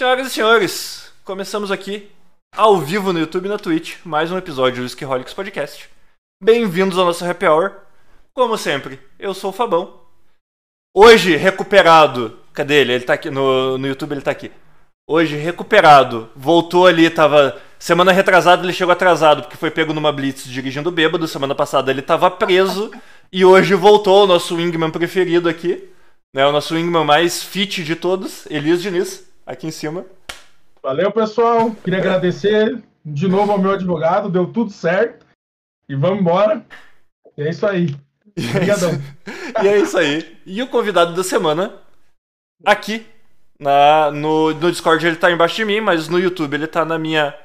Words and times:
Senhoras 0.00 0.28
e 0.28 0.30
senhores, 0.30 1.12
começamos 1.26 1.70
aqui 1.70 2.10
ao 2.56 2.78
vivo 2.78 3.12
no 3.12 3.18
YouTube 3.18 3.44
e 3.44 3.48
na 3.50 3.58
Twitch, 3.58 3.96
mais 4.02 4.32
um 4.32 4.38
episódio 4.38 4.82
do 4.82 4.86
Skiholics 4.86 5.34
Podcast. 5.34 5.90
Bem-vindos 6.42 6.96
ao 6.96 7.04
nosso 7.04 7.22
Happy 7.22 7.46
Hour. 7.46 7.72
Como 8.32 8.56
sempre, 8.56 8.98
eu 9.18 9.34
sou 9.34 9.50
o 9.50 9.52
Fabão. 9.52 10.00
Hoje, 10.96 11.36
recuperado. 11.36 12.38
Cadê 12.54 12.80
ele? 12.80 12.94
Ele 12.94 13.04
tá 13.04 13.12
aqui 13.12 13.28
no, 13.28 13.76
no 13.76 13.86
YouTube, 13.86 14.12
ele 14.12 14.22
tá 14.22 14.30
aqui. 14.30 14.50
Hoje, 15.06 15.36
recuperado. 15.36 16.30
Voltou 16.34 16.86
ali, 16.86 17.10
tava. 17.10 17.60
Semana 17.78 18.10
retrasada 18.10 18.64
ele 18.64 18.72
chegou 18.72 18.92
atrasado 18.92 19.42
porque 19.42 19.58
foi 19.58 19.70
pego 19.70 19.92
numa 19.92 20.10
blitz 20.10 20.44
dirigindo 20.44 20.90
bêbado. 20.90 21.28
Semana 21.28 21.54
passada 21.54 21.90
ele 21.90 22.00
tava 22.00 22.30
preso. 22.30 22.90
E 23.30 23.44
hoje 23.44 23.74
voltou 23.74 24.24
o 24.24 24.26
nosso 24.26 24.56
wingman 24.56 24.90
preferido 24.90 25.46
aqui. 25.46 25.90
Né, 26.34 26.46
o 26.46 26.52
nosso 26.52 26.74
wingman 26.74 27.04
mais 27.04 27.42
fit 27.42 27.84
de 27.84 27.96
todos, 27.96 28.46
Elias 28.46 28.80
Diniz, 28.80 29.29
aqui 29.50 29.66
em 29.66 29.70
cima. 29.70 30.06
Valeu, 30.82 31.10
pessoal. 31.12 31.72
Queria 31.82 31.98
agradecer 31.98 32.82
de 33.04 33.28
novo 33.28 33.52
ao 33.52 33.58
meu 33.58 33.72
advogado, 33.72 34.30
deu 34.30 34.46
tudo 34.46 34.70
certo. 34.70 35.26
E 35.88 35.94
vamos 35.94 36.20
embora. 36.20 36.64
E 37.36 37.42
é 37.42 37.50
isso 37.50 37.66
aí. 37.66 37.94
Obrigadão. 38.38 38.90
e 39.62 39.68
é 39.68 39.78
isso 39.78 39.98
aí. 39.98 40.38
E 40.46 40.62
o 40.62 40.68
convidado 40.68 41.14
da 41.14 41.24
semana, 41.24 41.74
aqui, 42.64 43.04
na, 43.58 44.10
no, 44.10 44.54
no 44.54 44.70
Discord 44.70 45.04
ele 45.04 45.16
tá 45.16 45.30
embaixo 45.30 45.56
de 45.56 45.64
mim, 45.64 45.80
mas 45.80 46.08
no 46.08 46.18
YouTube 46.18 46.54
ele 46.54 46.66
tá 46.66 46.84
na 46.84 46.98
minha 46.98 47.36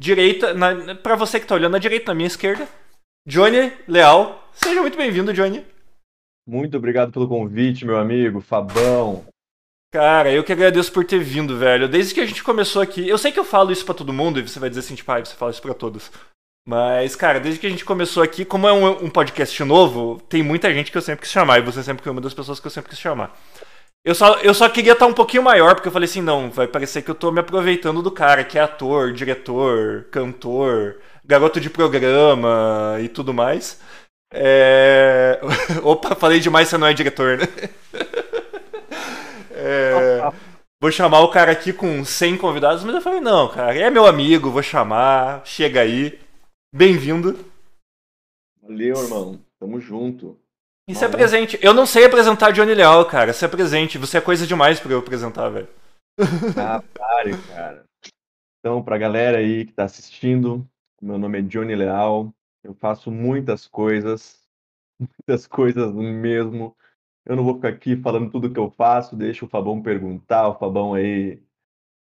direita. 0.00 0.52
Na, 0.52 0.94
pra 0.96 1.14
você 1.14 1.38
que 1.38 1.46
tá 1.46 1.54
olhando 1.54 1.72
na 1.72 1.78
direita, 1.78 2.10
na 2.10 2.16
minha 2.16 2.26
esquerda. 2.26 2.68
Johnny 3.26 3.72
Leal. 3.86 4.50
Seja 4.52 4.80
muito 4.80 4.98
bem-vindo, 4.98 5.32
Johnny. 5.32 5.64
Muito 6.48 6.76
obrigado 6.76 7.12
pelo 7.12 7.28
convite, 7.28 7.84
meu 7.84 7.98
amigo, 7.98 8.40
Fabão. 8.40 9.24
Cara, 9.96 10.30
eu 10.30 10.44
que 10.44 10.52
agradeço 10.52 10.92
por 10.92 11.06
ter 11.06 11.20
vindo, 11.20 11.56
velho. 11.56 11.88
Desde 11.88 12.12
que 12.12 12.20
a 12.20 12.26
gente 12.26 12.44
começou 12.44 12.82
aqui, 12.82 13.08
eu 13.08 13.16
sei 13.16 13.32
que 13.32 13.40
eu 13.40 13.44
falo 13.44 13.72
isso 13.72 13.82
para 13.82 13.94
todo 13.94 14.12
mundo 14.12 14.38
e 14.38 14.46
você 14.46 14.60
vai 14.60 14.68
dizer 14.68 14.80
assim, 14.80 14.94
tipo, 14.94 15.10
ah, 15.10 15.24
você 15.24 15.34
fala 15.34 15.50
isso 15.50 15.62
pra 15.62 15.72
todos. 15.72 16.12
Mas, 16.68 17.16
cara, 17.16 17.40
desde 17.40 17.58
que 17.58 17.66
a 17.66 17.70
gente 17.70 17.82
começou 17.82 18.22
aqui, 18.22 18.44
como 18.44 18.68
é 18.68 18.72
um, 18.74 19.06
um, 19.06 19.08
podcast 19.08 19.64
novo, 19.64 20.20
tem 20.28 20.42
muita 20.42 20.70
gente 20.74 20.92
que 20.92 20.98
eu 20.98 21.02
sempre 21.02 21.22
quis 21.22 21.32
chamar, 21.32 21.60
e 21.60 21.62
você 21.62 21.82
sempre 21.82 22.02
foi 22.02 22.12
uma 22.12 22.20
das 22.20 22.34
pessoas 22.34 22.60
que 22.60 22.66
eu 22.66 22.70
sempre 22.70 22.90
quis 22.90 22.98
chamar. 22.98 23.34
Eu 24.04 24.14
só, 24.14 24.34
eu 24.40 24.52
só 24.52 24.68
queria 24.68 24.92
estar 24.92 25.06
um 25.06 25.14
pouquinho 25.14 25.42
maior, 25.42 25.74
porque 25.74 25.88
eu 25.88 25.92
falei 25.92 26.06
assim, 26.06 26.20
não, 26.20 26.50
vai 26.50 26.68
parecer 26.68 27.00
que 27.00 27.10
eu 27.10 27.14
tô 27.14 27.32
me 27.32 27.40
aproveitando 27.40 28.02
do 28.02 28.10
cara, 28.10 28.44
que 28.44 28.58
é 28.58 28.60
ator, 28.60 29.14
diretor, 29.14 30.08
cantor, 30.10 30.98
garoto 31.24 31.58
de 31.58 31.70
programa 31.70 32.98
e 33.00 33.08
tudo 33.08 33.32
mais. 33.32 33.80
É... 34.30 35.40
Opa, 35.82 36.14
falei 36.14 36.38
demais, 36.38 36.68
você 36.68 36.76
não 36.76 36.86
é 36.86 36.92
diretor, 36.92 37.38
né? 37.38 37.46
É... 39.66 40.20
Vou 40.80 40.92
chamar 40.92 41.20
o 41.20 41.30
cara 41.30 41.50
aqui 41.50 41.72
com 41.72 42.04
100 42.04 42.36
convidados, 42.36 42.84
mas 42.84 42.94
eu 42.94 43.00
falei, 43.00 43.20
não, 43.20 43.48
cara, 43.48 43.74
é 43.76 43.90
meu 43.90 44.06
amigo, 44.06 44.50
vou 44.50 44.62
chamar, 44.62 45.44
chega 45.44 45.80
aí. 45.80 46.20
Bem-vindo. 46.72 47.38
Valeu, 48.62 48.96
irmão. 49.02 49.40
Tamo 49.58 49.80
junto. 49.80 50.38
E 50.88 50.94
se 50.94 51.04
apresente. 51.04 51.58
Eu 51.62 51.72
não 51.74 51.86
sei 51.86 52.04
apresentar 52.04 52.52
Johnny 52.52 52.74
Leal, 52.74 53.04
cara. 53.06 53.32
Se 53.32 53.44
apresente. 53.44 53.98
Você 53.98 54.18
é 54.18 54.20
coisa 54.20 54.46
demais 54.46 54.78
pra 54.78 54.92
eu 54.92 54.98
apresentar, 54.98 55.48
velho. 55.48 55.68
Ah, 56.56 56.82
pare, 56.94 57.36
cara. 57.48 57.84
Então, 58.60 58.82
pra 58.82 58.98
galera 58.98 59.38
aí 59.38 59.64
que 59.64 59.72
tá 59.72 59.84
assistindo, 59.84 60.66
meu 61.00 61.18
nome 61.18 61.38
é 61.38 61.42
Johnny 61.42 61.74
Leal. 61.74 62.32
Eu 62.62 62.74
faço 62.74 63.10
muitas 63.10 63.66
coisas, 63.66 64.40
muitas 64.98 65.46
coisas 65.46 65.92
mesmo. 65.92 66.76
Eu 67.26 67.34
não 67.34 67.44
vou 67.44 67.56
ficar 67.56 67.70
aqui 67.70 67.96
falando 67.96 68.30
tudo 68.30 68.52
que 68.52 68.58
eu 68.58 68.70
faço, 68.70 69.16
deixa 69.16 69.44
o 69.44 69.48
Fabão 69.48 69.82
perguntar, 69.82 70.48
o 70.48 70.58
Fabão 70.58 70.94
aí 70.94 71.42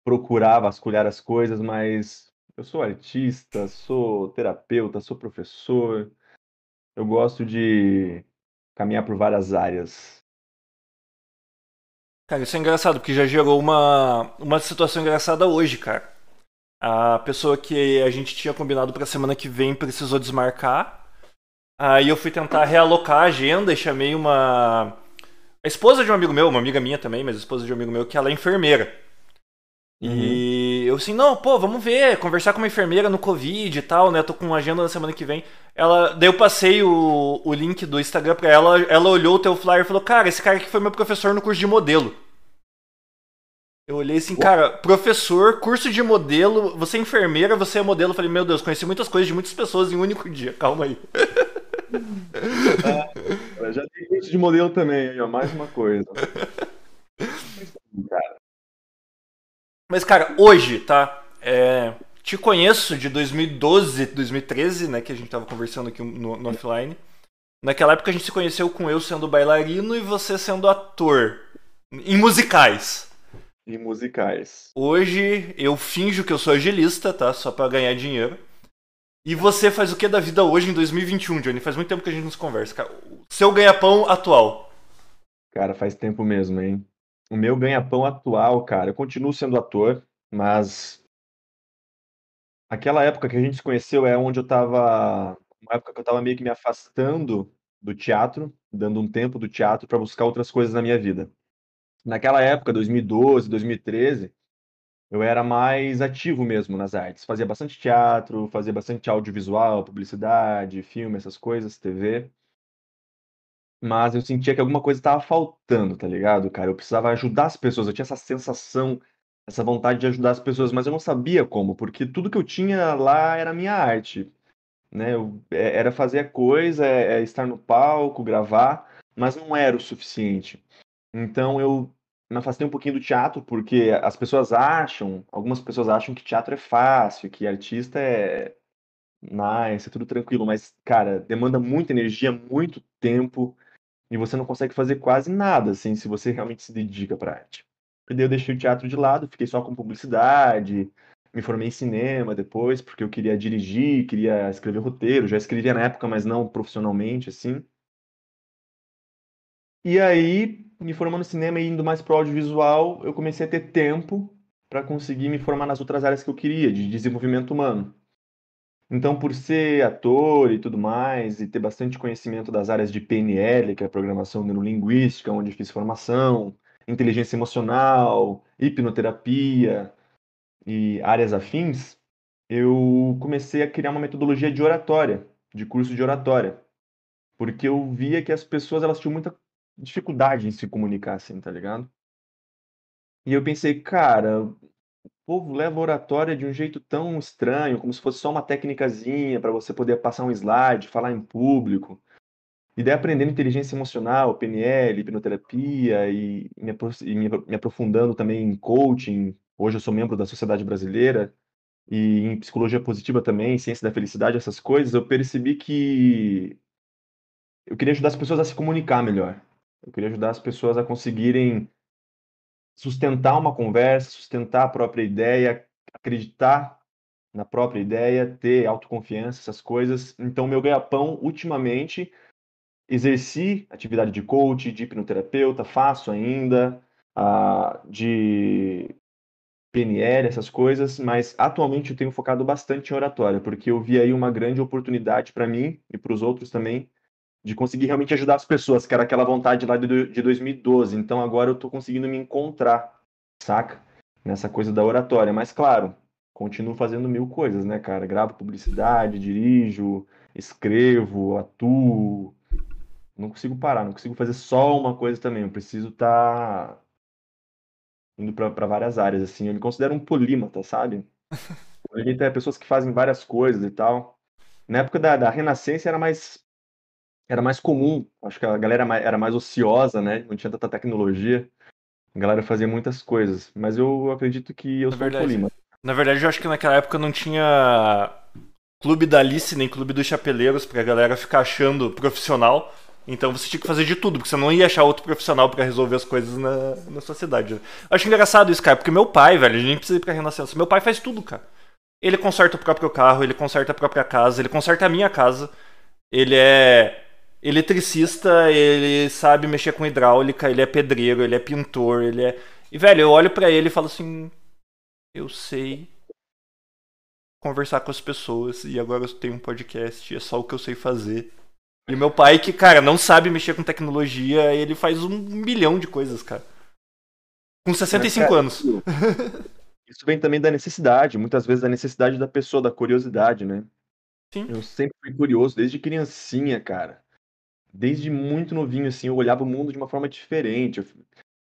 procurar 0.04 0.60
vasculhar 0.60 1.04
as 1.04 1.20
coisas, 1.20 1.60
mas 1.60 2.32
eu 2.56 2.62
sou 2.62 2.80
artista, 2.82 3.66
sou 3.66 4.28
terapeuta, 4.30 5.00
sou 5.00 5.16
professor. 5.16 6.10
Eu 6.94 7.04
gosto 7.04 7.44
de 7.44 8.24
caminhar 8.76 9.04
por 9.04 9.16
várias 9.16 9.52
áreas. 9.52 10.22
Cara, 12.28 12.44
isso 12.44 12.56
é 12.56 12.60
engraçado, 12.60 13.00
porque 13.00 13.12
já 13.12 13.26
gerou 13.26 13.58
uma, 13.58 14.32
uma 14.38 14.60
situação 14.60 15.02
engraçada 15.02 15.48
hoje, 15.48 15.76
cara. 15.76 16.14
A 16.80 17.18
pessoa 17.18 17.58
que 17.58 18.00
a 18.02 18.10
gente 18.10 18.36
tinha 18.36 18.54
combinado 18.54 18.92
para 18.92 19.04
semana 19.04 19.34
que 19.34 19.48
vem 19.48 19.74
precisou 19.74 20.18
desmarcar. 20.18 21.09
Aí 21.82 22.10
eu 22.10 22.16
fui 22.16 22.30
tentar 22.30 22.66
realocar 22.66 23.22
a 23.22 23.26
agenda 23.28 23.72
e 23.72 23.76
chamei 23.76 24.14
uma. 24.14 24.98
A 25.64 25.66
esposa 25.66 26.04
de 26.04 26.10
um 26.10 26.14
amigo 26.14 26.30
meu, 26.30 26.46
uma 26.46 26.58
amiga 26.58 26.78
minha 26.78 26.98
também, 26.98 27.24
mas 27.24 27.36
a 27.36 27.38
esposa 27.38 27.64
de 27.64 27.72
um 27.72 27.74
amigo 27.74 27.90
meu, 27.90 28.04
que 28.04 28.18
ela 28.18 28.28
é 28.28 28.32
enfermeira. 28.32 28.94
Uhum. 30.02 30.14
E 30.14 30.84
eu 30.86 30.96
assim, 30.96 31.14
não, 31.14 31.34
pô, 31.36 31.58
vamos 31.58 31.82
ver, 31.82 32.18
conversar 32.18 32.52
com 32.52 32.58
uma 32.58 32.66
enfermeira 32.66 33.08
no 33.08 33.18
Covid 33.18 33.78
e 33.78 33.80
tal, 33.80 34.10
né? 34.10 34.22
Tô 34.22 34.34
com 34.34 34.44
uma 34.44 34.58
agenda 34.58 34.82
na 34.82 34.90
semana 34.90 35.14
que 35.14 35.24
vem. 35.24 35.42
Ela, 35.74 36.12
daí 36.12 36.28
eu 36.28 36.34
passei 36.34 36.82
o, 36.82 37.40
o 37.42 37.54
link 37.54 37.86
do 37.86 37.98
Instagram 37.98 38.34
pra 38.34 38.50
ela, 38.50 38.78
ela 38.82 39.08
olhou 39.08 39.36
o 39.36 39.38
teu 39.38 39.56
flyer 39.56 39.80
e 39.80 39.88
falou, 39.88 40.02
cara, 40.02 40.28
esse 40.28 40.42
cara 40.42 40.58
aqui 40.58 40.68
foi 40.68 40.80
meu 40.80 40.90
professor 40.90 41.32
no 41.32 41.40
curso 41.40 41.60
de 41.60 41.66
modelo. 41.66 42.14
Eu 43.88 43.96
olhei 43.96 44.18
assim, 44.18 44.36
cara, 44.36 44.68
professor, 44.68 45.60
curso 45.60 45.90
de 45.90 46.02
modelo, 46.02 46.76
você 46.76 46.98
é 46.98 47.00
enfermeira, 47.00 47.56
você 47.56 47.78
é 47.78 47.82
modelo. 47.82 48.10
Eu 48.10 48.16
falei, 48.16 48.30
meu 48.30 48.44
Deus, 48.44 48.60
conheci 48.60 48.84
muitas 48.84 49.08
coisas 49.08 49.26
de 49.26 49.32
muitas 49.32 49.54
pessoas 49.54 49.90
em 49.90 49.96
um 49.96 50.02
único 50.02 50.28
dia. 50.28 50.52
Calma 50.60 50.84
aí. 50.84 50.98
Ah, 52.84 53.72
já 53.72 53.86
tem 53.88 54.08
curso 54.08 54.30
de 54.30 54.38
modelo 54.38 54.70
também, 54.70 55.20
ó, 55.20 55.26
mais 55.26 55.52
uma 55.52 55.66
coisa. 55.66 56.04
Mas, 59.90 60.04
cara, 60.04 60.34
hoje, 60.38 60.80
tá? 60.80 61.24
É, 61.42 61.94
te 62.22 62.38
conheço 62.38 62.96
de 62.96 63.08
2012, 63.08 64.06
2013, 64.06 64.88
né? 64.88 65.00
Que 65.00 65.12
a 65.12 65.14
gente 65.16 65.28
tava 65.28 65.46
conversando 65.46 65.88
aqui 65.88 66.02
no, 66.02 66.36
no 66.36 66.48
offline. 66.48 66.96
Naquela 67.64 67.92
época 67.92 68.10
a 68.10 68.12
gente 68.12 68.24
se 68.24 68.32
conheceu 68.32 68.70
com 68.70 68.88
eu 68.88 69.00
sendo 69.00 69.28
bailarino 69.28 69.94
e 69.94 70.00
você 70.00 70.38
sendo 70.38 70.68
ator. 70.68 71.40
Em 71.92 72.16
musicais 72.16 73.10
e 73.66 73.78
musicais. 73.78 74.70
Hoje 74.74 75.54
eu 75.56 75.76
finjo 75.76 76.24
que 76.24 76.32
eu 76.32 76.38
sou 76.38 76.52
agilista, 76.52 77.12
tá? 77.12 77.32
Só 77.32 77.50
para 77.50 77.68
ganhar 77.68 77.94
dinheiro. 77.94 78.36
E 79.24 79.34
você 79.34 79.70
faz 79.70 79.92
o 79.92 79.96
que 79.96 80.08
da 80.08 80.18
vida 80.18 80.42
hoje 80.42 80.70
em 80.70 80.74
2021, 80.74 81.42
Johnny? 81.42 81.60
Faz 81.60 81.76
muito 81.76 81.88
tempo 81.88 82.02
que 82.02 82.08
a 82.08 82.12
gente 82.12 82.24
nos 82.24 82.36
conversa, 82.36 82.74
cara. 82.74 82.90
Seu 83.28 83.52
ganha-pão 83.52 84.08
atual. 84.08 84.72
Cara, 85.52 85.74
faz 85.74 85.94
tempo 85.94 86.24
mesmo, 86.24 86.60
hein? 86.60 86.86
O 87.30 87.36
meu 87.36 87.54
ganha-pão 87.54 88.04
atual, 88.06 88.64
cara, 88.64 88.90
eu 88.90 88.94
continuo 88.94 89.32
sendo 89.32 89.58
ator, 89.58 90.02
mas 90.32 91.04
aquela 92.68 93.04
época 93.04 93.28
que 93.28 93.36
a 93.36 93.40
gente 93.40 93.56
se 93.56 93.62
conheceu 93.62 94.06
é 94.06 94.16
onde 94.16 94.40
eu 94.40 94.46
tava, 94.46 95.36
uma 95.60 95.74
época 95.74 95.92
que 95.92 96.00
eu 96.00 96.04
tava 96.04 96.22
meio 96.22 96.36
que 96.36 96.42
me 96.42 96.50
afastando 96.50 97.52
do 97.80 97.94
teatro, 97.94 98.52
dando 98.72 99.00
um 99.00 99.10
tempo 99.10 99.38
do 99.38 99.48
teatro 99.48 99.86
para 99.86 99.98
buscar 99.98 100.24
outras 100.24 100.50
coisas 100.50 100.72
na 100.72 100.80
minha 100.80 100.98
vida. 100.98 101.30
Naquela 102.04 102.40
época, 102.40 102.72
2012, 102.72 103.50
2013, 103.50 104.32
eu 105.10 105.22
era 105.22 105.42
mais 105.42 106.00
ativo 106.00 106.44
mesmo 106.44 106.76
nas 106.76 106.94
artes. 106.94 107.24
Fazia 107.24 107.44
bastante 107.44 107.78
teatro, 107.78 108.48
fazia 108.48 108.72
bastante 108.72 109.10
audiovisual, 109.10 109.84
publicidade, 109.84 110.82
filme, 110.82 111.16
essas 111.16 111.36
coisas, 111.36 111.78
TV. 111.78 112.30
Mas 113.82 114.14
eu 114.14 114.20
sentia 114.20 114.54
que 114.54 114.60
alguma 114.60 114.80
coisa 114.82 115.00
estava 115.00 115.20
faltando, 115.20 115.96
tá 115.96 116.06
ligado, 116.06 116.50
cara? 116.50 116.70
Eu 116.70 116.76
precisava 116.76 117.10
ajudar 117.10 117.46
as 117.46 117.56
pessoas, 117.56 117.86
eu 117.86 117.92
tinha 117.92 118.02
essa 118.04 118.16
sensação, 118.16 119.00
essa 119.48 119.64
vontade 119.64 120.00
de 120.00 120.06
ajudar 120.06 120.32
as 120.32 120.40
pessoas, 120.40 120.70
mas 120.70 120.86
eu 120.86 120.92
não 120.92 121.00
sabia 121.00 121.46
como, 121.46 121.74
porque 121.74 122.06
tudo 122.06 122.30
que 122.30 122.36
eu 122.38 122.44
tinha 122.44 122.94
lá 122.94 123.36
era 123.36 123.54
minha 123.54 123.72
arte, 123.72 124.30
né? 124.92 125.14
Eu, 125.14 125.42
é, 125.50 125.76
era 125.76 125.92
fazer 125.92 126.20
a 126.20 126.28
coisa, 126.28 126.86
é, 126.86 127.20
é 127.20 127.22
estar 127.22 127.46
no 127.46 127.58
palco, 127.58 128.24
gravar, 128.24 128.90
mas 129.16 129.36
não 129.36 129.56
era 129.56 129.76
o 129.76 129.80
suficiente. 129.80 130.62
Então 131.14 131.60
eu 131.60 131.92
me 132.30 132.38
afastei 132.38 132.66
um 132.66 132.70
pouquinho 132.70 132.94
do 132.94 133.00
teatro, 133.00 133.42
porque 133.42 133.90
as 134.02 134.16
pessoas 134.16 134.52
acham, 134.52 135.24
algumas 135.32 135.60
pessoas 135.60 135.88
acham 135.88 136.14
que 136.14 136.22
teatro 136.22 136.54
é 136.54 136.56
fácil, 136.56 137.28
que 137.28 137.46
artista 137.46 137.98
é 137.98 138.54
nice, 139.22 139.88
é 139.88 139.90
tudo 139.90 140.06
tranquilo, 140.06 140.46
mas, 140.46 140.74
cara, 140.84 141.20
demanda 141.20 141.58
muita 141.58 141.92
energia, 141.92 142.32
muito 142.32 142.82
tempo, 143.00 143.56
e 144.10 144.16
você 144.16 144.36
não 144.36 144.46
consegue 144.46 144.74
fazer 144.74 144.96
quase 144.96 145.30
nada, 145.30 145.72
assim, 145.72 145.94
se 145.94 146.08
você 146.08 146.30
realmente 146.30 146.62
se 146.62 146.72
dedica 146.72 147.16
pra 147.16 147.32
arte. 147.32 147.66
E 148.08 148.14
daí 148.14 148.24
eu 148.24 148.28
deixei 148.28 148.54
o 148.54 148.58
teatro 148.58 148.88
de 148.88 148.96
lado, 148.96 149.28
fiquei 149.28 149.46
só 149.46 149.62
com 149.62 149.74
publicidade, 149.74 150.90
me 151.34 151.42
formei 151.42 151.68
em 151.68 151.70
cinema 151.72 152.34
depois, 152.34 152.80
porque 152.80 153.04
eu 153.04 153.08
queria 153.08 153.38
dirigir, 153.38 154.06
queria 154.06 154.50
escrever 154.50 154.80
roteiro, 154.80 155.28
já 155.28 155.36
escrevia 155.36 155.74
na 155.74 155.82
época, 155.82 156.08
mas 156.08 156.24
não 156.24 156.48
profissionalmente, 156.48 157.28
assim. 157.28 157.64
E 159.84 159.98
aí, 159.98 160.66
me 160.78 160.92
formando 160.92 161.20
no 161.20 161.24
cinema 161.24 161.58
e 161.60 161.66
indo 161.66 161.82
mais 161.82 162.02
pro 162.02 162.16
audiovisual, 162.16 163.02
eu 163.04 163.14
comecei 163.14 163.46
a 163.46 163.48
ter 163.48 163.72
tempo 163.72 164.34
para 164.68 164.82
conseguir 164.82 165.28
me 165.28 165.38
formar 165.38 165.66
nas 165.66 165.80
outras 165.80 166.04
áreas 166.04 166.22
que 166.22 166.28
eu 166.30 166.34
queria, 166.34 166.72
de 166.72 166.88
desenvolvimento 166.88 167.52
humano. 167.52 167.94
Então, 168.90 169.18
por 169.18 169.34
ser 169.34 169.82
ator 169.84 170.52
e 170.52 170.58
tudo 170.58 170.76
mais, 170.76 171.40
e 171.40 171.46
ter 171.46 171.60
bastante 171.60 171.98
conhecimento 171.98 172.52
das 172.52 172.68
áreas 172.68 172.92
de 172.92 173.00
PNL, 173.00 173.74
que 173.74 173.84
é 173.84 173.88
Programação 173.88 174.44
Neurolinguística, 174.44 175.32
onde 175.32 175.52
fiz 175.52 175.70
formação, 175.70 176.56
inteligência 176.86 177.36
emocional, 177.36 178.44
hipnoterapia 178.58 179.92
e 180.66 181.00
áreas 181.02 181.32
afins, 181.32 181.98
eu 182.48 183.16
comecei 183.20 183.62
a 183.62 183.70
criar 183.70 183.92
uma 183.92 184.00
metodologia 184.00 184.50
de 184.52 184.62
oratória, 184.62 185.26
de 185.54 185.64
curso 185.66 185.94
de 185.94 186.02
oratória, 186.02 186.60
porque 187.38 187.68
eu 187.68 187.92
via 187.92 188.22
que 188.22 188.32
as 188.32 188.44
pessoas 188.44 188.82
elas 188.82 188.98
tinham 189.00 189.12
muita 189.12 189.34
dificuldade 189.80 190.46
em 190.46 190.50
se 190.50 190.68
comunicar 190.68 191.14
assim, 191.14 191.40
tá 191.40 191.50
ligado? 191.50 191.90
E 193.26 193.32
eu 193.32 193.42
pensei, 193.44 193.80
cara, 193.80 194.42
o 194.42 194.56
povo 195.26 195.52
leva 195.52 195.80
oratória 195.80 196.36
de 196.36 196.46
um 196.46 196.52
jeito 196.52 196.80
tão 196.80 197.18
estranho, 197.18 197.78
como 197.78 197.92
se 197.92 198.00
fosse 198.00 198.18
só 198.18 198.30
uma 198.30 198.42
técnicazinha 198.42 199.40
para 199.40 199.52
você 199.52 199.72
poder 199.72 199.96
passar 199.98 200.24
um 200.24 200.30
slide, 200.30 200.88
falar 200.88 201.12
em 201.12 201.20
público. 201.20 202.02
E 202.76 202.82
daí 202.82 202.94
aprendendo 202.94 203.30
inteligência 203.30 203.76
emocional, 203.76 204.38
PNL, 204.38 205.00
hipnoterapia 205.00 206.08
e 206.10 206.50
me, 206.56 206.72
me 207.46 207.54
aprofundando 207.54 208.14
também 208.14 208.42
em 208.42 208.56
coaching. 208.56 209.36
Hoje 209.58 209.76
eu 209.76 209.80
sou 209.80 209.92
membro 209.92 210.16
da 210.16 210.26
Sociedade 210.26 210.64
Brasileira 210.64 211.34
e 211.90 212.20
em 212.26 212.38
psicologia 212.38 212.80
positiva 212.80 213.20
também, 213.20 213.58
ciência 213.58 213.86
da 213.88 213.92
felicidade, 213.92 214.36
essas 214.36 214.60
coisas, 214.60 214.94
eu 214.94 215.06
percebi 215.06 215.56
que 215.56 216.58
eu 217.66 217.76
queria 217.76 217.92
ajudar 217.92 218.08
as 218.08 218.16
pessoas 218.16 218.40
a 218.40 218.44
se 218.44 218.54
comunicar 218.54 219.02
melhor. 219.02 219.40
Eu 219.84 219.92
queria 219.92 220.08
ajudar 220.08 220.30
as 220.30 220.38
pessoas 220.38 220.76
a 220.76 220.84
conseguirem 220.84 221.70
sustentar 222.76 223.38
uma 223.38 223.54
conversa, 223.54 224.10
sustentar 224.10 224.64
a 224.64 224.68
própria 224.68 225.02
ideia, 225.02 225.66
acreditar 225.92 226.80
na 227.32 227.44
própria 227.44 227.80
ideia, 227.80 228.26
ter 228.40 228.66
autoconfiança, 228.66 229.40
essas 229.40 229.60
coisas. 229.60 230.14
Então, 230.18 230.46
meu 230.46 230.60
ganha-pão, 230.60 231.18
ultimamente, 231.22 232.12
exerci 232.88 233.66
atividade 233.70 234.10
de 234.10 234.22
coach, 234.22 234.72
de 234.72 234.84
hipnoterapeuta, 234.84 235.62
faço 235.62 236.10
ainda, 236.10 236.82
uh, 237.16 237.88
de 237.88 238.94
PNL, 239.72 240.26
essas 240.26 240.50
coisas, 240.50 240.98
mas 240.98 241.34
atualmente 241.38 241.90
eu 241.90 241.96
tenho 241.96 242.10
focado 242.10 242.44
bastante 242.44 242.90
em 242.90 242.96
oratória, 242.96 243.40
porque 243.40 243.70
eu 243.70 243.80
vi 243.80 244.00
aí 244.00 244.12
uma 244.12 244.30
grande 244.30 244.60
oportunidade 244.60 245.32
para 245.32 245.46
mim 245.46 245.80
e 245.92 245.96
para 245.96 246.12
os 246.12 246.22
outros 246.22 246.50
também 246.50 246.90
de 247.42 247.54
conseguir 247.54 247.86
realmente 247.86 248.14
ajudar 248.14 248.34
as 248.34 248.44
pessoas, 248.44 248.86
que 248.86 248.92
era 248.94 249.02
aquela 249.02 249.24
vontade 249.24 249.66
lá 249.66 249.76
de, 249.76 250.06
de 250.08 250.22
2012. 250.22 250.96
Então 250.96 251.20
agora 251.20 251.50
eu 251.50 251.54
estou 251.54 251.70
conseguindo 251.70 252.06
me 252.06 252.16
encontrar, 252.16 253.00
saca? 253.42 253.82
Nessa 254.24 254.48
coisa 254.48 254.72
da 254.72 254.84
oratória. 254.84 255.32
Mas 255.32 255.52
claro, 255.52 255.94
continuo 256.34 256.74
fazendo 256.74 257.08
mil 257.08 257.26
coisas, 257.26 257.64
né, 257.64 257.78
cara? 257.78 258.06
Gravo 258.06 258.34
publicidade, 258.34 259.18
dirijo, 259.18 260.06
escrevo, 260.34 261.38
atuo. 261.38 262.34
Não 263.16 263.30
consigo 263.30 263.56
parar, 263.56 263.84
não 263.84 263.92
consigo 263.92 264.14
fazer 264.14 264.34
só 264.34 264.78
uma 264.78 264.96
coisa 264.96 265.20
também. 265.20 265.42
Eu 265.42 265.50
preciso 265.50 265.88
estar 265.88 266.68
tá 266.68 266.82
indo 268.18 268.32
para 268.32 268.66
várias 268.66 268.98
áreas, 268.98 269.22
assim. 269.22 269.48
Eu 269.48 269.54
me 269.54 269.60
considero 269.60 269.94
um 269.94 269.98
polímata, 269.98 270.62
sabe? 270.62 271.06
Polímata 271.88 272.24
é 272.24 272.30
pessoas 272.30 272.58
que 272.58 272.66
fazem 272.66 272.92
várias 272.92 273.24
coisas 273.24 273.64
e 273.64 273.70
tal. 273.70 274.18
Na 274.68 274.78
época 274.80 274.98
da, 274.98 275.16
da 275.16 275.30
Renascença 275.30 275.88
era 275.88 275.98
mais 275.98 276.38
era 277.30 277.40
mais 277.40 277.60
comum. 277.60 278.04
Acho 278.24 278.40
que 278.40 278.44
a 278.44 278.58
galera 278.58 278.84
era 278.98 279.16
mais 279.16 279.36
ociosa, 279.36 280.02
né? 280.02 280.24
Não 280.28 280.36
tinha 280.36 280.50
tanta 280.50 280.68
tecnologia. 280.68 281.48
A 282.12 282.18
galera 282.18 282.42
fazia 282.42 282.66
muitas 282.66 283.02
coisas. 283.02 283.52
Mas 283.54 283.78
eu 283.78 284.10
acredito 284.10 284.52
que 284.52 284.82
eu 284.82 284.90
na 284.90 284.96
sou 284.96 284.98
verdade, 284.98 285.24
polímata. 285.24 285.54
Na 285.84 285.92
verdade, 285.92 286.22
eu 286.22 286.28
acho 286.28 286.40
que 286.40 286.48
naquela 286.48 286.74
época 286.74 286.98
não 286.98 287.12
tinha 287.12 288.10
clube 288.82 289.06
da 289.06 289.20
Alice 289.20 289.56
nem 289.56 289.68
clube 289.68 289.92
dos 289.92 290.06
chapeleiros 290.06 290.66
pra 290.66 290.82
galera 290.82 291.16
ficar 291.16 291.40
achando 291.40 291.92
profissional. 291.92 292.74
Então 293.06 293.32
você 293.32 293.48
tinha 293.48 293.60
que 293.60 293.66
fazer 293.66 293.84
de 293.84 293.94
tudo, 293.94 294.18
porque 294.18 294.28
você 294.28 294.36
não 294.36 294.52
ia 294.52 294.66
achar 294.66 294.82
outro 294.82 295.04
profissional 295.04 295.48
para 295.48 295.64
resolver 295.64 295.96
as 295.96 296.04
coisas 296.04 296.36
na, 296.36 296.74
na 296.90 297.00
sua 297.00 297.14
cidade. 297.14 297.54
Né? 297.54 297.60
Acho 297.88 298.08
engraçado 298.08 298.50
isso, 298.50 298.62
cara, 298.62 298.76
porque 298.76 298.90
meu 298.90 299.06
pai, 299.06 299.38
velho, 299.38 299.56
a 299.56 299.58
gente 299.58 299.78
precisa 299.78 299.98
ir 299.98 300.00
pra 300.00 300.12
Renascença. 300.12 300.56
Meu 300.56 300.66
pai 300.66 300.80
faz 300.80 300.98
tudo, 300.98 301.22
cara. 301.22 301.42
Ele 302.02 302.18
conserta 302.18 302.56
o 302.56 302.60
próprio 302.60 302.90
carro, 302.90 303.22
ele 303.22 303.34
conserta 303.34 303.72
a 303.72 303.74
própria 303.74 304.02
casa, 304.02 304.42
ele 304.42 304.48
conserta 304.48 304.86
a 304.86 304.88
minha 304.88 305.08
casa. 305.08 305.50
Ele 306.12 306.34
é 306.34 307.09
eletricista, 307.42 308.50
ele 308.50 309.08
sabe 309.08 309.46
mexer 309.46 309.72
com 309.72 309.86
hidráulica, 309.86 310.50
ele 310.50 310.60
é 310.60 310.66
pedreiro, 310.66 311.22
ele 311.22 311.34
é 311.34 311.38
pintor, 311.38 312.02
ele 312.02 312.24
é. 312.24 312.38
E, 312.70 312.78
velho, 312.78 313.00
eu 313.00 313.10
olho 313.10 313.30
para 313.30 313.50
ele 313.50 313.68
e 313.68 313.70
falo 313.70 313.86
assim. 313.86 314.30
Eu 315.14 315.28
sei 315.28 315.88
conversar 317.42 317.80
com 317.80 317.90
as 317.90 318.00
pessoas 318.00 318.64
e 318.64 318.78
agora 318.78 319.04
eu 319.04 319.08
tenho 319.08 319.34
um 319.34 319.38
podcast, 319.38 320.14
é 320.14 320.20
só 320.20 320.38
o 320.38 320.44
que 320.44 320.54
eu 320.54 320.58
sei 320.58 320.74
fazer. 320.74 321.32
E 321.88 321.96
meu 321.96 322.10
pai, 322.10 322.38
que, 322.38 322.52
cara, 322.52 322.80
não 322.80 322.96
sabe 322.96 323.30
mexer 323.30 323.54
com 323.54 323.62
tecnologia, 323.64 324.54
ele 324.54 324.74
faz 324.74 325.02
um 325.02 325.08
milhão 325.08 325.78
de 325.78 325.88
coisas, 325.88 326.22
cara. 326.22 326.44
Com 327.66 327.74
65 327.74 328.28
cara, 328.28 328.40
anos. 328.40 328.62
Isso 329.88 330.06
vem 330.06 330.20
também 330.20 330.40
da 330.40 330.50
necessidade, 330.50 331.18
muitas 331.18 331.44
vezes 331.44 331.62
da 331.62 331.68
necessidade 331.68 332.16
da 332.16 332.28
pessoa, 332.28 332.62
da 332.62 332.70
curiosidade, 332.70 333.44
né? 333.44 333.64
Sim. 334.32 334.46
Eu 334.48 334.62
sempre 334.62 334.94
fui 335.02 335.12
curioso, 335.12 335.56
desde 335.56 335.80
criancinha, 335.80 336.60
cara 336.60 337.02
desde 337.72 338.10
muito 338.10 338.54
novinho, 338.54 338.86
assim, 338.86 339.08
eu 339.08 339.16
olhava 339.16 339.42
o 339.42 339.46
mundo 339.46 339.72
de 339.72 339.78
uma 339.78 339.88
forma 339.88 340.08
diferente. 340.08 340.78
Eu, 340.78 340.86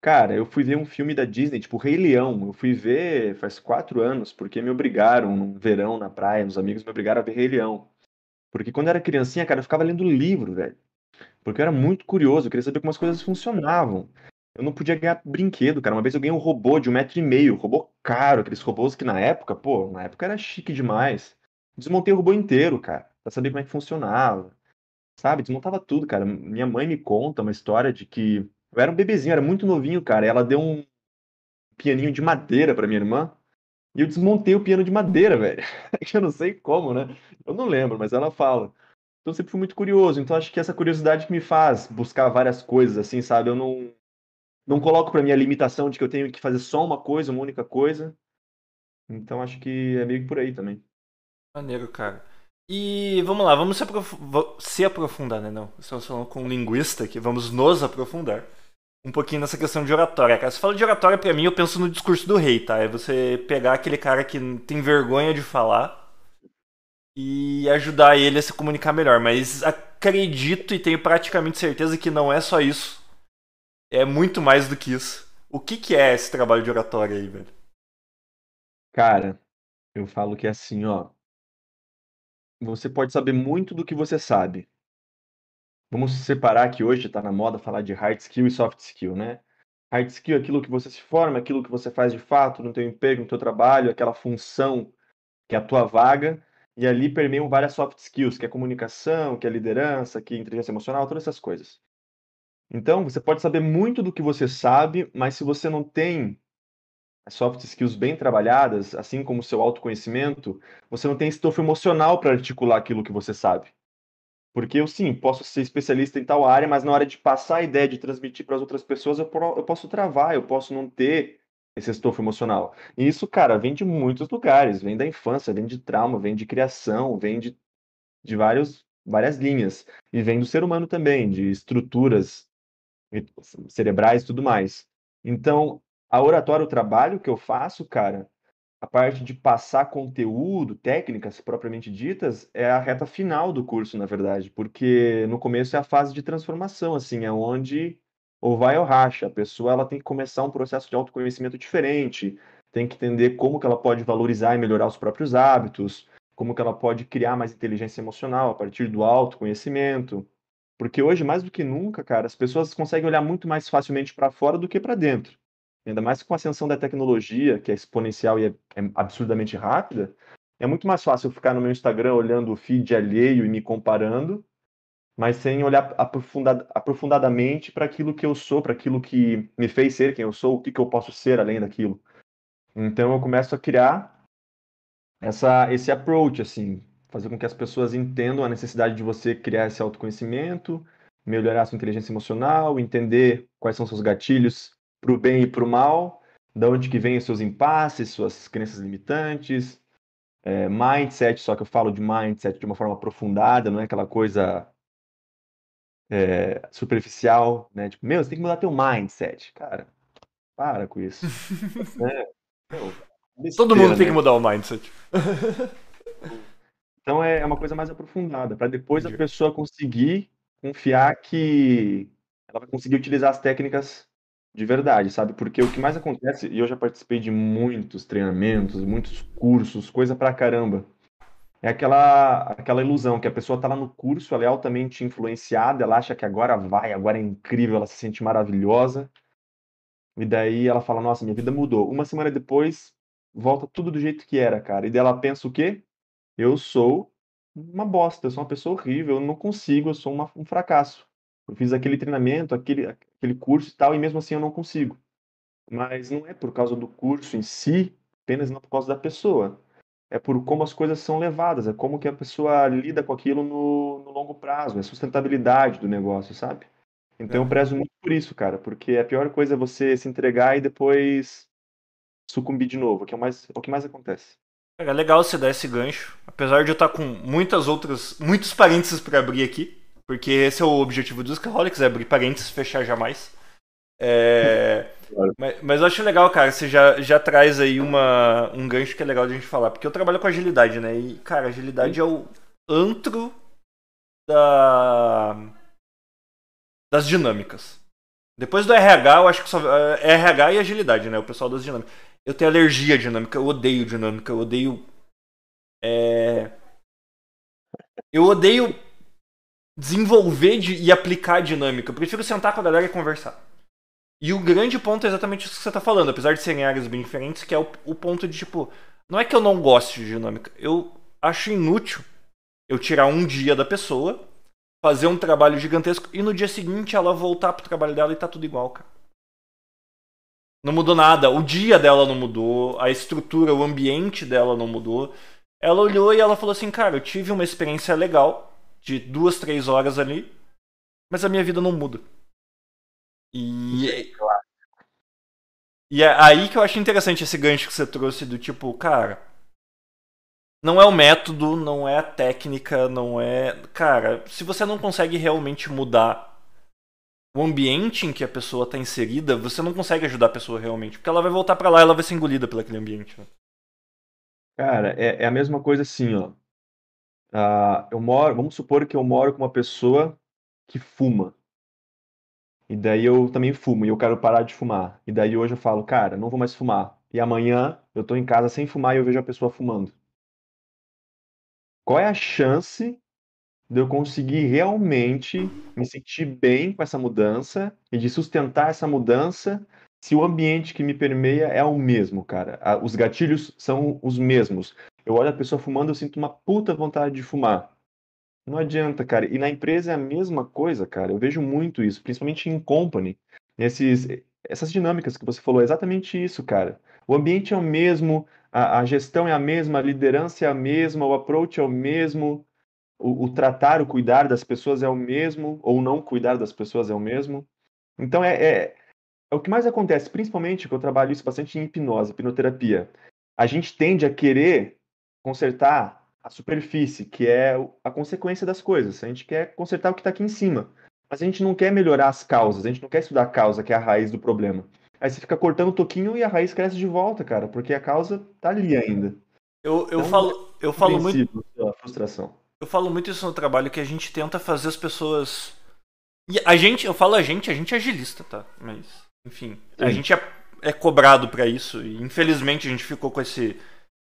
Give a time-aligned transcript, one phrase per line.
[0.02, 2.48] cara, eu fui ver um filme da Disney, tipo Rei Leão.
[2.48, 6.84] Eu fui ver faz quatro anos, porque me obrigaram, num verão na praia, os amigos
[6.84, 7.88] me obrigaram a ver Rei Leão.
[8.52, 10.78] Porque quando eu era criancinha, cara, eu ficava lendo livro, velho.
[11.44, 14.10] Porque eu era muito curioso, eu queria saber como as coisas funcionavam.
[14.56, 15.96] Eu não podia ganhar brinquedo, cara.
[15.96, 18.96] Uma vez eu ganhei um robô de um metro e meio, robô caro, aqueles robôs
[18.96, 21.36] que na época, pô, na época era chique demais.
[21.75, 24.56] Desmontei o robô inteiro, cara, pra saber como é que funcionava.
[25.19, 26.25] Sabe, desmontava tudo, cara.
[26.25, 30.01] Minha mãe me conta uma história de que eu era um bebezinho, era muito novinho,
[30.01, 30.25] cara.
[30.25, 30.86] Ela deu um
[31.77, 33.31] pianinho de madeira pra minha irmã.
[33.95, 35.63] E eu desmontei o piano de madeira, velho.
[36.13, 37.15] eu não sei como, né?
[37.45, 38.74] Eu não lembro, mas ela fala.
[39.21, 40.19] Então eu sempre fui muito curioso.
[40.19, 43.50] Então acho que essa curiosidade que me faz buscar várias coisas, assim, sabe?
[43.50, 43.94] Eu não,
[44.65, 47.31] não coloco pra mim a limitação de que eu tenho que fazer só uma coisa,
[47.31, 48.18] uma única coisa.
[49.10, 50.84] Então acho que é meio que por aí também.
[51.55, 52.25] Maneiro, cara.
[52.70, 54.13] E vamos lá, vamos se, aprof
[54.60, 55.51] se aprofundar, né?
[55.51, 58.46] Não, estamos falando com um linguista aqui, vamos nos aprofundar
[59.05, 60.50] um pouquinho nessa questão de oratória, cara.
[60.50, 62.77] Você fala de oratória pra mim, eu penso no discurso do rei, tá?
[62.77, 66.12] É você pegar aquele cara que tem vergonha de falar
[67.15, 69.20] e ajudar ele a se comunicar melhor.
[69.20, 73.03] Mas acredito e tenho praticamente certeza que não é só isso.
[73.91, 75.27] É muito mais do que isso.
[75.50, 77.53] O que, que é esse trabalho de oratória aí, velho?
[78.93, 79.39] Cara,
[79.93, 81.10] eu falo que é assim, ó.
[82.63, 84.70] Você pode saber muito do que você sabe.
[85.91, 89.41] Vamos separar que hoje está na moda falar de hard skill e soft skill, né?
[89.91, 92.74] Hard skill é aquilo que você se forma, aquilo que você faz de fato no
[92.74, 94.91] teu emprego, no teu trabalho, aquela função
[95.48, 96.43] que é a tua vaga,
[96.75, 100.72] e ali permeiam várias soft skills, que é comunicação, que é liderança, que é inteligência
[100.72, 101.79] emocional, todas essas coisas.
[102.72, 106.39] Então, você pode saber muito do que você sabe, mas se você não tem
[107.30, 112.77] soft skills bem trabalhadas, assim como seu autoconhecimento, você não tem estofo emocional para articular
[112.77, 113.68] aquilo que você sabe.
[114.53, 117.63] Porque eu sim, posso ser especialista em tal área, mas na hora de passar a
[117.63, 121.39] ideia de transmitir para as outras pessoas, eu, eu posso travar, eu posso não ter
[121.75, 122.75] esse estofo emocional.
[122.96, 126.46] E isso, cara, vem de muitos lugares, vem da infância, vem de trauma, vem de
[126.46, 127.58] criação, vem de,
[128.24, 129.88] de vários, várias linhas.
[130.12, 132.48] E vem do ser humano também, de estruturas
[133.70, 134.88] cerebrais e tudo mais.
[135.24, 135.82] Então,
[136.13, 138.29] a oratória, o trabalho que eu faço, cara,
[138.79, 144.05] a parte de passar conteúdo, técnicas propriamente ditas, é a reta final do curso, na
[144.05, 147.98] verdade, porque no começo é a fase de transformação, assim, é onde
[148.39, 149.25] ou vai ou racha.
[149.25, 152.38] A pessoa ela tem que começar um processo de autoconhecimento diferente,
[152.72, 156.62] tem que entender como que ela pode valorizar e melhorar os próprios hábitos, como que
[156.62, 160.27] ela pode criar mais inteligência emocional a partir do autoconhecimento.
[160.77, 164.29] Porque hoje, mais do que nunca, cara, as pessoas conseguem olhar muito mais facilmente para
[164.29, 165.41] fora do que para dentro.
[165.86, 170.16] Ainda mais com a ascensão da tecnologia, que é exponencial e é, é absurdamente rápida,
[170.60, 173.62] é muito mais fácil eu ficar no meu Instagram olhando o feed alheio e me
[173.62, 174.46] comparando,
[175.18, 179.96] mas sem olhar aprofundad, aprofundadamente para aquilo que eu sou, para aquilo que me fez
[179.96, 182.02] ser quem eu sou, o que, que eu posso ser além daquilo.
[182.75, 184.25] Então eu começo a criar
[185.20, 189.68] essa, esse approach, assim, fazer com que as pessoas entendam a necessidade de você criar
[189.68, 190.86] esse autoconhecimento,
[191.25, 194.72] melhorar sua inteligência emocional, entender quais são seus gatilhos
[195.03, 196.24] para o bem e para o mal,
[196.55, 199.81] da onde que vêm os seus impasses, suas crenças limitantes,
[200.43, 204.07] é, mindset, só que eu falo de mindset de uma forma aprofundada, não é aquela
[204.07, 204.65] coisa
[206.10, 207.89] é, superficial, né?
[207.89, 209.51] Tipo, meu, você tem que mudar teu mindset.
[209.53, 209.88] Cara,
[210.55, 211.25] para com isso.
[212.01, 212.29] é,
[212.72, 212.93] meu,
[213.38, 213.98] besteira, Todo mundo né?
[213.98, 214.91] tem que mudar o mindset.
[217.03, 219.15] Então é, é uma coisa mais aprofundada, para depois Entendi.
[219.15, 220.31] a pessoa conseguir
[220.62, 222.10] confiar que
[222.48, 224.07] ela vai conseguir utilizar as técnicas
[224.53, 225.33] de verdade, sabe?
[225.33, 230.15] Porque o que mais acontece, e eu já participei de muitos treinamentos, muitos cursos, coisa
[230.15, 230.86] pra caramba.
[231.62, 235.83] É aquela, aquela ilusão que a pessoa tá lá no curso, ela é altamente influenciada,
[235.83, 239.10] ela acha que agora vai, agora é incrível, ela se sente maravilhosa.
[240.17, 241.89] E daí ela fala: Nossa, minha vida mudou.
[241.89, 242.93] Uma semana depois,
[243.33, 244.86] volta tudo do jeito que era, cara.
[244.86, 245.83] E daí ela pensa o quê?
[246.38, 247.12] Eu sou
[247.55, 251.07] uma bosta, eu sou uma pessoa horrível, eu não consigo, eu sou uma, um fracasso.
[251.48, 254.98] Eu fiz aquele treinamento, aquele, aquele curso e tal, e mesmo assim eu não consigo.
[255.70, 259.60] Mas não é por causa do curso em si, apenas não por causa da pessoa.
[260.10, 263.44] É por como as coisas são levadas, é como que a pessoa lida com aquilo
[263.44, 266.68] no, no longo prazo, é a sustentabilidade do negócio, sabe?
[267.20, 267.44] Então é.
[267.44, 270.62] eu prezo muito por isso, cara, porque a pior coisa é você se entregar e
[270.62, 271.48] depois
[272.30, 274.38] sucumbir de novo, que é o, mais, é o que mais acontece.
[274.80, 276.18] É legal você dar esse gancho.
[276.26, 280.65] Apesar de eu estar com muitas outras, muitos parênteses para abrir aqui, porque esse é
[280.65, 283.33] o objetivo dos Caholics, é abrir parênteses fechar jamais.
[284.00, 284.91] É...
[285.38, 289.03] mas, mas, eu acho legal, cara, você já, já traz aí uma, um gancho que
[289.03, 290.95] é legal de a gente falar, porque eu trabalho com agilidade, né?
[290.95, 292.27] E, cara, agilidade é o
[292.69, 293.33] antro
[294.27, 295.36] da...
[296.91, 297.79] das dinâmicas.
[298.38, 299.60] Depois do RH, eu acho que só.
[299.98, 301.17] É, RH e agilidade, né?
[301.19, 301.93] O pessoal das dinâmicas.
[302.25, 304.86] Eu tenho alergia à dinâmica, eu odeio dinâmica, eu odeio.
[305.83, 306.51] É...
[308.12, 308.74] Eu odeio
[309.77, 311.92] desenvolver de, e aplicar dinâmica.
[311.92, 313.44] Eu prefiro sentar com a galera e conversar.
[314.22, 316.88] E o grande ponto é exatamente isso que você está falando, apesar de serem áreas
[316.88, 318.72] bem diferentes, que é o, o ponto de tipo.
[319.10, 322.01] Não é que eu não goste de dinâmica, eu acho inútil
[322.70, 324.27] eu tirar um dia da pessoa,
[324.84, 328.27] fazer um trabalho gigantesco e no dia seguinte ela voltar pro trabalho dela e tá
[328.27, 328.88] tudo igual, cara.
[330.63, 331.30] Não mudou nada.
[331.30, 335.13] O dia dela não mudou, a estrutura, o ambiente dela não mudou.
[335.62, 338.52] Ela olhou e ela falou assim: Cara, eu tive uma experiência legal
[338.84, 340.32] de duas, três horas ali,
[341.12, 342.00] mas a minha vida não muda.
[343.34, 344.13] E.
[345.92, 349.22] E é aí que eu acho interessante esse gancho que você trouxe do tipo, cara.
[350.63, 353.62] Não é o método, não é a técnica, não é.
[353.74, 356.42] Cara, se você não consegue realmente mudar
[357.36, 360.98] o ambiente em que a pessoa está inserida, você não consegue ajudar a pessoa realmente.
[360.98, 363.20] Porque ela vai voltar para lá e ela vai ser engolida pelo aquele ambiente.
[363.20, 363.28] Né?
[364.58, 366.32] Cara, é, é, a mesma coisa assim, ó.
[367.34, 370.16] Uh, eu moro, vamos supor que eu moro com uma pessoa
[370.68, 371.34] que fuma.
[372.70, 375.02] E daí eu também fumo e eu quero parar de fumar.
[375.06, 377.00] E daí hoje eu falo, cara, não vou mais fumar.
[377.12, 379.92] E amanhã eu tô em casa sem fumar e eu vejo a pessoa fumando.
[381.84, 382.98] Qual é a chance
[383.70, 385.40] de eu conseguir realmente
[385.75, 389.66] me sentir bem com essa mudança e de sustentar essa mudança
[390.04, 392.60] se o ambiente que me permeia é o mesmo, cara.
[392.84, 394.75] Os gatilhos são os mesmos.
[395.05, 397.74] Eu olho a pessoa fumando, eu sinto uma puta vontade de fumar.
[398.45, 399.25] Não adianta, cara.
[399.25, 401.12] E na empresa é a mesma coisa, cara.
[401.12, 403.17] Eu vejo muito isso, principalmente em company.
[403.57, 406.79] Essas dinâmicas que você falou, é exatamente isso, cara.
[407.07, 410.53] O ambiente é o mesmo, a, a gestão é a mesma, a liderança é a
[410.53, 412.45] mesma, o approach é o mesmo,
[413.00, 416.89] o, o, tratar, o cuidar das pessoas é o mesmo, ou não cuidar das pessoas
[416.89, 417.48] é o mesmo.
[418.00, 418.75] Então é, é,
[419.31, 422.89] é o que mais acontece, principalmente que eu trabalho isso bastante em hipnose, hipnoterapia.
[423.38, 424.77] A gente tende a querer
[425.24, 429.03] consertar a superfície, que é a consequência das coisas.
[429.03, 430.70] A gente quer consertar o que está aqui em cima.
[431.10, 433.63] Mas a gente não quer melhorar as causas, a gente não quer estudar a causa,
[433.63, 434.65] que é a raiz do problema.
[435.00, 437.80] Aí você fica cortando o toquinho e a raiz cresce de volta, cara, porque a
[437.80, 439.13] causa tá ali ainda.
[439.63, 441.46] Eu, eu então, falo, eu falo muito.
[441.60, 442.34] A frustração.
[442.60, 445.53] Eu falo muito isso no trabalho que a gente tenta fazer as pessoas.
[446.30, 448.46] E a gente, eu falo a gente, a gente é agilista, tá?
[448.60, 448.86] Mas,
[449.27, 449.86] enfim, Sim.
[449.86, 450.22] a gente é,
[450.62, 453.60] é cobrado para isso e infelizmente a gente ficou com esse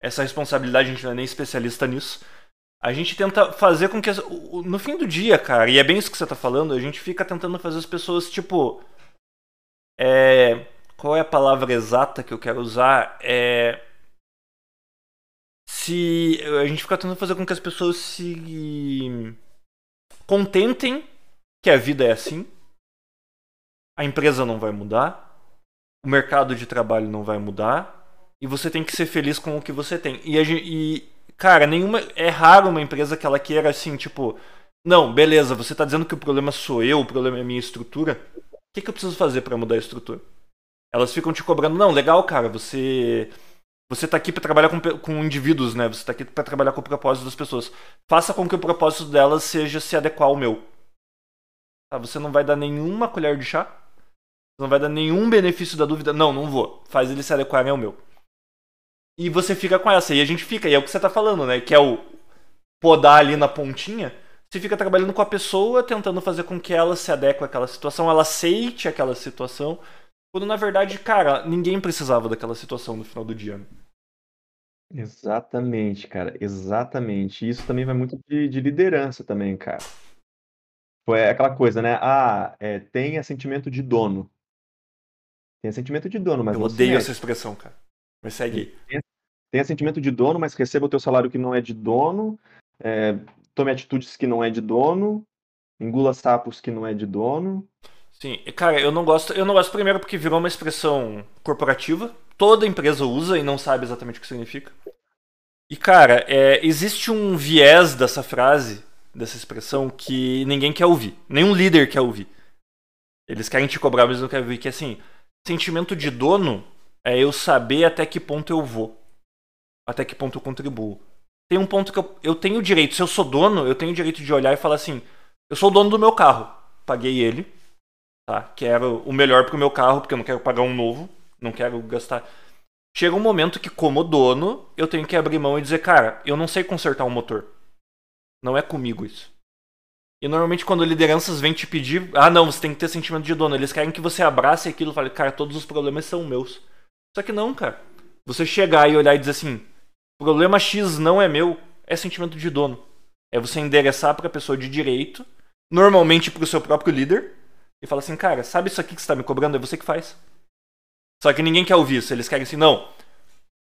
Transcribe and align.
essa 0.00 0.22
responsabilidade, 0.22 0.88
a 0.88 0.92
gente 0.92 1.04
não 1.04 1.12
é 1.12 1.14
nem 1.14 1.24
especialista 1.24 1.86
nisso. 1.86 2.24
A 2.80 2.92
gente 2.92 3.16
tenta 3.16 3.52
fazer 3.52 3.88
com 3.88 4.00
que. 4.00 4.10
No 4.64 4.78
fim 4.78 4.96
do 4.96 5.06
dia, 5.06 5.38
cara, 5.38 5.68
e 5.68 5.78
é 5.78 5.84
bem 5.84 5.98
isso 5.98 6.10
que 6.10 6.16
você 6.16 6.26
tá 6.26 6.36
falando, 6.36 6.72
a 6.72 6.80
gente 6.80 7.00
fica 7.00 7.24
tentando 7.24 7.58
fazer 7.58 7.78
as 7.78 7.86
pessoas, 7.86 8.30
tipo. 8.30 8.82
É. 9.98 10.66
Qual 10.96 11.16
é 11.16 11.20
a 11.20 11.24
palavra 11.24 11.72
exata 11.72 12.22
que 12.22 12.32
eu 12.32 12.38
quero 12.38 12.60
usar? 12.60 13.18
É. 13.20 13.84
Se. 15.68 16.40
A 16.60 16.66
gente 16.66 16.82
fica 16.82 16.96
tentando 16.96 17.18
fazer 17.18 17.34
com 17.34 17.44
que 17.44 17.52
as 17.52 17.60
pessoas 17.60 17.96
se. 17.96 19.36
contentem 20.26 21.04
que 21.64 21.70
a 21.70 21.76
vida 21.76 22.04
é 22.04 22.12
assim. 22.12 22.46
A 23.96 24.04
empresa 24.04 24.46
não 24.46 24.60
vai 24.60 24.70
mudar. 24.70 25.36
O 26.06 26.08
mercado 26.08 26.54
de 26.54 26.64
trabalho 26.64 27.08
não 27.08 27.24
vai 27.24 27.38
mudar. 27.38 27.97
E 28.40 28.46
você 28.46 28.70
tem 28.70 28.84
que 28.84 28.94
ser 28.94 29.06
feliz 29.06 29.38
com 29.38 29.56
o 29.56 29.62
que 29.62 29.72
você 29.72 29.98
tem. 29.98 30.20
E, 30.24 30.38
a, 30.38 30.42
e 30.42 31.08
cara, 31.36 31.66
nenhuma. 31.66 32.00
É 32.14 32.28
raro 32.28 32.68
uma 32.68 32.80
empresa 32.80 33.16
que 33.16 33.26
ela 33.26 33.38
queira 33.38 33.70
assim, 33.70 33.96
tipo. 33.96 34.38
Não, 34.84 35.12
beleza, 35.12 35.54
você 35.54 35.74
tá 35.74 35.84
dizendo 35.84 36.06
que 36.06 36.14
o 36.14 36.18
problema 36.18 36.52
sou 36.52 36.82
eu, 36.82 37.00
o 37.00 37.04
problema 37.04 37.38
é 37.38 37.40
a 37.40 37.44
minha 37.44 37.58
estrutura. 37.58 38.20
O 38.36 38.58
que, 38.74 38.80
que 38.80 38.88
eu 38.88 38.92
preciso 38.92 39.16
fazer 39.16 39.42
para 39.42 39.56
mudar 39.56 39.74
a 39.74 39.78
estrutura? 39.78 40.20
Elas 40.92 41.12
ficam 41.12 41.32
te 41.32 41.44
cobrando, 41.44 41.76
não, 41.76 41.90
legal, 41.90 42.22
cara, 42.24 42.48
você. 42.48 43.30
Você 43.90 44.06
tá 44.06 44.16
aqui 44.16 44.30
para 44.30 44.42
trabalhar 44.42 44.68
com, 44.68 44.80
com 44.98 45.24
indivíduos, 45.24 45.74
né? 45.74 45.88
Você 45.88 46.04
tá 46.04 46.12
aqui 46.12 46.24
para 46.24 46.44
trabalhar 46.44 46.72
com 46.72 46.80
o 46.80 46.84
propósito 46.84 47.24
das 47.24 47.34
pessoas. 47.34 47.72
Faça 48.08 48.34
com 48.34 48.48
que 48.48 48.54
o 48.54 48.58
propósito 48.58 49.06
delas 49.06 49.44
seja 49.44 49.80
se 49.80 49.96
adequar 49.96 50.28
ao 50.28 50.36
meu. 50.36 50.62
Tá, 51.90 51.98
você 51.98 52.18
não 52.18 52.30
vai 52.30 52.44
dar 52.44 52.56
nenhuma 52.56 53.08
colher 53.08 53.36
de 53.38 53.44
chá? 53.44 53.64
Você 53.64 54.62
não 54.62 54.68
vai 54.68 54.78
dar 54.78 54.90
nenhum 54.90 55.28
benefício 55.30 55.76
da 55.76 55.86
dúvida? 55.86 56.12
Não, 56.12 56.32
não 56.32 56.50
vou. 56.50 56.82
Faz 56.88 57.10
eles 57.10 57.24
se 57.24 57.32
adequarem 57.32 57.70
ao 57.70 57.78
meu. 57.78 57.96
E 59.18 59.28
você 59.28 59.54
fica 59.56 59.78
com 59.80 59.90
essa. 59.90 60.14
E 60.14 60.20
a 60.20 60.24
gente 60.24 60.44
fica, 60.44 60.68
e 60.68 60.74
é 60.74 60.78
o 60.78 60.82
que 60.82 60.90
você 60.90 61.00
tá 61.00 61.10
falando, 61.10 61.44
né? 61.44 61.60
Que 61.60 61.74
é 61.74 61.78
o 61.78 61.98
podar 62.80 63.18
ali 63.18 63.36
na 63.36 63.48
pontinha. 63.48 64.14
Você 64.48 64.60
fica 64.60 64.76
trabalhando 64.76 65.12
com 65.12 65.20
a 65.20 65.26
pessoa, 65.26 65.82
tentando 65.82 66.20
fazer 66.20 66.44
com 66.44 66.58
que 66.58 66.72
ela 66.72 66.94
se 66.96 67.10
adeque 67.10 67.42
àquela 67.42 67.66
situação, 67.66 68.08
ela 68.08 68.22
aceite 68.22 68.88
aquela 68.88 69.14
situação. 69.14 69.78
Quando 70.32 70.46
na 70.46 70.56
verdade, 70.56 70.98
cara, 70.98 71.44
ninguém 71.46 71.80
precisava 71.80 72.28
daquela 72.28 72.54
situação 72.54 72.96
no 72.96 73.04
final 73.04 73.24
do 73.24 73.34
dia. 73.34 73.58
Né? 73.58 73.66
Exatamente, 74.94 76.06
cara, 76.06 76.34
exatamente. 76.40 77.46
Isso 77.46 77.66
também 77.66 77.84
vai 77.84 77.94
muito 77.94 78.18
de, 78.26 78.48
de 78.48 78.60
liderança 78.60 79.22
também, 79.24 79.56
cara. 79.56 79.82
É 81.10 81.30
aquela 81.30 81.54
coisa, 81.54 81.82
né? 81.82 81.98
Ah, 82.00 82.54
é, 82.60 82.78
tenha 82.78 83.22
sentimento 83.22 83.70
de 83.70 83.82
dono. 83.82 84.30
Tenha 85.62 85.72
sentimento 85.72 86.08
de 86.08 86.18
dono, 86.18 86.44
mas 86.44 86.56
Eu 86.56 86.62
odeio 86.62 86.96
essa 86.96 87.10
expressão, 87.10 87.54
cara. 87.54 87.74
Mas 88.22 88.34
segue 88.34 88.74
aí. 88.88 89.00
Tenha, 89.50 89.64
sentimento 89.64 90.00
de 90.00 90.10
dono, 90.10 90.38
mas 90.38 90.54
receba 90.54 90.86
o 90.86 90.88
teu 90.88 91.00
salário 91.00 91.30
que 91.30 91.38
não 91.38 91.54
é 91.54 91.60
de 91.60 91.72
dono. 91.72 92.38
É, 92.80 93.16
tome 93.54 93.70
atitudes 93.70 94.16
que 94.16 94.26
não 94.26 94.44
é 94.44 94.50
de 94.50 94.60
dono. 94.60 95.24
Engula 95.80 96.12
sapos 96.12 96.60
que 96.60 96.70
não 96.70 96.86
é 96.86 96.92
de 96.92 97.06
dono. 97.06 97.66
Sim, 98.12 98.36
cara, 98.54 98.80
eu 98.80 98.90
não 98.90 99.04
gosto. 99.04 99.32
Eu 99.32 99.44
não 99.44 99.54
gosto 99.54 99.72
primeiro 99.72 100.00
porque 100.00 100.18
virou 100.18 100.38
uma 100.38 100.48
expressão 100.48 101.24
corporativa. 101.42 102.14
Toda 102.36 102.66
empresa 102.66 103.04
usa 103.04 103.38
e 103.38 103.42
não 103.42 103.56
sabe 103.56 103.84
exatamente 103.84 104.18
o 104.18 104.20
que 104.20 104.26
significa. 104.26 104.72
E, 105.70 105.76
cara, 105.76 106.24
é, 106.26 106.64
existe 106.66 107.10
um 107.10 107.36
viés 107.36 107.94
dessa 107.94 108.22
frase, 108.22 108.82
dessa 109.14 109.36
expressão, 109.36 109.90
que 109.90 110.44
ninguém 110.46 110.72
quer 110.72 110.86
ouvir. 110.86 111.14
Nenhum 111.28 111.54
líder 111.54 111.88
quer 111.88 112.00
ouvir. 112.00 112.26
Eles 113.28 113.48
querem 113.48 113.66
te 113.66 113.78
cobrar, 113.78 114.06
mas 114.06 114.20
não 114.20 114.28
querem 114.28 114.44
ouvir. 114.44 114.58
Que 114.58 114.68
é 114.68 114.70
assim, 114.70 114.98
sentimento 115.46 115.94
de 115.94 116.10
dono 116.10 116.64
é 117.04 117.18
eu 117.18 117.30
saber 117.32 117.84
até 117.84 118.04
que 118.06 118.18
ponto 118.18 118.52
eu 118.52 118.62
vou. 118.64 118.98
Até 119.88 120.04
que 120.04 120.14
ponto 120.14 120.36
eu 120.36 120.42
contribuo. 120.42 121.00
Tem 121.50 121.58
um 121.58 121.66
ponto 121.66 121.90
que 121.90 121.98
eu, 121.98 122.18
eu 122.22 122.34
tenho 122.34 122.62
direito, 122.62 122.94
se 122.94 123.00
eu 123.00 123.06
sou 123.06 123.24
dono, 123.24 123.66
eu 123.66 123.74
tenho 123.74 123.90
o 123.90 123.94
direito 123.94 124.22
de 124.22 124.34
olhar 124.34 124.52
e 124.52 124.56
falar 124.58 124.74
assim: 124.74 125.00
eu 125.50 125.56
sou 125.56 125.70
dono 125.70 125.88
do 125.88 125.98
meu 125.98 126.12
carro, 126.12 126.54
paguei 126.84 127.18
ele, 127.18 127.50
tá? 128.28 128.42
Quero 128.54 128.98
o 129.06 129.12
melhor 129.14 129.46
pro 129.46 129.56
meu 129.56 129.70
carro, 129.70 130.02
porque 130.02 130.12
eu 130.12 130.18
não 130.18 130.24
quero 130.24 130.40
pagar 130.40 130.60
um 130.60 130.74
novo, 130.74 131.08
não 131.40 131.50
quero 131.50 131.80
gastar. 131.80 132.28
Chega 132.94 133.16
um 133.16 133.20
momento 133.20 133.58
que, 133.58 133.70
como 133.70 134.04
dono, 134.04 134.68
eu 134.76 134.86
tenho 134.86 135.06
que 135.06 135.16
abrir 135.16 135.38
mão 135.38 135.58
e 135.58 135.62
dizer: 135.62 135.78
cara, 135.78 136.20
eu 136.26 136.36
não 136.36 136.46
sei 136.46 136.62
consertar 136.62 137.04
um 137.04 137.10
motor. 137.10 137.46
Não 138.44 138.58
é 138.58 138.60
comigo 138.60 139.06
isso. 139.06 139.32
E 140.22 140.28
normalmente 140.28 140.66
quando 140.66 140.84
lideranças 140.84 141.40
vêm 141.40 141.54
te 141.54 141.66
pedir, 141.66 142.10
ah 142.14 142.28
não, 142.28 142.44
você 142.44 142.60
tem 142.60 142.74
que 142.74 142.80
ter 142.80 142.88
sentimento 142.88 143.24
de 143.24 143.34
dono, 143.34 143.54
eles 143.54 143.72
querem 143.72 143.90
que 143.90 144.00
você 144.00 144.22
abrace 144.22 144.68
aquilo 144.68 144.90
e 144.90 144.94
fale, 144.94 145.10
cara, 145.10 145.32
todos 145.32 145.56
os 145.56 145.64
problemas 145.64 146.04
são 146.04 146.24
meus. 146.24 146.60
Só 147.16 147.22
que 147.22 147.32
não, 147.32 147.54
cara. 147.54 147.80
Você 148.26 148.44
chegar 148.44 148.90
e 148.90 148.96
olhar 148.96 149.14
e 149.14 149.18
dizer 149.18 149.30
assim: 149.30 149.64
problema 150.24 150.58
X 150.58 150.98
não 150.98 151.20
é 151.20 151.28
meu, 151.28 151.58
é 151.86 151.96
sentimento 151.96 152.36
de 152.36 152.50
dono. 152.50 152.84
É 153.32 153.38
você 153.38 153.60
endereçar 153.60 154.14
para 154.14 154.26
a 154.26 154.30
pessoa 154.30 154.56
de 154.56 154.68
direito, 154.68 155.24
normalmente 155.70 156.30
para 156.30 156.44
o 156.44 156.46
seu 156.46 156.60
próprio 156.60 156.94
líder, 156.94 157.34
e 157.82 157.86
falar 157.86 158.00
assim: 158.00 158.16
cara, 158.16 158.42
sabe 158.42 158.68
isso 158.68 158.80
aqui 158.80 158.94
que 158.94 159.00
você 159.00 159.04
está 159.04 159.14
me 159.14 159.22
cobrando? 159.22 159.56
É 159.56 159.60
você 159.60 159.76
que 159.76 159.84
faz. 159.84 160.16
Só 161.22 161.32
que 161.32 161.42
ninguém 161.42 161.64
quer 161.64 161.76
ouvir 161.76 161.96
isso. 161.96 162.12
Eles 162.12 162.28
querem 162.28 162.42
assim: 162.42 162.56
não. 162.56 162.92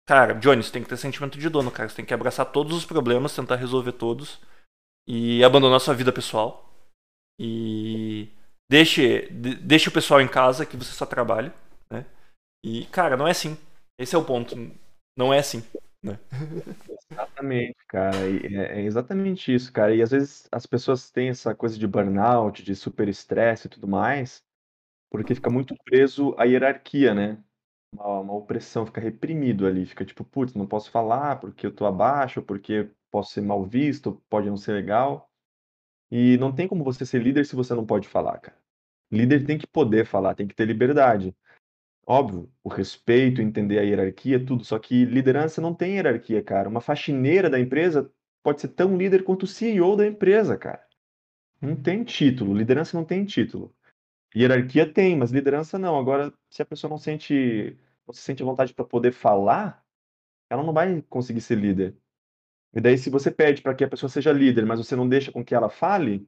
Cara, 0.07 0.33
Johnny, 0.33 0.63
você 0.63 0.71
tem 0.71 0.83
que 0.83 0.89
ter 0.89 0.97
sentimento 0.97 1.37
de 1.37 1.49
dono, 1.49 1.69
cara. 1.71 1.87
Você 1.89 1.97
tem 1.97 2.05
que 2.05 2.13
abraçar 2.13 2.51
todos 2.51 2.75
os 2.75 2.85
problemas, 2.85 3.35
tentar 3.35 3.55
resolver 3.55 3.91
todos 3.91 4.39
e 5.07 5.43
abandonar 5.43 5.79
sua 5.79 5.93
vida 5.93 6.11
pessoal. 6.11 6.67
E 7.39 8.29
deixe, 8.69 9.27
deixe 9.29 9.89
o 9.89 9.91
pessoal 9.91 10.19
em 10.19 10.27
casa 10.27 10.65
que 10.65 10.75
você 10.75 10.91
só 10.91 11.05
trabalha, 11.05 11.53
né? 11.91 12.05
E, 12.65 12.85
cara, 12.87 13.15
não 13.15 13.27
é 13.27 13.31
assim. 13.31 13.57
Esse 13.99 14.15
é 14.15 14.17
o 14.17 14.25
ponto. 14.25 14.55
Não 15.17 15.33
é 15.33 15.39
assim. 15.39 15.63
Né? 16.01 16.19
Exatamente, 17.11 17.77
cara. 17.87 18.29
É, 18.29 18.79
é 18.79 18.81
exatamente 18.81 19.53
isso, 19.53 19.71
cara. 19.73 19.93
E 19.95 20.01
às 20.01 20.11
vezes 20.11 20.47
as 20.51 20.65
pessoas 20.65 21.11
têm 21.11 21.29
essa 21.29 21.55
coisa 21.55 21.77
de 21.77 21.87
burnout, 21.87 22.63
de 22.63 22.75
super 22.75 23.07
estresse 23.07 23.67
e 23.67 23.69
tudo 23.69 23.87
mais, 23.87 24.43
porque 25.09 25.35
fica 25.35 25.49
muito 25.51 25.75
preso 25.85 26.35
à 26.39 26.45
hierarquia, 26.45 27.13
né? 27.15 27.43
Uma, 27.93 28.21
uma 28.21 28.33
opressão, 28.35 28.85
fica 28.85 29.01
reprimido 29.01 29.67
ali, 29.67 29.85
fica 29.85 30.05
tipo, 30.05 30.23
putz, 30.25 30.53
não 30.55 30.67
posso 30.67 30.91
falar 30.91 31.39
porque 31.39 31.67
eu 31.67 31.75
tô 31.75 31.85
abaixo, 31.85 32.41
porque 32.43 32.91
posso 33.11 33.33
ser 33.33 33.41
mal 33.41 33.65
visto, 33.65 34.23
pode 34.29 34.49
não 34.49 34.57
ser 34.57 34.73
legal. 34.73 35.31
E 36.11 36.37
não 36.37 36.53
tem 36.53 36.67
como 36.67 36.83
você 36.83 37.05
ser 37.05 37.21
líder 37.21 37.45
se 37.45 37.55
você 37.55 37.73
não 37.75 37.85
pode 37.85 38.07
falar, 38.07 38.39
cara. 38.39 38.57
Líder 39.11 39.45
tem 39.45 39.57
que 39.57 39.67
poder 39.67 40.05
falar, 40.05 40.35
tem 40.35 40.47
que 40.47 40.55
ter 40.55 40.65
liberdade. 40.65 41.35
Óbvio, 42.09 42.51
o 42.63 42.69
respeito, 42.69 43.39
entender 43.39 43.77
a 43.77 43.83
hierarquia, 43.83 44.43
tudo. 44.43 44.63
Só 44.65 44.79
que 44.79 45.05
liderança 45.05 45.61
não 45.61 45.75
tem 45.75 45.93
hierarquia, 45.93 46.41
cara. 46.43 46.67
Uma 46.67 46.81
faxineira 46.81 47.51
da 47.51 47.59
empresa 47.59 48.11
pode 48.41 48.61
ser 48.61 48.69
tão 48.69 48.97
líder 48.97 49.23
quanto 49.23 49.43
o 49.43 49.47
CEO 49.47 49.95
da 49.95 50.07
empresa, 50.07 50.57
cara. 50.57 50.83
Não 51.61 51.75
tem 51.75 52.03
título. 52.03 52.55
Liderança 52.55 52.97
não 52.97 53.05
tem 53.05 53.23
título. 53.25 53.75
Hierarquia 54.35 54.91
tem, 54.91 55.15
mas 55.15 55.29
liderança 55.29 55.77
não. 55.77 55.99
Agora, 55.99 56.33
se 56.49 56.63
a 56.63 56.65
pessoa 56.65 56.89
não 56.89 56.97
sente, 56.97 57.77
não 58.07 58.13
se 58.13 58.21
sente 58.21 58.41
vontade 58.41 58.73
para 58.73 58.85
poder 58.85 59.11
falar, 59.11 59.85
ela 60.49 60.63
não 60.63 60.73
vai 60.73 61.03
conseguir 61.09 61.41
ser 61.41 61.59
líder. 61.59 61.95
E 62.73 62.81
daí, 62.81 62.97
se 62.97 63.11
você 63.11 63.29
pede 63.29 63.61
para 63.61 63.75
que 63.75 63.83
a 63.83 63.87
pessoa 63.87 64.09
seja 64.09 64.31
líder, 64.31 64.65
mas 64.65 64.79
você 64.79 64.95
não 64.95 65.07
deixa 65.07 65.31
com 65.31 65.45
que 65.45 65.53
ela 65.53 65.69
fale, 65.69 66.27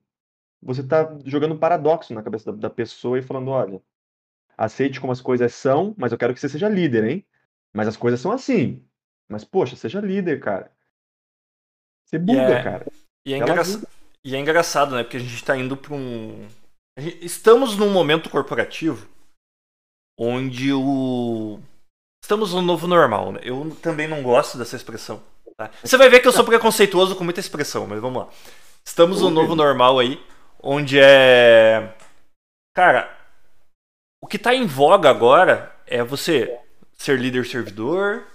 você 0.62 0.82
está 0.82 1.18
jogando 1.26 1.56
um 1.56 1.60
paradoxo 1.60 2.14
na 2.14 2.22
cabeça 2.24 2.52
da, 2.52 2.58
da 2.60 2.70
pessoa 2.70 3.18
e 3.18 3.24
falando: 3.24 3.50
olha, 3.50 3.82
aceite 4.66 5.02
como 5.02 5.12
as 5.12 5.22
coisas 5.22 5.54
são, 5.54 5.96
mas 5.98 6.12
eu 6.12 6.18
quero 6.18 6.34
que 6.34 6.40
você 6.40 6.48
seja 6.48 6.70
líder, 6.70 7.04
hein? 7.04 7.26
Mas 7.74 7.88
as 7.88 7.98
coisas 7.98 8.20
são 8.20 8.32
assim. 8.32 8.86
Mas, 9.30 9.44
poxa, 9.44 9.76
seja 9.76 10.00
líder, 10.00 10.40
cara. 10.40 10.72
Você 12.06 12.20
buga, 12.20 12.42
é, 12.42 12.64
cara. 12.64 12.88
E 13.26 13.34
é, 13.34 13.38
engra... 13.38 13.62
e 14.24 14.36
é, 14.36 14.40
engraçado, 14.40 14.96
né? 14.96 15.04
Porque 15.04 15.18
a 15.18 15.20
gente 15.20 15.44
tá 15.44 15.58
indo 15.58 15.76
pra 15.76 15.96
um. 15.96 16.48
Estamos 16.98 17.78
num 17.78 17.92
momento 17.92 18.30
corporativo 18.30 19.08
onde 20.20 20.72
o. 20.74 21.60
Estamos 22.24 22.54
no 22.54 22.62
novo 22.62 22.86
normal, 22.86 23.32
né? 23.32 23.40
Eu 23.44 23.76
também 23.82 24.08
não 24.08 24.22
gosto 24.22 24.58
dessa 24.58 24.76
expressão. 24.76 25.24
Tá? 25.58 25.72
Você 25.84 25.98
vai 25.98 26.10
ver 26.10 26.20
que 26.20 26.28
eu 26.28 26.32
sou 26.32 26.46
preconceituoso 26.46 27.16
com 27.16 27.24
muita 27.24 27.40
expressão, 27.40 27.88
mas 27.88 28.00
vamos 28.00 28.24
lá. 28.24 28.30
Estamos 28.86 29.22
no 29.22 29.30
novo 29.30 29.56
normal 29.56 29.98
aí, 29.98 30.22
onde 30.62 31.00
é. 31.00 31.96
Cara, 32.76 33.21
o 34.22 34.28
que 34.28 34.38
está 34.38 34.54
em 34.54 34.66
voga 34.66 35.10
agora 35.10 35.76
é 35.86 36.04
você 36.04 36.58
ser 36.94 37.20
líder 37.20 37.46
servidor, 37.46 38.26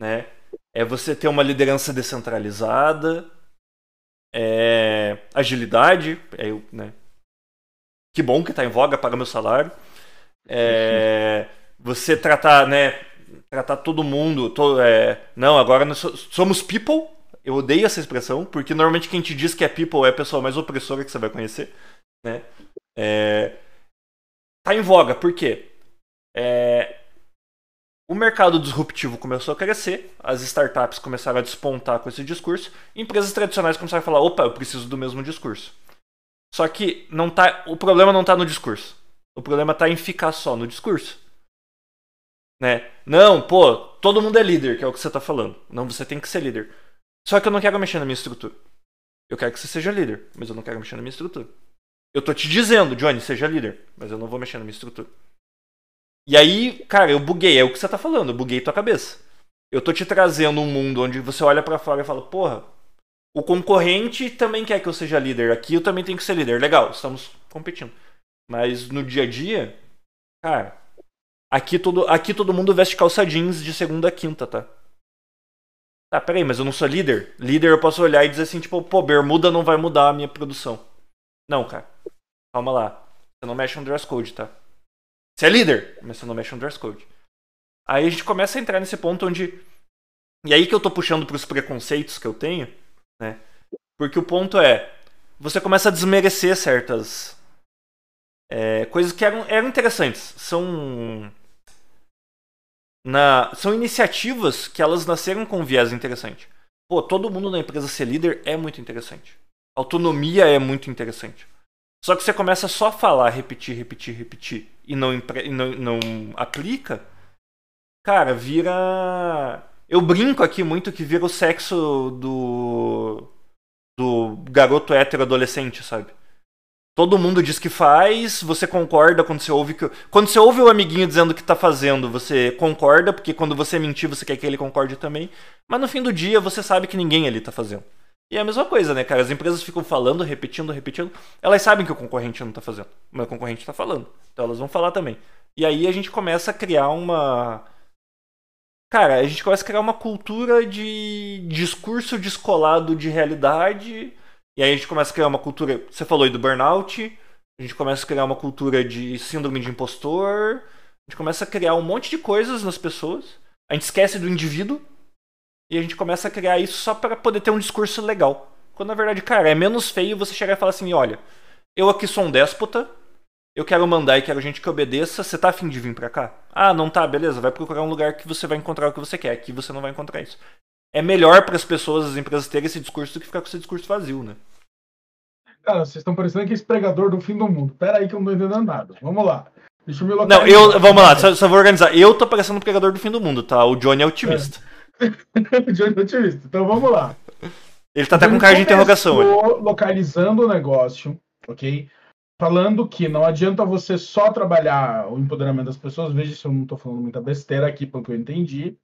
né? 0.00 0.26
É 0.72 0.84
você 0.84 1.14
ter 1.16 1.26
uma 1.28 1.42
liderança 1.42 1.92
descentralizada, 1.92 3.28
é 4.32 5.18
agilidade, 5.34 6.20
é, 6.38 6.52
né? 6.72 6.92
Que 8.14 8.22
bom 8.22 8.42
que 8.42 8.50
está 8.50 8.64
em 8.64 8.68
voga, 8.68 8.96
paga 8.96 9.16
meu 9.16 9.26
salário. 9.26 9.70
É, 10.48 11.48
você 11.78 12.16
tratar, 12.16 12.66
né? 12.66 12.92
Tratar 13.48 13.78
todo 13.78 14.04
mundo. 14.04 14.50
To, 14.50 14.80
é, 14.80 15.20
não, 15.34 15.58
agora 15.58 15.84
nós 15.84 15.98
somos 15.98 16.62
people. 16.62 17.08
Eu 17.44 17.54
odeio 17.54 17.86
essa 17.86 18.00
expressão, 18.00 18.44
porque 18.44 18.74
normalmente 18.74 19.08
quem 19.08 19.20
te 19.20 19.34
diz 19.34 19.54
que 19.54 19.64
é 19.64 19.68
people 19.68 20.04
é 20.04 20.10
a 20.10 20.12
pessoa 20.12 20.42
mais 20.42 20.56
opressora 20.56 21.04
que 21.04 21.10
você 21.10 21.18
vai 21.18 21.30
conhecer. 21.30 21.72
Né? 22.24 22.42
É, 22.96 23.56
tá 24.62 24.74
em 24.74 24.80
voga, 24.80 25.14
por 25.14 25.32
quê? 25.32 25.70
É, 26.34 27.00
o 28.10 28.14
mercado 28.14 28.58
disruptivo 28.58 29.16
começou 29.16 29.52
a 29.52 29.56
crescer, 29.56 30.12
as 30.18 30.42
startups 30.42 30.98
começaram 30.98 31.38
a 31.38 31.42
despontar 31.42 32.00
com 32.00 32.08
esse 32.08 32.24
discurso, 32.24 32.72
empresas 32.94 33.32
tradicionais 33.32 33.76
começaram 33.76 34.00
a 34.00 34.04
falar: 34.04 34.20
opa, 34.20 34.42
eu 34.42 34.52
preciso 34.52 34.88
do 34.88 34.98
mesmo 34.98 35.22
discurso. 35.22 35.72
Só 36.52 36.66
que 36.66 37.06
não 37.08 37.30
tá, 37.30 37.62
o 37.68 37.76
problema 37.76 38.12
não 38.12 38.22
está 38.22 38.36
no 38.36 38.44
discurso. 38.44 38.96
O 39.36 39.40
problema 39.40 39.72
está 39.72 39.88
em 39.88 39.96
ficar 39.96 40.32
só 40.32 40.56
no 40.56 40.66
discurso. 40.66 41.20
Né? 42.60 42.90
Não, 43.06 43.40
pô, 43.40 43.76
todo 43.76 44.20
mundo 44.20 44.36
é 44.38 44.42
líder, 44.42 44.76
que 44.76 44.84
é 44.84 44.86
o 44.86 44.92
que 44.92 44.98
você 44.98 45.06
está 45.06 45.20
falando. 45.20 45.56
Não, 45.70 45.88
você 45.88 46.04
tem 46.04 46.18
que 46.18 46.28
ser 46.28 46.42
líder. 46.42 46.74
Só 47.26 47.38
que 47.38 47.46
eu 47.46 47.52
não 47.52 47.60
quero 47.60 47.78
mexer 47.78 48.00
na 48.00 48.04
minha 48.04 48.14
estrutura. 48.14 48.52
Eu 49.30 49.36
quero 49.36 49.52
que 49.52 49.60
você 49.60 49.68
seja 49.68 49.92
líder, 49.92 50.26
mas 50.36 50.48
eu 50.48 50.54
não 50.54 50.62
quero 50.62 50.80
mexer 50.80 50.96
na 50.96 51.02
minha 51.02 51.10
estrutura. 51.10 51.46
Eu 52.14 52.22
tô 52.22 52.34
te 52.34 52.48
dizendo, 52.48 52.96
Johnny, 52.96 53.20
seja 53.20 53.46
líder, 53.46 53.86
mas 53.96 54.10
eu 54.10 54.18
não 54.18 54.26
vou 54.26 54.38
mexer 54.38 54.58
na 54.58 54.64
minha 54.64 54.72
estrutura. 54.72 55.08
E 56.26 56.36
aí, 56.36 56.84
cara, 56.86 57.10
eu 57.10 57.20
buguei, 57.20 57.58
é 57.58 57.64
o 57.64 57.72
que 57.72 57.78
você 57.78 57.88
tá 57.88 57.98
falando, 57.98 58.30
eu 58.30 58.36
buguei 58.36 58.60
tua 58.60 58.72
cabeça. 58.72 59.20
Eu 59.72 59.80
tô 59.80 59.92
te 59.92 60.04
trazendo 60.04 60.60
um 60.60 60.66
mundo 60.66 61.02
onde 61.02 61.20
você 61.20 61.44
olha 61.44 61.62
para 61.62 61.78
fora 61.78 62.02
e 62.02 62.04
fala, 62.04 62.22
porra, 62.22 62.64
o 63.34 63.42
concorrente 63.42 64.28
também 64.28 64.64
quer 64.64 64.80
que 64.80 64.88
eu 64.88 64.92
seja 64.92 65.18
líder 65.18 65.52
aqui, 65.52 65.74
eu 65.74 65.82
também 65.82 66.04
tenho 66.04 66.18
que 66.18 66.24
ser 66.24 66.34
líder. 66.34 66.60
Legal, 66.60 66.90
estamos 66.90 67.30
competindo. 67.48 67.92
Mas 68.50 68.88
no 68.88 69.04
dia 69.04 69.22
a 69.22 69.26
dia, 69.26 69.78
cara, 70.42 70.76
aqui 71.52 71.78
todo, 71.78 72.08
aqui 72.08 72.34
todo 72.34 72.52
mundo 72.52 72.74
veste 72.74 72.96
calça 72.96 73.24
jeans 73.24 73.62
de 73.62 73.72
segunda 73.72 74.08
a 74.08 74.12
quinta, 74.12 74.46
tá? 74.46 74.66
Tá, 76.12 76.20
peraí, 76.20 76.42
mas 76.42 76.58
eu 76.58 76.64
não 76.64 76.72
sou 76.72 76.88
líder? 76.88 77.36
Líder 77.38 77.70
eu 77.70 77.80
posso 77.80 78.02
olhar 78.02 78.24
e 78.24 78.28
dizer 78.28 78.42
assim, 78.42 78.58
tipo, 78.58 78.82
pô, 78.82 79.00
bermuda 79.00 79.48
não 79.52 79.62
vai 79.62 79.76
mudar 79.76 80.08
a 80.08 80.12
minha 80.12 80.26
produção. 80.26 80.84
Não, 81.50 81.66
cara. 81.66 81.84
Calma 82.54 82.70
lá. 82.70 82.90
Você 83.42 83.46
não 83.46 83.56
mexe 83.56 83.76
no 83.76 83.84
dress 83.84 84.06
code, 84.06 84.32
tá? 84.32 84.48
Você 85.36 85.46
é 85.46 85.48
líder, 85.48 85.98
mas 86.00 86.16
você 86.16 86.24
não 86.24 86.34
mexe 86.34 86.54
no 86.54 86.60
dress 86.60 86.78
code. 86.78 87.04
Aí 87.88 88.06
a 88.06 88.10
gente 88.10 88.22
começa 88.22 88.56
a 88.56 88.62
entrar 88.62 88.78
nesse 88.78 88.96
ponto 88.96 89.26
onde. 89.26 89.60
E 90.46 90.54
aí 90.54 90.64
que 90.64 90.74
eu 90.74 90.78
tô 90.78 90.88
puxando 90.92 91.26
pros 91.26 91.44
preconceitos 91.44 92.18
que 92.18 92.26
eu 92.26 92.32
tenho, 92.32 92.72
né? 93.20 93.40
Porque 93.98 94.16
o 94.16 94.22
ponto 94.22 94.60
é. 94.60 94.94
Você 95.40 95.60
começa 95.60 95.88
a 95.88 95.92
desmerecer 95.92 96.56
certas. 96.56 97.36
É, 98.48 98.86
coisas 98.86 99.10
que 99.10 99.24
eram, 99.24 99.44
eram 99.48 99.66
interessantes. 99.66 100.20
São. 100.36 101.32
Na, 103.04 103.52
são 103.56 103.74
iniciativas 103.74 104.68
que 104.68 104.82
elas 104.82 105.04
nasceram 105.04 105.44
com 105.44 105.58
um 105.58 105.64
viés 105.64 105.92
interessante. 105.92 106.48
Pô, 106.88 107.02
todo 107.02 107.30
mundo 107.30 107.50
na 107.50 107.58
empresa 107.58 107.88
ser 107.88 108.04
líder 108.04 108.40
é 108.44 108.56
muito 108.56 108.80
interessante. 108.80 109.39
Autonomia 109.80 110.44
é 110.46 110.58
muito 110.58 110.90
interessante. 110.90 111.46
Só 112.04 112.14
que 112.14 112.22
você 112.22 112.32
começa 112.32 112.68
só 112.68 112.88
a 112.88 112.92
falar, 112.92 113.30
repetir, 113.30 113.76
repetir, 113.76 114.14
repetir 114.14 114.68
e 114.86 114.94
não, 114.94 115.14
e 115.14 115.48
não, 115.50 115.70
não 115.70 116.00
aplica, 116.36 117.02
cara, 118.04 118.34
vira. 118.34 119.62
Eu 119.88 120.00
brinco 120.00 120.42
aqui 120.42 120.62
muito 120.62 120.92
que 120.92 121.02
vira 121.02 121.24
o 121.24 121.28
sexo 121.28 122.10
do. 122.20 123.26
do 123.98 124.36
garoto 124.50 124.92
hétero 124.92 125.22
adolescente, 125.22 125.82
sabe? 125.82 126.12
Todo 126.94 127.18
mundo 127.18 127.42
diz 127.42 127.58
que 127.58 127.68
faz, 127.70 128.42
você 128.42 128.66
concorda 128.66 129.24
quando 129.24 129.40
você 129.40 129.50
ouve 129.50 129.74
que. 129.74 129.88
Quando 130.10 130.28
você 130.28 130.38
ouve 130.38 130.60
o 130.60 130.68
amiguinho 130.68 131.06
dizendo 131.06 131.34
que 131.34 131.42
tá 131.42 131.56
fazendo, 131.56 132.10
você 132.10 132.50
concorda, 132.52 133.12
porque 133.12 133.32
quando 133.32 133.56
você 133.56 133.78
mentir, 133.78 134.08
você 134.08 134.24
quer 134.24 134.36
que 134.36 134.46
ele 134.46 134.58
concorde 134.58 134.96
também. 134.96 135.30
Mas 135.68 135.80
no 135.80 135.88
fim 135.88 136.02
do 136.02 136.12
dia, 136.12 136.40
você 136.40 136.62
sabe 136.62 136.86
que 136.86 136.96
ninguém 136.96 137.26
ali 137.26 137.40
tá 137.40 137.50
fazendo. 137.50 137.84
E 138.30 138.36
é 138.36 138.40
a 138.40 138.44
mesma 138.44 138.64
coisa, 138.64 138.94
né, 138.94 139.02
cara? 139.02 139.20
As 139.20 139.30
empresas 139.30 139.62
ficam 139.62 139.82
falando, 139.82 140.22
repetindo, 140.22 140.72
repetindo. 140.72 141.10
Elas 141.42 141.62
sabem 141.62 141.84
que 141.84 141.90
o 141.90 141.96
concorrente 141.96 142.44
não 142.44 142.52
tá 142.52 142.60
fazendo, 142.60 142.88
mas 143.10 143.26
o 143.26 143.28
concorrente 143.28 143.66
tá 143.66 143.72
falando. 143.72 144.08
Então 144.32 144.44
elas 144.44 144.58
vão 144.58 144.68
falar 144.68 144.92
também. 144.92 145.18
E 145.56 145.66
aí 145.66 145.86
a 145.86 145.92
gente 145.92 146.10
começa 146.10 146.52
a 146.52 146.54
criar 146.54 146.88
uma. 146.90 147.64
Cara, 148.92 149.16
a 149.16 149.24
gente 149.24 149.42
começa 149.42 149.64
a 149.64 149.66
criar 149.66 149.80
uma 149.80 149.94
cultura 149.94 150.64
de 150.64 151.44
discurso 151.48 152.18
descolado 152.18 152.94
de 152.94 153.08
realidade. 153.08 154.12
E 154.56 154.62
aí 154.62 154.72
a 154.72 154.76
gente 154.76 154.86
começa 154.86 155.10
a 155.10 155.14
criar 155.14 155.26
uma 155.26 155.38
cultura. 155.38 155.84
Você 155.90 156.04
falou 156.04 156.24
aí 156.24 156.30
do 156.30 156.38
burnout. 156.38 157.18
A 157.58 157.62
gente 157.62 157.74
começa 157.74 158.04
a 158.04 158.08
criar 158.08 158.24
uma 158.24 158.36
cultura 158.36 158.84
de 158.84 159.18
síndrome 159.18 159.60
de 159.60 159.68
impostor. 159.70 160.62
A 160.62 161.10
gente 161.10 161.16
começa 161.16 161.44
a 161.44 161.46
criar 161.46 161.74
um 161.74 161.82
monte 161.82 162.10
de 162.10 162.18
coisas 162.18 162.62
nas 162.62 162.78
pessoas. 162.78 163.38
A 163.68 163.74
gente 163.74 163.82
esquece 163.82 164.18
do 164.18 164.28
indivíduo 164.28 164.80
e 165.70 165.78
a 165.78 165.82
gente 165.82 165.96
começa 165.96 166.28
a 166.28 166.30
criar 166.30 166.58
isso 166.58 166.76
só 166.78 166.94
para 166.94 167.16
poder 167.16 167.40
ter 167.40 167.50
um 167.50 167.58
discurso 167.58 168.02
legal. 168.02 168.52
Quando 168.74 168.88
na 168.88 168.94
verdade, 168.94 169.22
cara, 169.22 169.48
é 169.48 169.54
menos 169.54 169.90
feio 169.90 170.16
você 170.16 170.34
chegar 170.34 170.54
e 170.54 170.56
falar 170.56 170.70
assim: 170.70 170.92
olha, 170.92 171.18
eu 171.76 171.88
aqui 171.88 172.06
sou 172.06 172.24
um 172.24 172.30
déspota, 172.30 172.88
eu 173.54 173.64
quero 173.64 173.86
mandar 173.86 174.18
e 174.18 174.22
quero 174.22 174.40
gente 174.40 174.60
que 174.60 174.68
obedeça, 174.68 175.22
você 175.22 175.38
tá 175.38 175.50
afim 175.50 175.68
de 175.68 175.78
vir 175.78 175.94
pra 175.94 176.10
cá? 176.10 176.34
Ah, 176.52 176.74
não 176.74 176.90
tá, 176.90 177.06
beleza, 177.06 177.40
vai 177.40 177.52
procurar 177.52 177.82
um 177.82 177.88
lugar 177.88 178.16
que 178.16 178.26
você 178.26 178.46
vai 178.46 178.58
encontrar 178.58 178.88
o 178.88 178.92
que 178.92 179.00
você 179.00 179.16
quer, 179.16 179.30
aqui 179.30 179.52
você 179.52 179.72
não 179.72 179.80
vai 179.80 179.90
encontrar 179.90 180.20
isso. 180.20 180.38
É 180.92 181.00
melhor 181.00 181.44
para 181.44 181.54
as 181.54 181.64
pessoas, 181.64 182.06
as 182.06 182.16
empresas 182.16 182.48
terem 182.48 182.66
esse 182.66 182.80
discurso 182.80 183.14
do 183.14 183.20
que 183.20 183.26
ficar 183.26 183.40
com 183.40 183.46
esse 183.46 183.58
discurso 183.58 183.86
vazio, 183.86 184.24
né? 184.24 184.34
Cara, 185.62 185.84
vocês 185.84 185.96
estão 185.96 186.14
parecendo 186.14 186.44
aquele 186.44 186.60
pregador 186.62 187.10
do 187.10 187.20
fim 187.20 187.36
do 187.36 187.46
mundo. 187.46 187.74
Pera 187.74 187.98
aí 187.98 188.08
que 188.08 188.14
eu 188.14 188.18
não 188.18 188.26
tô 188.26 188.32
entendendo 188.32 188.64
nada. 188.64 188.94
Vamos 189.00 189.24
lá. 189.24 189.46
Deixa 189.86 190.02
eu 190.02 190.08
me 190.08 190.14
localizar. 190.14 190.40
Não, 190.40 190.48
eu, 190.48 190.80
vamos 190.80 191.02
lá, 191.02 191.16
só, 191.16 191.34
só, 191.34 191.46
vou 191.46 191.58
organizar. 191.58 191.94
Eu 191.94 192.14
tô 192.14 192.26
parecendo 192.26 192.56
um 192.56 192.62
pregador 192.62 192.92
do 192.92 192.98
fim 192.98 193.10
do 193.10 193.20
mundo, 193.20 193.42
tá? 193.42 193.64
O 193.64 193.76
Johnny 193.76 194.02
é 194.02 194.06
otimista. 194.06 194.58
É. 194.58 194.79
de 195.72 195.82
otimista. 195.82 196.46
Então 196.46 196.66
vamos 196.66 196.90
lá. 196.90 197.16
Ele 197.94 198.06
tá 198.06 198.16
até 198.16 198.28
com 198.28 198.38
cara 198.38 198.54
de 198.54 198.62
interrogação. 198.62 199.16
Localizando 199.60 200.44
o 200.44 200.48
negócio, 200.48 201.18
ok? 201.48 201.88
Falando 202.40 202.88
que 202.88 203.08
não 203.08 203.24
adianta 203.24 203.64
você 203.64 203.98
só 203.98 204.32
trabalhar 204.32 205.12
o 205.12 205.18
empoderamento 205.18 205.66
das 205.66 205.76
pessoas, 205.76 206.12
veja 206.12 206.34
se 206.34 206.44
eu 206.44 206.52
não 206.52 206.64
tô 206.64 206.76
falando 206.76 207.02
muita 207.02 207.20
besteira 207.20 207.66
aqui, 207.66 207.86
pelo 207.86 208.02
que 208.02 208.12
eu 208.12 208.16
entendi. 208.16 208.76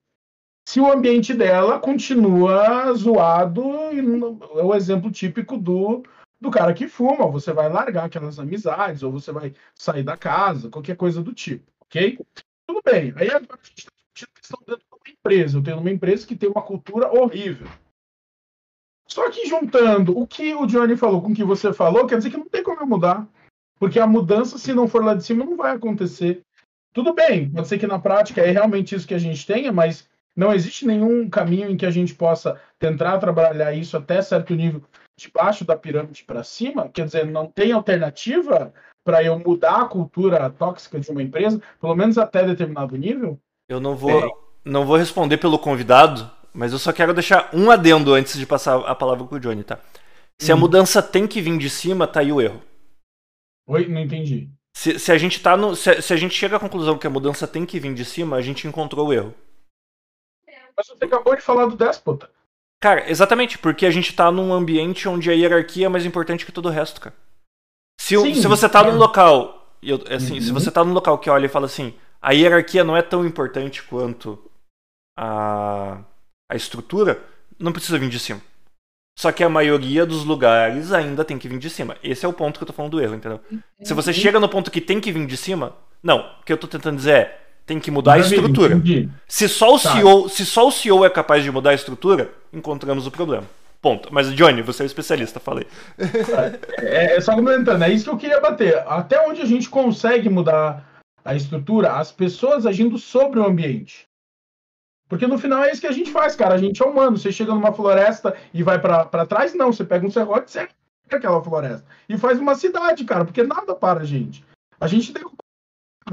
Se 0.68 0.80
o 0.80 0.92
ambiente 0.92 1.32
dela 1.32 1.78
continua 1.78 2.92
zoado, 2.92 3.62
é 3.62 4.62
o 4.62 4.74
exemplo 4.74 5.10
típico 5.12 5.56
do, 5.56 6.02
do 6.40 6.50
cara 6.50 6.74
que 6.74 6.88
fuma, 6.88 7.30
você 7.30 7.52
vai 7.52 7.68
largar 7.68 8.06
aquelas 8.06 8.38
amizades, 8.38 9.02
ou 9.04 9.12
você 9.12 9.30
vai 9.30 9.54
sair 9.74 10.02
da 10.02 10.16
casa, 10.16 10.68
qualquer 10.68 10.96
coisa 10.96 11.22
do 11.22 11.32
tipo, 11.32 11.70
ok? 11.82 12.18
Tudo 12.66 12.82
bem. 12.84 13.14
Aí 13.16 13.30
agora 13.30 13.60
a 13.62 13.66
gente 13.66 13.78
está 13.78 13.92
discutindo 13.94 14.28
questão 14.34 14.58
dentro 14.66 14.85
empresa, 15.26 15.58
eu 15.58 15.62
tenho 15.62 15.78
uma 15.78 15.90
empresa 15.90 16.26
que 16.26 16.36
tem 16.36 16.48
uma 16.48 16.62
cultura 16.62 17.12
horrível. 17.12 17.66
Só 19.08 19.28
que 19.30 19.46
juntando 19.46 20.16
o 20.18 20.26
que 20.26 20.54
o 20.54 20.66
Johnny 20.66 20.96
falou 20.96 21.20
com 21.20 21.32
o 21.32 21.34
que 21.34 21.44
você 21.44 21.72
falou, 21.72 22.06
quer 22.06 22.18
dizer 22.18 22.30
que 22.30 22.36
não 22.36 22.48
tem 22.48 22.62
como 22.62 22.80
eu 22.80 22.86
mudar. 22.86 23.26
Porque 23.78 23.98
a 23.98 24.06
mudança, 24.06 24.56
se 24.56 24.72
não 24.72 24.88
for 24.88 25.04
lá 25.04 25.14
de 25.14 25.24
cima, 25.24 25.44
não 25.44 25.56
vai 25.56 25.74
acontecer. 25.74 26.40
Tudo 26.92 27.12
bem, 27.12 27.50
pode 27.50 27.68
ser 27.68 27.78
que 27.78 27.86
na 27.86 27.98
prática 27.98 28.40
é 28.40 28.50
realmente 28.50 28.94
isso 28.94 29.06
que 29.06 29.14
a 29.14 29.18
gente 29.18 29.46
tenha, 29.46 29.70
mas 29.70 30.08
não 30.34 30.52
existe 30.52 30.86
nenhum 30.86 31.28
caminho 31.28 31.70
em 31.70 31.76
que 31.76 31.84
a 31.84 31.90
gente 31.90 32.14
possa 32.14 32.60
tentar 32.78 33.18
trabalhar 33.18 33.72
isso 33.74 33.96
até 33.96 34.22
certo 34.22 34.54
nível 34.54 34.82
de 35.18 35.30
baixo 35.30 35.64
da 35.64 35.76
pirâmide 35.76 36.24
para 36.24 36.42
cima. 36.42 36.88
Quer 36.88 37.04
dizer, 37.04 37.26
não 37.26 37.46
tem 37.46 37.72
alternativa 37.72 38.72
para 39.04 39.22
eu 39.22 39.38
mudar 39.38 39.82
a 39.82 39.88
cultura 39.88 40.48
tóxica 40.50 40.98
de 40.98 41.10
uma 41.10 41.22
empresa, 41.22 41.60
pelo 41.80 41.94
menos 41.94 42.16
até 42.16 42.44
determinado 42.44 42.96
nível? 42.96 43.38
Eu 43.68 43.80
não 43.80 43.94
vou. 43.94 44.24
É 44.24 44.45
não 44.66 44.84
vou 44.84 44.96
responder 44.96 45.36
pelo 45.36 45.58
convidado, 45.58 46.28
mas 46.52 46.72
eu 46.72 46.78
só 46.78 46.92
quero 46.92 47.14
deixar 47.14 47.48
um 47.52 47.70
adendo 47.70 48.12
antes 48.12 48.36
de 48.36 48.44
passar 48.44 48.80
a 48.80 48.94
palavra 48.94 49.24
pro 49.24 49.38
Johnny, 49.38 49.62
tá? 49.62 49.78
Se 50.38 50.52
hum. 50.52 50.56
a 50.56 50.58
mudança 50.58 51.00
tem 51.00 51.26
que 51.26 51.40
vir 51.40 51.56
de 51.56 51.70
cima, 51.70 52.06
tá 52.06 52.20
aí 52.20 52.32
o 52.32 52.40
erro. 52.40 52.60
Oi, 53.68 53.86
não 53.86 54.00
entendi. 54.00 54.50
Se, 54.76 54.98
se 54.98 55.12
a 55.12 55.16
gente 55.16 55.40
tá 55.40 55.56
no. 55.56 55.74
Se, 55.74 56.02
se, 56.02 56.12
a 56.12 56.16
gente 56.16 56.34
chega 56.34 56.56
à 56.56 56.60
conclusão 56.60 56.98
que 56.98 57.06
a 57.06 57.10
mudança 57.10 57.46
tem 57.46 57.64
que 57.64 57.80
vir 57.80 57.94
de 57.94 58.04
cima, 58.04 58.36
a 58.36 58.42
gente 58.42 58.66
encontrou 58.66 59.08
o 59.08 59.12
erro. 59.12 59.34
Mas 60.76 60.88
você 60.88 61.04
acabou 61.04 61.34
de 61.34 61.40
falar 61.40 61.66
do 61.66 61.76
déspota. 61.76 62.28
Cara, 62.80 63.10
exatamente, 63.10 63.56
porque 63.56 63.86
a 63.86 63.90
gente 63.90 64.14
tá 64.14 64.30
num 64.30 64.52
ambiente 64.52 65.08
onde 65.08 65.30
a 65.30 65.32
hierarquia 65.32 65.86
é 65.86 65.88
mais 65.88 66.04
importante 66.04 66.44
que 66.44 66.52
todo 66.52 66.66
o 66.66 66.70
resto, 66.70 67.00
cara. 67.00 67.14
Se, 67.98 68.18
Sim, 68.18 68.34
se 68.34 68.46
você 68.46 68.68
tá 68.68 68.80
é. 68.80 68.90
num 68.90 68.98
local. 68.98 69.74
Eu, 69.82 70.02
assim, 70.10 70.34
uhum. 70.34 70.40
se 70.40 70.52
você 70.52 70.70
tá 70.70 70.84
num 70.84 70.92
local 70.92 71.18
que 71.18 71.30
olha 71.30 71.46
e 71.46 71.50
fala 71.50 71.66
assim, 71.66 71.94
a 72.20 72.32
hierarquia 72.32 72.84
não 72.84 72.96
é 72.96 73.02
tão 73.02 73.24
importante 73.24 73.82
quanto 73.82 74.38
a, 75.16 75.98
a 76.50 76.56
estrutura, 76.56 77.20
não 77.58 77.72
precisa 77.72 77.98
vir 77.98 78.08
de 78.08 78.18
cima. 78.18 78.40
Só 79.18 79.32
que 79.32 79.42
a 79.42 79.48
maioria 79.48 80.04
dos 80.04 80.24
lugares 80.24 80.92
ainda 80.92 81.24
tem 81.24 81.38
que 81.38 81.48
vir 81.48 81.58
de 81.58 81.70
cima. 81.70 81.96
Esse 82.02 82.26
é 82.26 82.28
o 82.28 82.34
ponto 82.34 82.58
que 82.58 82.64
eu 82.64 82.66
tô 82.66 82.72
falando 82.72 82.92
do 82.92 83.00
erro, 83.00 83.14
entendeu? 83.14 83.40
Se 83.82 83.94
você 83.94 84.12
chega 84.12 84.38
no 84.38 84.48
ponto 84.48 84.70
que 84.70 84.80
tem 84.80 85.00
que 85.00 85.10
vir 85.10 85.26
de 85.26 85.36
cima, 85.38 85.74
não. 86.02 86.18
O 86.40 86.44
que 86.44 86.52
eu 86.52 86.58
tô 86.58 86.66
tentando 86.66 86.96
dizer 86.96 87.16
é, 87.16 87.38
tem 87.64 87.80
que 87.80 87.90
mudar 87.90 88.14
a 88.14 88.18
estrutura. 88.18 88.80
Se 89.26 89.48
só, 89.48 89.74
o 89.74 89.80
tá. 89.80 89.92
CEO, 89.92 90.28
se 90.28 90.44
só 90.44 90.68
o 90.68 90.70
CEO 90.70 91.04
é 91.04 91.08
capaz 91.08 91.42
de 91.42 91.50
mudar 91.50 91.70
a 91.70 91.74
estrutura, 91.74 92.30
encontramos 92.52 93.06
o 93.06 93.10
problema. 93.10 93.44
Ponto. 93.80 94.08
Mas, 94.12 94.34
Johnny, 94.34 94.60
você 94.60 94.82
é 94.82 94.84
o 94.84 94.86
especialista, 94.86 95.40
falei. 95.40 95.66
É, 96.78 97.16
é 97.16 97.20
só 97.20 97.34
comentando, 97.34 97.82
é 97.82 97.90
isso 97.90 98.04
que 98.04 98.10
eu 98.10 98.18
queria 98.18 98.40
bater. 98.40 98.84
Até 98.86 99.26
onde 99.26 99.40
a 99.40 99.46
gente 99.46 99.68
consegue 99.68 100.28
mudar 100.28 100.84
a 101.24 101.34
estrutura, 101.34 101.92
as 101.94 102.12
pessoas 102.12 102.66
agindo 102.66 102.98
sobre 102.98 103.40
o 103.40 103.46
ambiente. 103.46 104.06
Porque 105.08 105.26
no 105.26 105.38
final 105.38 105.62
é 105.62 105.70
isso 105.70 105.80
que 105.80 105.86
a 105.86 105.92
gente 105.92 106.10
faz, 106.10 106.34
cara. 106.34 106.54
A 106.54 106.58
gente 106.58 106.82
é 106.82 106.86
humano. 106.86 107.16
Você 107.16 107.30
chega 107.30 107.54
numa 107.54 107.72
floresta 107.72 108.36
e 108.52 108.62
vai 108.62 108.80
para 108.80 109.26
trás, 109.26 109.54
não. 109.54 109.72
Você 109.72 109.84
pega 109.84 110.06
um 110.06 110.10
serrote, 110.10 110.50
você 110.50 110.68
aquela 111.10 111.42
floresta. 111.42 111.86
E 112.08 112.18
faz 112.18 112.38
uma 112.40 112.54
cidade, 112.54 113.04
cara, 113.04 113.24
porque 113.24 113.42
nada 113.42 113.74
para 113.74 114.00
a 114.00 114.04
gente. 114.04 114.44
A 114.80 114.88
gente 114.88 115.12
tem 115.12 115.22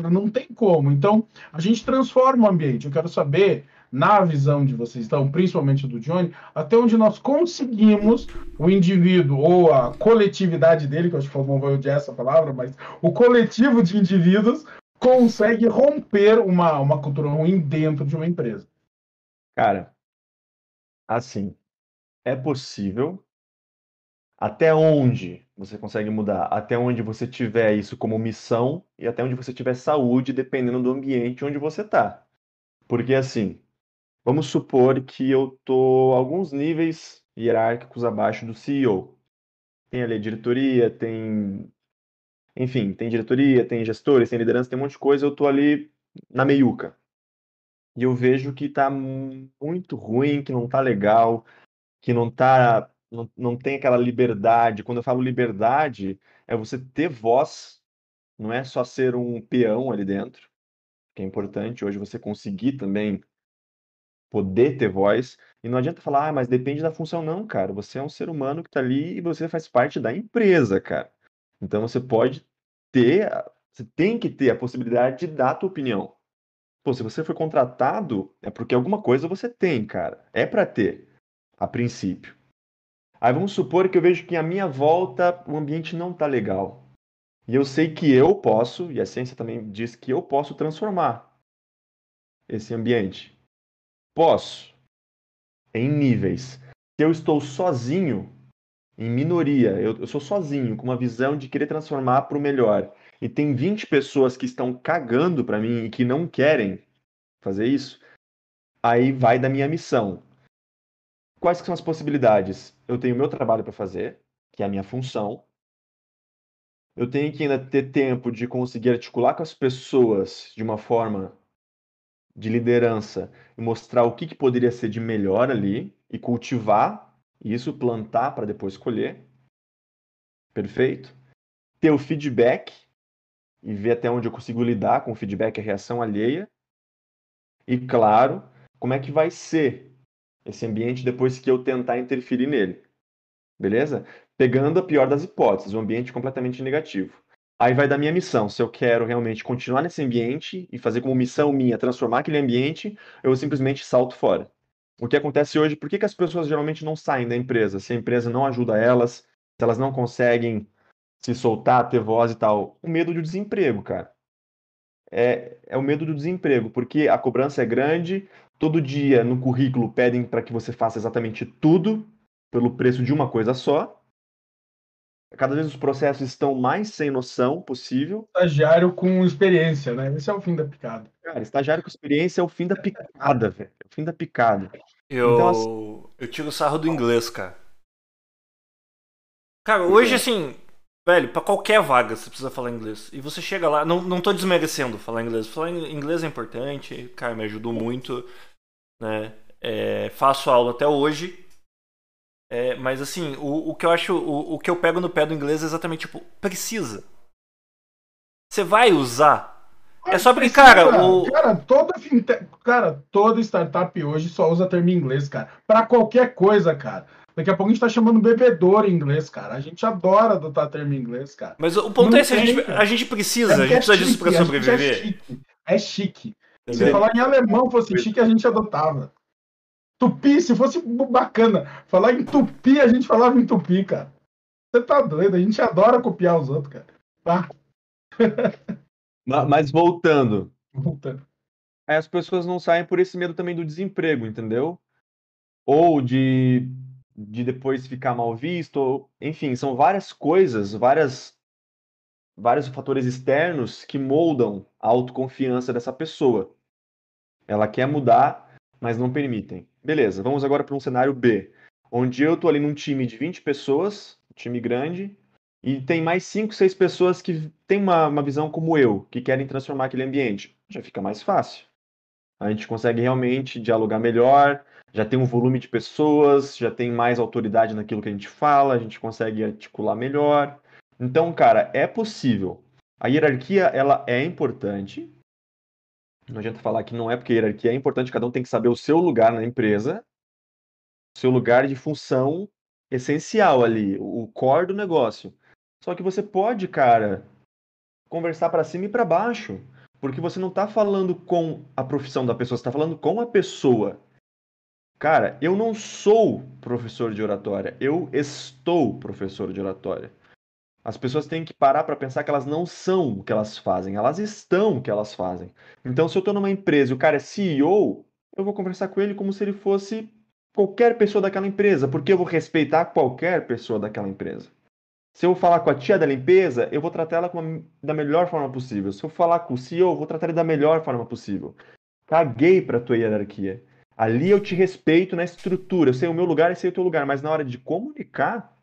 não 0.09 0.27
tem 0.27 0.47
como. 0.47 0.91
Então, 0.91 1.27
a 1.51 1.61
gente 1.61 1.85
transforma 1.85 2.47
o 2.47 2.51
ambiente. 2.51 2.87
Eu 2.87 2.91
quero 2.91 3.07
saber, 3.07 3.65
na 3.91 4.21
visão 4.21 4.65
de 4.65 4.73
vocês, 4.73 5.05
então, 5.05 5.29
principalmente 5.29 5.87
do 5.87 5.99
Johnny, 5.99 6.33
até 6.55 6.75
onde 6.75 6.97
nós 6.97 7.19
conseguimos 7.19 8.27
o 8.57 8.67
indivíduo 8.67 9.37
ou 9.37 9.71
a 9.71 9.93
coletividade 9.93 10.87
dele, 10.87 11.09
que 11.09 11.15
eu 11.15 11.19
acho 11.19 11.29
que 11.29 11.37
não 11.37 11.59
vou 11.59 11.75
odiar 11.75 11.97
essa 11.97 12.11
palavra, 12.11 12.51
mas 12.51 12.75
o 13.03 13.11
coletivo 13.11 13.83
de 13.83 13.95
indivíduos 13.95 14.65
consegue 14.97 15.67
romper 15.67 16.39
uma, 16.39 16.79
uma 16.79 16.97
cultura 16.97 17.29
ruim 17.29 17.59
dentro 17.59 18.03
de 18.03 18.15
uma 18.15 18.25
empresa. 18.25 18.65
Cara, 19.55 19.95
assim, 21.07 21.55
é 22.25 22.35
possível. 22.35 23.25
Até 24.37 24.73
onde 24.73 25.45
você 25.55 25.77
consegue 25.77 26.09
mudar? 26.09 26.45
Até 26.47 26.77
onde 26.77 27.01
você 27.01 27.25
tiver 27.27 27.73
isso 27.75 27.95
como 27.97 28.17
missão 28.19 28.83
e 28.97 29.07
até 29.07 29.23
onde 29.23 29.35
você 29.35 29.53
tiver 29.53 29.73
saúde, 29.75 30.33
dependendo 30.33 30.81
do 30.83 30.91
ambiente 30.91 31.45
onde 31.45 31.57
você 31.57 31.81
está. 31.81 32.25
Porque 32.87 33.13
assim, 33.15 33.61
vamos 34.25 34.47
supor 34.47 35.01
que 35.03 35.29
eu 35.31 35.59
tô 35.65 36.13
alguns 36.15 36.51
níveis 36.53 37.23
hierárquicos 37.37 38.05
abaixo 38.05 38.45
do 38.45 38.53
CEO. 38.55 39.17
Tem 39.91 40.03
ali 40.03 40.15
a 40.15 40.19
diretoria, 40.19 40.89
tem 40.91 41.71
enfim, 42.57 42.93
tem 42.93 43.09
diretoria, 43.09 43.65
tem 43.67 43.85
gestores, 43.85 44.29
tem 44.29 44.39
liderança, 44.39 44.69
tem 44.69 44.77
um 44.79 44.83
monte 44.83 44.93
de 44.93 44.99
coisa, 44.99 45.25
eu 45.25 45.35
tô 45.35 45.47
ali 45.47 45.91
na 46.29 46.45
meiuca. 46.45 46.97
E 47.95 48.03
eu 48.03 48.15
vejo 48.15 48.53
que 48.53 48.69
tá 48.69 48.89
muito 48.89 49.95
ruim, 49.95 50.43
que 50.43 50.51
não 50.51 50.67
tá 50.67 50.79
legal, 50.79 51.45
que 52.01 52.13
não 52.13 52.29
tá 52.31 52.89
não, 53.11 53.29
não 53.37 53.57
tem 53.57 53.75
aquela 53.75 53.97
liberdade. 53.97 54.83
Quando 54.83 54.97
eu 54.97 55.03
falo 55.03 55.21
liberdade, 55.21 56.19
é 56.47 56.55
você 56.55 56.79
ter 56.79 57.07
voz, 57.07 57.81
não 58.37 58.51
é 58.51 58.63
só 58.63 58.83
ser 58.83 59.15
um 59.15 59.39
peão 59.41 59.91
ali 59.91 60.03
dentro, 60.03 60.49
que 61.15 61.21
é 61.21 61.25
importante 61.25 61.85
hoje 61.85 61.99
você 61.99 62.17
conseguir 62.17 62.73
também 62.73 63.23
poder 64.31 64.77
ter 64.77 64.89
voz. 64.89 65.37
E 65.63 65.69
não 65.69 65.77
adianta 65.77 66.01
falar, 66.01 66.29
ah, 66.29 66.33
mas 66.33 66.47
depende 66.47 66.81
da 66.81 66.91
função. 66.91 67.21
Não, 67.21 67.45
cara. 67.45 67.71
Você 67.71 67.99
é 67.99 68.03
um 68.03 68.09
ser 68.09 68.29
humano 68.29 68.63
que 68.63 68.69
está 68.69 68.79
ali 68.79 69.17
e 69.17 69.21
você 69.21 69.47
faz 69.47 69.67
parte 69.67 69.99
da 69.99 70.11
empresa, 70.11 70.81
cara. 70.81 71.13
Então 71.61 71.81
você 71.81 71.99
pode 71.99 72.43
ter, 72.91 73.29
você 73.71 73.85
tem 73.95 74.17
que 74.17 74.29
ter 74.29 74.49
a 74.49 74.57
possibilidade 74.57 75.27
de 75.27 75.33
dar 75.33 75.51
a 75.51 75.55
tua 75.55 75.69
opinião. 75.69 76.15
Pô, 76.83 76.93
se 76.93 77.01
você 77.01 77.23
foi 77.23 77.33
contratado, 77.33 78.33
é 78.41 78.49
porque 78.49 78.75
alguma 78.75 79.01
coisa 79.01 79.27
você 79.27 79.47
tem, 79.47 79.85
cara. 79.85 80.23
É 80.33 80.45
para 80.45 80.65
ter, 80.65 81.07
a 81.57 81.65
princípio. 81.65 82.35
Aí 83.21 83.31
vamos 83.31 83.53
supor 83.53 83.87
que 83.87 83.97
eu 83.97 84.01
vejo 84.01 84.27
que 84.27 84.35
à 84.35 84.43
minha 84.43 84.67
volta 84.67 85.41
o 85.47 85.55
ambiente 85.55 85.95
não 85.95 86.11
está 86.11 86.25
legal. 86.25 86.83
E 87.47 87.55
eu 87.55 87.63
sei 87.63 87.93
que 87.93 88.11
eu 88.11 88.35
posso, 88.35 88.91
e 88.91 88.99
a 88.99 89.05
ciência 89.05 89.35
também 89.35 89.71
diz 89.71 89.95
que 89.95 90.11
eu 90.11 90.21
posso 90.21 90.55
transformar 90.55 91.33
esse 92.49 92.73
ambiente. 92.73 93.37
Posso. 94.13 94.73
Em 95.73 95.89
níveis. 95.89 96.59
Se 96.99 97.05
eu 97.05 97.11
estou 97.11 97.39
sozinho, 97.39 98.31
em 98.97 99.09
minoria, 99.09 99.71
eu, 99.71 99.97
eu 99.97 100.07
sou 100.07 100.21
sozinho, 100.21 100.77
com 100.77 100.83
uma 100.83 100.97
visão 100.97 101.35
de 101.35 101.47
querer 101.47 101.67
transformar 101.67 102.23
para 102.23 102.37
o 102.37 102.41
melhor, 102.41 102.93
e 103.21 103.27
tem 103.27 103.55
20 103.55 103.87
pessoas 103.87 104.37
que 104.37 104.45
estão 104.45 104.73
cagando 104.73 105.43
para 105.43 105.59
mim 105.59 105.85
e 105.85 105.89
que 105.89 106.05
não 106.05 106.27
querem 106.27 106.83
fazer 107.41 107.65
isso, 107.65 107.99
aí 108.81 109.11
vai 109.11 109.39
da 109.39 109.49
minha 109.49 109.67
missão. 109.67 110.21
Quais 111.39 111.57
são 111.59 111.73
as 111.73 111.81
possibilidades? 111.81 112.77
Eu 112.87 112.97
tenho 112.97 113.15
meu 113.15 113.27
trabalho 113.27 113.63
para 113.63 113.73
fazer, 113.73 114.19
que 114.51 114.61
é 114.61 114.65
a 114.65 114.69
minha 114.69 114.83
função. 114.83 115.43
Eu 116.95 117.09
tenho 117.09 117.33
que 117.33 117.43
ainda 117.43 117.59
ter 117.59 117.91
tempo 117.91 118.31
de 118.31 118.47
conseguir 118.47 118.91
articular 118.91 119.33
com 119.33 119.43
as 119.43 119.53
pessoas 119.53 120.51
de 120.55 120.61
uma 120.61 120.77
forma 120.77 121.35
de 122.35 122.49
liderança 122.49 123.31
e 123.57 123.61
mostrar 123.61 124.03
o 124.03 124.15
que, 124.15 124.27
que 124.27 124.35
poderia 124.35 124.71
ser 124.71 124.89
de 124.89 124.99
melhor 124.99 125.49
ali 125.49 125.95
e 126.09 126.19
cultivar 126.19 127.12
isso, 127.43 127.73
plantar 127.73 128.31
para 128.31 128.45
depois 128.45 128.77
colher. 128.77 129.23
Perfeito? 130.53 131.15
Ter 131.79 131.91
o 131.91 131.97
feedback 131.97 132.73
e 133.61 133.73
ver 133.73 133.91
até 133.91 134.09
onde 134.09 134.27
eu 134.27 134.31
consigo 134.31 134.63
lidar 134.63 135.03
com 135.03 135.11
o 135.11 135.15
feedback 135.15 135.57
e 135.57 135.61
a 135.61 135.63
reação 135.63 136.01
alheia. 136.01 136.49
E 137.67 137.77
claro, 137.77 138.43
como 138.79 138.93
é 138.93 138.99
que 138.99 139.11
vai 139.11 139.31
ser 139.31 139.93
esse 140.45 140.65
ambiente 140.65 141.05
depois 141.05 141.39
que 141.39 141.49
eu 141.49 141.63
tentar 141.63 141.97
interferir 141.97 142.47
nele. 142.47 142.81
Beleza? 143.59 144.05
Pegando 144.37 144.79
a 144.79 144.83
pior 144.83 145.07
das 145.07 145.23
hipóteses, 145.23 145.73
um 145.73 145.79
ambiente 145.79 146.11
completamente 146.11 146.61
negativo. 146.61 147.21
Aí 147.59 147.73
vai 147.73 147.87
da 147.87 147.97
minha 147.97 148.11
missão, 148.11 148.49
se 148.49 148.61
eu 148.61 148.69
quero 148.69 149.05
realmente 149.05 149.43
continuar 149.43 149.81
nesse 149.81 150.01
ambiente 150.01 150.67
e 150.71 150.77
fazer 150.77 151.01
como 151.01 151.15
missão 151.15 151.53
minha 151.53 151.77
transformar 151.77 152.19
aquele 152.19 152.37
ambiente, 152.37 152.97
eu 153.23 153.33
simplesmente 153.35 153.85
salto 153.85 154.15
fora. 154.15 154.51
O 154.99 155.07
que 155.07 155.17
acontece 155.17 155.57
hoje, 155.57 155.75
por 155.75 155.89
que, 155.89 155.97
que 155.97 156.05
as 156.05 156.13
pessoas 156.13 156.47
geralmente 156.47 156.85
não 156.85 156.95
saem 156.95 157.27
da 157.27 157.35
empresa? 157.35 157.79
Se 157.79 157.93
a 157.93 157.95
empresa 157.95 158.29
não 158.29 158.45
ajuda 158.45 158.77
elas, 158.77 159.25
se 159.57 159.63
elas 159.63 159.77
não 159.77 159.91
conseguem 159.91 160.67
se 161.19 161.33
soltar, 161.33 161.89
ter 161.89 161.99
voz 161.99 162.31
e 162.31 162.35
tal. 162.35 162.77
O 162.81 162.89
medo 162.89 163.13
do 163.13 163.21
desemprego, 163.21 163.81
cara. 163.81 164.11
É, 165.11 165.57
é 165.67 165.77
o 165.77 165.81
medo 165.81 166.05
do 166.05 166.15
desemprego, 166.15 166.69
porque 166.69 167.07
a 167.07 167.17
cobrança 167.17 167.61
é 167.61 167.65
grande, 167.65 168.27
todo 168.57 168.81
dia 168.81 169.23
no 169.23 169.39
currículo 169.39 169.91
pedem 169.91 170.23
para 170.23 170.41
que 170.41 170.51
você 170.51 170.73
faça 170.73 170.97
exatamente 170.97 171.45
tudo 171.45 172.07
pelo 172.51 172.75
preço 172.75 173.03
de 173.03 173.13
uma 173.13 173.29
coisa 173.29 173.53
só. 173.53 174.02
Cada 175.37 175.55
vez 175.55 175.67
os 175.67 175.75
processos 175.75 176.27
estão 176.27 176.55
mais 176.55 176.89
sem 176.89 177.09
noção 177.09 177.61
possível. 177.61 178.27
Estagiário 178.35 178.93
com 178.93 179.25
experiência, 179.25 179.93
né? 179.93 180.13
Esse 180.15 180.29
é 180.29 180.33
o 180.33 180.41
fim 180.41 180.55
da 180.55 180.65
picada. 180.65 181.09
Cara, 181.23 181.41
estagiário 181.41 181.83
com 181.83 181.89
experiência 181.89 182.41
é 182.41 182.43
o 182.43 182.49
fim 182.49 182.67
da 182.67 182.75
picada, 182.75 183.49
velho. 183.49 183.71
É 183.83 183.85
o 183.85 183.93
fim 183.93 184.03
da 184.03 184.13
picada. 184.13 184.71
Eu, 185.09 185.33
então, 185.33 185.49
assim... 185.49 186.03
eu 186.19 186.27
tiro 186.27 186.51
sarro 186.51 186.77
do 186.77 186.87
inglês, 186.87 187.29
cara. 187.29 187.57
Cara, 189.65 189.83
hoje, 189.83 190.15
assim, 190.15 190.55
velho, 191.07 191.29
para 191.29 191.41
qualquer 191.41 191.81
vaga 191.81 192.15
você 192.15 192.29
precisa 192.29 192.49
falar 192.49 192.71
inglês. 192.71 193.09
E 193.13 193.21
você 193.21 193.41
chega 193.41 193.69
lá, 193.69 193.85
não, 193.85 194.01
não 194.01 194.21
tô 194.21 194.33
desmerecendo 194.33 194.97
falar 194.97 195.23
inglês. 195.23 195.47
Falar 195.47 195.69
inglês 195.69 196.23
é 196.23 196.27
importante, 196.27 197.11
cara, 197.15 197.33
me 197.33 197.43
ajudou 197.45 197.71
muito 197.71 198.25
né? 199.03 199.33
É, 199.61 200.09
faço 200.09 200.49
aula 200.49 200.71
até 200.71 200.87
hoje. 200.87 201.42
É, 202.53 202.75
mas 202.75 203.01
assim, 203.01 203.35
o, 203.39 203.71
o 203.71 203.75
que 203.75 203.83
eu 203.83 203.89
acho, 203.89 204.15
o, 204.15 204.53
o 204.53 204.59
que 204.59 204.69
eu 204.69 204.75
pego 204.75 204.99
no 204.99 205.09
pé 205.09 205.25
do 205.25 205.33
inglês 205.33 205.63
é 205.63 205.65
exatamente 205.65 206.01
tipo, 206.01 206.21
precisa. 206.39 207.03
Você 208.47 208.63
vai 208.63 208.93
usar. 208.93 209.71
é 210.05 210.19
só 210.19 210.31
brincar, 210.31 210.75
cara. 210.75 211.03
O... 211.03 211.31
Cara, 211.31 211.55
toda 211.55 211.97
fintech, 211.97 212.45
cara, 212.63 213.03
toda 213.09 213.41
startup 213.41 214.03
hoje 214.03 214.29
só 214.29 214.51
usa 214.51 214.67
termo 214.67 214.91
inglês, 214.91 215.27
cara. 215.27 215.49
Para 215.65 215.87
qualquer 215.87 216.35
coisa, 216.35 216.75
cara. 216.75 217.07
Daqui 217.35 217.49
a 217.49 217.57
pouco 217.57 217.71
a 217.71 217.73
gente 217.73 217.81
tá 217.81 217.89
chamando 217.89 218.19
bebedouro 218.19 218.87
em 218.87 218.93
inglês, 218.93 219.31
cara. 219.31 219.55
A 219.55 219.59
gente 219.59 219.83
adora 219.83 220.35
adotar 220.35 220.69
termo 220.69 220.93
em 220.93 220.97
inglês, 220.97 221.33
cara. 221.33 221.55
Mas 221.57 221.75
o 221.75 221.89
ponto 221.89 222.11
Não 222.11 222.19
é 222.19 222.21
esse, 222.21 222.35
a 222.35 222.37
gente, 222.37 222.71
a 222.71 222.85
gente 222.85 223.05
precisa, 223.05 223.55
a 223.55 223.65
gente 223.65 223.77
precisa 223.77 223.97
disso 223.97 224.19
pra 224.19 224.31
sobreviver. 224.31 224.79
É 224.79 224.93
chique. 224.93 225.41
É 225.65 225.77
chique. 225.79 226.37
Se 226.71 226.91
falar 226.91 227.15
em 227.15 227.19
alemão 227.19 227.71
fosse 227.71 227.97
chique, 227.97 228.19
a 228.19 228.25
gente 228.25 228.45
adotava. 228.45 229.11
Tupi, 229.99 230.41
se 230.41 230.55
fosse 230.55 230.81
bacana, 231.09 231.65
falar 231.87 232.13
em 232.13 232.25
tupi, 232.25 232.79
a 232.79 232.87
gente 232.87 233.07
falava 233.07 233.39
em 233.39 233.45
tupi, 233.45 233.83
cara. 233.85 234.13
Você 234.71 234.81
tá 234.81 235.01
doido, 235.01 235.35
a 235.35 235.39
gente 235.39 235.61
adora 235.61 236.01
copiar 236.01 236.39
os 236.39 236.49
outros, 236.49 236.73
cara. 236.73 236.87
Tá? 237.23 237.49
Mas 239.25 239.71
voltando. 239.71 240.51
Voltando. 240.73 241.25
As 241.87 242.07
pessoas 242.07 242.45
não 242.45 242.59
saem 242.59 242.85
por 242.85 242.99
esse 242.99 243.17
medo 243.17 243.33
também 243.33 243.55
do 243.55 243.65
desemprego, 243.65 244.25
entendeu? 244.25 244.79
Ou 245.65 246.01
de, 246.01 246.67
de 247.15 247.43
depois 247.43 247.87
ficar 247.87 248.15
mal 248.15 248.35
visto, 248.35 248.77
ou, 248.77 249.09
enfim, 249.21 249.55
são 249.55 249.75
várias 249.75 250.11
coisas, 250.11 250.73
várias 250.73 251.37
vários 252.35 252.67
fatores 252.67 253.05
externos 253.05 253.85
que 253.85 253.99
moldam 253.99 254.65
a 254.79 254.87
autoconfiança 254.87 255.71
dessa 255.71 255.93
pessoa. 255.93 256.55
Ela 257.47 257.67
quer 257.67 257.85
mudar, 257.85 258.57
mas 258.81 258.97
não 258.97 259.11
permitem. 259.11 259.67
Beleza, 259.83 260.23
vamos 260.23 260.45
agora 260.45 260.63
para 260.63 260.75
um 260.75 260.79
cenário 260.79 261.13
B, 261.13 261.51
onde 261.91 262.23
eu 262.23 262.35
estou 262.35 262.49
ali 262.49 262.59
num 262.59 262.73
time 262.73 263.05
de 263.05 263.17
20 263.17 263.41
pessoas, 263.41 264.17
time 264.33 264.59
grande, 264.61 265.13
e 265.61 265.81
tem 265.81 266.01
mais 266.01 266.23
5, 266.23 266.53
6 266.53 266.73
pessoas 266.73 267.21
que 267.21 267.51
têm 267.67 267.79
uma, 267.79 268.07
uma 268.07 268.23
visão 268.23 268.49
como 268.49 268.77
eu, 268.77 269.05
que 269.11 269.21
querem 269.21 269.45
transformar 269.45 269.85
aquele 269.85 270.03
ambiente. 270.03 270.57
Já 270.69 270.81
fica 270.81 271.01
mais 271.01 271.21
fácil. 271.21 271.65
A 272.39 272.49
gente 272.49 272.65
consegue 272.65 273.01
realmente 273.01 273.59
dialogar 273.59 273.99
melhor, 273.99 274.63
já 274.93 275.03
tem 275.03 275.19
um 275.19 275.25
volume 275.25 275.59
de 275.59 275.67
pessoas, 275.67 276.55
já 276.55 276.71
tem 276.71 276.89
mais 276.89 277.19
autoridade 277.19 277.73
naquilo 277.73 278.01
que 278.01 278.09
a 278.09 278.11
gente 278.11 278.29
fala, 278.29 278.75
a 278.75 278.79
gente 278.79 279.01
consegue 279.01 279.43
articular 279.43 279.95
melhor. 279.95 280.59
Então, 280.97 281.33
cara, 281.33 281.69
é 281.73 281.87
possível. 281.87 282.63
A 282.97 283.09
hierarquia, 283.09 283.65
ela 283.65 284.05
é 284.07 284.23
importante. 284.23 285.11
Não 286.29 286.39
adianta 286.39 286.59
falar 286.59 286.83
que 286.83 286.93
não 286.93 287.11
é 287.11 287.17
porque 287.17 287.33
hierarquia 287.33 287.71
é 287.71 287.75
importante, 287.75 288.11
cada 288.11 288.25
um 288.25 288.31
tem 288.31 288.43
que 288.43 288.49
saber 288.49 288.69
o 288.69 288.75
seu 288.75 288.97
lugar 288.97 289.31
na 289.33 289.43
empresa, 289.43 290.03
seu 291.17 291.29
lugar 291.29 291.67
de 291.67 291.75
função 291.75 292.49
essencial 292.89 293.63
ali, 293.63 293.97
o 293.99 294.27
core 294.33 294.67
do 294.67 294.73
negócio. 294.73 295.33
Só 295.83 295.93
que 295.93 296.03
você 296.03 296.23
pode, 296.23 296.67
cara, 296.67 297.25
conversar 298.09 298.49
para 298.49 298.63
cima 298.63 298.85
e 298.85 298.89
para 298.89 299.03
baixo, 299.03 299.59
porque 299.99 300.21
você 300.21 300.39
não 300.39 300.49
está 300.49 300.67
falando 300.67 301.15
com 301.15 301.65
a 301.75 301.83
profissão 301.83 302.25
da 302.25 302.35
pessoa, 302.35 302.57
você 302.57 302.61
está 302.61 302.71
falando 302.71 302.97
com 302.97 303.19
a 303.19 303.25
pessoa. 303.25 303.99
Cara, 304.99 305.37
eu 305.41 305.55
não 305.55 305.73
sou 305.73 306.43
professor 306.61 307.13
de 307.13 307.21
oratória, 307.21 307.75
eu 307.79 308.09
estou 308.13 308.97
professor 308.99 309.51
de 309.51 309.59
oratória. 309.59 310.13
As 310.83 310.97
pessoas 310.97 311.27
têm 311.27 311.45
que 311.45 311.53
parar 311.53 311.83
para 311.85 311.95
pensar 311.95 312.23
que 312.23 312.29
elas 312.29 312.45
não 312.45 312.65
são 312.65 313.19
o 313.19 313.23
que 313.23 313.31
elas 313.31 313.57
fazem, 313.57 313.95
elas 313.95 314.19
estão 314.19 314.77
o 314.77 314.81
que 314.81 314.91
elas 314.91 315.13
fazem. 315.13 315.49
Então, 315.85 316.09
se 316.09 316.17
eu 316.17 316.19
estou 316.19 316.33
numa 316.33 316.49
empresa 316.49 316.91
e 316.91 316.95
o 316.95 316.99
cara 316.99 317.15
é 317.15 317.19
CEO, 317.19 318.05
eu 318.35 318.43
vou 318.43 318.53
conversar 318.53 318.89
com 318.89 318.99
ele 318.99 319.15
como 319.15 319.31
se 319.31 319.43
ele 319.43 319.53
fosse 319.53 320.09
qualquer 320.53 320.97
pessoa 320.97 321.21
daquela 321.21 321.47
empresa, 321.47 321.87
porque 321.87 322.11
eu 322.11 322.17
vou 322.17 322.25
respeitar 322.25 322.85
qualquer 322.85 323.47
pessoa 323.47 323.79
daquela 323.79 324.09
empresa. 324.09 324.49
Se 325.13 325.25
eu 325.27 325.35
falar 325.35 325.59
com 325.59 325.69
a 325.69 325.75
tia 325.75 325.97
da 325.97 326.07
limpeza, 326.07 326.67
eu 326.71 326.81
vou 326.81 326.89
tratar 326.89 327.17
ela 327.17 327.27
a, 327.27 327.85
da 327.85 327.93
melhor 327.93 328.27
forma 328.27 328.51
possível. 328.51 328.91
Se 328.91 329.03
eu 329.03 329.09
falar 329.09 329.39
com 329.41 329.53
o 329.53 329.57
CEO, 329.57 329.91
eu 329.91 329.95
vou 329.95 330.07
tratar 330.07 330.25
ele 330.25 330.33
da 330.33 330.43
melhor 330.43 330.83
forma 330.83 331.05
possível. 331.05 331.55
Caguei 332.07 332.61
para 332.61 332.79
tua 332.79 332.97
hierarquia. 332.97 333.63
Ali 333.95 334.31
eu 334.31 334.39
te 334.39 334.55
respeito 334.55 335.15
na 335.15 335.23
estrutura. 335.23 335.91
Eu 335.91 335.93
sei 335.93 336.09
o 336.09 336.13
meu 336.13 336.25
lugar 336.25 336.51
e 336.51 336.55
sei 336.55 336.71
o 336.71 336.73
teu 336.73 336.83
lugar. 336.83 337.05
Mas 337.05 337.21
na 337.21 337.29
hora 337.29 337.45
de 337.45 337.59
comunicar, 337.59 338.57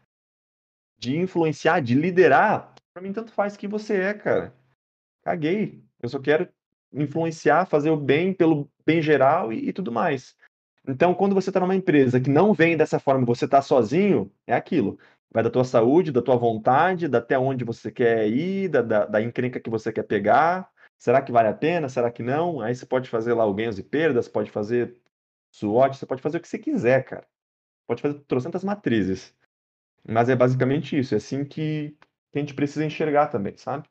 de 1.00 1.16
influenciar, 1.16 1.80
de 1.80 1.94
liderar, 1.94 2.74
para 2.92 3.02
mim 3.02 3.12
tanto 3.12 3.32
faz 3.32 3.56
quem 3.56 3.68
você 3.68 3.96
é, 3.96 4.14
cara. 4.14 4.54
Caguei. 5.22 5.82
Eu 6.02 6.08
só 6.08 6.18
quero 6.18 6.48
influenciar, 6.92 7.66
fazer 7.66 7.90
o 7.90 7.96
bem 7.96 8.34
pelo 8.34 8.70
bem 8.84 9.00
geral 9.00 9.52
e, 9.52 9.68
e 9.68 9.72
tudo 9.72 9.90
mais. 9.90 10.36
Então, 10.86 11.14
quando 11.14 11.34
você 11.34 11.50
está 11.50 11.60
numa 11.60 11.74
empresa 11.74 12.20
que 12.20 12.30
não 12.30 12.52
vem 12.52 12.76
dessa 12.76 12.98
forma, 12.98 13.24
você 13.24 13.46
está 13.46 13.62
sozinho, 13.62 14.30
é 14.46 14.54
aquilo. 14.54 14.98
Vai 15.32 15.42
da 15.42 15.50
tua 15.50 15.64
saúde, 15.64 16.12
da 16.12 16.20
tua 16.20 16.36
vontade, 16.36 17.08
da 17.08 17.18
até 17.18 17.38
onde 17.38 17.64
você 17.64 17.90
quer 17.90 18.28
ir, 18.28 18.68
da, 18.68 18.82
da, 18.82 19.06
da 19.06 19.22
encrenca 19.22 19.60
que 19.60 19.70
você 19.70 19.92
quer 19.92 20.02
pegar. 20.02 20.70
Será 20.98 21.22
que 21.22 21.32
vale 21.32 21.48
a 21.48 21.54
pena? 21.54 21.88
Será 21.88 22.10
que 22.10 22.22
não? 22.22 22.60
Aí 22.60 22.74
você 22.74 22.84
pode 22.84 23.08
fazer 23.08 23.32
lá 23.32 23.46
o 23.46 23.54
ganhos 23.54 23.78
e 23.78 23.82
perdas, 23.82 24.28
pode 24.28 24.50
fazer 24.50 24.96
SWOT, 25.52 25.96
você 25.96 26.06
pode 26.06 26.20
fazer 26.20 26.38
o 26.38 26.40
que 26.40 26.48
você 26.48 26.58
quiser, 26.58 27.04
cara. 27.04 27.26
Pode 27.86 28.02
fazer 28.02 28.18
trocentas 28.20 28.64
matrizes. 28.64 29.34
Mas 30.06 30.28
é 30.28 30.36
basicamente 30.36 30.98
isso. 30.98 31.14
É 31.14 31.18
assim 31.18 31.44
que, 31.44 31.96
a 32.34 32.38
gente 32.38 32.54
precisa 32.54 32.84
enxergar 32.84 33.26
também, 33.26 33.56
sabe? 33.56 33.88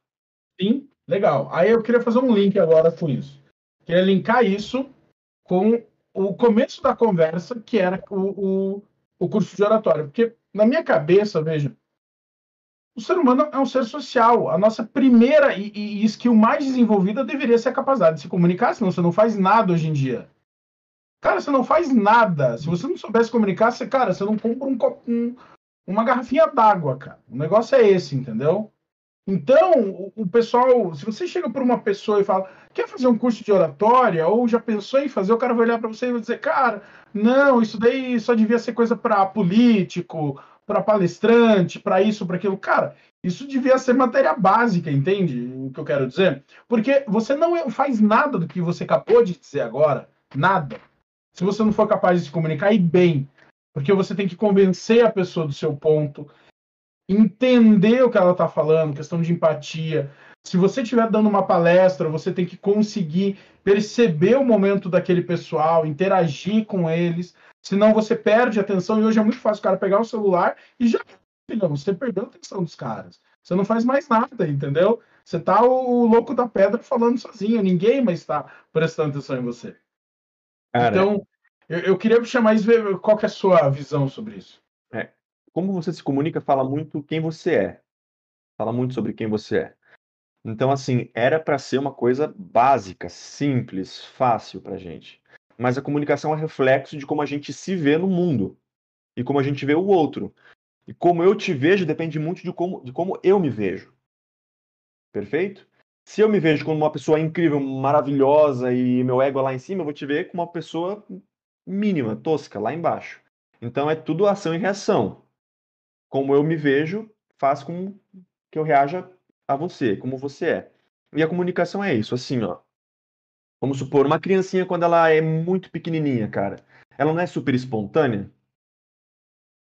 Sim, 0.60 0.90
legal. 1.08 1.50
Aí 1.52 1.70
eu 1.70 1.82
queria 1.82 2.02
fazer 2.02 2.20
um 2.20 2.34
link 2.34 2.58
agora 2.58 2.92
com 2.92 3.10
isso. 3.10 3.42
Queria 3.86 4.02
linkar 4.02 4.44
isso 4.44 4.90
com 5.44 5.84
o 6.14 6.34
começo 6.34 6.82
da 6.82 6.96
conversa, 6.96 7.60
que 7.60 7.78
era 7.78 8.04
o, 8.10 8.78
o, 8.78 8.84
o 9.20 9.30
curso 9.30 9.56
de 9.56 9.64
oratória. 9.64 10.04
Porque, 10.04 10.36
na 10.54 10.66
minha 10.66 10.84
cabeça, 10.84 11.42
veja, 11.42 11.76
o 12.96 13.02
ser 13.02 13.18
humano 13.18 13.50
é 13.52 13.58
um 13.58 13.66
ser 13.66 13.84
social. 13.86 14.50
A 14.50 14.58
nossa 14.58 14.84
primeira 14.84 15.54
e, 15.56 15.72
e 15.74 16.06
skill 16.06 16.36
mais 16.36 16.66
desenvolvida 16.66 17.24
deveria 17.24 17.58
ser 17.58 17.70
a 17.70 17.74
capacidade 17.74 18.18
de 18.18 18.22
se 18.24 18.28
comunicar, 18.28 18.74
senão 18.74 18.92
você 18.92 19.02
não 19.02 19.12
faz 19.12 19.38
nada 19.38 19.74
hoje 19.74 19.88
em 19.88 19.94
dia. 19.94 20.30
Cara, 21.22 21.42
você 21.42 21.52
não 21.52 21.64
faz 21.64 21.94
nada. 21.94 22.58
Se 22.58 22.66
você 22.66 22.88
não 22.88 22.98
soubesse 22.98 23.30
comunicar, 23.30 23.72
você, 23.72 23.88
cara, 23.88 24.14
você 24.14 24.24
não 24.24 24.38
compra 24.38 24.68
um, 24.68 24.78
um 25.08 25.36
uma 25.90 26.04
garrafinha 26.04 26.46
d'água, 26.48 26.98
cara. 26.98 27.20
O 27.28 27.36
negócio 27.36 27.76
é 27.76 27.88
esse, 27.90 28.16
entendeu? 28.16 28.72
Então, 29.28 30.12
o, 30.16 30.26
pessoal, 30.28 30.94
se 30.94 31.06
você 31.06 31.28
chega 31.28 31.50
para 31.50 31.64
uma 31.64 31.80
pessoa 31.80 32.22
e 32.22 32.24
fala, 32.24 32.50
quer 32.74 32.88
fazer 32.88 33.08
um 33.08 33.18
curso 33.18 33.44
de 33.44 33.52
oratória, 33.52 34.28
ou 34.28 34.48
já 34.48 34.60
pensou 34.60 35.00
em 35.00 35.10
fazer, 35.10 35.34
o 35.34 35.38
cara 35.38 35.54
vai 35.54 35.66
olhar 35.66 35.80
para 35.80 35.88
você 35.88 36.08
e 36.08 36.12
vai 36.12 36.22
dizer, 36.22 36.40
cara, 36.40 36.82
não, 37.14 37.62
isso 37.62 37.80
daí 37.80 38.20
só 38.20 38.34
devia 38.34 38.58
ser 38.60 38.74
coisa 38.74 38.96
para 38.96 39.26
político, 39.26 40.42
para 40.66 40.82
palestrante, 40.82 41.80
para 41.80 42.02
isso, 42.02 42.26
para 42.26 42.38
aquilo. 42.38 42.58
Cara, 42.58 42.96
isso 43.24 43.48
devia 43.48 43.78
ser 43.78 43.94
matéria 43.94 44.34
básica, 44.34 44.92
entende 44.92 45.52
o 45.56 45.72
que 45.72 45.80
eu 45.80 45.86
quero 45.86 46.08
dizer? 46.08 46.44
Porque 46.68 47.04
você 47.08 47.36
não 47.36 47.56
é, 47.58 47.70
faz 47.70 48.00
nada 48.00 48.38
do 48.38 48.48
que 48.48 48.62
você 48.62 48.84
acabou 48.84 49.24
de 49.24 49.38
dizer 49.38 49.62
agora, 49.62 50.08
nada. 50.36 50.78
Se 51.34 51.44
você 51.44 51.64
não 51.64 51.72
for 51.72 51.88
capaz 51.88 52.20
de 52.20 52.26
se 52.26 52.32
comunicar 52.32 52.72
e 52.74 52.80
bem, 52.80 53.28
porque 53.74 53.94
você 53.94 54.16
tem 54.16 54.28
que 54.28 54.36
convencer 54.36 55.06
a 55.06 55.12
pessoa 55.12 55.46
do 55.46 55.54
seu 55.54 55.76
ponto, 55.76 56.30
entender 57.10 58.04
o 58.04 58.10
que 58.10 58.18
ela 58.18 58.32
está 58.32 58.48
falando, 58.48 58.96
questão 58.96 59.22
de 59.22 59.34
empatia. 59.34 60.12
Se 60.46 60.58
você 60.58 60.82
estiver 60.82 61.10
dando 61.10 61.30
uma 61.30 61.46
palestra, 61.46 62.08
você 62.08 62.32
tem 62.32 62.46
que 62.46 62.58
conseguir 62.58 63.38
perceber 63.64 64.36
o 64.36 64.46
momento 64.46 64.90
daquele 64.90 65.22
pessoal, 65.22 65.86
interagir 65.86 66.66
com 66.66 66.90
eles, 66.90 67.36
senão 67.62 67.94
você 67.94 68.16
perde 68.16 68.60
a 68.60 68.62
atenção. 68.62 69.00
E 69.00 69.06
hoje 69.06 69.20
é 69.20 69.24
muito 69.24 69.40
fácil 69.40 69.60
o 69.60 69.64
cara 69.64 69.78
pegar 69.78 70.00
o 70.00 70.06
celular 70.06 70.56
e 70.80 70.88
já. 70.88 71.00
Não, 71.50 71.70
você 71.70 71.94
perdeu 71.94 72.26
a 72.26 72.28
atenção 72.28 72.64
dos 72.64 72.76
caras. 72.76 73.20
Você 73.42 73.56
não 73.56 73.66
faz 73.66 73.84
mais 73.84 74.08
nada, 74.08 74.48
entendeu? 74.48 75.02
Você 75.26 75.40
tá 75.40 75.64
o 75.64 76.06
louco 76.06 76.34
da 76.34 76.48
pedra 76.48 76.82
falando 76.82 77.18
sozinho, 77.18 77.62
ninguém 77.62 78.04
mais 78.04 78.20
está 78.20 78.52
prestando 78.72 79.10
atenção 79.10 79.38
em 79.38 79.44
você. 79.44 79.76
Cara, 80.74 80.96
então, 80.96 81.28
eu, 81.70 81.80
eu 81.80 81.98
queria 81.98 82.24
chamar 82.24 82.56
isso, 82.56 82.66
ver 82.66 82.98
qual 83.00 83.16
que 83.16 83.26
é 83.26 83.28
a 83.28 83.30
sua 83.30 83.70
visão 83.70 84.10
sobre 84.10 84.38
isso. 84.38 84.62
É, 84.92 85.12
como 85.54 85.72
você 85.72 85.94
se 85.94 86.02
comunica 86.02 86.42
fala 86.42 86.64
muito 86.64 87.04
quem 87.04 87.22
você 87.22 87.56
é. 87.56 87.82
Fala 88.58 88.74
muito 88.74 88.94
sobre 88.94 89.14
quem 89.14 89.28
você 89.28 89.58
é. 89.60 89.76
Então, 90.44 90.72
assim, 90.72 91.10
era 91.14 91.40
para 91.40 91.60
ser 91.60 91.78
uma 91.78 91.94
coisa 91.94 92.34
básica, 92.36 93.08
simples, 93.08 94.04
fácil 94.04 94.62
pra 94.62 94.78
gente. 94.78 95.22
Mas 95.58 95.78
a 95.78 95.82
comunicação 95.82 96.34
é 96.34 96.38
reflexo 96.38 96.98
de 96.98 97.06
como 97.06 97.22
a 97.22 97.26
gente 97.26 97.54
se 97.54 97.76
vê 97.76 97.98
no 97.98 98.08
mundo 98.08 98.58
e 99.16 99.24
como 99.24 99.40
a 99.40 99.44
gente 99.44 99.66
vê 99.66 99.76
o 99.76 99.86
outro. 99.86 100.34
E 100.88 100.94
como 100.94 101.24
eu 101.24 101.36
te 101.36 101.54
vejo 101.54 101.86
depende 101.86 102.18
muito 102.18 102.42
de 102.42 102.52
como, 102.52 102.82
de 102.84 102.92
como 102.92 103.20
eu 103.22 103.40
me 103.40 103.50
vejo. 103.50 103.94
Perfeito? 105.12 105.68
Se 106.06 106.22
eu 106.22 106.30
me 106.30 106.40
vejo 106.40 106.66
como 106.66 106.78
uma 106.78 106.92
pessoa 106.92 107.20
incrível, 107.20 107.60
maravilhosa 107.60 108.74
e 108.74 109.04
meu 109.04 109.22
ego 109.22 109.40
é 109.40 109.42
lá 109.42 109.54
em 109.54 109.60
cima, 109.60 109.82
eu 109.82 109.86
vou 109.86 109.94
te 109.94 110.06
ver 110.06 110.30
como 110.32 110.42
uma 110.42 110.52
pessoa 110.52 111.06
mínima, 111.70 112.16
tosca, 112.16 112.60
lá 112.60 112.74
embaixo. 112.74 113.22
Então 113.62 113.90
é 113.90 113.96
tudo 113.96 114.28
ação 114.28 114.54
e 114.54 114.58
reação. 114.58 115.24
Como 116.10 116.34
eu 116.34 116.44
me 116.44 116.56
vejo, 116.56 117.10
faz 117.38 117.64
com 117.64 117.94
que 118.52 118.58
eu 118.58 118.64
reaja 118.64 119.10
a 119.48 119.56
você, 119.56 119.96
como 119.96 120.18
você 120.18 120.46
é. 120.48 120.72
E 121.14 121.22
a 121.22 121.28
comunicação 121.28 121.84
é 121.84 121.94
isso, 121.94 122.16
assim, 122.16 122.42
ó. 122.42 122.60
Vamos 123.62 123.78
supor, 123.78 124.06
uma 124.06 124.20
criancinha 124.20 124.66
quando 124.66 124.84
ela 124.84 125.10
é 125.10 125.22
muito 125.22 125.70
pequenininha, 125.70 126.30
cara, 126.30 126.58
ela 126.98 127.14
não 127.14 127.20
é 127.20 127.28
super 127.28 127.54
espontânea? 127.54 128.32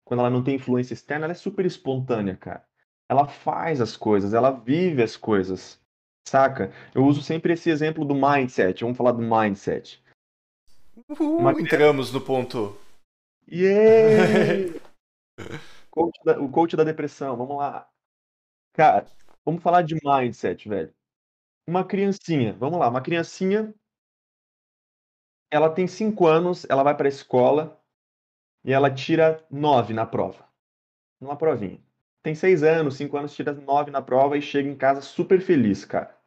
Quando 0.05 0.21
ela 0.21 0.31
não 0.31 0.43
tem 0.43 0.57
influência 0.57 0.95
externa, 0.95 1.27
ela 1.27 1.33
é 1.33 1.37
super 1.37 1.67
espontânea, 1.67 2.37
cara. 2.37 2.65
Ela 3.09 3.27
faz 3.27 3.81
as 3.81 3.97
coisas, 3.97 4.35
ela 4.35 4.51
vive 4.51 5.03
as 5.03 5.17
coisas. 5.17 5.81
Saca? 6.27 6.73
Eu 6.95 7.05
uso 7.05 7.23
sempre 7.23 7.53
esse 7.53 7.69
exemplo 7.71 8.05
do 8.05 8.15
mindset. 8.15 8.83
Vamos 8.83 8.97
falar 8.97 9.13
do 9.13 9.23
mindset. 9.23 10.02
Uhul, 10.97 11.39
Uma... 11.39 11.53
entramos 11.53 12.13
no 12.13 12.21
ponto. 12.21 12.79
Yeah! 13.51 14.79
coach 15.91 16.19
da, 16.25 16.41
o 16.41 16.51
coach 16.51 16.77
da 16.77 16.85
depressão, 16.85 17.37
vamos 17.37 17.57
lá. 17.57 17.89
Cara, 18.75 19.07
vamos 19.45 19.63
falar 19.63 19.83
de 19.83 19.97
mindset, 20.05 20.69
velho. 20.69 20.95
Uma 21.67 21.85
criancinha, 21.85 22.53
vamos 22.55 22.79
lá, 22.79 22.89
uma 22.89 23.01
criancinha, 23.01 23.75
ela 25.51 25.71
tem 25.71 25.87
5 25.87 26.27
anos, 26.27 26.67
ela 26.69 26.83
vai 26.83 26.97
para 26.97 27.07
a 27.07 27.09
escola 27.09 27.81
e 28.65 28.73
ela 28.73 28.91
tira 28.91 29.45
9 29.51 29.95
na 29.95 30.05
prova. 30.05 30.49
Numa 31.21 31.37
provinha. 31.37 31.81
Tem 32.23 32.35
6 32.35 32.63
anos, 32.63 32.97
5 32.97 33.17
anos, 33.17 33.35
tira 33.35 33.53
9 33.53 33.91
na 33.91 34.03
prova 34.03 34.37
e 34.37 34.43
chega 34.43 34.69
em 34.69 34.77
casa 34.77 35.01
super 35.01 35.41
feliz, 35.41 35.85
cara 35.85 36.22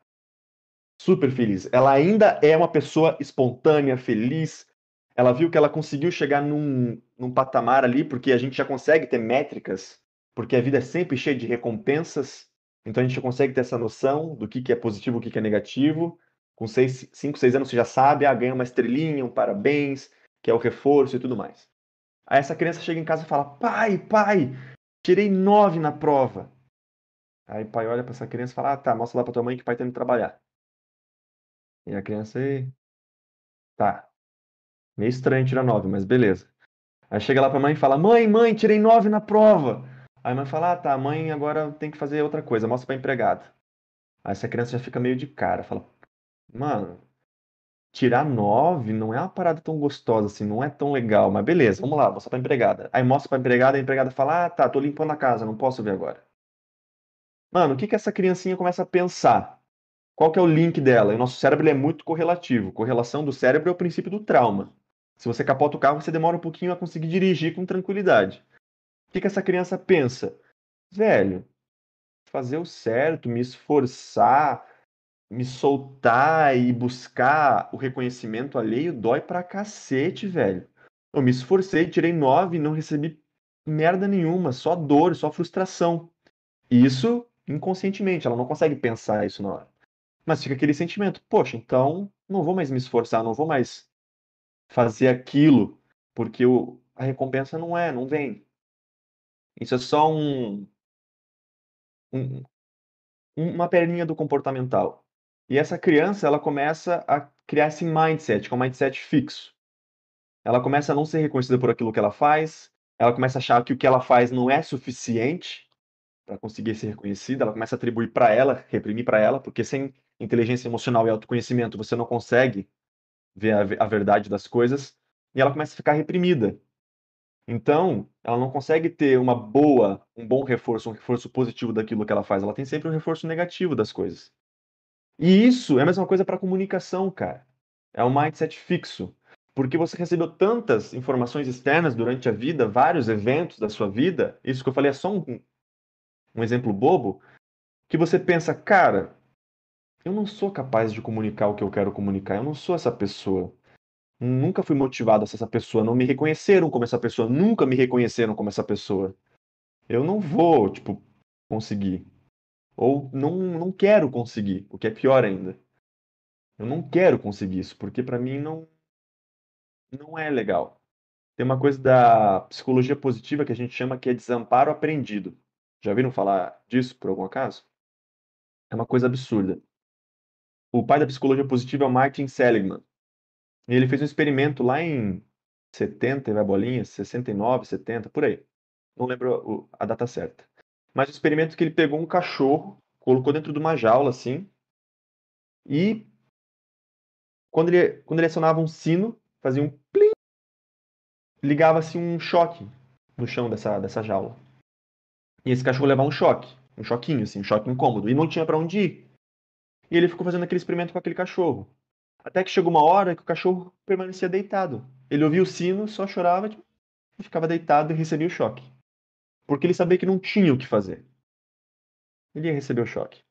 super 1.02 1.32
feliz. 1.32 1.68
Ela 1.72 1.92
ainda 1.92 2.40
é 2.42 2.56
uma 2.56 2.68
pessoa 2.68 3.18
espontânea, 3.20 3.98
feliz. 3.98 4.68
Ela 5.16 5.32
viu 5.32 5.50
que 5.50 5.58
ela 5.58 5.70
conseguiu 5.70 6.12
chegar 6.12 6.42
num, 6.42 7.02
num 7.18 7.32
patamar 7.32 7.84
ali, 7.84 8.04
porque 8.04 8.32
a 8.32 8.38
gente 8.38 8.58
já 8.58 8.66
consegue 8.66 9.08
ter 9.08 9.18
métricas, 9.18 10.00
porque 10.36 10.56
a 10.56 10.62
vida 10.62 10.78
é 10.78 10.82
sempre 10.82 11.18
cheia 11.18 11.36
de 11.36 11.48
recompensas. 11.48 12.48
Então 12.86 13.02
a 13.02 13.08
gente 13.08 13.16
já 13.16 13.22
consegue 13.22 13.54
ter 13.54 13.62
essa 13.62 13.78
noção 13.78 14.36
do 14.36 14.48
que, 14.48 14.62
que 14.62 14.72
é 14.72 14.76
positivo, 14.76 15.18
o 15.18 15.22
que, 15.22 15.32
que 15.32 15.40
é 15.40 15.42
negativo. 15.42 16.20
Com 16.56 16.68
5, 16.68 17.38
6 17.38 17.56
anos 17.56 17.70
você 17.70 17.76
já 17.76 17.86
sabe, 17.86 18.26
ah, 18.26 18.34
ganha 18.34 18.54
uma 18.54 18.64
estrelinha, 18.64 19.26
um 19.26 19.30
parabéns, 19.30 20.10
que 20.42 20.50
é 20.50 20.54
o 20.54 20.58
reforço 20.58 21.16
e 21.16 21.20
tudo 21.20 21.36
mais. 21.36 21.68
Aí 22.28 22.40
essa 22.40 22.56
criança 22.56 22.82
chega 22.82 23.00
em 23.00 23.06
casa 23.06 23.24
e 23.24 23.28
fala: 23.28 23.46
Pai, 23.46 23.98
pai, 23.98 24.52
tirei 25.04 25.30
9 25.30 25.80
na 25.80 25.92
prova. 25.92 26.52
Aí 27.48 27.64
o 27.64 27.70
pai 27.70 27.88
olha 27.88 28.04
para 28.04 28.14
essa 28.14 28.28
criança 28.28 28.54
e 28.54 28.56
fala: 28.56 28.74
ah, 28.74 28.78
tá, 28.78 28.96
mostra 28.96 29.20
lá 29.20 29.24
para 29.24 29.34
tua 29.34 29.44
mãe 29.44 29.56
que 29.56 29.62
o 29.62 29.66
pai 29.66 29.76
tá 29.76 29.84
indo 29.84 29.94
trabalhar. 29.94 30.40
E 31.88 31.96
a 31.96 32.02
criança, 32.02 32.40
tá. 33.78 34.08
Meio 34.98 35.10
estranho 35.10 35.46
tirar 35.46 35.64
9, 35.64 35.88
mas 35.88 36.06
beleza. 36.06 36.48
Aí 37.10 37.20
chega 37.20 37.42
lá 37.42 37.50
pra 37.50 37.60
mãe 37.60 37.74
e 37.74 37.78
fala: 37.78 37.98
Mãe, 37.98 38.28
mãe, 38.28 38.56
tirei 38.56 38.80
9 38.80 39.10
na 39.10 39.22
prova. 39.22 39.88
Aí 40.24 40.34
a 40.34 40.36
mãe 40.36 40.46
fala: 40.46 40.74
Ah, 40.74 40.78
tá, 40.78 40.98
mãe 40.98 41.32
agora 41.32 41.72
tem 41.72 41.92
que 41.92 41.98
fazer 41.98 42.22
outra 42.22 42.42
coisa, 42.42 42.68
mostra 42.68 42.88
pra 42.88 42.96
empregada. 42.96 43.46
Aí 44.24 44.32
essa 44.32 44.48
criança 44.48 44.72
já 44.72 44.80
fica 44.80 45.00
meio 45.00 45.16
de 45.16 45.28
cara, 45.28 45.64
fala, 45.64 45.86
mano, 46.54 47.00
tirar 47.94 48.26
9 48.26 48.94
não 48.94 49.14
é 49.14 49.20
uma 49.20 49.30
parada 49.30 49.62
tão 49.62 49.80
gostosa 49.80 50.28
assim, 50.28 50.46
não 50.46 50.64
é 50.64 50.70
tão 50.70 50.92
legal, 50.92 51.32
mas 51.32 51.46
beleza, 51.46 51.82
vamos 51.82 51.98
lá, 51.98 52.12
mostrar 52.12 52.32
pra 52.32 52.40
empregada. 52.40 52.90
Aí 52.94 53.04
mostra 53.04 53.30
pra 53.30 53.40
empregada, 53.40 53.78
a 53.78 53.82
empregada 53.82 54.12
fala, 54.12 54.46
ah, 54.46 54.50
tá, 54.50 54.70
tô 54.70 54.80
limpando 54.80 55.12
a 55.12 55.18
casa, 55.18 55.46
não 55.46 55.58
posso 55.58 55.84
ver 55.84 55.92
agora. 55.92 56.24
Mano, 57.52 57.74
o 57.74 57.78
que 57.78 57.88
que 57.88 57.96
essa 57.96 58.12
criancinha 58.12 58.56
começa 58.58 58.84
a 58.84 58.86
pensar? 58.86 59.60
Qual 60.16 60.32
que 60.32 60.40
é 60.40 60.42
o 60.42 60.48
link 60.48 60.80
dela? 60.80 61.14
O 61.14 61.18
nosso 61.18 61.38
cérebro 61.38 61.68
é 61.68 61.74
muito 61.74 62.06
correlativo. 62.06 62.72
Correlação 62.72 63.24
do 63.26 63.34
cérebro 63.34 63.70
é 63.70 63.72
o 63.72 63.76
princípio 63.76 64.10
do 64.10 64.20
trauma. 64.20 64.74
Se 65.18 65.28
você 65.28 65.44
capota 65.44 65.76
o 65.76 65.80
carro, 65.80 66.02
você 66.02 66.12
demora 66.12 66.38
um 66.38 66.40
pouquinho 66.40 66.72
a 66.72 66.76
conseguir 66.76 67.08
dirigir 67.08 67.54
com 67.54 67.66
tranquilidade. 67.66 68.44
O 69.10 69.12
que, 69.12 69.22
que 69.22 69.28
essa 69.28 69.42
criança 69.42 69.78
pensa? 69.78 70.38
Velho, 70.92 71.46
fazer 72.30 72.58
o 72.58 72.66
certo, 72.66 73.30
me 73.30 73.40
esforçar, 73.40 74.66
me 75.30 75.44
soltar 75.44 76.58
e 76.58 76.72
buscar 76.72 77.70
o 77.74 77.78
reconhecimento 77.78 78.58
alheio 78.58 78.94
dói 78.94 79.22
pra 79.22 79.44
cacete, 79.44 80.28
velho. 80.28 80.68
Eu 81.14 81.22
me 81.22 81.32
esforcei, 81.32 81.90
tirei 81.90 82.14
nove 82.14 82.58
e 82.58 82.60
não 82.60 82.74
recebi 82.74 83.22
merda 83.66 84.08
nenhuma, 84.08 84.52
só 84.52 84.76
dor, 84.76 85.16
só 85.16 85.32
frustração. 85.32 86.10
Isso 86.70 87.26
inconscientemente, 87.48 88.28
ela 88.28 88.36
não 88.36 88.46
consegue 88.46 88.76
pensar 88.76 89.26
isso 89.26 89.42
na 89.42 89.54
hora. 89.54 89.75
Mas 90.26 90.42
fica 90.44 90.56
aquele 90.56 90.74
sentimento, 90.74 91.22
poxa, 91.30 91.58
então 91.58 92.12
não 92.28 92.44
vou 92.44 92.56
mais 92.56 92.72
me 92.72 92.78
esforçar, 92.78 93.24
não 93.24 93.34
vou 93.34 93.46
mais 93.48 93.90
fazer 94.70 95.08
aquilo, 95.08 95.82
porque 96.14 96.46
o, 96.46 96.82
a 96.96 97.04
recompensa 97.04 97.58
não 97.58 97.78
é, 97.78 97.92
não 97.92 98.08
vem. 98.08 98.46
Isso 99.60 99.76
é 99.76 99.78
só 99.78 100.12
um, 100.12 100.68
um 102.12 102.44
uma 103.36 103.68
perninha 103.68 104.06
do 104.06 104.16
comportamental. 104.16 105.06
E 105.50 105.58
essa 105.58 105.78
criança, 105.78 106.26
ela 106.26 106.40
começa 106.40 107.04
a 107.08 107.30
criar 107.46 107.68
esse 107.68 107.86
mindset, 107.86 108.48
que 108.48 108.54
é 108.54 108.58
um 108.58 108.60
mindset 108.60 109.00
fixo. 109.00 109.54
Ela 110.44 110.62
começa 110.62 110.92
a 110.94 110.96
não 110.96 111.06
ser 111.06 111.20
reconhecida 111.20 111.60
por 111.60 111.70
aquilo 111.70 111.92
que 111.92 112.00
ela 112.00 112.12
faz, 112.12 112.72
ela 112.98 113.14
começa 113.14 113.38
a 113.38 113.42
achar 113.42 113.64
que 113.64 113.74
o 113.74 113.78
que 113.78 113.86
ela 113.86 114.02
faz 114.02 114.32
não 114.32 114.50
é 114.50 114.62
suficiente 114.62 115.65
para 116.26 116.38
conseguir 116.38 116.76
ser 116.76 116.88
reconhecida, 116.88 117.44
ela 117.44 117.54
começa 117.54 117.76
a 117.76 117.78
atribuir 117.78 118.12
para 118.12 118.34
ela, 118.34 118.66
reprimir 118.68 119.06
para 119.06 119.20
ela, 119.20 119.40
porque 119.40 119.64
sem 119.64 119.94
inteligência 120.20 120.68
emocional 120.68 121.06
e 121.08 121.10
autoconhecimento 121.10 121.78
você 121.78 121.96
não 121.96 122.06
consegue 122.06 122.68
ver 123.36 123.52
a, 123.52 123.84
a 123.84 123.88
verdade 123.88 124.30
das 124.30 124.48
coisas, 124.48 124.98
e 125.34 125.42
ela 125.42 125.52
começa 125.52 125.74
a 125.74 125.78
ficar 125.78 125.94
reprimida. 125.94 126.60
Então, 127.48 128.10
ela 128.24 128.38
não 128.38 128.50
consegue 128.50 128.90
ter 128.90 129.20
uma 129.20 129.36
boa, 129.36 130.04
um 130.16 130.28
bom 130.28 130.44
reforço, 130.44 130.90
um 130.90 130.94
reforço 130.94 131.30
positivo 131.30 131.72
daquilo 131.72 132.06
que 132.06 132.12
ela 132.12 132.24
faz. 132.24 132.42
Ela 132.42 132.54
tem 132.54 132.66
sempre 132.66 132.88
um 132.88 132.92
reforço 132.92 133.28
negativo 133.28 133.76
das 133.76 133.92
coisas. 133.92 134.32
E 135.20 135.46
isso 135.46 135.78
é 135.78 135.84
a 135.84 135.86
mesma 135.86 136.08
coisa 136.08 136.26
para 136.26 136.40
comunicação, 136.40 137.12
cara. 137.12 137.46
É 137.94 138.04
um 138.04 138.14
mindset 138.14 138.58
fixo. 138.58 139.16
Porque 139.54 139.78
você 139.78 139.96
recebeu 139.96 140.30
tantas 140.30 140.94
informações 140.94 141.48
externas 141.48 141.96
durante 141.96 142.28
a 142.28 142.32
vida, 142.32 142.68
vários 142.68 143.08
eventos 143.08 143.60
da 143.60 143.70
sua 143.70 143.90
vida, 143.90 144.38
isso 144.44 144.64
que 144.64 144.70
eu 144.70 144.74
falei 144.74 144.90
é 144.90 144.94
só 144.94 145.16
um, 145.16 145.40
um 146.36 146.44
exemplo 146.44 146.74
bobo, 146.74 147.22
que 147.90 147.98
você 147.98 148.20
pensa, 148.20 148.54
cara, 148.54 149.16
eu 150.04 150.12
não 150.12 150.26
sou 150.26 150.52
capaz 150.52 150.94
de 150.94 151.02
comunicar 151.02 151.48
o 151.48 151.56
que 151.56 151.64
eu 151.64 151.72
quero 151.72 151.92
comunicar, 151.92 152.36
eu 152.36 152.44
não 152.44 152.54
sou 152.54 152.76
essa 152.76 152.92
pessoa. 152.92 153.54
Nunca 154.20 154.64
fui 154.64 154.76
motivado 154.76 155.24
a 155.24 155.28
ser 155.28 155.38
essa 155.38 155.48
pessoa, 155.48 155.84
não 155.84 155.96
me 155.96 156.06
reconheceram 156.06 156.70
como 156.70 156.84
essa 156.84 157.00
pessoa, 157.00 157.28
nunca 157.28 157.66
me 157.66 157.76
reconheceram 157.76 158.36
como 158.36 158.50
essa 158.50 158.64
pessoa. 158.64 159.16
Eu 159.90 160.04
não 160.04 160.20
vou, 160.20 160.70
tipo, 160.70 161.02
conseguir. 161.50 162.06
Ou 162.76 163.10
não, 163.14 163.36
não 163.38 163.72
quero 163.72 164.10
conseguir, 164.10 164.66
o 164.70 164.78
que 164.78 164.88
é 164.88 164.92
pior 164.92 165.24
ainda. 165.24 165.58
Eu 166.58 166.66
não 166.66 166.82
quero 166.82 167.20
conseguir 167.20 167.60
isso, 167.60 167.78
porque 167.78 168.02
para 168.04 168.20
mim 168.20 168.40
não 168.40 168.68
não 169.92 170.18
é 170.18 170.30
legal. 170.30 170.82
Tem 171.36 171.46
uma 171.46 171.60
coisa 171.60 171.80
da 171.80 172.42
psicologia 172.42 172.96
positiva 172.96 173.46
que 173.46 173.52
a 173.52 173.56
gente 173.56 173.74
chama 173.74 173.98
que 173.98 174.10
é 174.10 174.14
desamparo 174.14 174.72
aprendido. 174.72 175.38
Já 175.86 175.94
viram 175.94 176.12
falar 176.12 176.60
disso 176.68 176.98
por 176.98 177.12
algum 177.12 177.24
acaso? 177.24 177.64
É 178.72 178.76
uma 178.76 178.88
coisa 178.88 179.06
absurda. 179.06 179.62
O 180.72 180.84
pai 180.84 181.00
da 181.00 181.06
psicologia 181.06 181.48
positiva 181.48 181.84
é 181.84 181.88
o 181.88 181.92
Martin 181.92 182.28
Seligman. 182.28 182.84
E 183.68 183.76
ele 183.76 183.88
fez 183.88 184.02
um 184.02 184.06
experimento 184.06 184.64
lá 184.64 184.82
em 184.82 185.24
70, 185.76 186.34
vai 186.34 186.44
bolinha, 186.44 186.84
69, 186.84 187.68
70, 187.68 188.10
por 188.10 188.26
aí. 188.26 188.44
Não 188.98 189.06
lembro 189.06 189.70
a 189.74 189.86
data 189.86 190.08
certa. 190.08 190.44
Mas 190.92 191.08
o 191.08 191.12
experimento 191.12 191.54
é 191.54 191.58
que 191.58 191.64
ele 191.64 191.76
pegou 191.76 192.00
um 192.00 192.08
cachorro, 192.08 192.82
colocou 193.00 193.32
dentro 193.32 193.54
de 193.54 193.60
uma 193.60 193.76
jaula 193.76 194.10
assim, 194.10 194.50
e 195.68 196.08
quando 197.52 197.70
ele, 197.70 198.02
quando 198.02 198.22
ele 198.22 198.28
acionava 198.28 198.60
um 198.60 198.68
sino, 198.68 199.22
fazia 199.40 199.62
um 199.62 199.70
plim, 199.92 200.10
ligava-se 201.44 201.96
um 201.96 202.20
choque 202.20 202.68
no 203.16 203.28
chão 203.28 203.52
dessa, 203.52 203.80
dessa 203.80 204.02
jaula. 204.02 204.45
E 205.46 205.52
esse 205.52 205.64
cachorro 205.64 205.86
levava 205.86 206.08
um 206.08 206.12
choque, 206.12 206.52
um 206.78 206.84
choquinho, 206.84 207.24
assim, 207.24 207.40
um 207.40 207.44
choque 207.44 207.70
incômodo, 207.70 208.10
e 208.10 208.16
não 208.16 208.28
tinha 208.28 208.46
para 208.46 208.58
onde 208.58 208.80
ir. 208.80 209.12
E 209.92 209.96
ele 209.96 210.08
ficou 210.08 210.26
fazendo 210.26 210.44
aquele 210.44 210.58
experimento 210.58 210.92
com 210.92 210.98
aquele 210.98 211.16
cachorro. 211.16 211.70
Até 212.24 212.44
que 212.44 212.50
chegou 212.50 212.72
uma 212.72 212.82
hora 212.82 213.16
que 213.16 213.22
o 213.22 213.26
cachorro 213.26 213.72
permanecia 213.86 214.28
deitado. 214.28 214.84
Ele 215.10 215.24
ouvia 215.24 215.44
o 215.44 215.46
sino, 215.46 215.88
só 215.88 216.08
chorava 216.08 216.50
tipo, 216.50 216.66
e 217.20 217.24
ficava 217.24 217.48
deitado 217.48 217.94
e 217.94 217.96
recebia 217.96 218.26
o 218.26 218.32
choque. 218.32 218.64
Porque 219.46 219.68
ele 219.68 219.76
sabia 219.76 219.98
que 219.98 220.08
não 220.08 220.18
tinha 220.18 220.52
o 220.52 220.58
que 220.58 220.66
fazer. 220.66 221.06
Ele 222.34 222.48
ia 222.48 222.54
receber 222.54 222.82
o 222.82 222.88
choque. 222.88 223.22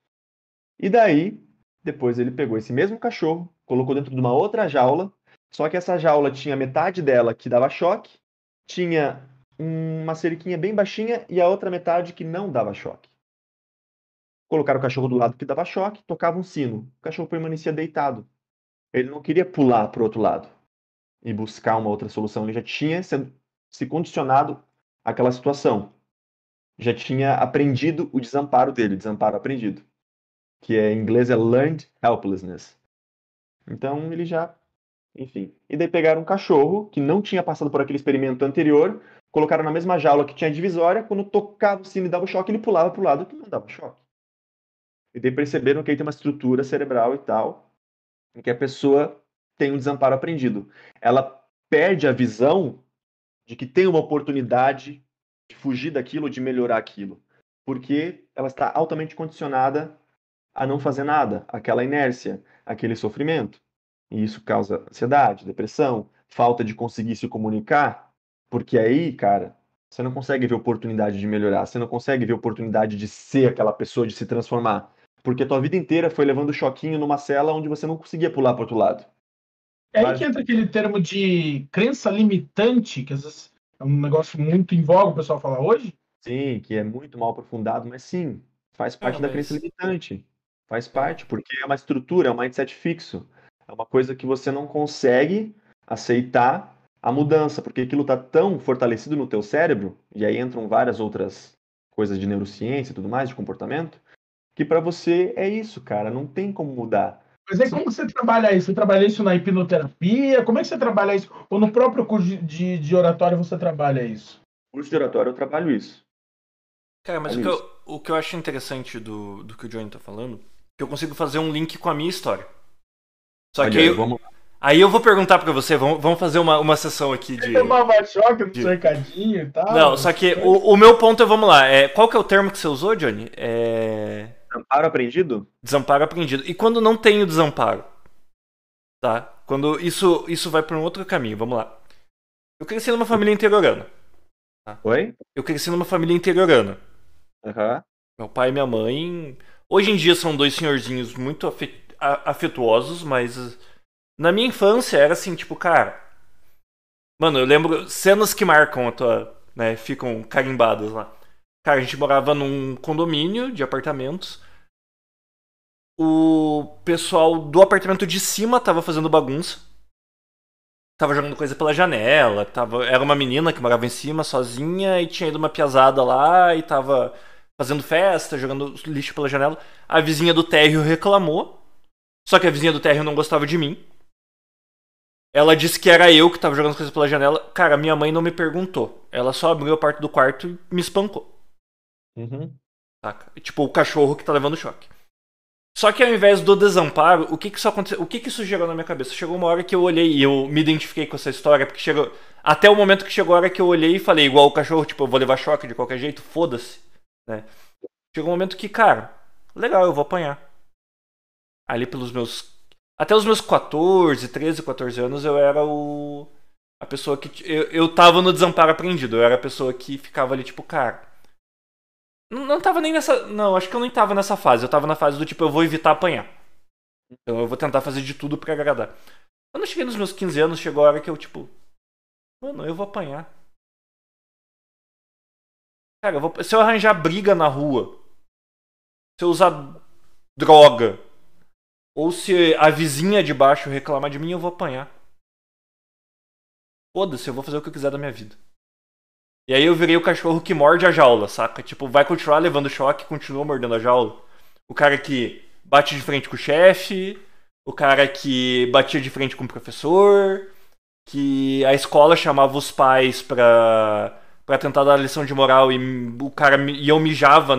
E 0.79 0.89
daí, 0.89 1.43
depois 1.83 2.19
ele 2.19 2.31
pegou 2.31 2.57
esse 2.57 2.73
mesmo 2.73 2.99
cachorro, 2.99 3.53
colocou 3.67 3.95
dentro 3.95 4.13
de 4.13 4.21
uma 4.21 4.33
outra 4.33 4.69
jaula, 4.69 5.13
só 5.51 5.69
que 5.69 5.77
essa 5.77 5.99
jaula 5.99 6.31
tinha 6.31 6.57
metade 6.57 7.03
dela 7.03 7.35
que 7.35 7.49
dava 7.49 7.69
choque, 7.69 8.19
tinha 8.67 9.29
uma 9.59 10.15
cerquinha 10.15 10.59
bem 10.59 10.75
baixinha 10.75 11.25
e 11.29 11.41
a 11.41 11.49
outra 11.49 11.71
metade 11.71 12.13
que 12.13 12.25
não 12.25 12.51
dava 12.51 12.75
choque. 12.75 13.09
Colocaram 14.49 14.79
o 14.79 14.83
cachorro 14.83 15.09
do 15.09 15.17
lado 15.17 15.37
que 15.37 15.45
dava 15.45 15.65
choque, 15.65 16.03
tocava 16.05 16.39
um 16.39 16.43
sino. 16.43 16.93
O 16.99 17.03
cachorro 17.03 17.29
permanecia 17.29 17.73
deitado. 17.73 18.29
Ele 18.93 19.11
não 19.11 19.23
queria 19.23 19.45
pular 19.45 19.89
para 19.89 20.01
o 20.01 20.05
outro 20.05 20.21
lado 20.21 20.49
e 21.23 21.33
buscar 21.33 21.77
uma 21.77 21.91
outra 21.91 22.09
solução. 22.09 22.45
Ele 22.45 22.53
já 22.53 22.63
tinha 22.63 23.03
se 23.03 23.87
condicionado 23.87 24.63
àquela 25.05 25.33
situação. 25.33 25.93
Já 26.79 26.95
tinha 26.95 27.35
aprendido 27.35 28.11
o 28.13 28.21
desamparo 28.21 28.73
dele, 28.73 28.97
desamparo 28.97 29.37
aprendido. 29.37 29.83
Que 30.61 30.77
é, 30.77 30.93
em 30.93 30.99
inglês 31.01 31.31
é 31.31 31.37
learned 31.37 31.91
helplessness. 32.03 32.79
Então 33.69 34.13
ele 34.13 34.25
já. 34.25 34.55
Enfim. 35.17 35.55
E 35.69 35.77
daí 35.77 35.89
pegaram 35.89 36.21
um 36.21 36.25
cachorro 36.25 36.87
que 36.87 37.01
não 37.01 37.23
tinha 37.23 37.43
passado 37.43 37.71
por 37.71 37.81
aquele 37.81 37.97
experimento 37.97 38.45
anterior, 38.45 39.01
colocaram 39.31 39.63
na 39.63 39.71
mesma 39.71 39.99
jaula 39.99 40.25
que 40.25 40.35
tinha 40.35 40.51
divisória, 40.51 41.03
quando 41.03 41.25
tocava 41.25 41.83
o 41.83 41.85
sino 41.85 42.07
e 42.07 42.09
dava 42.09 42.25
o 42.25 42.29
choque, 42.29 42.51
ele 42.51 42.59
pulava 42.59 42.91
para 42.91 43.01
o 43.01 43.05
lado 43.05 43.27
que 43.27 43.37
não 43.37 43.49
dava 43.49 43.69
choque. 43.69 44.01
E 45.15 45.21
daí 45.21 45.31
perceberam 45.31 45.83
que 45.83 45.91
ele 45.91 45.97
tem 45.97 46.05
uma 46.05 46.11
estrutura 46.11 46.65
cerebral 46.65 47.15
e 47.15 47.19
tal, 47.19 47.73
em 48.35 48.43
que 48.43 48.51
a 48.51 48.55
pessoa 48.55 49.23
tem 49.57 49.71
um 49.71 49.77
desamparo 49.77 50.15
aprendido. 50.15 50.69
Ela 51.01 51.23
perde 51.71 52.07
a 52.09 52.13
visão 52.13 52.83
de 53.47 53.55
que 53.55 53.67
tem 53.67 53.87
uma 53.87 54.01
oportunidade 54.01 55.05
de 55.49 55.55
fugir 55.55 55.91
daquilo, 55.93 56.31
de 56.31 56.41
melhorar 56.41 56.79
aquilo, 56.79 57.23
porque 57.65 58.25
ela 58.35 58.49
está 58.49 58.73
altamente 58.75 59.15
condicionada 59.15 59.97
a 60.55 60.67
não 60.67 60.79
fazer 60.79 61.05
nada, 61.05 61.45
aquela 61.49 61.85
inércia, 61.85 62.43
aquele 62.65 62.97
sofrimento. 62.97 63.61
E 64.11 64.23
isso 64.23 64.43
causa 64.43 64.85
ansiedade, 64.89 65.45
depressão, 65.45 66.09
falta 66.29 66.65
de 66.65 66.75
conseguir 66.75 67.17
se 67.17 67.29
comunicar, 67.29 68.13
porque 68.51 68.79
aí, 68.79 69.13
cara, 69.13 69.57
você 69.91 70.03
não 70.03 70.13
consegue 70.13 70.47
ver 70.47 70.55
oportunidade 70.55 71.19
de 71.19 71.27
melhorar, 71.27 71.67
você 71.67 71.79
não 71.79 71.87
consegue 71.87 72.27
ver 72.27 72.33
oportunidade 72.33 72.97
de 72.97 73.07
ser 73.07 73.49
aquela 73.49 73.73
pessoa, 73.73 74.07
de 74.07 74.15
se 74.15 74.27
transformar. 74.27 74.93
Porque 75.23 75.43
a 75.43 75.47
tua 75.47 75.61
vida 75.61 75.77
inteira 75.77 76.11
foi 76.11 76.25
levando 76.25 76.53
choquinho 76.53 76.99
numa 76.99 77.17
cela 77.17 77.53
onde 77.53 77.69
você 77.69 77.87
não 77.87 77.97
conseguia 77.97 78.31
pular 78.31 78.53
para 78.53 78.63
outro 78.63 78.77
lado. 78.77 79.07
É 79.93 80.01
aí 80.01 80.05
Mas... 80.05 80.19
que 80.19 80.25
entra 80.25 80.43
aquele 80.43 80.67
termo 80.67 81.01
de 81.01 81.67
crença 81.71 82.11
limitante, 82.11 83.05
que 83.05 83.15
às 83.15 83.23
vezes 83.23 83.53
é 83.79 83.85
um 83.85 84.01
negócio 84.01 84.39
muito 84.41 84.75
em 84.75 84.83
voga 84.83 85.11
o 85.11 85.15
pessoal 85.15 85.41
fala 85.41 85.61
hoje. 85.61 85.95
Sim, 86.21 86.61
que 86.61 86.75
é 86.75 86.83
muito 86.83 87.17
mal 87.17 87.31
aprofundado, 87.31 87.89
mas 87.89 88.03
sim, 88.03 88.43
faz 88.73 88.97
parte 88.97 89.21
da 89.23 89.29
crença 89.29 89.55
limitante. 89.55 90.27
Faz 90.67 90.89
parte, 90.89 91.25
porque 91.27 91.61
é 91.63 91.67
uma 91.67 91.75
estrutura, 91.75 92.29
é 92.29 92.33
um 92.33 92.37
mindset 92.37 92.75
fixo. 92.75 93.27
É 93.67 93.73
uma 93.73 93.87
coisa 93.87 94.15
que 94.15 94.27
você 94.27 94.51
não 94.51 94.67
consegue 94.67 95.55
aceitar 95.87 96.77
a 97.03 97.13
mudança, 97.13 97.61
porque 97.61 97.83
aquilo 97.83 98.03
está 98.03 98.17
tão 98.17 98.59
fortalecido 98.59 99.17
no 99.17 99.27
teu 99.27 99.43
cérebro, 99.43 99.97
e 100.15 100.25
aí 100.25 100.39
entram 100.39 100.67
várias 100.69 101.01
outras 101.01 101.53
coisas 101.91 102.19
de 102.19 102.27
neurociência 102.27 102.93
e 102.93 102.95
tudo 102.95 103.09
mais, 103.09 103.29
de 103.29 103.35
comportamento, 103.35 104.01
que 104.55 104.65
para 104.65 104.81
você 104.81 105.33
é 105.37 105.49
isso, 105.49 105.81
cara, 105.81 106.11
não 106.11 106.27
tem 106.27 106.53
como 106.53 106.73
mudar. 106.73 107.23
Mas 107.49 107.61
aí 107.61 107.69
como 107.69 107.85
você 107.85 108.07
trabalha 108.07 108.55
isso? 108.55 108.67
Você 108.67 108.75
trabalha 108.75 109.07
isso 109.07 109.23
na 109.23 109.35
hipnoterapia? 109.35 110.43
Como 110.45 110.59
é 110.59 110.63
que 110.63 110.69
você 110.69 110.79
trabalha 110.79 111.15
isso? 111.15 111.31
Ou 111.51 111.61
no 111.61 111.71
próprio 111.71 112.07
curso 112.07 112.37
de, 112.39 112.79
de 112.79 112.97
oratório 112.97 113.37
você 113.37 113.59
trabalha 113.59 114.03
isso? 114.03 114.41
No 114.73 114.79
curso 114.79 114.89
de 114.89 114.97
oratório 114.97 115.31
eu 115.31 115.35
trabalho 115.35 115.71
isso. 115.71 116.03
Cara, 117.05 117.21
mas 117.21 117.37
o 117.37 117.43
que, 117.43 117.47
eu, 117.47 117.71
o 117.85 118.01
que, 118.01 118.11
eu, 118.11 118.17
acho 118.17 118.35
interessante 118.35 118.99
do, 118.99 119.45
do 119.45 119.55
que 119.55 119.67
o 119.67 119.69
Johnny 119.69 119.91
tá 119.91 119.99
falando 119.99 120.41
que 120.77 120.83
eu 120.83 120.89
consigo 120.89 121.15
fazer 121.15 121.39
um 121.39 121.53
link 121.53 121.77
com 121.77 121.91
a 121.91 121.95
minha 121.95 122.09
história. 122.09 122.47
Só 123.55 123.63
Olha 123.63 123.71
que 123.71 123.79
aí, 123.79 123.87
eu- 123.87 123.97
vamos... 123.97 124.21
aí 124.61 124.81
eu 124.81 124.89
vou 124.89 125.01
perguntar 125.01 125.39
pra 125.39 125.53
você, 125.53 125.77
vamos, 125.77 126.01
vamos 126.03 126.19
fazer 126.19 126.39
uma, 126.39 126.59
uma 126.59 126.77
sessão 126.77 127.13
aqui 127.13 127.37
de. 127.37 127.53
Tomava 127.53 128.05
choque 128.05 128.45
no 128.45 128.51
de- 128.51 128.63
cercadinho 128.63 129.43
e 129.43 129.51
tal. 129.51 129.73
Não, 129.73 129.97
só 129.97 130.13
que 130.13 130.35
o, 130.35 130.73
o 130.73 130.77
meu 130.77 130.97
ponto 130.99 131.23
é, 131.23 131.27
vamos 131.27 131.49
lá, 131.49 131.67
é, 131.67 131.89
qual 131.89 132.09
que 132.09 132.17
é 132.17 132.19
o 132.21 132.25
termo 132.25 132.51
que 132.51 132.59
você 132.59 132.67
usou, 132.69 132.95
Johnny? 132.97 133.31
É... 133.37 134.29
Amparo 134.55 134.87
aprendido? 134.87 135.49
Desamparo 135.63 136.05
aprendido. 136.05 136.43
E 136.47 136.55
quando 136.55 136.81
não 136.81 136.97
tem 136.97 137.23
o 137.23 137.27
desamparo? 137.27 137.85
Tá? 139.03 139.21
Quando 139.47 139.79
isso, 139.81 140.25
isso 140.29 140.51
vai 140.51 140.63
para 140.63 140.77
um 140.77 140.83
outro 140.83 141.05
caminho, 141.05 141.37
vamos 141.37 141.59
lá. 141.59 141.79
Eu 142.61 142.67
cresci 142.67 142.91
numa 142.91 143.05
família 143.05 143.33
interiorana. 143.35 143.87
Oi? 144.83 145.15
Eu 145.37 145.43
cresci 145.45 145.71
numa 145.71 145.85
família 145.85 146.15
interiorana. 146.17 146.79
Aham. 147.45 147.83
Meu 148.19 148.29
pai 148.29 148.49
e 148.49 148.53
minha 148.53 148.67
mãe. 148.67 149.37
Hoje 149.69 149.91
em 149.91 149.97
dia 149.97 150.15
são 150.15 150.37
dois 150.37 150.55
senhorzinhos 150.55 151.15
muito 151.15 151.47
afe- 151.47 151.75
a- 151.84 151.84
afetuosos, 152.01 153.03
mas 153.03 153.37
uh, 153.37 153.59
na 154.19 154.33
minha 154.33 154.49
infância 154.49 154.97
era 154.99 155.13
assim, 155.13 155.35
tipo, 155.35 155.57
cara. 155.57 156.03
Mano, 157.21 157.39
eu 157.39 157.45
lembro 157.45 157.89
cenas 157.89 158.35
que 158.35 158.45
marcam 158.45 158.89
a 158.89 158.93
tua. 158.93 159.43
né, 159.55 159.77
ficam 159.77 160.23
carimbadas 160.23 160.93
lá. 160.93 161.13
Cara, 161.65 161.81
a 161.81 161.83
gente 161.83 161.97
morava 161.97 162.35
num 162.35 162.77
condomínio 162.77 163.51
de 163.53 163.63
apartamentos. 163.63 164.43
O 165.99 166.77
pessoal 166.85 167.39
do 167.39 167.63
apartamento 167.63 168.07
de 168.07 168.21
cima 168.21 168.61
tava 168.61 168.83
fazendo 168.83 169.09
bagunça. 169.09 169.61
Tava 170.99 171.15
jogando 171.15 171.37
coisa 171.37 171.55
pela 171.55 171.73
janela. 171.73 172.45
Tava... 172.45 172.85
Era 172.85 173.03
uma 173.03 173.15
menina 173.15 173.53
que 173.53 173.61
morava 173.61 173.87
em 173.87 173.89
cima 173.89 174.23
sozinha 174.23 175.01
e 175.01 175.07
tinha 175.07 175.29
ido 175.29 175.39
uma 175.39 175.49
piazada 175.49 176.03
lá 176.05 176.55
e 176.55 176.63
tava 176.63 177.15
fazendo 177.61 177.83
festa, 177.83 178.37
jogando 178.39 178.75
lixo 178.87 179.15
pela 179.15 179.29
janela. 179.29 179.59
A 179.89 180.01
vizinha 180.01 180.35
do 180.35 180.45
térreo 180.45 180.83
reclamou. 180.83 181.64
Só 182.29 182.39
que 182.39 182.47
a 182.47 182.51
vizinha 182.51 182.73
do 182.73 182.81
térreo 182.81 183.05
não 183.05 183.15
gostava 183.15 183.47
de 183.47 183.59
mim. 183.59 183.85
Ela 185.33 185.57
disse 185.57 185.81
que 185.81 185.91
era 185.91 186.13
eu 186.13 186.31
que 186.31 186.39
tava 186.39 186.55
jogando 186.55 186.71
as 186.71 186.77
coisas 186.77 186.93
pela 186.93 187.09
janela. 187.09 187.51
Cara, 187.53 187.77
minha 187.77 187.97
mãe 187.97 188.13
não 188.13 188.23
me 188.23 188.31
perguntou. 188.31 189.07
Ela 189.11 189.33
só 189.33 189.51
abriu 189.51 189.75
a 189.75 189.79
porta 189.79 190.01
do 190.01 190.09
quarto 190.09 190.49
e 190.49 190.59
me 190.75 190.81
espancou. 190.81 191.39
Uhum. 192.17 192.55
Saca? 193.05 193.33
Tipo 193.41 193.65
o 193.65 193.69
cachorro 193.69 194.15
que 194.15 194.25
tá 194.25 194.33
levando 194.33 194.57
choque. 194.57 194.89
Só 195.77 195.91
que 195.91 196.05
ao 196.05 196.15
invés 196.15 196.41
do 196.41 196.55
desamparo, 196.55 197.27
o 197.35 197.37
que 197.37 197.51
que 197.51 197.59
isso 197.59 197.69
aconteceu? 197.69 198.01
O 198.01 198.07
que 198.07 198.21
que 198.21 198.29
isso 198.29 198.45
gerou 198.45 198.69
na 198.69 198.75
minha 198.75 198.85
cabeça? 198.85 199.13
Chegou 199.13 199.35
uma 199.35 199.49
hora 199.49 199.65
que 199.65 199.75
eu 199.75 199.83
olhei 199.83 200.09
e 200.13 200.23
eu 200.23 200.47
me 200.47 200.61
identifiquei 200.61 201.05
com 201.05 201.17
essa 201.17 201.31
história, 201.31 201.67
porque 201.67 201.81
chegou 201.81 202.13
até 202.45 202.71
o 202.71 202.77
momento 202.77 203.05
que 203.05 203.11
chegou 203.11 203.35
a 203.35 203.39
hora 203.39 203.51
que 203.51 203.61
eu 203.61 203.67
olhei 203.67 203.97
e 203.97 203.99
falei 203.99 204.27
igual 204.27 204.47
o 204.47 204.53
cachorro, 204.53 204.85
tipo, 204.85 205.03
eu 205.03 205.09
vou 205.09 205.19
levar 205.19 205.37
choque 205.37 205.67
de 205.67 205.75
qualquer 205.75 205.99
jeito, 205.99 206.23
foda-se, 206.23 206.79
né? 207.29 207.45
Chegou 208.15 208.31
um 208.31 208.35
momento 208.35 208.57
que, 208.57 208.69
cara, 208.69 209.13
legal, 209.57 209.85
eu 209.85 209.93
vou 209.93 210.03
apanhar. 210.03 210.44
Ali 211.69 211.87
pelos 211.87 212.13
meus 212.13 212.53
até 212.99 213.15
os 213.15 213.25
meus 213.25 213.41
14, 213.41 214.29
13, 214.29 214.63
14 214.63 215.01
anos 215.01 215.25
eu 215.25 215.37
era 215.37 215.65
o 215.65 216.29
a 216.81 216.87
pessoa 216.87 217.17
que 217.17 217.31
eu, 217.51 217.65
eu 217.71 217.95
tava 217.95 218.21
no 218.23 218.33
desamparo 218.33 218.71
aprendido, 218.71 219.17
eu 219.17 219.23
era 219.23 219.35
a 219.37 219.39
pessoa 219.39 219.73
que 219.73 219.97
ficava 219.99 220.35
ali 220.35 220.45
tipo, 220.45 220.63
cara, 220.63 221.03
não, 222.31 222.45
não 222.47 222.61
tava 222.61 222.81
nem 222.81 222.93
nessa. 222.93 223.27
Não, 223.27 223.57
acho 223.57 223.69
que 223.69 223.77
eu 223.77 223.81
nem 223.81 223.91
tava 223.91 224.15
nessa 224.15 224.37
fase. 224.37 224.65
Eu 224.65 224.69
tava 224.71 224.87
na 224.87 224.97
fase 224.97 225.19
do 225.19 225.25
tipo, 225.27 225.45
eu 225.45 225.51
vou 225.51 225.63
evitar 225.65 225.93
apanhar. 225.93 226.27
Então 227.11 227.41
eu 227.41 227.47
vou 227.47 227.57
tentar 227.57 227.81
fazer 227.81 228.03
de 228.03 228.15
tudo 228.15 228.39
pra 228.39 228.53
agradar. 228.55 228.89
Quando 229.53 229.65
eu 229.65 229.67
cheguei 229.69 229.85
nos 229.85 229.97
meus 229.97 230.13
15 230.13 230.41
anos, 230.41 230.59
chegou 230.61 230.85
a 230.85 230.89
hora 230.89 231.01
que 231.01 231.11
eu, 231.11 231.17
tipo. 231.17 231.49
Mano, 232.43 232.67
eu 232.67 232.75
vou 232.75 232.87
apanhar. 232.87 233.33
Cara, 236.03 236.17
eu 236.17 236.21
vou- 236.21 236.45
se 236.45 236.55
eu 236.55 236.61
arranjar 236.61 236.95
briga 236.95 237.35
na 237.35 237.49
rua, 237.49 237.99
se 239.19 239.25
eu 239.25 239.29
usar 239.31 239.81
droga, 240.37 240.99
ou 241.95 242.11
se 242.11 242.55
a 242.57 242.71
vizinha 242.71 243.23
de 243.23 243.33
baixo 243.33 243.71
reclamar 243.71 244.11
de 244.11 244.19
mim, 244.19 244.33
eu 244.33 244.39
vou 244.39 244.49
apanhar. 244.49 244.91
Foda-se, 246.97 247.29
eu 247.29 247.35
vou 247.35 247.43
fazer 247.43 247.57
o 247.59 247.63
que 247.63 247.69
eu 247.69 247.73
quiser 247.73 247.91
da 247.91 247.99
minha 247.99 248.13
vida. 248.13 248.37
E 249.49 249.55
aí 249.55 249.65
eu 249.65 249.75
virei 249.75 249.97
o 249.97 250.03
cachorro 250.03 250.41
que 250.41 250.55
morde 250.55 250.87
a 250.87 250.91
jaula, 250.91 251.29
saca? 251.29 251.63
Tipo, 251.63 251.87
vai 251.87 252.05
continuar 252.05 252.39
levando 252.39 252.71
choque, 252.71 253.05
continua 253.05 253.45
mordendo 253.45 253.75
a 253.75 253.79
jaula. 253.79 254.23
O 254.69 254.75
cara 254.75 254.97
que 254.97 255.45
bate 255.65 255.95
de 255.95 256.01
frente 256.01 256.29
com 256.29 256.37
o 256.37 256.39
chefe, 256.39 257.19
o 257.67 257.73
cara 257.73 258.09
que 258.09 258.67
batia 258.73 259.01
de 259.01 259.11
frente 259.11 259.37
com 259.37 259.45
o 259.45 259.49
professor, 259.49 260.51
que 261.07 261.65
a 261.65 261.75
escola 261.75 262.17
chamava 262.17 262.57
os 262.57 262.71
pais 262.71 263.21
pra, 263.23 264.19
pra 264.47 264.59
tentar 264.59 264.85
dar 264.85 264.97
lição 264.97 265.25
de 265.25 265.35
moral 265.35 265.71
e 265.71 265.79
o 266.21 266.31
cara 266.31 266.71
e 266.71 266.89
eu 266.89 266.99
mijava 266.99 267.57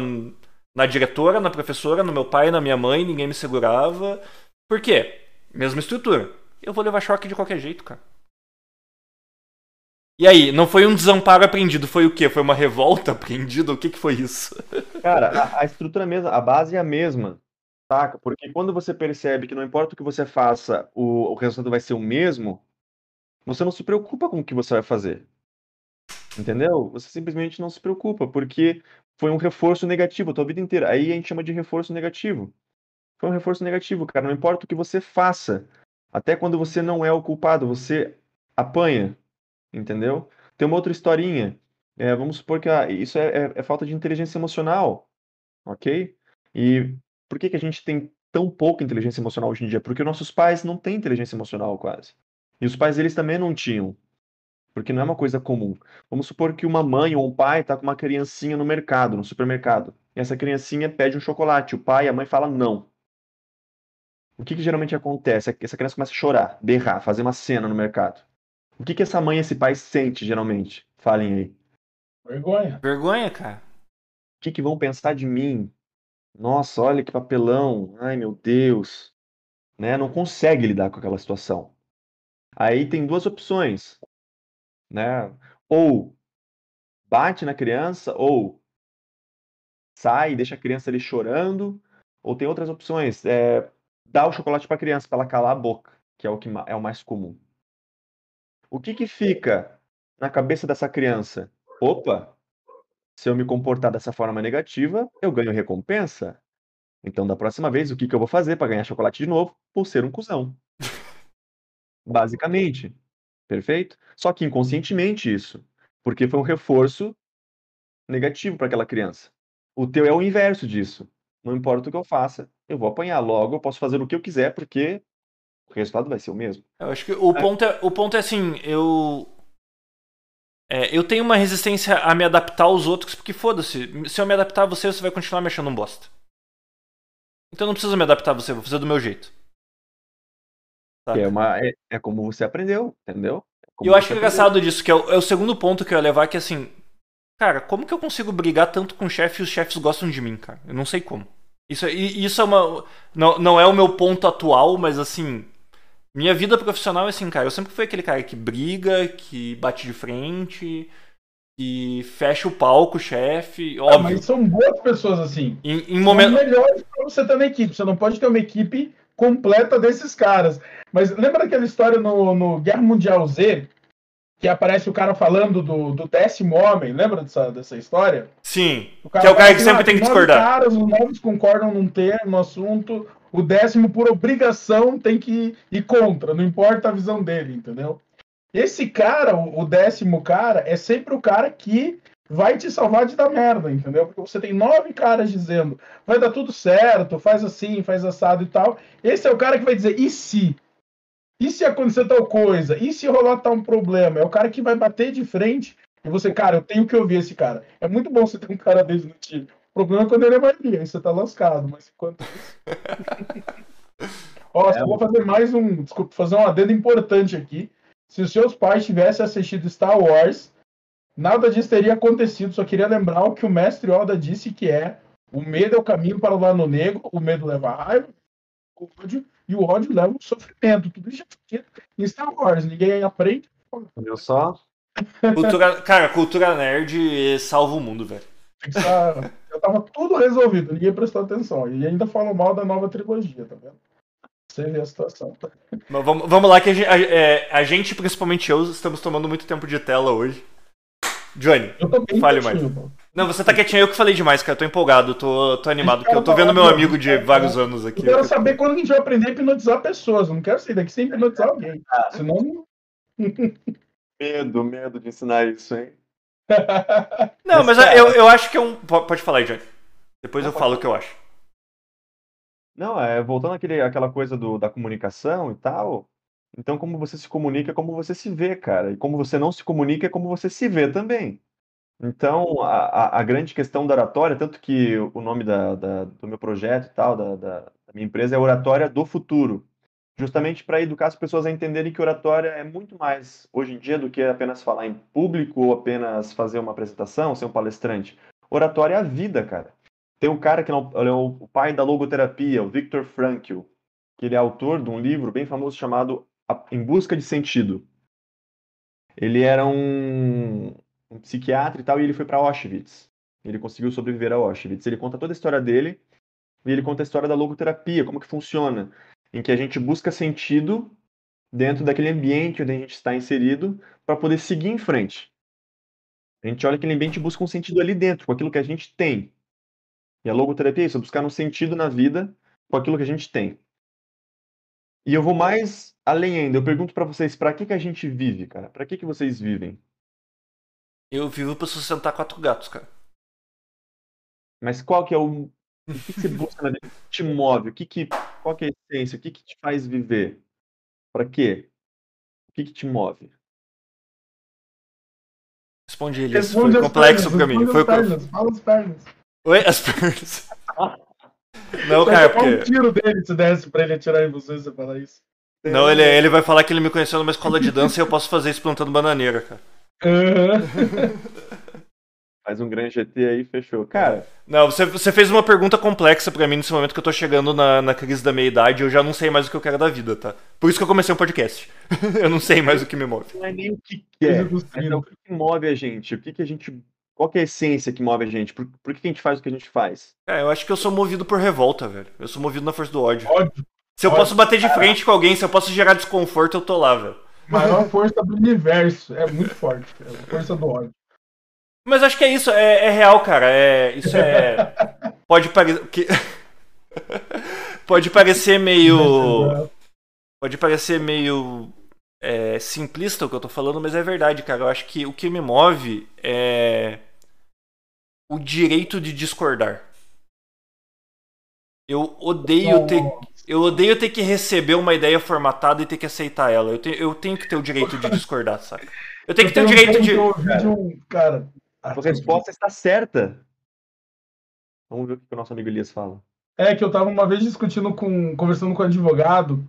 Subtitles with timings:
[0.75, 4.21] na diretora, na professora, no meu pai, na minha mãe, ninguém me segurava.
[4.67, 5.21] Por quê?
[5.53, 6.31] Mesma estrutura.
[6.61, 8.01] Eu vou levar choque de qualquer jeito, cara.
[10.19, 12.29] E aí, não foi um desamparo aprendido, foi o quê?
[12.29, 13.71] Foi uma revolta aprendida?
[13.71, 14.55] O que, que foi isso?
[15.01, 17.39] Cara, a, a estrutura é a mesma, a base é a mesma,
[17.91, 18.17] saca?
[18.19, 21.79] Porque quando você percebe que não importa o que você faça, o, o resultado vai
[21.79, 22.61] ser o mesmo,
[23.45, 25.27] você não se preocupa com o que você vai fazer.
[26.37, 26.89] Entendeu?
[26.89, 28.81] Você simplesmente não se preocupa, porque
[29.17, 30.89] foi um reforço negativo a tua vida inteira.
[30.89, 32.53] Aí a gente chama de reforço negativo.
[33.19, 34.27] Foi um reforço negativo, cara.
[34.27, 35.67] Não importa o que você faça,
[36.11, 38.17] até quando você não é o culpado, você
[38.55, 39.17] apanha.
[39.73, 40.29] Entendeu?
[40.57, 41.59] Tem uma outra historinha.
[41.97, 45.09] É, vamos supor que ah, isso é, é- é falta de inteligência emocional,
[45.65, 46.15] ok?
[46.53, 46.95] E
[47.29, 49.79] por que que a gente tem tão pouca inteligência emocional hoje em dia?
[49.81, 52.13] Porque nossos pais não têm inteligência emocional quase.
[52.59, 53.95] E os pais deles também não tinham,
[54.75, 55.73] porque não é uma coisa comum.
[56.09, 59.23] Vamos supor que uma mãe ou um pai está com uma criancinha no mercado, no
[59.23, 62.91] supermercado, e essa criancinha pede um chocolate, o pai e a mãe falam não.
[64.37, 65.57] O que que geralmente acontece?
[65.61, 68.21] Essa criança começa a chorar, berrar, fazer uma cena no mercado.
[68.77, 70.85] O que que essa mãe e esse pai sente geralmente?
[70.97, 71.55] Falem aí.
[72.27, 72.77] Vergonha.
[72.79, 73.63] Vergonha, cara.
[74.37, 75.71] O que que vão pensar de mim?
[76.37, 77.95] Nossa, olha que papelão.
[77.97, 79.13] Ai, meu Deus.
[79.79, 79.95] Né?
[79.95, 81.73] Não consegue lidar com aquela situação.
[82.57, 83.99] Aí tem duas opções,
[84.89, 85.33] né?
[85.67, 86.15] Ou
[87.07, 88.61] bate na criança, ou
[89.97, 91.81] sai e deixa a criança ali chorando,
[92.21, 93.69] ou tem outras opções, é,
[94.05, 96.49] dá o chocolate para a criança para ela calar a boca, que é o que
[96.67, 97.37] é o mais comum.
[98.69, 99.79] O que que fica
[100.19, 101.51] na cabeça dessa criança?
[101.79, 102.35] Opa,
[103.17, 106.39] se eu me comportar dessa forma negativa, eu ganho recompensa.
[107.03, 109.55] Então, da próxima vez, o que que eu vou fazer para ganhar chocolate de novo?
[109.73, 110.57] Por ser um cuzão.
[112.05, 112.93] Basicamente.
[113.47, 113.97] Perfeito?
[114.15, 115.63] Só que inconscientemente isso.
[116.03, 117.15] Porque foi um reforço
[118.07, 119.31] negativo para aquela criança.
[119.75, 121.07] O teu é o inverso disso.
[121.43, 123.19] Não importa o que eu faça, eu vou apanhar.
[123.19, 125.01] Logo, eu posso fazer o que eu quiser, porque
[125.69, 126.63] o resultado vai ser o mesmo.
[126.79, 129.27] Eu acho que o ponto é, o ponto é assim, eu.
[130.71, 134.09] É, eu tenho uma resistência a me adaptar aos outros, porque foda-se.
[134.09, 136.07] Se eu me adaptar a você, você vai continuar me achando um bosta.
[137.53, 139.31] Então eu não preciso me adaptar a você, vou fazer do meu jeito.
[141.13, 143.43] Que é, uma, é, é como você aprendeu, entendeu?
[143.63, 145.97] É E eu acho engraçado disso, que é o, é o segundo ponto que eu
[145.97, 146.67] ia levar, que é assim.
[147.39, 150.21] Cara, como que eu consigo brigar tanto com o chefe e os chefes gostam de
[150.21, 150.59] mim, cara?
[150.67, 151.27] Eu não sei como.
[151.69, 152.83] Isso, isso é uma.
[153.13, 155.45] Não, não é o meu ponto atual, mas assim.
[156.15, 157.45] Minha vida profissional é assim, cara.
[157.45, 160.89] Eu sempre fui aquele cara que briga, que bate de frente,
[161.59, 163.77] que fecha o palco, chefe.
[163.79, 163.99] Óbvio.
[163.99, 165.57] Ah, mas são boas pessoas assim.
[165.61, 166.37] Em, em momento...
[166.37, 167.75] São melhores pra você ter na equipe.
[167.75, 170.59] Você não pode ter uma equipe completa desses caras.
[170.91, 173.67] Mas lembra daquela história no, no Guerra Mundial Z?
[174.37, 178.27] que aparece o cara falando do, do décimo homem, lembra dessa, dessa história?
[178.43, 178.89] Sim,
[179.19, 180.37] que é o cara que sempre tem que discordar.
[180.37, 185.81] caras, os nove concordam num termo, no assunto, o décimo, por obrigação, tem que ir
[185.83, 187.99] contra, não importa a visão dele, entendeu?
[188.53, 191.99] Esse cara, o décimo cara, é sempre o cara que
[192.29, 194.07] vai te salvar de dar merda, entendeu?
[194.07, 198.47] Porque você tem nove caras dizendo, vai dar tudo certo, faz assim, faz assado e
[198.47, 198.77] tal.
[199.03, 200.55] Esse é o cara que vai dizer, e se?
[201.39, 202.77] E se acontecer tal coisa?
[202.77, 204.19] E se rolar tal um problema?
[204.19, 207.15] É o cara que vai bater de frente e você, cara, eu tenho que ouvir
[207.15, 207.63] esse cara.
[207.81, 209.47] É muito bom você ter um cara desse no time.
[209.73, 212.55] O problema é quando ele é maioria, aí você tá lascado, mas enquanto isso.
[214.53, 215.83] Ó, é, só vou fazer mais um.
[215.83, 217.69] Desculpa, fazer um adendo importante aqui.
[218.07, 220.53] Se os seus pais tivessem assistido Star Wars,
[221.15, 222.53] nada disso teria acontecido.
[222.53, 224.99] Só queria lembrar o que o mestre Oda disse que é
[225.31, 228.07] o medo é o caminho para o lado negro, o medo leva a raiva,
[228.79, 230.89] o ódio e o ódio leva ao sofrimento.
[230.89, 231.59] Tudo isso já
[231.97, 232.65] em Star Wars.
[232.65, 233.49] Ninguém aprende.
[233.97, 234.57] Viu só?
[235.33, 238.23] Cultura, cara, cultura nerd salva o mundo, velho.
[238.69, 241.67] Já tava tudo resolvido, ninguém prestou atenção.
[241.67, 243.75] E ainda falam mal da nova trilogia, tá vendo?
[244.49, 245.35] Você vê a situação.
[245.89, 249.27] Mas vamos, vamos lá, que a gente, a, é, a gente, principalmente eu, estamos tomando
[249.27, 250.43] muito tempo de tela hoje.
[251.35, 251.73] Johnny,
[252.19, 252.61] fale mais.
[253.13, 254.53] Não, você tá quietinho, eu que falei demais, cara.
[254.53, 257.85] Eu tô empolgado, tô, tô animado, porque eu tô vendo meu amigo de vários anos
[257.85, 258.01] aqui.
[258.01, 260.27] Eu quero saber quando a gente vai aprender a hipnotizar pessoas.
[260.27, 261.81] Eu não quero sair daqui sem hipnotizar alguém.
[262.11, 262.65] Senão.
[264.19, 265.91] medo, medo de ensinar isso, hein?
[267.43, 268.75] Não, mas eu, eu acho que é um.
[268.75, 269.61] Pode falar aí, Johnny.
[270.21, 271.15] Depois eu falo o que eu acho.
[272.75, 276.07] Não, é voltando àquele, àquela coisa do, da comunicação e tal.
[276.57, 278.91] Então, como você se comunica é como você se vê, cara.
[278.91, 281.41] E como você não se comunica é como você se vê também.
[282.01, 286.37] Então, a, a, grande questão da oratória, tanto que o nome da, da, do meu
[286.37, 289.65] projeto e tal, da, da, da minha empresa é Oratória do Futuro,
[290.17, 293.97] justamente para educar as pessoas a entenderem que oratória é muito mais hoje em dia
[293.97, 298.17] do que apenas falar em público ou apenas fazer uma apresentação, ser um palestrante.
[298.49, 299.73] Oratória é a vida, cara.
[300.19, 303.61] Tem um cara que é o, pai da logoterapia, o Viktor Frankl,
[304.17, 306.25] que ele é autor de um livro bem famoso chamado
[306.71, 307.87] Em Busca de Sentido.
[309.17, 310.67] Ele era um,
[311.09, 313.09] um psiquiatra e tal, e ele foi para Auschwitz.
[313.43, 314.85] Ele conseguiu sobreviver a Auschwitz.
[314.85, 315.99] Ele conta toda a história dele
[316.65, 318.91] e ele conta a história da logoterapia, como que funciona,
[319.31, 320.91] em que a gente busca sentido
[321.53, 325.31] dentro daquele ambiente onde a gente está inserido para poder seguir em frente.
[326.43, 328.63] A gente olha aquele ambiente e busca um sentido ali dentro, com aquilo que a
[328.63, 329.31] gente tem.
[330.23, 332.35] E a logoterapia é isso, é buscar um sentido na vida
[332.69, 333.59] com aquilo que a gente tem.
[335.05, 336.57] E eu vou mais além ainda.
[336.57, 338.69] Eu pergunto para vocês, para que que a gente vive, cara?
[338.69, 339.79] Para que que vocês vivem?
[341.11, 342.89] Eu vivo pra sustentar quatro gatos, cara.
[344.61, 345.49] Mas qual que é o.
[345.87, 346.87] O que, que você busca na vida?
[346.87, 347.69] O que te move?
[347.69, 348.07] O que que...
[348.41, 349.19] Qual que é a essência?
[349.19, 350.41] O que, que te faz viver?
[351.13, 351.69] Para quê?
[352.49, 353.31] O que, que te move?
[355.87, 356.33] Responde ele.
[356.33, 357.67] Responde foi complexo pernas, pra mim.
[357.67, 359.05] Foi pernas, fala as pernas.
[359.45, 359.59] Oi?
[359.59, 360.49] As pernas.
[361.87, 362.49] Não, cara, porque.
[362.49, 365.21] um tiro dele se desse pra ele atirar em você, você falar isso.
[365.63, 368.07] Não, ele, ele vai falar que ele me conheceu numa escola de dança e eu
[368.07, 369.61] posso fazer isso plantando bananeira, cara.
[370.03, 371.17] Uhum.
[372.45, 373.87] Faz um grande GT aí, fechou.
[373.87, 374.27] Cara.
[374.45, 377.55] Não, você, você fez uma pergunta complexa para mim nesse momento que eu tô chegando
[377.55, 379.89] na, na crise da meia-idade eu já não sei mais o que eu quero da
[379.89, 380.35] vida, tá?
[380.59, 381.67] Por isso que eu comecei um podcast.
[382.21, 383.25] eu não sei mais o que me move.
[383.33, 386.13] Não é nem o que quer, é o que move a gente.
[386.13, 386.71] O que, que a gente.
[387.15, 388.53] Qual que é a essência que move a gente?
[388.53, 390.13] Por, por que a gente faz o que a gente faz?
[390.27, 392.07] É, eu acho que eu sou movido por revolta, velho.
[392.19, 393.27] Eu sou movido na força do ódio.
[393.29, 393.65] ódio.
[393.97, 394.21] Se eu ódio.
[394.21, 397.25] posso bater de frente com alguém, se eu posso gerar desconforto, eu tô lá, velho
[397.47, 399.15] maior força do universo.
[399.15, 399.93] É muito forte.
[400.01, 400.91] É a força do ódio.
[401.87, 403.47] Mas acho que é isso, é, é real, cara.
[403.49, 404.73] É, isso é.
[405.27, 405.87] Pode parecer.
[405.87, 406.07] Que...
[407.85, 409.69] pode parecer meio.
[410.41, 411.71] Pode parecer meio.
[412.27, 414.63] É, simplista o que eu tô falando, mas é verdade, cara.
[414.63, 416.97] Eu acho que o que me move é.
[418.27, 419.83] O direito de discordar.
[421.87, 422.99] Eu odeio ter.
[423.47, 426.71] Eu odeio ter que receber uma ideia formatada e ter que aceitar ela.
[426.71, 428.89] Eu, te, eu tenho que ter o direito de discordar, sabe?
[429.27, 430.17] Eu tenho que ter o direito de.
[430.67, 431.47] Um, cara,
[431.83, 433.39] a resposta está certa.
[434.89, 436.19] Vamos ver o que o nosso amigo Elias fala.
[436.57, 438.35] É que eu tava uma vez discutindo com.
[438.35, 439.63] conversando com um advogado.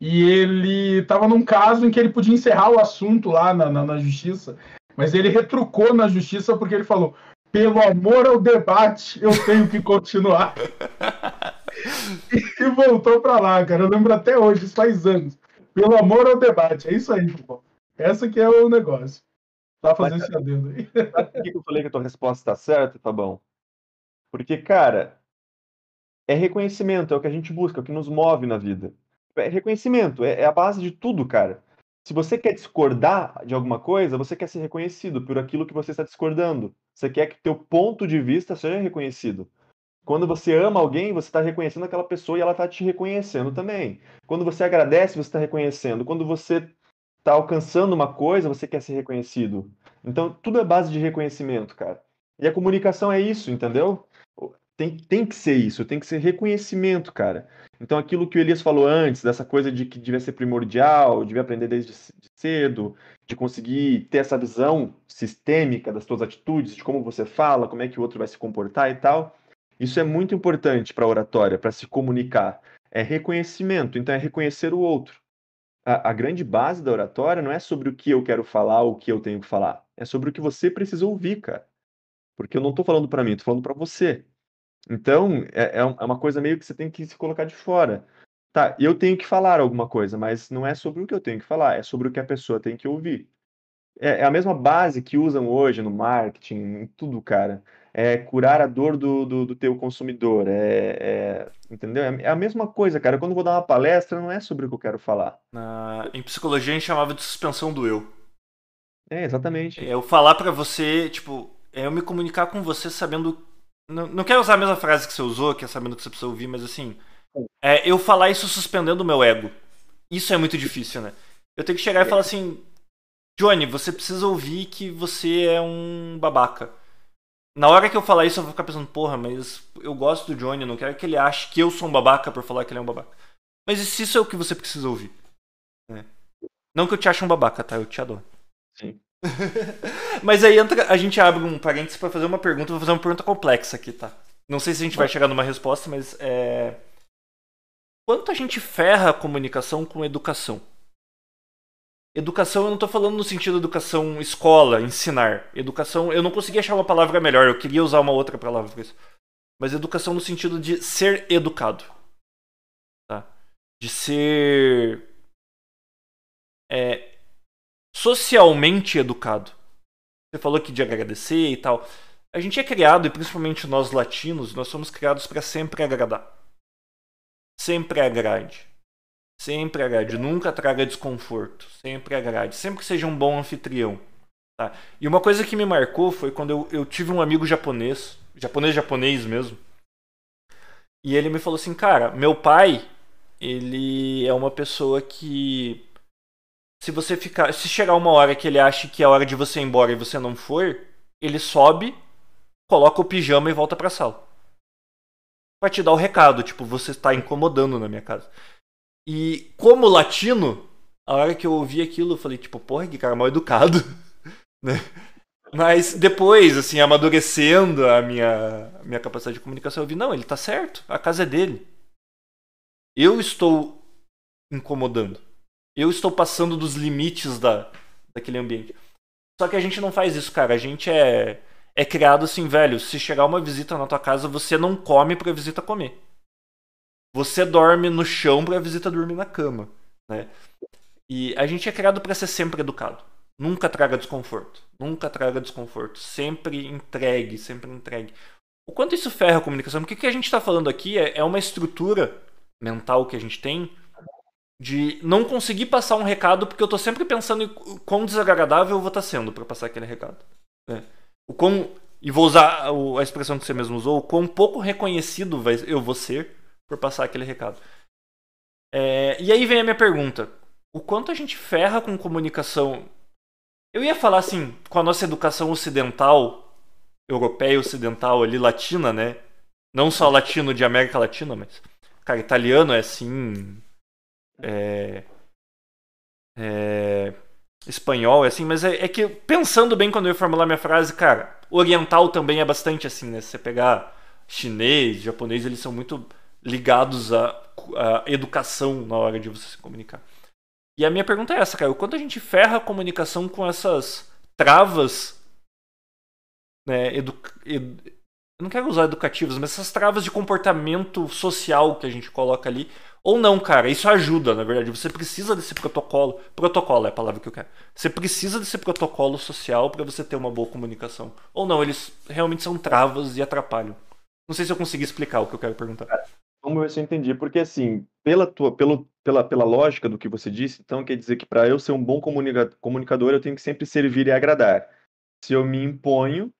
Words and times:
E 0.00 0.22
ele 0.22 1.02
tava 1.02 1.26
num 1.26 1.44
caso 1.44 1.86
em 1.86 1.90
que 1.90 1.98
ele 1.98 2.10
podia 2.10 2.34
encerrar 2.34 2.70
o 2.70 2.78
assunto 2.78 3.30
lá 3.30 3.52
na, 3.52 3.68
na, 3.68 3.84
na 3.84 3.98
justiça. 3.98 4.56
Mas 4.96 5.14
ele 5.14 5.28
retrucou 5.28 5.92
na 5.92 6.08
justiça 6.08 6.56
porque 6.56 6.74
ele 6.74 6.84
falou: 6.84 7.14
pelo 7.50 7.80
amor 7.82 8.26
ao 8.26 8.40
debate, 8.40 9.22
eu 9.22 9.30
tenho 9.44 9.68
que 9.68 9.82
continuar. 9.82 10.54
e 12.32 12.64
voltou 12.70 13.20
para 13.20 13.40
lá, 13.40 13.64
cara. 13.64 13.82
Eu 13.82 13.88
lembro 13.88 14.12
até 14.12 14.38
hoje, 14.38 14.64
isso 14.64 14.74
faz 14.74 15.06
anos. 15.06 15.38
Pelo 15.74 15.96
amor 15.96 16.26
ao 16.28 16.38
debate. 16.38 16.88
É 16.88 16.94
isso 16.94 17.12
aí, 17.12 17.30
pô. 17.42 17.62
Essa 17.96 18.28
que 18.28 18.40
é 18.40 18.48
o 18.48 18.68
negócio. 18.68 19.22
Tá 19.80 19.94
fazendo 19.94 20.22
esse 20.22 20.36
adendo 20.36 20.70
aí. 20.70 20.84
Por 20.84 21.42
que 21.42 21.56
eu 21.56 21.62
falei 21.62 21.82
que 21.82 21.88
a 21.88 21.90
tua 21.90 22.02
resposta 22.02 22.40
está 22.40 22.54
certa, 22.54 22.98
Fabão? 22.98 23.40
Porque, 24.30 24.58
cara, 24.58 25.18
é 26.26 26.34
reconhecimento, 26.34 27.14
é 27.14 27.16
o 27.16 27.20
que 27.20 27.26
a 27.26 27.30
gente 27.30 27.52
busca, 27.52 27.78
é 27.78 27.82
o 27.82 27.84
que 27.84 27.92
nos 27.92 28.08
move 28.08 28.46
na 28.46 28.58
vida. 28.58 28.92
É 29.38 29.48
reconhecimento, 29.48 30.24
é, 30.24 30.40
é 30.40 30.44
a 30.44 30.52
base 30.52 30.80
de 30.80 30.90
tudo, 30.90 31.26
cara. 31.26 31.62
Se 32.06 32.14
você 32.14 32.38
quer 32.38 32.54
discordar 32.54 33.44
de 33.44 33.54
alguma 33.54 33.78
coisa, 33.78 34.16
você 34.16 34.34
quer 34.34 34.48
ser 34.48 34.60
reconhecido 34.60 35.20
por 35.20 35.38
aquilo 35.38 35.66
que 35.66 35.74
você 35.74 35.90
está 35.90 36.02
discordando. 36.02 36.74
Você 36.94 37.10
quer 37.10 37.26
que 37.26 37.42
teu 37.42 37.54
ponto 37.54 38.06
de 38.06 38.18
vista 38.18 38.56
seja 38.56 38.80
reconhecido. 38.80 39.46
Quando 40.06 40.26
você 40.26 40.56
ama 40.56 40.80
alguém, 40.80 41.12
você 41.12 41.28
está 41.28 41.42
reconhecendo 41.42 41.84
aquela 41.84 42.02
pessoa 42.02 42.38
e 42.38 42.40
ela 42.40 42.52
está 42.52 42.66
te 42.66 42.82
reconhecendo 42.82 43.52
também. 43.52 44.00
Quando 44.26 44.42
você 44.42 44.64
agradece, 44.64 45.16
você 45.16 45.28
está 45.28 45.38
reconhecendo. 45.38 46.02
Quando 46.02 46.24
você 46.24 46.66
está 47.18 47.32
alcançando 47.32 47.92
uma 47.92 48.10
coisa, 48.14 48.48
você 48.48 48.66
quer 48.66 48.80
ser 48.80 48.94
reconhecido. 48.94 49.70
Então, 50.02 50.34
tudo 50.42 50.58
é 50.58 50.64
base 50.64 50.90
de 50.90 50.98
reconhecimento, 50.98 51.76
cara. 51.76 52.02
E 52.38 52.48
a 52.48 52.52
comunicação 52.52 53.12
é 53.12 53.20
isso, 53.20 53.50
entendeu? 53.50 54.06
Tem, 54.78 54.96
tem 54.96 55.26
que 55.26 55.34
ser 55.34 55.56
isso, 55.56 55.84
tem 55.84 55.98
que 55.98 56.06
ser 56.06 56.18
reconhecimento, 56.18 57.12
cara. 57.12 57.48
Então, 57.80 57.98
aquilo 57.98 58.28
que 58.28 58.38
o 58.38 58.40
Elias 58.40 58.62
falou 58.62 58.86
antes, 58.86 59.24
dessa 59.24 59.44
coisa 59.44 59.72
de 59.72 59.84
que 59.84 59.98
devia 59.98 60.20
ser 60.20 60.32
primordial, 60.32 61.24
devia 61.24 61.42
aprender 61.42 61.66
desde 61.66 61.92
cedo, 62.36 62.94
de 63.26 63.34
conseguir 63.34 64.06
ter 64.08 64.18
essa 64.18 64.38
visão 64.38 64.94
sistêmica 65.08 65.92
das 65.92 66.04
suas 66.04 66.22
atitudes, 66.22 66.76
de 66.76 66.84
como 66.84 67.02
você 67.02 67.26
fala, 67.26 67.66
como 67.66 67.82
é 67.82 67.88
que 67.88 67.98
o 67.98 68.02
outro 68.02 68.20
vai 68.20 68.28
se 68.28 68.38
comportar 68.38 68.88
e 68.88 68.94
tal. 68.94 69.36
Isso 69.80 69.98
é 69.98 70.04
muito 70.04 70.32
importante 70.32 70.94
para 70.94 71.04
a 71.04 71.08
oratória, 71.08 71.58
para 71.58 71.72
se 71.72 71.88
comunicar. 71.88 72.60
É 72.88 73.02
reconhecimento, 73.02 73.98
então 73.98 74.14
é 74.14 74.18
reconhecer 74.18 74.72
o 74.72 74.78
outro. 74.78 75.20
A, 75.84 76.10
a, 76.10 76.12
grande 76.12 76.44
base 76.44 76.84
da 76.84 76.92
oratória 76.92 77.42
não 77.42 77.50
é 77.50 77.58
sobre 77.58 77.88
o 77.88 77.96
que 77.96 78.12
eu 78.12 78.22
quero 78.22 78.44
falar 78.44 78.82
ou 78.82 78.92
o 78.92 78.96
que 78.96 79.10
eu 79.10 79.18
tenho 79.18 79.40
que 79.40 79.46
falar. 79.46 79.84
É 79.96 80.04
sobre 80.04 80.30
o 80.30 80.32
que 80.32 80.40
você 80.40 80.70
precisa 80.70 81.04
ouvir, 81.04 81.40
cara. 81.40 81.66
Porque 82.36 82.56
eu 82.56 82.60
não 82.60 82.70
estou 82.70 82.84
falando 82.84 83.08
para 83.08 83.24
mim, 83.24 83.32
estou 83.32 83.46
falando 83.46 83.62
para 83.62 83.74
você. 83.74 84.24
Então, 84.90 85.44
é, 85.52 85.78
é, 85.78 85.80
é 85.80 85.84
uma 85.84 86.18
coisa 86.18 86.40
meio 86.40 86.58
que 86.58 86.64
você 86.64 86.74
tem 86.74 86.90
que 86.90 87.06
se 87.06 87.16
colocar 87.16 87.44
de 87.44 87.54
fora. 87.54 88.06
Tá, 88.52 88.76
eu 88.78 88.94
tenho 88.94 89.16
que 89.16 89.26
falar 89.26 89.60
alguma 89.60 89.88
coisa, 89.88 90.16
mas 90.18 90.50
não 90.50 90.66
é 90.66 90.74
sobre 90.74 91.02
o 91.02 91.06
que 91.06 91.14
eu 91.14 91.20
tenho 91.20 91.38
que 91.38 91.44
falar, 91.44 91.76
é 91.76 91.82
sobre 91.82 92.08
o 92.08 92.10
que 92.10 92.20
a 92.20 92.24
pessoa 92.24 92.60
tem 92.60 92.76
que 92.76 92.88
ouvir. 92.88 93.28
É, 94.00 94.20
é 94.20 94.24
a 94.24 94.30
mesma 94.30 94.54
base 94.54 95.02
que 95.02 95.18
usam 95.18 95.48
hoje 95.48 95.82
no 95.82 95.90
marketing, 95.90 96.56
em 96.56 96.86
tudo, 96.86 97.20
cara 97.20 97.62
é 98.00 98.16
curar 98.16 98.60
a 98.60 98.66
dor 98.68 98.96
do, 98.96 99.24
do, 99.24 99.46
do 99.46 99.56
teu 99.56 99.76
consumidor. 99.76 100.46
É, 100.46 100.96
é, 101.00 101.52
entendeu? 101.68 102.04
É, 102.04 102.22
é 102.22 102.28
a 102.28 102.36
mesma 102.36 102.66
coisa, 102.66 103.00
cara. 103.00 103.18
Quando 103.18 103.32
eu 103.32 103.34
vou 103.34 103.42
dar 103.42 103.56
uma 103.56 103.62
palestra, 103.62 104.20
não 104.20 104.30
é 104.30 104.38
sobre 104.38 104.66
o 104.66 104.68
que 104.68 104.74
eu 104.76 104.78
quero 104.78 104.98
falar. 105.00 105.36
Na... 105.52 106.08
Em 106.14 106.22
psicologia, 106.22 106.72
a 106.72 106.78
gente 106.78 106.86
chamava 106.86 107.12
de 107.12 107.22
suspensão 107.22 107.72
do 107.72 107.88
eu. 107.88 108.06
É, 109.10 109.24
exatamente. 109.24 109.80
É 109.80 109.92
eu 109.92 110.00
falar 110.00 110.36
para 110.36 110.52
você, 110.52 111.08
tipo, 111.08 111.50
é 111.72 111.86
eu 111.86 111.90
me 111.90 112.00
comunicar 112.00 112.46
com 112.46 112.62
você 112.62 112.88
sabendo. 112.88 113.47
Não, 113.88 114.06
não 114.06 114.24
quero 114.24 114.40
usar 114.40 114.54
a 114.54 114.58
mesma 114.58 114.76
frase 114.76 115.06
que 115.06 115.12
você 115.12 115.22
usou, 115.22 115.54
que 115.54 115.64
é 115.64 115.68
sabendo 115.68 115.96
que 115.96 116.02
você 116.02 116.10
precisa 116.10 116.28
ouvir, 116.28 116.46
mas 116.46 116.62
assim. 116.62 116.96
É 117.62 117.88
eu 117.88 117.98
falar 117.98 118.30
isso 118.30 118.48
suspendendo 118.48 119.02
o 119.02 119.06
meu 119.06 119.22
ego. 119.22 119.50
Isso 120.10 120.32
é 120.32 120.36
muito 120.36 120.58
difícil, 120.58 121.00
né? 121.00 121.12
Eu 121.56 121.64
tenho 121.64 121.76
que 121.76 121.84
chegar 121.84 122.04
e 122.04 122.08
falar 122.08 122.20
assim: 122.22 122.62
Johnny, 123.38 123.66
você 123.66 123.92
precisa 123.92 124.26
ouvir 124.26 124.66
que 124.66 124.90
você 124.90 125.44
é 125.44 125.60
um 125.60 126.18
babaca. 126.18 126.70
Na 127.56 127.68
hora 127.68 127.88
que 127.90 127.96
eu 127.96 128.02
falar 128.02 128.24
isso, 128.24 128.38
eu 128.38 128.44
vou 128.44 128.52
ficar 128.52 128.64
pensando, 128.64 128.86
porra, 128.86 129.16
mas 129.16 129.62
eu 129.80 129.94
gosto 129.94 130.32
do 130.32 130.36
Johnny, 130.38 130.64
não 130.64 130.76
quero 130.76 130.94
que 130.94 131.04
ele 131.04 131.16
ache 131.16 131.50
que 131.52 131.60
eu 131.60 131.70
sou 131.70 131.88
um 131.88 131.92
babaca 131.92 132.30
por 132.30 132.42
falar 132.42 132.64
que 132.64 132.72
ele 132.72 132.78
é 132.78 132.82
um 132.82 132.86
babaca. 132.86 133.16
Mas 133.66 133.80
isso 133.98 134.16
é 134.16 134.20
o 134.20 134.26
que 134.26 134.36
você 134.36 134.54
precisa 134.54 134.88
ouvir? 134.88 135.12
É. 135.90 136.04
Não 136.74 136.86
que 136.86 136.94
eu 136.94 136.98
te 136.98 137.08
ache 137.08 137.24
um 137.24 137.28
babaca, 137.28 137.64
tá? 137.64 137.76
Eu 137.76 137.86
te 137.86 138.00
adoro. 138.00 138.22
Mas 140.22 140.44
aí 140.44 140.58
entra, 140.58 140.90
a 140.92 140.96
gente 140.96 141.20
abre 141.20 141.42
um 141.42 141.58
parênteses 141.58 141.96
para 141.96 142.10
fazer 142.10 142.24
uma 142.24 142.38
pergunta. 142.38 142.72
Vou 142.72 142.80
fazer 142.80 142.92
uma 142.92 143.00
pergunta 143.00 143.22
complexa 143.22 143.76
aqui, 143.76 143.92
tá? 143.92 144.12
Não 144.48 144.58
sei 144.60 144.74
se 144.74 144.82
a 144.82 144.84
gente 144.84 144.96
vai 144.96 145.08
chegar 145.08 145.28
numa 145.28 145.42
resposta, 145.42 145.90
mas 145.90 146.16
é. 146.20 146.74
Quanto 148.08 148.30
a 148.30 148.34
gente 148.34 148.58
ferra 148.58 149.10
a 149.10 149.14
comunicação 149.14 149.84
com 149.84 150.04
educação? 150.04 150.62
Educação, 152.16 152.64
eu 152.64 152.68
não 152.68 152.74
estou 152.74 152.88
falando 152.88 153.16
no 153.16 153.22
sentido 153.22 153.54
de 153.54 153.58
educação 153.58 154.18
escola, 154.20 154.80
ensinar. 154.80 155.50
Educação, 155.54 156.10
eu 156.12 156.22
não 156.22 156.30
consegui 156.30 156.58
achar 156.58 156.74
uma 156.74 156.84
palavra 156.84 157.20
melhor, 157.20 157.46
eu 157.46 157.58
queria 157.58 157.84
usar 157.84 158.00
uma 158.00 158.12
outra 158.12 158.38
palavra 158.38 158.70
para 158.70 158.80
isso. 158.80 158.96
Mas 159.60 159.74
educação 159.74 160.14
no 160.14 160.20
sentido 160.20 160.58
de 160.58 160.82
ser 160.82 161.30
educado. 161.30 161.84
Tá? 163.06 163.26
De 163.82 163.88
ser. 163.88 165.06
É, 166.70 167.07
socialmente 167.94 168.98
educado. 168.98 169.50
Você 170.30 170.40
falou 170.40 170.58
aqui 170.58 170.72
de 170.72 170.82
agradecer 170.82 171.48
e 171.48 171.56
tal. 171.56 171.86
A 172.34 172.40
gente 172.40 172.60
é 172.60 172.64
criado, 172.64 173.06
e 173.06 173.10
principalmente 173.10 173.66
nós 173.66 173.90
latinos, 173.92 174.54
nós 174.54 174.68
somos 174.68 174.90
criados 174.90 175.26
para 175.26 175.40
sempre 175.40 175.82
agradar. 175.82 176.38
Sempre 177.60 178.00
agrade. 178.00 178.66
Sempre 179.40 179.82
agrade, 179.82 180.18
nunca 180.18 180.52
traga 180.52 180.84
desconforto. 180.84 181.68
Sempre 181.70 182.14
agrade, 182.14 182.56
sempre 182.56 182.80
que 182.80 182.84
seja 182.84 183.06
um 183.06 183.16
bom 183.16 183.38
anfitrião. 183.38 183.98
Tá? 184.58 184.72
E 185.00 185.06
uma 185.06 185.20
coisa 185.20 185.46
que 185.46 185.56
me 185.56 185.64
marcou 185.64 186.10
foi 186.10 186.30
quando 186.30 186.50
eu, 186.50 186.68
eu 186.72 186.84
tive 186.84 187.12
um 187.12 187.22
amigo 187.22 187.46
japonês, 187.46 188.18
japonês 188.34 188.74
japonês 188.74 189.24
mesmo, 189.24 189.56
e 191.04 191.16
ele 191.16 191.28
me 191.28 191.38
falou 191.38 191.56
assim, 191.56 191.72
cara, 191.72 192.10
meu 192.10 192.34
pai, 192.34 192.84
ele 193.40 194.26
é 194.26 194.34
uma 194.34 194.50
pessoa 194.50 195.00
que 195.00 195.87
se 196.82 196.90
você 196.90 197.16
ficar, 197.16 197.52
se 197.52 197.68
chegar 197.68 197.94
uma 197.94 198.10
hora 198.10 198.34
que 198.34 198.46
ele 198.46 198.58
acha 198.58 198.88
que 198.88 199.02
é 199.02 199.08
hora 199.08 199.26
de 199.26 199.34
você 199.34 199.60
ir 199.60 199.64
embora 199.64 199.92
e 199.92 199.96
você 199.96 200.18
não 200.18 200.36
for, 200.36 200.80
ele 201.20 201.38
sobe, 201.38 201.94
coloca 202.70 203.00
o 203.00 203.04
pijama 203.04 203.50
e 203.50 203.54
volta 203.54 203.74
pra 203.74 203.90
sala. 203.90 204.26
Pra 205.60 205.68
te 205.68 205.82
dar 205.82 205.92
o 205.92 205.96
recado, 205.96 206.42
tipo, 206.42 206.64
você 206.64 206.92
está 206.92 207.12
incomodando 207.12 207.78
na 207.78 207.88
minha 207.88 208.02
casa. 208.02 208.30
E 209.08 209.52
como 209.56 209.88
latino, 209.88 210.68
a 211.06 211.14
hora 211.14 211.34
que 211.34 211.46
eu 211.46 211.52
ouvi 211.52 211.82
aquilo, 211.82 212.14
eu 212.14 212.18
falei, 212.18 212.38
tipo, 212.38 212.60
porra, 212.60 212.86
que 212.86 212.98
cara 212.98 213.16
mal 213.16 213.26
educado. 213.26 213.78
né? 214.62 214.74
Mas 215.52 215.94
depois, 215.94 216.56
assim, 216.56 216.78
amadurecendo 216.78 217.88
a 217.88 218.02
minha, 218.02 218.68
a 218.80 218.84
minha 218.84 219.00
capacidade 219.00 219.38
de 219.38 219.42
comunicação, 219.42 219.82
eu 219.82 219.86
vi, 219.86 219.94
não, 219.94 220.12
ele 220.12 220.24
tá 220.24 220.36
certo, 220.36 220.84
a 220.86 220.98
casa 220.98 221.22
é 221.24 221.26
dele. 221.26 221.66
Eu 222.96 223.18
estou 223.18 223.82
incomodando. 224.52 225.27
Eu 225.78 225.90
estou 225.90 226.10
passando 226.10 226.56
dos 226.56 226.74
limites 226.74 227.38
da, 227.38 227.70
daquele 228.12 228.36
ambiente. 228.36 228.74
Só 229.40 229.46
que 229.46 229.54
a 229.54 229.60
gente 229.60 229.80
não 229.80 229.92
faz 229.92 230.16
isso, 230.16 230.32
cara. 230.32 230.52
A 230.52 230.58
gente 230.58 230.90
é, 230.90 231.40
é 231.76 231.84
criado 231.84 232.24
assim, 232.24 232.48
velho. 232.48 232.80
Se 232.80 232.98
chegar 232.98 233.24
uma 233.24 233.40
visita 233.40 233.78
na 233.78 233.86
tua 233.86 234.00
casa, 234.00 234.26
você 234.26 234.58
não 234.58 234.74
come 234.74 235.14
pra 235.14 235.32
visita 235.32 235.62
comer. 235.62 235.96
Você 237.14 237.44
dorme 237.44 237.88
no 237.88 238.04
chão 238.04 238.44
para 238.44 238.56
a 238.56 238.60
visita 238.60 238.90
dormir 238.90 239.14
na 239.14 239.24
cama, 239.24 239.68
né? 240.10 240.28
E 241.08 241.32
a 241.36 241.46
gente 241.46 241.68
é 241.68 241.72
criado 241.72 242.00
para 242.00 242.12
ser 242.12 242.26
sempre 242.26 242.60
educado. 242.60 243.04
Nunca 243.40 243.68
traga 243.68 243.96
desconforto. 243.96 244.60
Nunca 244.80 245.08
traga 245.08 245.40
desconforto. 245.40 246.00
Sempre 246.00 246.66
entregue, 246.66 247.38
sempre 247.38 247.70
entregue. 247.70 248.12
O 248.68 248.72
quanto 248.72 248.96
isso 248.96 249.12
ferra 249.12 249.38
a 249.38 249.40
comunicação? 249.40 249.80
Porque 249.80 249.94
o 249.94 249.96
que 249.96 250.08
a 250.08 250.12
gente 250.12 250.24
está 250.24 250.40
falando 250.40 250.68
aqui 250.68 250.98
é, 250.98 251.18
é 251.18 251.22
uma 251.22 251.38
estrutura 251.38 252.20
mental 252.60 253.06
que 253.06 253.14
a 253.14 253.20
gente 253.20 253.40
tem 253.40 253.70
de 254.60 254.98
não 255.02 255.24
conseguir 255.24 255.66
passar 255.66 255.96
um 255.96 256.02
recado 256.02 256.46
porque 256.46 256.62
eu 256.62 256.66
estou 256.66 256.78
sempre 256.78 257.04
pensando 257.04 257.44
em 257.44 257.48
quão 257.84 258.04
desagradável 258.04 258.76
eu 258.76 258.80
vou 258.80 258.88
estar 258.88 259.00
tá 259.00 259.06
sendo 259.06 259.32
para 259.32 259.44
passar 259.44 259.66
aquele 259.66 259.86
recado. 259.86 260.16
Né? 260.68 260.84
O 261.28 261.34
quão, 261.34 261.70
e 262.02 262.10
vou 262.10 262.24
usar 262.24 262.66
a 262.68 263.02
expressão 263.02 263.38
que 263.38 263.46
você 263.46 263.54
mesmo 263.54 263.76
usou, 263.76 263.98
o 263.98 264.02
quão 264.02 264.26
pouco 264.26 264.58
reconhecido 264.58 265.42
eu 265.66 265.80
vou 265.80 265.94
ser 265.94 266.36
por 266.68 266.76
passar 266.78 267.04
aquele 267.04 267.24
recado. 267.24 267.60
É, 268.74 269.20
e 269.22 269.32
aí 269.32 269.46
vem 269.46 269.60
a 269.60 269.64
minha 269.64 269.76
pergunta: 269.76 270.28
o 270.74 270.80
quanto 270.80 271.10
a 271.10 271.14
gente 271.14 271.36
ferra 271.36 271.80
com 271.80 271.96
comunicação? 271.96 272.84
Eu 273.72 273.84
ia 273.84 273.94
falar 273.94 274.18
assim, 274.18 274.56
com 274.68 274.78
a 274.78 274.82
nossa 274.82 275.04
educação 275.04 275.50
ocidental, 275.50 276.54
europeia 277.08 277.58
ocidental 277.58 278.22
ali, 278.22 278.38
latina, 278.38 278.92
né? 278.92 279.16
Não 279.74 279.90
só 279.90 280.08
latino 280.08 280.54
de 280.54 280.64
América 280.64 280.98
Latina, 280.98 281.36
mas. 281.36 281.62
Cara, 282.04 282.18
italiano 282.20 282.72
é 282.72 282.78
assim. 282.78 283.62
É. 284.42 285.04
É 286.36 287.14
espanhol, 287.66 288.24
é 288.24 288.28
assim, 288.28 288.44
mas 288.44 288.64
é, 288.64 288.84
é, 288.84 288.88
que 288.88 289.06
pensando 289.06 289.76
bem 289.76 289.90
quando 289.90 290.08
eu 290.08 290.14
formular 290.14 290.46
minha 290.46 290.58
frase, 290.58 290.94
cara, 290.94 291.38
oriental 291.50 292.08
também 292.08 292.40
é 292.40 292.44
bastante 292.44 292.86
assim, 292.86 293.10
né? 293.10 293.20
Se 293.20 293.28
você 293.28 293.38
pegar 293.38 293.96
chinês, 294.26 295.02
japonês, 295.02 295.44
eles 295.44 295.58
são 295.58 295.72
muito 295.72 296.06
ligados 296.42 297.12
à, 297.12 297.28
à 297.76 298.04
educação 298.06 298.86
na 298.86 298.96
hora 298.96 299.18
de 299.18 299.28
você 299.28 299.48
se 299.48 299.58
comunicar. 299.58 300.00
E 300.78 300.84
a 300.84 300.90
minha 300.90 301.04
pergunta 301.04 301.34
é 301.34 301.40
essa, 301.40 301.56
cara. 301.56 301.70
O 301.70 301.74
quanto 301.74 301.96
a 301.96 301.98
gente 301.98 302.20
ferra 302.20 302.58
a 302.58 302.60
comunicação 302.60 303.28
com 303.28 303.46
essas 303.46 304.10
travas 304.36 305.20
né, 306.66 306.94
edu, 306.94 307.18
eu 307.44 307.62
não 308.40 308.50
quero 308.50 308.68
usar 308.68 308.84
educativas, 308.84 309.38
mas 309.38 309.52
essas 309.52 309.72
travas 309.72 310.04
de 310.04 310.10
comportamento 310.10 311.08
social 311.08 311.76
que 311.76 311.86
a 311.86 311.90
gente 311.90 312.10
coloca 312.10 312.48
ali. 312.48 312.70
Ou 313.02 313.18
não, 313.18 313.38
cara, 313.38 313.68
isso 313.68 313.88
ajuda, 313.88 314.34
na 314.34 314.44
verdade. 314.44 314.70
Você 314.70 314.88
precisa 314.88 315.34
desse 315.34 315.54
protocolo. 315.54 316.20
Protocolo 316.34 316.86
é 316.86 316.88
a 316.88 316.92
palavra 316.92 317.20
que 317.20 317.28
eu 317.28 317.32
quero. 317.32 317.48
Você 317.74 317.88
precisa 317.88 318.38
desse 318.38 318.58
protocolo 318.58 319.18
social 319.18 319.70
para 319.70 319.84
você 319.84 320.04
ter 320.04 320.16
uma 320.16 320.30
boa 320.30 320.48
comunicação. 320.48 321.12
Ou 321.32 321.46
não, 321.46 321.62
eles 321.62 321.92
realmente 322.08 322.42
são 322.42 322.58
travas 322.58 323.16
e 323.16 323.22
atrapalham. 323.22 323.76
Não 324.28 324.34
sei 324.34 324.44
se 324.44 324.52
eu 324.52 324.56
consegui 324.56 324.84
explicar 324.84 325.20
o 325.20 325.26
que 325.26 325.34
eu 325.34 325.38
quero 325.38 325.54
perguntar. 325.54 325.86
Vamos 326.42 326.62
ver 326.62 326.70
se 326.70 326.80
eu 326.80 326.84
entendi. 326.84 327.14
Porque, 327.14 327.38
assim, 327.38 327.86
pela, 328.04 328.26
tua, 328.26 328.54
pelo, 328.54 328.88
pela, 329.02 329.24
pela 329.24 329.44
lógica 329.44 329.88
do 329.88 329.98
que 329.98 330.08
você 330.08 330.30
disse, 330.30 330.60
então 330.62 330.84
quer 330.84 330.96
dizer 330.96 331.16
que 331.16 331.26
para 331.26 331.48
eu 331.48 331.58
ser 331.58 331.72
um 331.72 331.82
bom 331.82 332.00
comunica 332.00 332.50
comunicador, 332.60 333.12
eu 333.12 333.20
tenho 333.20 333.34
que 333.34 333.42
sempre 333.42 333.64
servir 333.64 334.06
e 334.06 334.12
agradar. 334.12 334.68
Se 335.24 335.32
eu 335.32 335.44
me 335.44 335.62
imponho, 335.62 336.32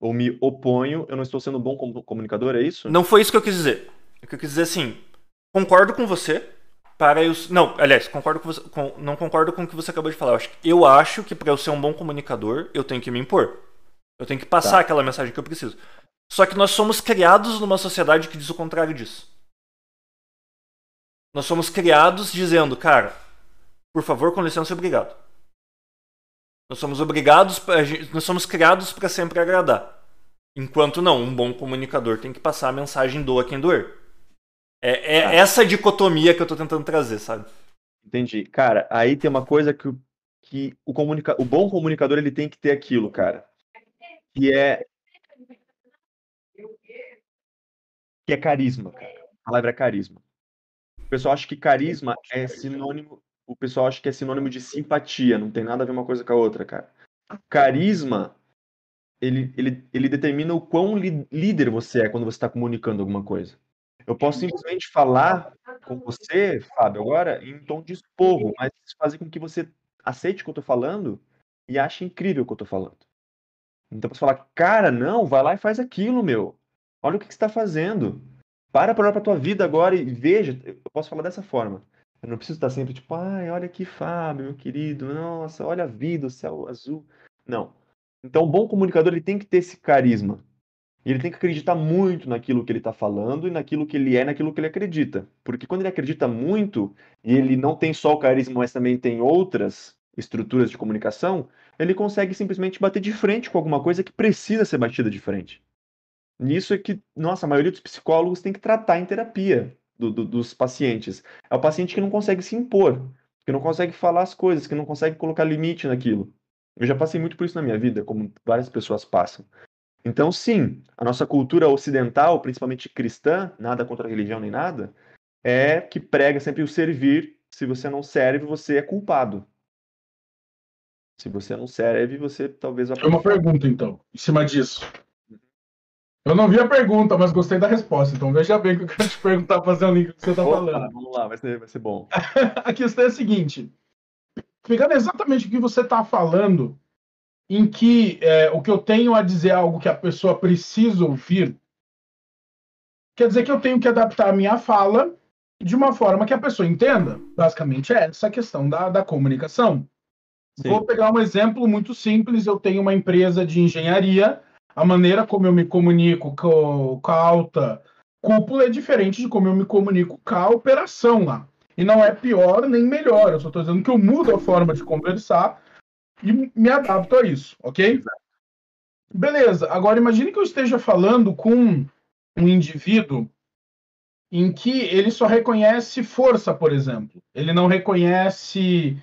ou 0.00 0.12
me 0.12 0.36
oponho, 0.40 1.04
eu 1.08 1.16
não 1.16 1.22
estou 1.22 1.40
sendo 1.40 1.58
um 1.58 1.62
bom 1.62 1.76
comunicador, 1.76 2.56
é 2.56 2.62
isso? 2.62 2.88
Não 2.90 3.04
foi 3.04 3.20
isso 3.20 3.30
que 3.30 3.36
eu 3.36 3.42
quis 3.42 3.54
dizer. 3.54 3.90
O 4.22 4.26
que 4.26 4.34
eu 4.34 4.38
quis 4.38 4.50
dizer 4.50 4.62
assim, 4.62 4.96
concordo 5.52 5.94
com 5.94 6.06
você, 6.06 6.48
para 7.00 7.24
eu. 7.24 7.32
Não, 7.48 7.74
aliás, 7.78 8.06
concordo 8.06 8.40
com 8.40 8.52
você, 8.52 8.60
com, 8.60 8.94
não 8.98 9.16
concordo 9.16 9.52
com 9.52 9.62
o 9.62 9.66
que 9.66 9.74
você 9.74 9.90
acabou 9.90 10.10
de 10.10 10.16
falar. 10.16 10.32
Eu 10.32 10.36
acho, 10.36 10.50
eu 10.62 10.86
acho 10.86 11.24
que 11.24 11.34
para 11.34 11.50
eu 11.50 11.56
ser 11.56 11.70
um 11.70 11.80
bom 11.80 11.94
comunicador, 11.94 12.68
eu 12.74 12.84
tenho 12.84 13.00
que 13.00 13.10
me 13.10 13.18
impor. 13.18 13.58
Eu 14.18 14.26
tenho 14.26 14.38
que 14.38 14.44
passar 14.44 14.72
tá. 14.72 14.80
aquela 14.80 15.02
mensagem 15.02 15.32
que 15.32 15.40
eu 15.40 15.44
preciso. 15.44 15.78
Só 16.30 16.44
que 16.44 16.56
nós 16.56 16.70
somos 16.72 17.00
criados 17.00 17.58
numa 17.58 17.78
sociedade 17.78 18.28
que 18.28 18.36
diz 18.36 18.50
o 18.50 18.54
contrário 18.54 18.92
disso. 18.92 19.28
Nós 21.34 21.46
somos 21.46 21.70
criados 21.70 22.32
dizendo, 22.32 22.76
cara, 22.76 23.16
por 23.94 24.02
favor, 24.02 24.34
com 24.34 24.42
licença, 24.42 24.74
obrigado. 24.74 25.16
Nós 26.68 26.78
somos 26.78 27.00
obrigados, 27.00 27.60
nós 28.12 28.24
somos 28.24 28.44
criados 28.44 28.92
para 28.92 29.08
sempre 29.08 29.40
agradar. 29.40 30.04
Enquanto 30.54 31.00
não, 31.00 31.22
um 31.22 31.34
bom 31.34 31.54
comunicador 31.54 32.18
tem 32.18 32.32
que 32.32 32.40
passar 32.40 32.68
a 32.68 32.72
mensagem 32.72 33.22
doa 33.22 33.44
quem 33.44 33.58
doer. 33.58 33.99
É, 34.82 35.16
é 35.16 35.26
ah. 35.26 35.34
essa 35.34 35.64
dicotomia 35.64 36.34
que 36.34 36.40
eu 36.40 36.46
tô 36.46 36.56
tentando 36.56 36.84
trazer, 36.84 37.18
sabe? 37.18 37.44
Entendi. 38.04 38.44
Cara, 38.44 38.86
aí 38.90 39.16
tem 39.16 39.28
uma 39.28 39.44
coisa 39.44 39.74
que, 39.74 39.88
que 40.42 40.76
o, 40.84 40.92
comunica... 40.92 41.40
o 41.40 41.44
bom 41.44 41.68
comunicador 41.68 42.18
ele 42.18 42.30
tem 42.30 42.48
que 42.48 42.58
ter 42.58 42.70
aquilo, 42.70 43.10
cara. 43.10 43.46
Que 44.34 44.52
é. 44.54 44.86
Que 48.26 48.34
é 48.34 48.36
carisma, 48.36 48.90
cara. 48.92 49.20
A 49.42 49.44
palavra 49.44 49.70
é 49.70 49.74
carisma. 49.74 50.22
O 50.98 51.08
pessoal 51.08 51.34
acha 51.34 51.46
que 51.46 51.56
carisma 51.56 52.14
é 52.32 52.46
sinônimo 52.46 53.22
o 53.50 53.56
pessoal 53.56 53.88
acha 53.88 54.00
que 54.00 54.08
é 54.08 54.12
sinônimo 54.12 54.48
de 54.48 54.60
simpatia, 54.60 55.36
não 55.36 55.50
tem 55.50 55.64
nada 55.64 55.82
a 55.82 55.86
ver 55.86 55.90
uma 55.90 56.06
coisa 56.06 56.22
com 56.22 56.32
a 56.32 56.36
outra, 56.36 56.64
cara. 56.64 56.88
Carisma, 57.48 58.36
ele, 59.20 59.52
ele, 59.56 59.88
ele 59.92 60.08
determina 60.08 60.54
o 60.54 60.60
quão 60.60 60.96
líder 60.96 61.68
você 61.68 62.02
é 62.02 62.08
quando 62.08 62.22
você 62.22 62.36
está 62.36 62.48
comunicando 62.48 63.02
alguma 63.02 63.24
coisa. 63.24 63.58
Eu 64.06 64.16
posso 64.16 64.40
simplesmente 64.40 64.88
falar 64.88 65.52
com 65.84 65.98
você, 65.98 66.60
Fábio, 66.60 67.02
agora 67.02 67.44
em 67.44 67.58
tom 67.64 67.82
de 67.82 67.92
esporro, 67.92 68.52
mas 68.58 68.70
fazer 68.98 69.18
com 69.18 69.28
que 69.28 69.38
você 69.38 69.68
aceite 70.04 70.42
o 70.42 70.44
que 70.44 70.50
eu 70.50 70.52
estou 70.52 70.64
falando 70.64 71.20
e 71.68 71.78
ache 71.78 72.04
incrível 72.04 72.42
o 72.42 72.46
que 72.46 72.52
eu 72.52 72.54
estou 72.54 72.66
falando. 72.66 72.98
Então, 73.90 74.08
você 74.08 74.20
falar, 74.20 74.48
cara, 74.54 74.90
não, 74.90 75.26
vai 75.26 75.42
lá 75.42 75.54
e 75.54 75.58
faz 75.58 75.80
aquilo, 75.80 76.22
meu. 76.22 76.58
Olha 77.02 77.16
o 77.16 77.18
que, 77.18 77.26
que 77.26 77.34
você 77.34 77.36
está 77.36 77.48
fazendo. 77.48 78.22
Para 78.72 78.94
para 78.94 79.02
olhar 79.02 79.12
para 79.12 79.20
tua 79.20 79.36
vida 79.36 79.64
agora 79.64 79.96
e 79.96 80.04
veja. 80.04 80.60
Eu 80.64 80.78
posso 80.92 81.10
falar 81.10 81.22
dessa 81.22 81.42
forma. 81.42 81.84
Eu 82.22 82.28
não 82.28 82.36
preciso 82.36 82.58
estar 82.58 82.70
sempre 82.70 82.94
tipo, 82.94 83.14
ai, 83.14 83.50
olha 83.50 83.68
que 83.68 83.84
Fábio, 83.84 84.44
meu 84.44 84.54
querido, 84.54 85.12
nossa, 85.12 85.66
olha 85.66 85.84
a 85.84 85.86
vida, 85.86 86.26
o 86.26 86.30
céu 86.30 86.68
azul. 86.68 87.04
Não. 87.46 87.72
Então, 88.22 88.42
o 88.42 88.46
bom 88.46 88.68
comunicador 88.68 89.12
ele 89.12 89.22
tem 89.22 89.38
que 89.38 89.46
ter 89.46 89.58
esse 89.58 89.78
carisma. 89.78 90.44
Ele 91.04 91.18
tem 91.18 91.30
que 91.30 91.36
acreditar 91.36 91.74
muito 91.74 92.28
naquilo 92.28 92.64
que 92.64 92.72
ele 92.72 92.78
está 92.78 92.92
falando 92.92 93.48
e 93.48 93.50
naquilo 93.50 93.86
que 93.86 93.96
ele 93.96 94.16
é, 94.16 94.24
naquilo 94.24 94.52
que 94.52 94.60
ele 94.60 94.66
acredita. 94.66 95.26
Porque 95.42 95.66
quando 95.66 95.80
ele 95.80 95.88
acredita 95.88 96.28
muito 96.28 96.94
e 97.24 97.34
ele 97.34 97.56
não 97.56 97.74
tem 97.74 97.94
só 97.94 98.12
o 98.12 98.18
carisma, 98.18 98.60
mas 98.60 98.72
também 98.72 98.98
tem 98.98 99.20
outras 99.20 99.96
estruturas 100.16 100.70
de 100.70 100.76
comunicação, 100.76 101.48
ele 101.78 101.94
consegue 101.94 102.34
simplesmente 102.34 102.78
bater 102.78 103.00
de 103.00 103.12
frente 103.12 103.48
com 103.48 103.56
alguma 103.56 103.82
coisa 103.82 104.04
que 104.04 104.12
precisa 104.12 104.64
ser 104.64 104.78
batida 104.78 105.08
de 105.08 105.18
frente. 105.18 105.62
Nisso 106.38 106.74
é 106.74 106.78
que, 106.78 107.00
nossa, 107.16 107.46
a 107.46 107.48
maioria 107.48 107.70
dos 107.70 107.80
psicólogos 107.80 108.40
tem 108.42 108.52
que 108.52 108.60
tratar 108.60 108.98
em 108.98 109.06
terapia 109.06 109.76
do, 109.98 110.10
do, 110.10 110.24
dos 110.24 110.54
pacientes. 110.54 111.22
É 111.50 111.54
o 111.54 111.60
paciente 111.60 111.94
que 111.94 112.00
não 112.00 112.10
consegue 112.10 112.42
se 112.42 112.56
impor, 112.56 113.10
que 113.44 113.52
não 113.52 113.60
consegue 113.60 113.92
falar 113.92 114.22
as 114.22 114.34
coisas, 114.34 114.66
que 114.66 114.74
não 114.74 114.84
consegue 114.84 115.16
colocar 115.16 115.44
limite 115.44 115.86
naquilo. 115.86 116.32
Eu 116.76 116.86
já 116.86 116.94
passei 116.94 117.20
muito 117.20 117.36
por 117.36 117.44
isso 117.44 117.54
na 117.54 117.62
minha 117.62 117.78
vida, 117.78 118.04
como 118.04 118.32
várias 118.44 118.68
pessoas 118.68 119.04
passam. 119.04 119.44
Então, 120.04 120.32
sim, 120.32 120.82
a 120.96 121.04
nossa 121.04 121.26
cultura 121.26 121.68
ocidental, 121.68 122.40
principalmente 122.40 122.88
cristã, 122.88 123.52
nada 123.58 123.84
contra 123.84 124.06
a 124.06 124.10
religião 124.10 124.40
nem 124.40 124.50
nada, 124.50 124.94
é 125.44 125.80
que 125.80 126.00
prega 126.00 126.40
sempre 126.40 126.62
o 126.62 126.68
servir. 126.68 127.38
Se 127.50 127.66
você 127.66 127.90
não 127.90 128.02
serve, 128.02 128.46
você 128.46 128.78
é 128.78 128.82
culpado. 128.82 129.44
Se 131.18 131.28
você 131.28 131.54
não 131.54 131.66
serve, 131.66 132.16
você 132.16 132.48
talvez. 132.48 132.90
É 132.90 133.06
uma 133.06 133.22
pergunta, 133.22 133.66
então, 133.66 134.00
em 134.14 134.18
cima 134.18 134.44
disso. 134.44 134.80
Eu 136.24 136.34
não 136.34 136.48
vi 136.48 136.60
a 136.60 136.68
pergunta, 136.68 137.16
mas 137.16 137.32
gostei 137.32 137.58
da 137.58 137.66
resposta. 137.66 138.14
Então 138.14 138.32
veja 138.32 138.58
bem 138.58 138.76
que 138.76 138.84
eu 138.84 138.86
quero 138.86 139.08
te 139.08 139.18
perguntar, 139.18 139.62
fazer 139.62 139.86
um 139.86 139.94
link 139.94 140.12
que 140.12 140.20
você 140.20 140.30
está 140.30 140.44
falando. 140.44 140.92
Vamos 140.92 141.16
lá, 141.16 141.26
vai 141.26 141.36
ser, 141.36 141.58
vai 141.58 141.68
ser 141.68 141.78
bom. 141.78 142.08
a 142.64 142.72
questão 142.72 143.04
é 143.04 143.08
a 143.08 143.10
seguinte: 143.10 143.72
pegando 144.62 144.92
exatamente 144.92 145.46
o 145.46 145.50
que 145.50 145.58
você 145.58 145.80
está 145.80 146.04
falando, 146.04 146.78
em 147.50 147.66
que 147.66 148.20
é, 148.22 148.48
o 148.50 148.62
que 148.62 148.70
eu 148.70 148.78
tenho 148.78 149.12
a 149.12 149.22
dizer 149.22 149.48
é 149.48 149.54
algo 149.54 149.80
que 149.80 149.88
a 149.88 149.94
pessoa 149.94 150.38
precisa 150.38 151.04
ouvir, 151.04 151.56
quer 153.16 153.26
dizer 153.26 153.42
que 153.42 153.50
eu 153.50 153.60
tenho 153.60 153.80
que 153.80 153.88
adaptar 153.88 154.28
a 154.28 154.32
minha 154.32 154.56
fala 154.56 155.12
de 155.60 155.74
uma 155.74 155.92
forma 155.92 156.24
que 156.24 156.32
a 156.32 156.38
pessoa 156.38 156.66
entenda. 156.66 157.20
Basicamente 157.36 157.92
é 157.92 158.04
essa 158.04 158.28
a 158.28 158.30
questão 158.30 158.68
da, 158.68 158.88
da 158.88 159.04
comunicação. 159.04 159.84
Sim. 160.58 160.68
Vou 160.68 160.86
pegar 160.86 161.12
um 161.12 161.18
exemplo 161.18 161.66
muito 161.66 161.92
simples. 161.92 162.46
Eu 162.46 162.58
tenho 162.58 162.80
uma 162.80 162.94
empresa 162.94 163.44
de 163.44 163.60
engenharia 163.60 164.40
a 164.74 164.84
maneira 164.84 165.26
como 165.26 165.46
eu 165.46 165.52
me 165.52 165.64
comunico 165.64 166.34
com, 166.36 167.00
com 167.02 167.10
a 167.10 167.16
alta 167.16 167.82
cúpula 168.22 168.64
é 168.64 168.68
diferente 168.68 169.20
de 169.20 169.28
como 169.28 169.48
eu 169.48 169.54
me 169.54 169.64
comunico 169.64 170.20
com 170.24 170.34
a 170.34 170.48
operação 170.48 171.24
lá. 171.24 171.46
E 171.76 171.84
não 171.84 172.04
é 172.04 172.12
pior 172.12 172.68
nem 172.68 172.84
melhor. 172.84 173.32
Eu 173.32 173.40
só 173.40 173.48
estou 173.48 173.62
dizendo 173.62 173.82
que 173.82 173.90
eu 173.90 173.98
mudo 173.98 174.34
a 174.34 174.38
forma 174.38 174.72
de 174.72 174.84
conversar 174.84 175.60
e 176.22 176.50
me 176.54 176.70
adapto 176.70 177.16
a 177.16 177.26
isso, 177.26 177.56
ok? 177.62 178.02
Beleza. 179.12 179.70
Agora 179.72 179.98
imagine 179.98 180.32
que 180.32 180.38
eu 180.38 180.42
esteja 180.42 180.78
falando 180.78 181.34
com 181.34 181.86
um 182.36 182.48
indivíduo 182.48 183.28
em 184.32 184.52
que 184.52 184.70
ele 184.70 185.10
só 185.10 185.26
reconhece 185.26 186.04
força, 186.04 186.54
por 186.54 186.72
exemplo. 186.72 187.20
Ele 187.34 187.52
não 187.52 187.66
reconhece. 187.66 188.96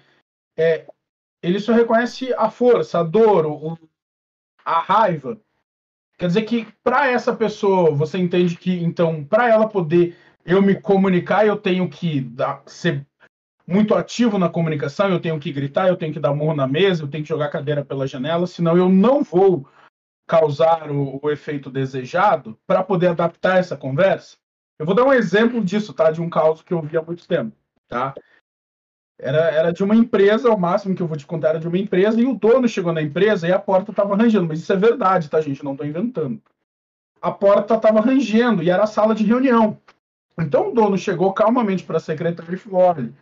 É, 0.57 0.88
ele 1.43 1.59
só 1.59 1.74
reconhece 1.74 2.34
a 2.34 2.49
força, 2.49 2.99
a 2.99 3.03
dor, 3.03 3.45
o, 3.45 3.78
a 4.63 4.80
raiva. 4.80 5.39
Quer 6.18 6.28
dizer 6.28 6.43
que 6.43 6.65
para 6.84 7.07
essa 7.11 7.36
pessoa, 7.36 7.91
você 7.93 8.18
entende 8.18 8.55
que 8.55 8.72
então 8.72 9.24
para 9.24 9.49
ela 9.49 9.68
poder 9.68 10.15
eu 10.45 10.61
me 10.61 10.80
comunicar, 10.80 11.45
eu 11.45 11.57
tenho 11.57 11.89
que 11.89 12.22
dar, 12.22 12.63
ser 12.65 13.05
muito 13.68 13.93
ativo 13.93 14.39
na 14.39 14.47
comunicação, 14.47 15.09
eu 15.09 15.20
tenho 15.20 15.39
que 15.39 15.51
gritar, 15.51 15.89
eu 15.89 15.97
tenho 15.97 16.13
que 16.13 16.20
dar 16.20 16.34
murro 16.34 16.55
na 16.55 16.65
mesa, 16.65 17.03
eu 17.03 17.07
tenho 17.09 17.24
que 17.24 17.30
jogar 17.30 17.49
cadeira 17.49 17.84
pela 17.84 18.07
janela, 18.07 18.47
senão 18.47 18.78
eu 18.78 18.88
não 18.88 19.22
vou 19.22 19.68
causar 20.26 20.89
o, 20.89 21.20
o 21.22 21.30
efeito 21.30 21.70
desejado 21.70 22.57
para 22.65 22.82
poder 22.82 23.07
adaptar 23.07 23.57
essa 23.57 23.76
conversa. 23.76 24.38
Eu 24.80 24.86
vou 24.86 24.95
dar 24.95 25.03
um 25.03 25.13
exemplo 25.13 25.63
disso, 25.63 25.93
tá? 25.93 26.11
De 26.11 26.22
um 26.22 26.30
caso 26.30 26.63
que 26.63 26.74
eu 26.74 26.82
vi 26.82 26.97
há 26.97 27.01
muito 27.01 27.28
tempo, 27.28 27.55
tá? 27.88 28.13
Era, 29.20 29.49
era 29.49 29.74
de 29.74 29.84
uma 29.84 29.95
empresa, 29.95 30.51
o 30.51 30.59
máximo 30.59 30.95
que 30.95 31.01
eu 31.01 31.07
vou 31.07 31.18
te 31.18 31.26
contar 31.26 31.49
era 31.49 31.59
de 31.59 31.68
uma 31.68 31.78
empresa, 31.78 32.22
e 32.22 32.26
o 32.26 32.36
dono 32.36 32.68
chegou 32.68 32.93
na 32.93 33.01
empresa 33.01 33.47
e 33.47 33.51
a 33.51 33.59
porta 33.59 33.91
estava 33.91 34.15
rangendo. 34.15 34.47
Mas 34.47 34.59
isso 34.59 34.72
é 34.72 34.78
verdade, 34.78 35.30
tá, 35.30 35.41
gente? 35.41 35.63
Não 35.63 35.72
estou 35.72 35.88
inventando. 35.88 36.41
A 37.20 37.32
porta 37.32 37.76
estava 37.76 37.99
rangendo 37.99 38.61
e 38.61 38.70
era 38.70 38.84
a 38.84 38.88
sala 38.88 39.15
de 39.15 39.24
reunião. 39.24 39.82
Então 40.39 40.70
o 40.70 40.74
dono 40.74 40.97
chegou 40.97 41.34
calmamente 41.34 41.84
para 41.84 41.97
a 41.97 41.99
secretária 41.99 42.53
e 42.53 42.57
falou: 42.57 42.82
olha, 42.82 43.13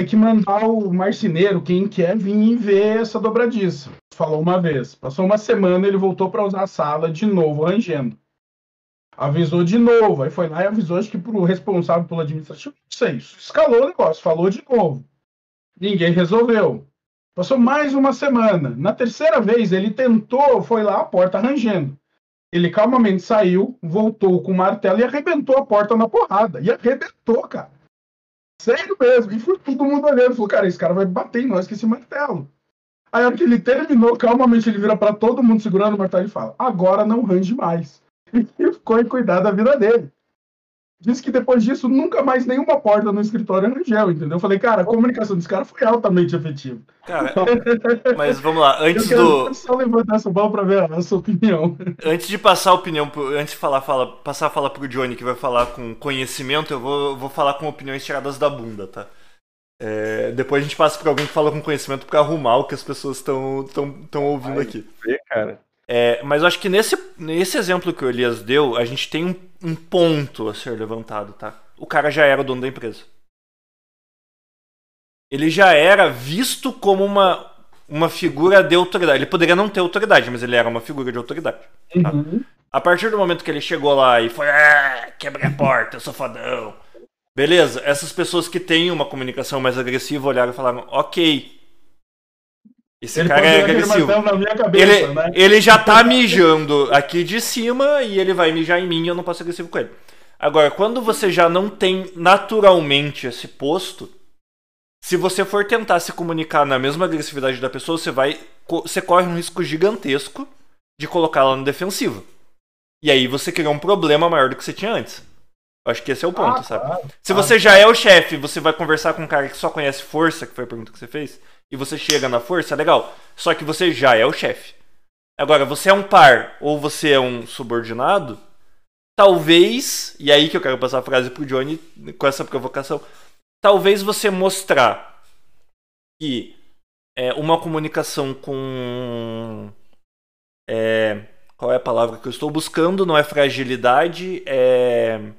tem 0.00 0.06
que 0.06 0.16
mandar 0.16 0.64
o 0.64 0.92
marceneiro, 0.92 1.60
quem 1.60 1.86
quer, 1.86 2.16
vir 2.16 2.56
ver 2.56 3.00
essa 3.00 3.20
dobradiça. 3.20 3.90
Falou 4.14 4.40
uma 4.40 4.58
vez. 4.60 4.94
Passou 4.94 5.26
uma 5.26 5.36
semana, 5.36 5.86
ele 5.86 5.98
voltou 5.98 6.30
para 6.30 6.44
usar 6.44 6.62
a 6.62 6.66
sala 6.66 7.10
de 7.10 7.26
novo, 7.26 7.64
rangendo 7.64 8.16
avisou 9.16 9.62
de 9.62 9.76
novo, 9.76 10.22
aí 10.22 10.30
foi 10.30 10.48
lá 10.48 10.62
e 10.62 10.66
avisou, 10.66 10.96
acho 10.96 11.10
que 11.10 11.18
pro 11.18 11.44
responsável 11.44 12.08
pelo 12.08 12.22
administrativo, 12.22 12.74
não 12.74 12.90
sei, 12.90 13.16
escalou 13.16 13.82
o 13.82 13.88
negócio, 13.88 14.22
falou 14.22 14.48
de 14.48 14.64
novo. 14.66 15.04
Ninguém 15.78 16.12
resolveu. 16.12 16.86
Passou 17.34 17.58
mais 17.58 17.92
uma 17.92 18.14
semana. 18.14 18.70
Na 18.70 18.94
terceira 18.94 19.38
vez, 19.38 19.72
ele 19.72 19.90
tentou, 19.90 20.62
foi 20.62 20.82
lá, 20.82 21.00
a 21.00 21.04
porta 21.04 21.38
rangendo. 21.38 21.98
Ele 22.50 22.70
calmamente 22.70 23.20
saiu, 23.20 23.78
voltou 23.82 24.42
com 24.42 24.52
o 24.52 24.56
martelo 24.56 25.00
e 25.00 25.04
arrebentou 25.04 25.58
a 25.58 25.66
porta 25.66 25.94
na 25.98 26.08
porrada. 26.08 26.58
E 26.62 26.70
arrebentou, 26.70 27.42
cara. 27.42 27.70
Sério 28.60 28.94
mesmo. 29.00 29.32
E 29.32 29.40
foi 29.40 29.58
todo 29.58 29.84
mundo 29.84 30.06
olhando. 30.06 30.34
Falou, 30.34 30.48
cara, 30.48 30.68
esse 30.68 30.78
cara 30.78 30.92
vai 30.92 31.06
bater 31.06 31.42
em 31.42 31.46
nós 31.46 31.66
com 31.66 31.72
esse 31.72 31.86
martelo. 31.86 32.46
Aí, 33.10 33.24
a 33.24 33.26
hora 33.26 33.36
que 33.36 33.42
ele 33.42 33.58
terminou, 33.58 34.18
calmamente 34.18 34.68
ele 34.68 34.78
vira 34.78 34.94
pra 34.94 35.14
todo 35.14 35.42
mundo 35.42 35.62
segurando 35.62 35.94
o 35.94 35.98
martelo 35.98 36.26
e 36.26 36.30
fala: 36.30 36.54
Agora 36.58 37.06
não 37.06 37.24
range 37.24 37.54
mais. 37.54 38.02
E 38.32 38.72
ficou 38.72 39.00
em 39.00 39.08
cuidar 39.08 39.40
da 39.40 39.50
vida 39.50 39.76
dele. 39.76 40.12
Diz 41.02 41.18
que 41.18 41.30
depois 41.30 41.64
disso, 41.64 41.88
nunca 41.88 42.22
mais 42.22 42.44
nenhuma 42.44 42.78
porta 42.78 43.10
no 43.10 43.22
escritório 43.22 43.72
rangeu, 43.74 44.10
entendeu? 44.10 44.36
Eu 44.36 44.38
falei, 44.40 44.58
cara, 44.58 44.82
a 44.82 44.84
comunicação 44.84 45.34
desse 45.34 45.48
cara 45.48 45.64
foi 45.64 45.82
altamente 45.86 46.36
efetiva. 46.36 46.78
Cara, 47.06 47.32
mas 48.18 48.38
vamos 48.38 48.60
lá, 48.60 48.78
antes 48.82 49.10
Eu 49.10 49.16
quero 49.16 49.48
do. 49.48 49.54
só 49.54 49.74
levantar 49.76 50.16
essa 50.16 50.28
bola 50.30 50.50
pra 50.52 50.62
ver 50.62 50.92
a 50.92 51.00
sua 51.00 51.18
opinião. 51.18 51.74
Antes 52.04 52.28
de 52.28 52.36
passar 52.36 52.72
a 52.72 52.74
opinião, 52.74 53.08
pro- 53.08 53.28
antes 53.34 53.54
de 53.54 53.58
falar, 53.58 53.80
fala, 53.80 54.18
passar 54.18 54.48
a 54.48 54.50
fala 54.50 54.68
pro 54.68 54.86
Johnny, 54.86 55.16
que 55.16 55.24
vai 55.24 55.34
falar 55.34 55.66
com 55.68 55.94
conhecimento, 55.94 56.72
eu 56.74 56.78
vou, 56.80 57.16
vou 57.16 57.30
falar 57.30 57.54
com 57.54 57.66
opiniões 57.66 58.04
tiradas 58.04 58.36
da 58.36 58.50
bunda, 58.50 58.86
tá? 58.86 59.06
É, 59.82 60.30
depois 60.32 60.60
a 60.62 60.64
gente 60.64 60.76
passa 60.76 60.98
pra 60.98 61.08
alguém 61.08 61.24
que 61.26 61.32
fala 61.32 61.50
com 61.50 61.62
conhecimento 61.62 62.04
pra 62.04 62.20
arrumar 62.20 62.58
o 62.58 62.64
que 62.64 62.74
as 62.74 62.82
pessoas 62.82 63.16
estão 63.16 63.64
tão, 63.72 63.90
tão 64.08 64.24
ouvindo 64.26 64.56
Vai. 64.56 64.64
aqui. 64.64 64.86
Vê, 65.02 65.18
cara. 65.26 65.58
É, 65.92 66.22
mas 66.22 66.40
eu 66.40 66.46
acho 66.46 66.60
que 66.60 66.68
nesse, 66.68 66.96
nesse 67.18 67.58
exemplo 67.58 67.92
que 67.92 68.04
o 68.04 68.08
Elias 68.08 68.40
deu, 68.42 68.76
a 68.76 68.84
gente 68.84 69.10
tem 69.10 69.24
um, 69.24 69.34
um 69.60 69.74
ponto 69.74 70.48
a 70.48 70.54
ser 70.54 70.78
levantado, 70.78 71.32
tá? 71.32 71.60
O 71.76 71.84
cara 71.84 72.12
já 72.12 72.24
era 72.24 72.40
o 72.40 72.44
dono 72.44 72.60
da 72.60 72.68
empresa. 72.68 73.02
Ele 75.32 75.50
já 75.50 75.72
era 75.72 76.08
visto 76.08 76.72
como 76.72 77.04
uma, 77.04 77.44
uma 77.88 78.08
figura 78.08 78.62
de 78.62 78.76
autoridade. 78.76 79.18
Ele 79.18 79.26
poderia 79.26 79.56
não 79.56 79.68
ter 79.68 79.80
autoridade, 79.80 80.30
mas 80.30 80.44
ele 80.44 80.54
era 80.54 80.68
uma 80.68 80.80
figura 80.80 81.10
de 81.10 81.18
autoridade. 81.18 81.58
Uhum. 81.96 82.44
A 82.70 82.80
partir 82.80 83.10
do 83.10 83.18
momento 83.18 83.42
que 83.42 83.50
ele 83.50 83.60
chegou 83.60 83.92
lá 83.92 84.20
e 84.20 84.28
foi, 84.28 84.48
ah, 84.48 85.12
quebrei 85.18 85.48
a 85.48 85.50
porta, 85.50 85.96
eu 85.96 86.00
sou 86.00 86.14
fodão. 86.14 86.72
Beleza, 87.36 87.82
essas 87.84 88.12
pessoas 88.12 88.46
que 88.46 88.60
têm 88.60 88.92
uma 88.92 89.06
comunicação 89.06 89.60
mais 89.60 89.76
agressiva 89.76 90.28
olharam 90.28 90.52
e 90.52 90.56
falaram, 90.56 90.86
ok. 90.88 91.59
Esse 93.02 93.20
Ele 93.20 93.28
cara 93.28 93.46
é 93.46 93.62
agressivo. 93.64 94.06
cabeça, 94.06 94.74
Ele, 94.74 95.14
né? 95.14 95.30
ele 95.34 95.60
já 95.60 95.78
tá 95.78 96.04
mijando 96.04 96.88
aqui 96.92 97.24
de 97.24 97.40
cima 97.40 98.02
e 98.02 98.18
ele 98.18 98.34
vai 98.34 98.52
mijar 98.52 98.78
em 98.78 98.86
mim 98.86 99.04
e 99.04 99.08
eu 99.08 99.14
não 99.14 99.22
posso 99.24 99.38
ser 99.38 99.44
agressivo 99.44 99.68
com 99.68 99.78
ele. 99.78 99.90
Agora, 100.38 100.70
quando 100.70 101.00
você 101.00 101.30
já 101.30 101.48
não 101.48 101.68
tem 101.70 102.10
naturalmente 102.14 103.26
esse 103.26 103.48
posto, 103.48 104.10
se 105.02 105.16
você 105.16 105.44
for 105.44 105.64
tentar 105.66 106.00
se 106.00 106.12
comunicar 106.12 106.66
na 106.66 106.78
mesma 106.78 107.06
agressividade 107.06 107.60
da 107.60 107.70
pessoa, 107.70 107.96
você 107.98 108.10
vai. 108.10 108.38
Você 108.68 109.00
corre 109.02 109.26
um 109.26 109.34
risco 109.36 109.62
gigantesco 109.64 110.46
de 111.00 111.08
colocá-la 111.08 111.56
no 111.56 111.64
defensivo. 111.64 112.24
E 113.02 113.10
aí 113.10 113.26
você 113.26 113.50
cria 113.50 113.70
um 113.70 113.78
problema 113.78 114.28
maior 114.28 114.50
do 114.50 114.56
que 114.56 114.64
você 114.64 114.72
tinha 114.72 114.92
antes. 114.92 115.22
Eu 115.86 115.90
acho 115.92 116.02
que 116.02 116.12
esse 116.12 116.24
é 116.24 116.28
o 116.28 116.32
ponto, 116.32 116.58
Ah, 116.58 116.62
sabe? 116.62 116.84
claro. 116.86 117.08
Se 117.22 117.32
Ah, 117.32 117.34
você 117.34 117.58
já 117.58 117.76
é 117.76 117.86
o 117.86 117.94
chefe, 117.94 118.36
você 118.36 118.60
vai 118.60 118.72
conversar 118.74 119.14
com 119.14 119.22
um 119.22 119.26
cara 119.26 119.48
que 119.48 119.56
só 119.56 119.70
conhece 119.70 120.02
força, 120.02 120.46
que 120.46 120.54
foi 120.54 120.64
a 120.64 120.66
pergunta 120.66 120.92
que 120.92 120.98
você 120.98 121.06
fez, 121.06 121.40
e 121.70 121.76
você 121.76 121.96
chega 121.96 122.28
na 122.28 122.40
força, 122.40 122.74
legal. 122.74 123.14
Só 123.36 123.54
que 123.54 123.64
você 123.64 123.92
já 123.92 124.16
é 124.16 124.26
o 124.26 124.32
chefe. 124.32 124.74
Agora, 125.38 125.64
você 125.64 125.88
é 125.88 125.94
um 125.94 126.02
par 126.02 126.56
ou 126.60 126.78
você 126.78 127.12
é 127.12 127.20
um 127.20 127.46
subordinado, 127.46 128.38
talvez, 129.16 130.16
e 130.18 130.30
aí 130.30 130.48
que 130.48 130.56
eu 130.56 130.60
quero 130.60 130.78
passar 130.78 130.98
a 130.98 131.02
frase 131.02 131.30
pro 131.30 131.46
Johnny 131.46 131.78
com 132.18 132.26
essa 132.26 132.44
provocação, 132.44 133.00
talvez 133.62 134.02
você 134.02 134.30
mostrar 134.30 135.22
que 136.20 136.56
é, 137.16 137.32
uma 137.34 137.60
comunicação 137.60 138.34
com. 138.34 139.70
é, 140.68 141.24
qual 141.56 141.72
é 141.72 141.76
a 141.76 141.80
palavra 141.80 142.18
que 142.18 142.26
eu 142.26 142.30
estou 142.30 142.50
buscando? 142.50 143.06
Não 143.06 143.16
é 143.16 143.22
fragilidade, 143.22 144.42
é 144.46 145.32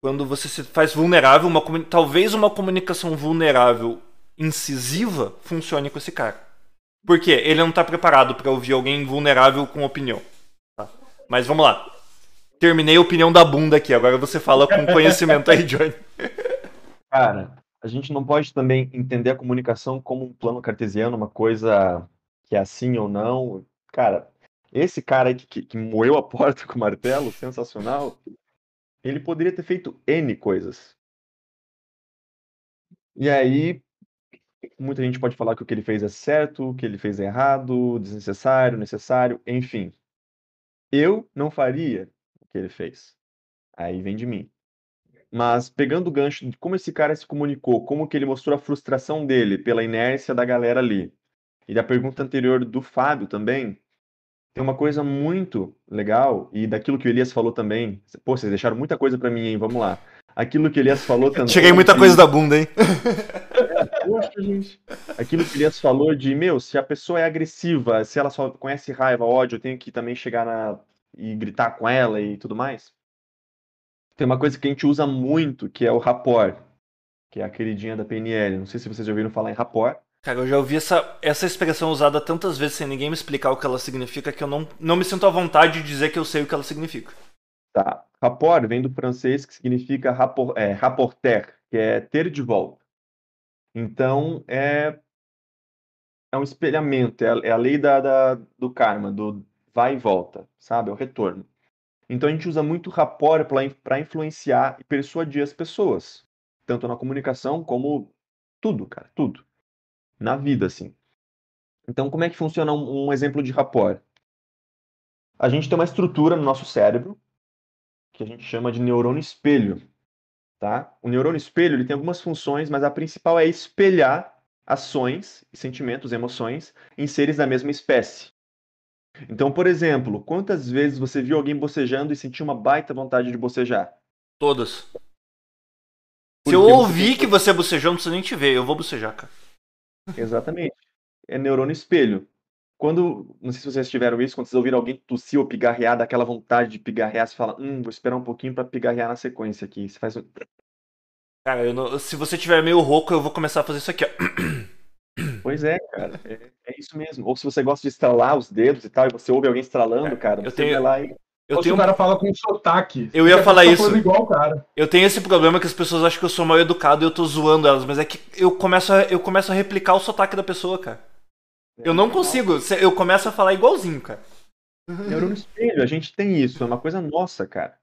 quando 0.00 0.24
você 0.24 0.48
se 0.48 0.62
faz 0.62 0.94
vulnerável, 0.94 1.48
uma 1.48 1.62
talvez 1.84 2.34
uma 2.34 2.50
comunicação 2.50 3.16
vulnerável 3.16 4.00
incisiva 4.36 5.34
funcione 5.42 5.90
com 5.90 5.98
esse 5.98 6.12
cara. 6.12 6.40
Por 7.06 7.18
quê? 7.18 7.32
Ele 7.44 7.60
não 7.60 7.72
tá 7.72 7.82
preparado 7.82 8.34
pra 8.34 8.50
ouvir 8.50 8.72
alguém 8.72 9.04
vulnerável 9.04 9.66
com 9.66 9.84
opinião. 9.84 10.22
tá? 10.76 10.88
Mas 11.28 11.46
vamos 11.46 11.64
lá. 11.64 11.90
Terminei 12.60 12.96
a 12.96 13.00
opinião 13.00 13.32
da 13.32 13.44
bunda 13.44 13.76
aqui, 13.76 13.94
agora 13.94 14.18
você 14.18 14.40
fala 14.40 14.66
com 14.66 14.86
conhecimento 14.92 15.50
aí, 15.50 15.62
Johnny. 15.62 15.94
Cara, 17.10 17.56
a 17.82 17.88
gente 17.88 18.12
não 18.12 18.24
pode 18.24 18.52
também 18.52 18.90
entender 18.92 19.30
a 19.30 19.36
comunicação 19.36 20.00
como 20.00 20.24
um 20.26 20.32
plano 20.32 20.60
cartesiano, 20.60 21.16
uma 21.16 21.28
coisa 21.28 22.06
que 22.46 22.56
é 22.56 22.58
assim 22.58 22.98
ou 22.98 23.08
não. 23.08 23.64
Cara, 23.92 24.28
esse 24.72 25.00
cara 25.00 25.30
aí 25.30 25.34
que, 25.34 25.46
que, 25.46 25.62
que 25.62 25.78
moeu 25.78 26.16
a 26.16 26.22
porta 26.22 26.66
com 26.66 26.74
o 26.74 26.78
martelo, 26.78 27.32
sensacional, 27.32 28.18
ele 29.08 29.20
poderia 29.20 29.54
ter 29.54 29.62
feito 29.62 30.00
N 30.06 30.36
coisas. 30.36 30.96
E 33.16 33.28
aí, 33.28 33.82
muita 34.78 35.02
gente 35.02 35.18
pode 35.18 35.36
falar 35.36 35.56
que 35.56 35.62
o 35.62 35.66
que 35.66 35.74
ele 35.74 35.82
fez 35.82 36.02
é 36.02 36.08
certo, 36.08 36.70
o 36.70 36.74
que 36.74 36.86
ele 36.86 36.98
fez 36.98 37.18
é 37.20 37.24
errado, 37.24 37.98
desnecessário, 37.98 38.78
necessário, 38.78 39.40
enfim. 39.46 39.92
Eu 40.90 41.28
não 41.34 41.50
faria 41.50 42.10
o 42.40 42.46
que 42.46 42.58
ele 42.58 42.68
fez. 42.68 43.16
Aí 43.76 44.02
vem 44.02 44.16
de 44.16 44.26
mim. 44.26 44.50
Mas 45.30 45.68
pegando 45.68 46.08
o 46.08 46.12
gancho 46.12 46.48
de 46.48 46.56
como 46.56 46.74
esse 46.74 46.92
cara 46.92 47.14
se 47.14 47.26
comunicou, 47.26 47.84
como 47.84 48.08
que 48.08 48.16
ele 48.16 48.24
mostrou 48.24 48.56
a 48.56 48.60
frustração 48.60 49.26
dele 49.26 49.58
pela 49.58 49.84
inércia 49.84 50.34
da 50.34 50.44
galera 50.44 50.80
ali. 50.80 51.12
E 51.66 51.74
da 51.74 51.84
pergunta 51.84 52.22
anterior 52.22 52.64
do 52.64 52.80
Fábio 52.80 53.26
também, 53.26 53.78
tem 54.58 54.64
uma 54.64 54.74
coisa 54.74 55.04
muito 55.04 55.72
legal, 55.88 56.50
e 56.52 56.66
daquilo 56.66 56.98
que 56.98 57.06
o 57.06 57.08
Elias 57.08 57.30
falou 57.30 57.52
também. 57.52 58.02
Pô, 58.24 58.36
vocês 58.36 58.50
deixaram 58.50 58.76
muita 58.76 58.98
coisa 58.98 59.16
pra 59.16 59.30
mim, 59.30 59.46
hein? 59.46 59.56
Vamos 59.56 59.76
lá. 59.76 60.00
Aquilo 60.34 60.68
que 60.68 60.80
o 60.80 60.82
Elias 60.82 61.04
falou 61.04 61.30
também. 61.30 61.46
Cheguei 61.46 61.72
muita 61.72 61.96
coisa 61.96 62.16
da 62.16 62.26
bunda, 62.26 62.58
hein? 62.58 62.66
Poxa, 64.04 64.42
gente. 64.42 64.80
Aquilo 65.16 65.44
que 65.44 65.54
o 65.54 65.58
Elias 65.58 65.78
falou 65.78 66.12
de, 66.12 66.34
meu, 66.34 66.58
se 66.58 66.76
a 66.76 66.82
pessoa 66.82 67.20
é 67.20 67.24
agressiva, 67.24 68.04
se 68.04 68.18
ela 68.18 68.30
só 68.30 68.50
conhece 68.50 68.90
raiva, 68.90 69.24
ódio, 69.24 69.54
eu 69.54 69.60
tenho 69.60 69.78
que 69.78 69.92
também 69.92 70.16
chegar 70.16 70.44
na 70.44 70.76
e 71.16 71.36
gritar 71.36 71.72
com 71.72 71.88
ela 71.88 72.20
e 72.20 72.36
tudo 72.36 72.56
mais. 72.56 72.92
Tem 74.16 74.24
uma 74.24 74.38
coisa 74.38 74.58
que 74.58 74.66
a 74.66 74.70
gente 74.70 74.86
usa 74.86 75.06
muito, 75.06 75.68
que 75.68 75.86
é 75.86 75.92
o 75.92 75.98
rapport, 75.98 76.56
que 77.30 77.40
é 77.40 77.44
a 77.44 77.50
queridinha 77.50 77.96
da 77.96 78.04
PNL. 78.04 78.58
Não 78.58 78.66
sei 78.66 78.80
se 78.80 78.88
vocês 78.88 79.06
já 79.06 79.12
ouviram 79.12 79.30
falar 79.30 79.52
em 79.52 79.54
rapport. 79.54 79.98
Cara, 80.22 80.40
eu 80.40 80.46
já 80.46 80.56
ouvi 80.58 80.76
essa, 80.76 81.18
essa 81.22 81.46
expressão 81.46 81.90
usada 81.90 82.20
tantas 82.20 82.58
vezes 82.58 82.76
sem 82.76 82.86
ninguém 82.86 83.08
me 83.08 83.14
explicar 83.14 83.50
o 83.50 83.56
que 83.56 83.64
ela 83.66 83.78
significa 83.78 84.32
que 84.32 84.42
eu 84.42 84.46
não, 84.48 84.68
não 84.78 84.96
me 84.96 85.04
sinto 85.04 85.26
à 85.26 85.30
vontade 85.30 85.80
de 85.80 85.88
dizer 85.88 86.10
que 86.10 86.18
eu 86.18 86.24
sei 86.24 86.42
o 86.42 86.46
que 86.46 86.54
ela 86.54 86.62
significa. 86.62 87.12
Tá? 87.72 88.04
Rapport 88.22 88.66
vem 88.66 88.82
do 88.82 88.90
francês 88.90 89.46
que 89.46 89.54
significa 89.54 90.10
rapport, 90.12 90.56
é, 90.58 90.72
rapporter, 90.72 91.54
que 91.70 91.76
é 91.76 92.00
ter 92.00 92.30
de 92.30 92.42
volta. 92.42 92.84
Então, 93.74 94.44
é, 94.48 94.98
é 96.32 96.36
um 96.38 96.42
espelhamento, 96.42 97.24
é 97.24 97.30
a, 97.30 97.36
é 97.44 97.50
a 97.50 97.56
lei 97.56 97.78
da, 97.78 98.00
da- 98.00 98.34
do 98.58 98.70
karma, 98.72 99.12
do 99.12 99.44
vai 99.74 99.94
e 99.94 99.98
volta, 99.98 100.48
sabe? 100.58 100.90
É 100.90 100.92
o 100.92 100.96
retorno. 100.96 101.46
Então, 102.10 102.28
a 102.28 102.32
gente 102.32 102.48
usa 102.48 102.62
muito 102.62 102.90
rapport 102.90 103.46
para 103.82 104.00
influenciar 104.00 104.78
e 104.80 104.84
persuadir 104.84 105.42
as 105.42 105.54
pessoas, 105.54 106.26
tanto 106.66 106.88
na 106.88 106.96
comunicação 106.96 107.64
como 107.64 108.12
tudo, 108.60 108.86
cara, 108.86 109.10
tudo. 109.16 109.44
Na 110.18 110.36
vida, 110.36 110.66
assim. 110.66 110.94
Então, 111.88 112.10
como 112.10 112.24
é 112.24 112.30
que 112.30 112.36
funciona 112.36 112.72
um, 112.72 113.06
um 113.06 113.12
exemplo 113.12 113.42
de 113.42 113.52
rapport? 113.52 114.00
A 115.38 115.48
gente 115.48 115.68
tem 115.68 115.78
uma 115.78 115.84
estrutura 115.84 116.36
no 116.36 116.42
nosso 116.42 116.64
cérebro 116.64 117.18
que 118.12 118.24
a 118.24 118.26
gente 118.26 118.42
chama 118.42 118.72
de 118.72 118.80
neurônio 118.80 119.20
espelho, 119.20 119.80
tá? 120.58 120.92
O 121.00 121.08
neurônio 121.08 121.36
espelho 121.36 121.76
ele 121.76 121.84
tem 121.84 121.94
algumas 121.94 122.20
funções, 122.20 122.68
mas 122.68 122.82
a 122.82 122.90
principal 122.90 123.38
é 123.38 123.46
espelhar 123.46 124.36
ações, 124.66 125.44
sentimentos, 125.52 126.12
emoções 126.12 126.74
em 126.96 127.06
seres 127.06 127.36
da 127.36 127.46
mesma 127.46 127.70
espécie. 127.70 128.32
Então, 129.28 129.50
por 129.50 129.66
exemplo, 129.66 130.22
quantas 130.22 130.68
vezes 130.68 130.98
você 130.98 131.22
viu 131.22 131.36
alguém 131.36 131.56
bocejando 131.56 132.12
e 132.12 132.16
sentiu 132.16 132.44
uma 132.44 132.54
baita 132.54 132.92
vontade 132.92 133.30
de 133.30 133.38
bocejar? 133.38 133.92
Todas. 134.38 134.90
Se 136.46 136.54
eu 136.54 136.62
ouvir 136.62 137.16
que 137.16 137.26
você 137.26 137.52
bocejou, 137.52 137.92
não 137.92 137.96
precisa 137.96 138.14
nem 138.14 138.22
te 138.22 138.36
ver, 138.36 138.54
eu 138.54 138.64
vou 138.64 138.76
bocejar, 138.76 139.14
cara. 139.14 139.32
Exatamente. 140.16 140.74
É 141.26 141.38
neurônio 141.38 141.72
espelho. 141.72 142.26
Quando, 142.78 143.36
não 143.40 143.50
sei 143.50 143.60
se 143.60 143.72
vocês 143.72 143.90
tiveram 143.90 144.22
isso, 144.22 144.36
quando 144.36 144.46
vocês 144.46 144.54
ouviram 144.54 144.78
alguém 144.78 144.96
tossir 145.06 145.38
ou 145.38 145.46
pigarrear, 145.46 145.96
dá 145.98 146.04
aquela 146.04 146.24
vontade 146.24 146.70
de 146.70 146.78
pigarrear, 146.78 147.26
você 147.26 147.34
fala, 147.34 147.56
hum, 147.60 147.82
vou 147.82 147.90
esperar 147.90 148.16
um 148.16 148.22
pouquinho 148.22 148.54
para 148.54 148.64
pigarrear 148.64 149.08
na 149.08 149.16
sequência 149.16 149.64
aqui. 149.64 149.88
Você 149.88 149.98
faz 149.98 150.16
um... 150.16 150.24
Cara, 151.44 151.72
não- 151.72 151.98
se 151.98 152.14
você 152.14 152.38
tiver 152.38 152.62
meio 152.62 152.78
rouco, 152.80 153.12
eu 153.12 153.20
vou 153.20 153.32
começar 153.32 153.60
a 153.60 153.64
fazer 153.64 153.78
isso 153.78 153.90
aqui, 153.90 154.04
ó. 154.04 154.08
Pois 155.42 155.64
é, 155.64 155.78
cara, 155.92 156.20
é, 156.24 156.50
é 156.66 156.78
isso 156.78 156.96
mesmo. 156.96 157.26
Ou 157.26 157.34
se 157.36 157.44
você 157.44 157.62
gosta 157.62 157.82
de 157.82 157.88
estralar 157.88 158.36
os 158.36 158.50
dedos 158.50 158.84
e 158.84 158.90
tal, 158.90 159.06
e 159.06 159.12
você 159.12 159.32
ouve 159.32 159.48
alguém 159.48 159.60
estralando, 159.60 160.16
cara, 160.16 160.40
eu 160.42 160.50
você 160.50 160.56
tenho- 160.56 160.74
vai 160.74 160.82
lá 160.82 161.00
e 161.00 161.16
Eu 161.48 161.56
Ou 161.56 161.62
se 161.62 161.68
tenho, 161.68 161.74
o 161.74 161.78
cara 161.78 161.94
fala 161.94 162.18
com 162.18 162.32
sotaque. 162.34 163.10
Eu 163.14 163.26
ia 163.26 163.42
falar 163.42 163.64
tá 163.64 163.72
isso. 163.72 163.96
igual 163.96 164.26
cara. 164.26 164.66
eu 164.76 164.86
tenho 164.86 165.06
esse 165.06 165.20
problema 165.22 165.58
que 165.58 165.66
as 165.66 165.72
pessoas 165.72 166.04
acham 166.04 166.18
que 166.18 166.24
eu 166.26 166.28
sou 166.28 166.44
mal 166.44 166.60
educado 166.60 167.02
e 167.02 167.06
eu 167.06 167.10
tô 167.10 167.24
zoando 167.24 167.66
elas, 167.66 167.86
mas 167.86 167.98
é 167.98 168.04
que 168.04 168.20
eu 168.36 168.50
começo 168.54 168.92
a, 168.92 169.04
eu 169.04 169.18
começo 169.18 169.50
a 169.50 169.54
replicar 169.54 169.94
o 169.94 170.00
sotaque 170.00 170.36
da 170.36 170.42
pessoa, 170.42 170.78
cara. 170.78 171.00
Eu 171.78 171.94
não 171.94 172.10
consigo, 172.10 172.60
se- 172.60 172.82
eu 172.82 172.92
começo 172.92 173.28
a 173.28 173.32
falar 173.32 173.54
igualzinho, 173.54 174.00
cara. 174.00 174.20
Neurônio 174.86 175.34
espelho, 175.34 175.82
a 175.82 175.86
gente 175.86 176.14
tem 176.14 176.36
isso, 176.36 176.62
é 176.62 176.66
uma 176.66 176.78
coisa 176.78 177.00
nossa, 177.00 177.46
cara. 177.46 177.78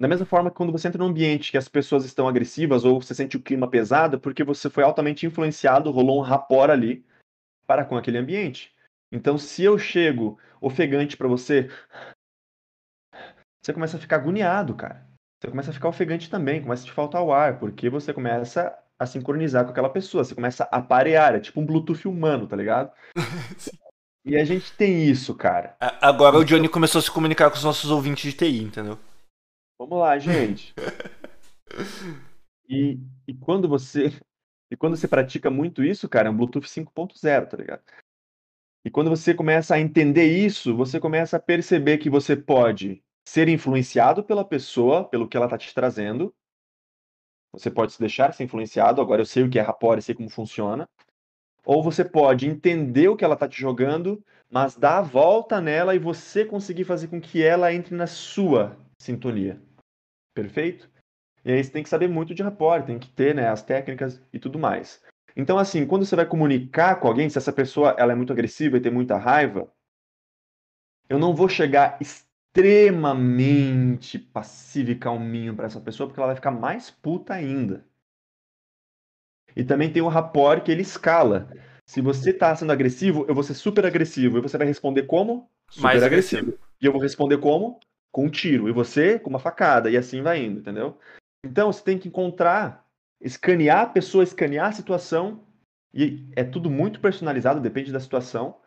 Da 0.00 0.08
mesma 0.08 0.26
forma 0.26 0.50
que 0.50 0.56
quando 0.56 0.72
você 0.72 0.88
entra 0.88 0.98
num 0.98 1.08
ambiente 1.08 1.50
que 1.50 1.56
as 1.56 1.68
pessoas 1.68 2.04
estão 2.04 2.28
agressivas 2.28 2.84
ou 2.84 3.00
você 3.00 3.14
sente 3.14 3.36
o 3.36 3.42
clima 3.42 3.68
pesado, 3.68 4.18
porque 4.18 4.44
você 4.44 4.68
foi 4.68 4.84
altamente 4.84 5.26
influenciado, 5.26 5.90
rolou 5.90 6.18
um 6.18 6.22
rapor 6.22 6.70
ali 6.70 7.04
para 7.66 7.84
com 7.84 7.96
aquele 7.96 8.18
ambiente. 8.18 8.72
Então, 9.10 9.38
se 9.38 9.62
eu 9.62 9.78
chego 9.78 10.38
ofegante 10.60 11.16
para 11.16 11.28
você, 11.28 11.70
você 13.66 13.72
começa 13.72 13.96
a 13.96 14.00
ficar 14.00 14.16
agoniado, 14.16 14.74
cara. 14.76 15.04
Você 15.40 15.50
começa 15.50 15.70
a 15.70 15.74
ficar 15.74 15.88
ofegante 15.88 16.30
também, 16.30 16.62
começa 16.62 16.84
a 16.84 16.86
te 16.86 16.92
faltar 16.92 17.20
o 17.20 17.32
ar, 17.32 17.58
porque 17.58 17.90
você 17.90 18.14
começa 18.14 18.78
a 18.96 19.04
sincronizar 19.04 19.64
com 19.64 19.72
aquela 19.72 19.90
pessoa, 19.90 20.24
você 20.24 20.36
começa 20.36 20.64
a 20.70 20.80
parear, 20.80 21.34
é 21.34 21.40
tipo 21.40 21.60
um 21.60 21.66
Bluetooth 21.66 22.06
humano, 22.06 22.46
tá 22.46 22.54
ligado? 22.54 22.92
e 24.24 24.36
a 24.36 24.44
gente 24.44 24.72
tem 24.72 25.04
isso, 25.04 25.34
cara. 25.34 25.76
Agora 26.00 26.38
o 26.38 26.44
Johnny 26.44 26.68
começou 26.68 27.00
a 27.00 27.02
se 27.02 27.10
comunicar 27.10 27.50
com 27.50 27.56
os 27.56 27.64
nossos 27.64 27.90
ouvintes 27.90 28.32
de 28.32 28.38
TI, 28.38 28.62
entendeu? 28.62 28.98
Vamos 29.78 29.98
lá, 29.98 30.16
gente. 30.16 30.72
e, 32.70 33.00
e 33.26 33.34
quando 33.34 33.68
você 33.68 34.12
e 34.70 34.76
quando 34.76 34.96
você 34.96 35.08
pratica 35.08 35.50
muito 35.50 35.82
isso, 35.82 36.08
cara, 36.08 36.28
é 36.28 36.30
um 36.30 36.36
Bluetooth 36.36 36.66
5.0, 36.66 37.48
tá 37.48 37.56
ligado? 37.56 37.82
E 38.84 38.90
quando 38.90 39.10
você 39.10 39.34
começa 39.34 39.74
a 39.74 39.80
entender 39.80 40.26
isso, 40.26 40.74
você 40.76 41.00
começa 41.00 41.36
a 41.36 41.40
perceber 41.40 41.98
que 41.98 42.08
você 42.08 42.36
pode 42.36 43.04
ser 43.26 43.48
influenciado 43.48 44.22
pela 44.22 44.44
pessoa, 44.44 45.04
pelo 45.04 45.28
que 45.28 45.36
ela 45.36 45.48
tá 45.48 45.58
te 45.58 45.74
trazendo. 45.74 46.32
Você 47.52 47.70
pode 47.70 47.92
se 47.92 47.98
deixar 47.98 48.32
ser 48.32 48.44
influenciado, 48.44 49.00
agora 49.00 49.20
eu 49.20 49.26
sei 49.26 49.42
o 49.42 49.50
que 49.50 49.58
é 49.58 49.62
rapport, 49.62 50.00
sei 50.00 50.14
como 50.14 50.30
funciona. 50.30 50.88
Ou 51.64 51.82
você 51.82 52.04
pode 52.04 52.46
entender 52.46 53.08
o 53.08 53.16
que 53.16 53.24
ela 53.24 53.36
tá 53.36 53.48
te 53.48 53.60
jogando, 53.60 54.24
mas 54.48 54.76
dar 54.76 54.98
a 54.98 55.02
volta 55.02 55.60
nela 55.60 55.94
e 55.94 55.98
você 55.98 56.44
conseguir 56.44 56.84
fazer 56.84 57.08
com 57.08 57.20
que 57.20 57.42
ela 57.42 57.72
entre 57.72 57.94
na 57.96 58.06
sua 58.06 58.76
sintonia. 58.98 59.60
Perfeito? 60.32 60.88
E 61.44 61.50
aí 61.50 61.62
você 61.62 61.70
tem 61.70 61.82
que 61.82 61.88
saber 61.88 62.08
muito 62.08 62.34
de 62.34 62.42
rapport, 62.42 62.86
tem 62.86 62.98
que 62.98 63.10
ter 63.10 63.34
né, 63.34 63.48
as 63.48 63.62
técnicas 63.62 64.22
e 64.32 64.38
tudo 64.38 64.58
mais. 64.58 65.02
Então, 65.34 65.58
assim, 65.58 65.86
quando 65.86 66.04
você 66.04 66.14
vai 66.14 66.26
comunicar 66.26 67.00
com 67.00 67.08
alguém, 67.08 67.28
se 67.28 67.38
essa 67.38 67.52
pessoa 67.52 67.94
ela 67.98 68.12
é 68.12 68.14
muito 68.14 68.32
agressiva 68.32 68.76
e 68.76 68.80
tem 68.80 68.92
muita 68.92 69.16
raiva, 69.16 69.70
eu 71.08 71.18
não 71.18 71.34
vou 71.34 71.48
chegar 71.48 71.98
extremamente 72.56 74.18
passivo 74.18 74.90
e 74.90 74.94
calminho 74.96 75.54
para 75.54 75.66
essa 75.66 75.80
pessoa, 75.80 76.06
porque 76.06 76.18
ela 76.18 76.28
vai 76.28 76.36
ficar 76.36 76.50
mais 76.50 76.90
puta 76.90 77.34
ainda. 77.34 77.84
E 79.54 79.62
também 79.62 79.92
tem 79.92 80.02
o 80.02 80.08
rapport 80.08 80.62
que 80.62 80.72
ele 80.72 80.82
escala. 80.82 81.48
Se 81.86 82.00
você 82.00 82.32
tá 82.32 82.54
sendo 82.56 82.72
agressivo, 82.72 83.26
eu 83.28 83.34
vou 83.34 83.44
ser 83.44 83.54
super 83.54 83.84
agressivo. 83.84 84.38
E 84.38 84.40
você 84.40 84.58
vai 84.58 84.66
responder 84.66 85.04
como? 85.04 85.50
Super 85.70 85.82
Mais 85.82 86.02
agressivo. 86.02 86.42
agressivo. 86.42 86.66
E 86.80 86.86
eu 86.86 86.92
vou 86.92 87.00
responder 87.00 87.38
como? 87.38 87.78
Com 88.10 88.24
um 88.24 88.30
tiro. 88.30 88.68
E 88.68 88.72
você 88.72 89.18
com 89.18 89.30
uma 89.30 89.38
facada. 89.38 89.90
E 89.90 89.96
assim 89.96 90.22
vai 90.22 90.42
indo, 90.44 90.60
entendeu? 90.60 90.98
Então 91.44 91.72
você 91.72 91.82
tem 91.82 91.98
que 91.98 92.08
encontrar, 92.08 92.86
escanear 93.20 93.80
a 93.82 93.86
pessoa, 93.86 94.24
escanear 94.24 94.68
a 94.68 94.72
situação. 94.72 95.44
E 95.94 96.28
é 96.34 96.44
tudo 96.44 96.68
muito 96.68 97.00
personalizado, 97.00 97.60
depende 97.60 97.92
da 97.92 98.00
situação. 98.00 98.58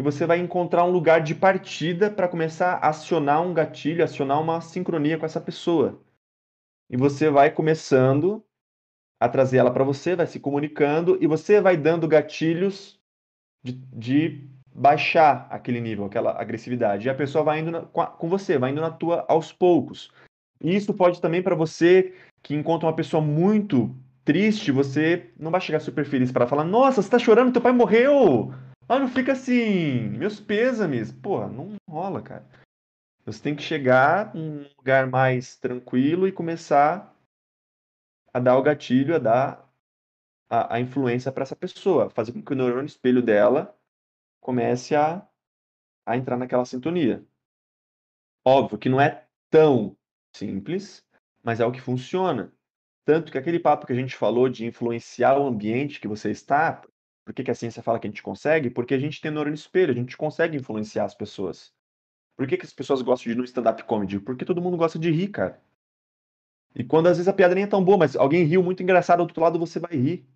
E 0.00 0.02
você 0.02 0.24
vai 0.24 0.38
encontrar 0.38 0.82
um 0.86 0.90
lugar 0.90 1.20
de 1.20 1.34
partida 1.34 2.10
para 2.10 2.26
começar 2.26 2.76
a 2.76 2.88
acionar 2.88 3.42
um 3.42 3.52
gatilho, 3.52 4.02
acionar 4.02 4.40
uma 4.40 4.62
sincronia 4.62 5.18
com 5.18 5.26
essa 5.26 5.38
pessoa. 5.38 6.00
E 6.88 6.96
você 6.96 7.28
vai 7.28 7.50
começando 7.50 8.42
a 9.20 9.28
trazer 9.28 9.58
ela 9.58 9.70
para 9.70 9.84
você, 9.84 10.16
vai 10.16 10.26
se 10.26 10.40
comunicando 10.40 11.18
e 11.20 11.26
você 11.26 11.60
vai 11.60 11.76
dando 11.76 12.08
gatilhos 12.08 12.98
de, 13.62 13.72
de 13.72 14.48
baixar 14.74 15.46
aquele 15.50 15.82
nível, 15.82 16.06
aquela 16.06 16.40
agressividade. 16.40 17.06
E 17.06 17.10
a 17.10 17.14
pessoa 17.14 17.44
vai 17.44 17.60
indo 17.60 17.70
na, 17.70 17.82
com, 17.82 18.00
a, 18.00 18.06
com 18.06 18.26
você, 18.26 18.56
vai 18.56 18.70
indo 18.70 18.80
na 18.80 18.90
tua 18.90 19.26
aos 19.28 19.52
poucos. 19.52 20.10
E 20.64 20.74
isso 20.74 20.94
pode 20.94 21.20
também 21.20 21.42
para 21.42 21.54
você 21.54 22.14
que 22.42 22.54
encontra 22.54 22.88
uma 22.88 22.96
pessoa 22.96 23.22
muito 23.22 23.94
triste, 24.24 24.72
você 24.72 25.30
não 25.38 25.50
vai 25.50 25.60
chegar 25.60 25.80
super 25.80 26.06
feliz 26.06 26.32
para 26.32 26.46
falar: 26.46 26.64
"Nossa, 26.64 27.02
você 27.02 27.10
tá 27.10 27.18
chorando, 27.18 27.52
teu 27.52 27.60
pai 27.60 27.72
morreu". 27.72 28.50
Ah, 28.92 28.98
não 28.98 29.06
fica 29.06 29.30
assim, 29.30 30.08
meus 30.18 30.40
pêsames. 30.40 31.12
Porra, 31.12 31.46
não 31.46 31.76
rola, 31.88 32.20
cara. 32.20 32.44
Você 33.24 33.40
tem 33.40 33.54
que 33.54 33.62
chegar 33.62 34.34
num 34.34 34.68
lugar 34.76 35.06
mais 35.06 35.56
tranquilo 35.56 36.26
e 36.26 36.32
começar 36.32 37.14
a 38.34 38.40
dar 38.40 38.58
o 38.58 38.62
gatilho, 38.64 39.14
a 39.14 39.18
dar 39.20 39.72
a, 40.50 40.74
a 40.74 40.80
influência 40.80 41.30
para 41.30 41.44
essa 41.44 41.54
pessoa, 41.54 42.10
fazer 42.10 42.32
com 42.32 42.42
que 42.42 42.52
o 42.52 42.56
neurônio 42.56 42.86
espelho 42.86 43.22
dela 43.22 43.78
comece 44.40 44.96
a, 44.96 45.24
a 46.04 46.16
entrar 46.16 46.36
naquela 46.36 46.64
sintonia. 46.64 47.24
Óbvio 48.44 48.76
que 48.76 48.88
não 48.88 49.00
é 49.00 49.24
tão 49.50 49.96
simples, 50.34 51.06
mas 51.44 51.60
é 51.60 51.64
o 51.64 51.70
que 51.70 51.80
funciona. 51.80 52.52
Tanto 53.04 53.30
que 53.30 53.38
aquele 53.38 53.60
papo 53.60 53.86
que 53.86 53.92
a 53.92 53.96
gente 53.96 54.16
falou 54.16 54.48
de 54.48 54.66
influenciar 54.66 55.38
o 55.38 55.46
ambiente 55.46 56.00
que 56.00 56.08
você 56.08 56.32
está, 56.32 56.82
por 57.24 57.34
que, 57.34 57.44
que 57.44 57.50
a 57.50 57.54
ciência 57.54 57.82
fala 57.82 57.98
que 57.98 58.06
a 58.06 58.10
gente 58.10 58.22
consegue? 58.22 58.70
Porque 58.70 58.94
a 58.94 58.98
gente 58.98 59.20
tem 59.20 59.30
neurônio 59.30 59.54
espelho, 59.54 59.92
a 59.92 59.96
gente 59.96 60.16
consegue 60.16 60.56
influenciar 60.56 61.04
as 61.04 61.14
pessoas. 61.14 61.72
Por 62.36 62.46
que, 62.46 62.56
que 62.56 62.64
as 62.66 62.72
pessoas 62.72 63.02
gostam 63.02 63.32
de 63.32 63.38
no 63.38 63.44
stand-up 63.44 63.84
comedy? 63.84 64.18
Porque 64.18 64.44
todo 64.44 64.62
mundo 64.62 64.76
gosta 64.76 64.98
de 64.98 65.10
rir, 65.10 65.28
cara. 65.28 65.62
E 66.74 66.82
quando 66.84 67.08
às 67.08 67.18
vezes 67.18 67.28
a 67.28 67.32
piada 67.32 67.54
nem 67.54 67.64
é 67.64 67.66
tão 67.66 67.84
boa, 67.84 67.98
mas 67.98 68.16
alguém 68.16 68.44
riu 68.44 68.62
muito 68.62 68.82
engraçado 68.82 69.18
do 69.18 69.22
outro 69.22 69.40
lado, 69.42 69.58
você 69.58 69.78
vai 69.78 69.92
rir. 69.92 70.26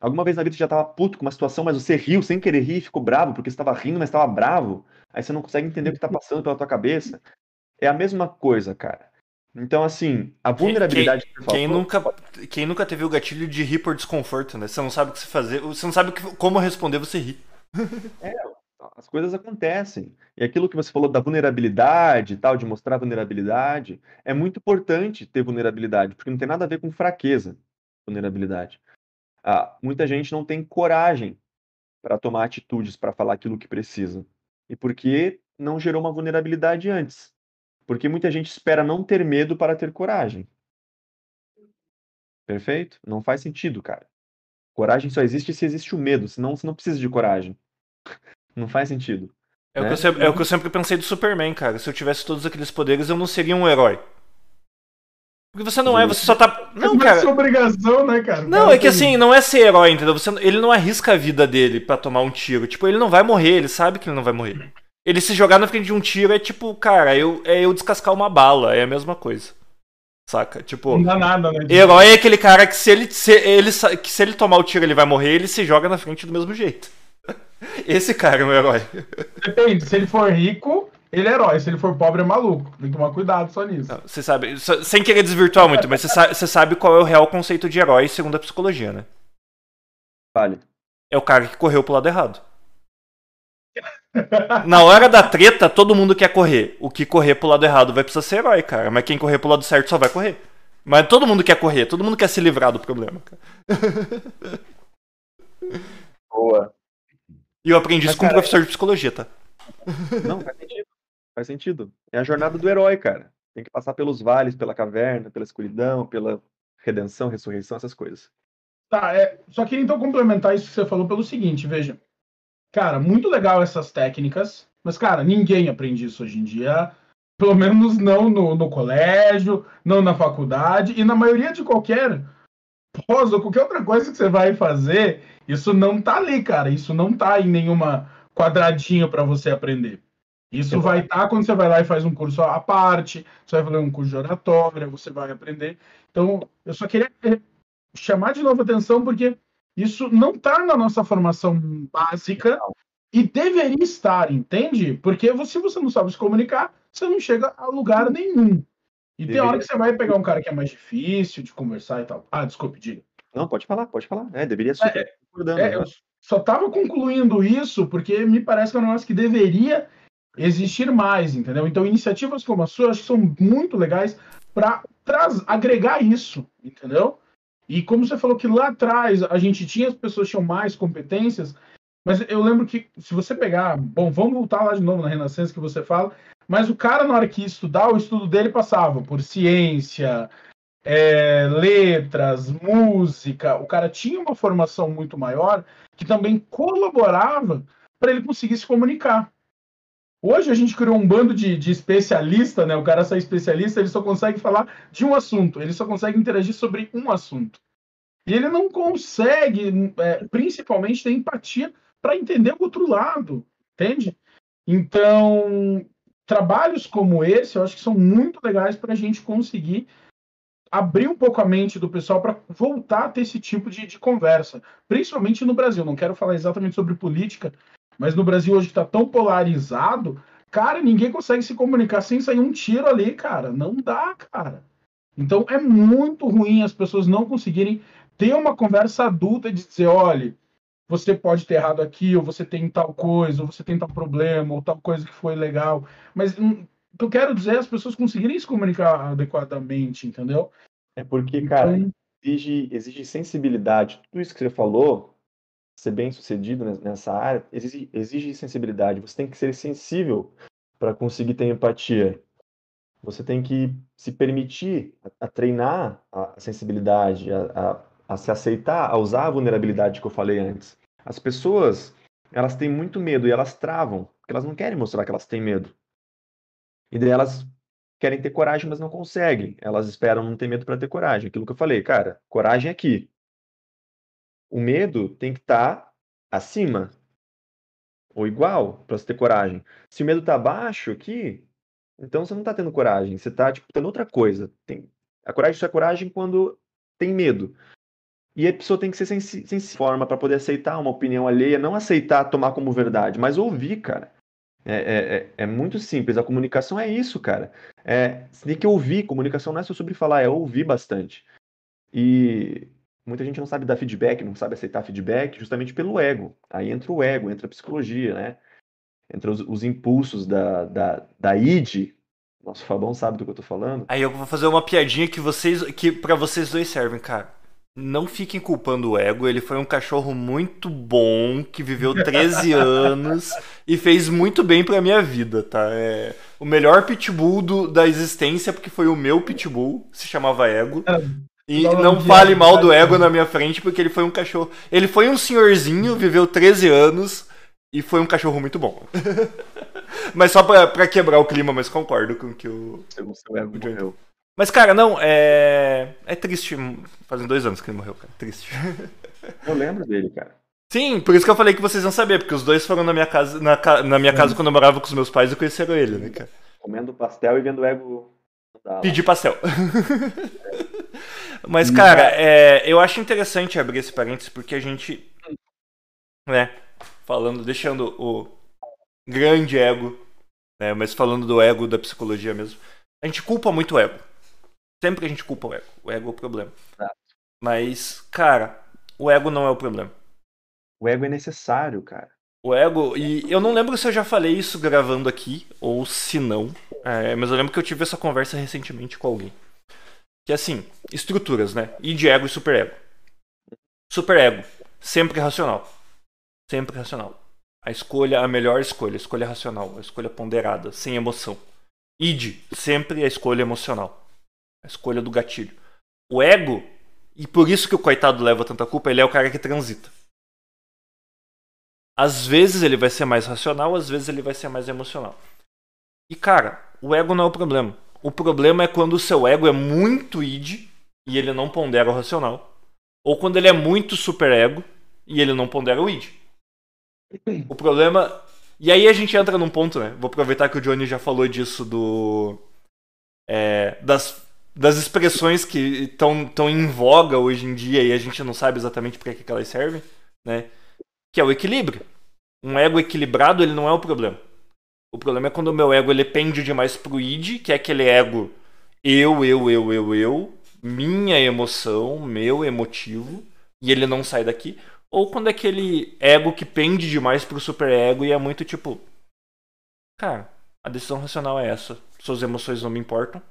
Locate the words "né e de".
401.54-402.08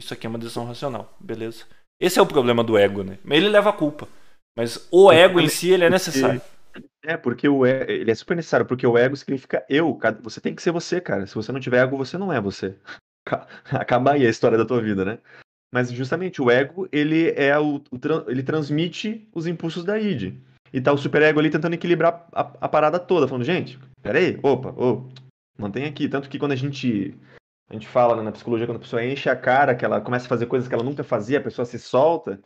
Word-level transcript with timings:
Isso 0.00 0.14
aqui 0.14 0.26
é 0.26 0.30
uma 0.30 0.38
decisão 0.38 0.66
racional, 0.66 1.14
beleza? 1.20 1.64
Esse 2.00 2.18
é 2.18 2.22
o 2.22 2.26
problema 2.26 2.64
do 2.64 2.76
ego, 2.76 3.04
né? 3.04 3.18
Ele 3.30 3.48
leva 3.48 3.70
a 3.70 3.72
culpa. 3.72 4.08
Mas 4.56 4.88
o 4.90 5.12
ego 5.12 5.38
em 5.40 5.48
si, 5.48 5.70
ele 5.70 5.84
é 5.84 5.90
necessário. 5.90 6.40
É, 7.02 7.16
porque 7.16 7.48
o 7.48 7.64
ego, 7.64 7.90
ele 7.90 8.10
é 8.10 8.14
super 8.14 8.36
necessário, 8.36 8.66
porque 8.66 8.86
o 8.86 8.96
ego 8.96 9.16
significa 9.16 9.64
eu. 9.68 9.98
Você 10.22 10.40
tem 10.40 10.54
que 10.54 10.62
ser 10.62 10.70
você, 10.70 11.00
cara. 11.00 11.26
Se 11.26 11.34
você 11.34 11.52
não 11.52 11.60
tiver 11.60 11.82
ego, 11.82 11.96
você 11.96 12.18
não 12.18 12.32
é 12.32 12.40
você. 12.40 12.76
Acaba 13.70 14.12
aí 14.12 14.26
a 14.26 14.30
história 14.30 14.58
da 14.58 14.64
tua 14.64 14.80
vida, 14.80 15.04
né? 15.04 15.18
Mas 15.72 15.90
justamente 15.90 16.40
o 16.40 16.50
ego, 16.50 16.88
ele 16.92 17.30
é 17.30 17.58
o, 17.58 17.82
ele 18.28 18.42
transmite 18.42 19.28
os 19.34 19.46
impulsos 19.46 19.84
da 19.84 19.98
id. 19.98 20.34
E 20.72 20.80
tá 20.80 20.92
o 20.92 20.98
superego 20.98 21.38
ali 21.38 21.50
tentando 21.50 21.74
equilibrar 21.74 22.26
a, 22.32 22.40
a, 22.60 22.68
parada 22.68 22.98
toda, 22.98 23.28
falando, 23.28 23.44
gente, 23.44 23.78
peraí, 24.02 24.38
opa, 24.42 24.70
ô, 24.70 25.08
mantém 25.58 25.84
aqui. 25.84 26.08
Tanto 26.08 26.28
que 26.28 26.38
quando 26.38 26.52
a 26.52 26.56
gente 26.56 27.14
a 27.68 27.74
gente 27.74 27.88
fala 27.88 28.16
né, 28.16 28.22
na 28.22 28.32
psicologia, 28.32 28.66
quando 28.66 28.76
a 28.76 28.80
pessoa 28.80 29.04
enche 29.04 29.28
a 29.28 29.36
cara, 29.36 29.74
que 29.74 29.84
ela 29.84 30.00
começa 30.00 30.26
a 30.26 30.28
fazer 30.28 30.46
coisas 30.46 30.68
que 30.68 30.74
ela 30.74 30.84
nunca 30.84 31.02
fazia, 31.02 31.38
a 31.38 31.42
pessoa 31.42 31.64
se 31.64 31.78
solta, 31.78 32.40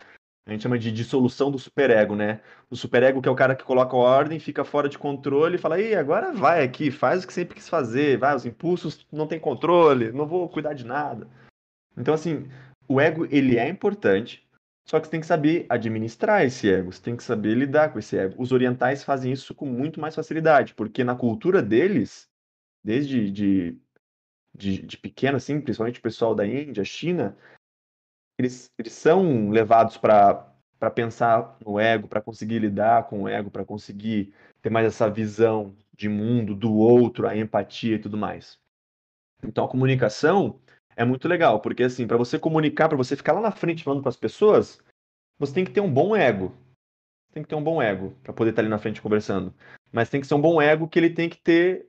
a 0.48 0.52
gente 0.52 0.62
chama 0.62 0.78
de 0.78 0.90
dissolução 0.90 1.50
do 1.50 1.58
superego, 1.58 2.16
né? 2.16 2.40
O 2.70 2.76
superego 2.76 3.20
que 3.20 3.28
é 3.28 3.30
o 3.30 3.36
cara 3.36 3.54
que 3.54 3.62
coloca 3.62 3.94
ordem, 3.94 4.40
fica 4.40 4.64
fora 4.64 4.88
de 4.88 4.96
controle 4.96 5.56
e 5.56 5.58
fala, 5.58 5.78
ei, 5.78 5.94
agora 5.94 6.32
vai 6.32 6.64
aqui, 6.64 6.90
faz 6.90 7.22
o 7.22 7.26
que 7.26 7.34
sempre 7.34 7.54
quis 7.54 7.68
fazer, 7.68 8.16
vai, 8.16 8.34
os 8.34 8.46
impulsos 8.46 9.06
não 9.12 9.26
tem 9.26 9.38
controle, 9.38 10.10
não 10.10 10.26
vou 10.26 10.48
cuidar 10.48 10.72
de 10.72 10.86
nada. 10.86 11.28
Então, 11.94 12.14
assim, 12.14 12.48
o 12.88 12.98
ego, 12.98 13.26
ele 13.30 13.58
é 13.58 13.68
importante, 13.68 14.42
só 14.88 14.98
que 14.98 15.06
você 15.06 15.10
tem 15.10 15.20
que 15.20 15.26
saber 15.26 15.66
administrar 15.68 16.42
esse 16.42 16.72
ego, 16.72 16.90
você 16.90 17.02
tem 17.02 17.14
que 17.14 17.22
saber 17.22 17.54
lidar 17.54 17.92
com 17.92 17.98
esse 17.98 18.16
ego. 18.16 18.34
Os 18.38 18.50
orientais 18.50 19.04
fazem 19.04 19.30
isso 19.30 19.54
com 19.54 19.66
muito 19.66 20.00
mais 20.00 20.14
facilidade, 20.14 20.72
porque 20.72 21.04
na 21.04 21.14
cultura 21.14 21.60
deles, 21.60 22.26
desde 22.82 23.30
de, 23.30 23.78
de, 24.56 24.80
de 24.80 24.96
pequeno, 24.96 25.36
assim, 25.36 25.60
principalmente 25.60 25.98
o 25.98 26.02
pessoal 26.02 26.34
da 26.34 26.46
Índia, 26.46 26.82
China, 26.86 27.36
eles, 28.38 28.70
eles 28.78 28.92
são 28.92 29.50
levados 29.50 29.96
para 29.96 30.54
pensar 30.94 31.58
no 31.64 31.78
ego, 31.78 32.06
para 32.06 32.22
conseguir 32.22 32.60
lidar 32.60 33.08
com 33.08 33.22
o 33.22 33.28
ego, 33.28 33.50
para 33.50 33.64
conseguir 33.64 34.32
ter 34.62 34.70
mais 34.70 34.86
essa 34.86 35.10
visão 35.10 35.74
de 35.96 36.08
mundo, 36.08 36.54
do 36.54 36.72
outro, 36.72 37.26
a 37.26 37.36
empatia 37.36 37.96
e 37.96 37.98
tudo 37.98 38.16
mais. 38.16 38.58
Então 39.42 39.64
a 39.64 39.68
comunicação 39.68 40.60
é 40.96 41.04
muito 41.04 41.26
legal, 41.26 41.60
porque 41.60 41.82
assim, 41.82 42.06
para 42.06 42.16
você 42.16 42.38
comunicar, 42.38 42.88
para 42.88 42.96
você 42.96 43.16
ficar 43.16 43.32
lá 43.32 43.40
na 43.40 43.50
frente 43.50 43.82
falando 43.82 44.02
com 44.02 44.08
as 44.08 44.16
pessoas, 44.16 44.80
você 45.38 45.54
tem 45.54 45.64
que 45.64 45.72
ter 45.72 45.80
um 45.80 45.92
bom 45.92 46.14
ego. 46.14 46.54
Tem 47.32 47.42
que 47.42 47.48
ter 47.48 47.56
um 47.56 47.62
bom 47.62 47.82
ego 47.82 48.16
para 48.22 48.32
poder 48.32 48.50
estar 48.50 48.62
ali 48.62 48.68
na 48.68 48.78
frente 48.78 49.02
conversando. 49.02 49.52
Mas 49.92 50.08
tem 50.08 50.20
que 50.20 50.26
ser 50.26 50.34
um 50.34 50.40
bom 50.40 50.60
ego 50.62 50.88
que 50.88 50.98
ele 50.98 51.10
tem 51.10 51.28
que 51.28 51.38
ter 51.38 51.88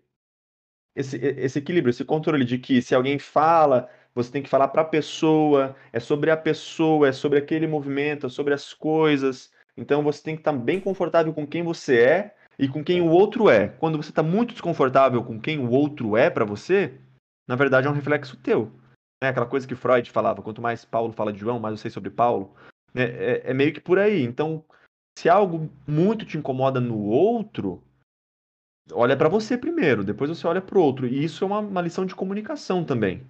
esse, 0.95 1.17
esse 1.17 1.59
equilíbrio, 1.59 1.91
esse 1.91 2.03
controle 2.03 2.43
de 2.43 2.57
que 2.57 2.81
se 2.81 2.93
alguém 2.93 3.17
fala, 3.17 3.89
você 4.13 4.31
tem 4.31 4.41
que 4.41 4.49
falar 4.49 4.67
para 4.69 4.81
a 4.81 4.85
pessoa, 4.85 5.75
é 5.93 5.99
sobre 5.99 6.31
a 6.31 6.37
pessoa, 6.37 7.07
é 7.07 7.11
sobre 7.11 7.39
aquele 7.39 7.67
movimento, 7.67 8.25
é 8.25 8.29
sobre 8.29 8.53
as 8.53 8.73
coisas. 8.73 9.51
Então 9.77 10.03
você 10.03 10.21
tem 10.21 10.35
que 10.35 10.41
estar 10.41 10.53
tá 10.53 10.57
bem 10.57 10.79
confortável 10.79 11.33
com 11.33 11.45
quem 11.45 11.63
você 11.63 11.99
é 11.99 12.35
e 12.57 12.67
com 12.67 12.83
quem 12.83 13.01
o 13.01 13.09
outro 13.09 13.49
é. 13.49 13.67
Quando 13.67 13.97
você 13.97 14.09
está 14.09 14.23
muito 14.23 14.51
desconfortável 14.51 15.23
com 15.23 15.39
quem 15.39 15.59
o 15.59 15.69
outro 15.69 16.17
é 16.17 16.29
para 16.29 16.43
você, 16.43 16.99
na 17.47 17.55
verdade 17.55 17.87
é 17.87 17.89
um 17.89 17.93
reflexo 17.93 18.37
teu. 18.37 18.71
É 19.21 19.27
aquela 19.27 19.45
coisa 19.45 19.67
que 19.67 19.75
Freud 19.75 20.09
falava, 20.09 20.41
quanto 20.41 20.61
mais 20.61 20.85
Paulo 20.85 21.13
fala 21.13 21.31
de 21.31 21.39
João, 21.39 21.59
mais 21.59 21.73
eu 21.73 21.77
sei 21.77 21.91
sobre 21.91 22.09
Paulo. 22.09 22.55
É, 22.95 23.03
é, 23.03 23.51
é 23.51 23.53
meio 23.53 23.73
que 23.73 23.81
por 23.81 23.99
aí. 23.99 24.23
Então, 24.23 24.63
se 25.17 25.29
algo 25.29 25.69
muito 25.85 26.25
te 26.25 26.37
incomoda 26.37 26.79
no 26.79 26.97
outro, 26.99 27.83
olha 28.91 29.15
para 29.15 29.29
você 29.29 29.57
primeiro, 29.57 30.03
depois 30.03 30.29
você 30.29 30.47
olha 30.47 30.61
para 30.61 30.77
o 30.79 30.81
outro. 30.81 31.05
E 31.05 31.23
isso 31.23 31.43
é 31.43 31.47
uma, 31.47 31.59
uma 31.59 31.81
lição 31.81 32.05
de 32.05 32.15
comunicação 32.15 32.83
também 32.83 33.25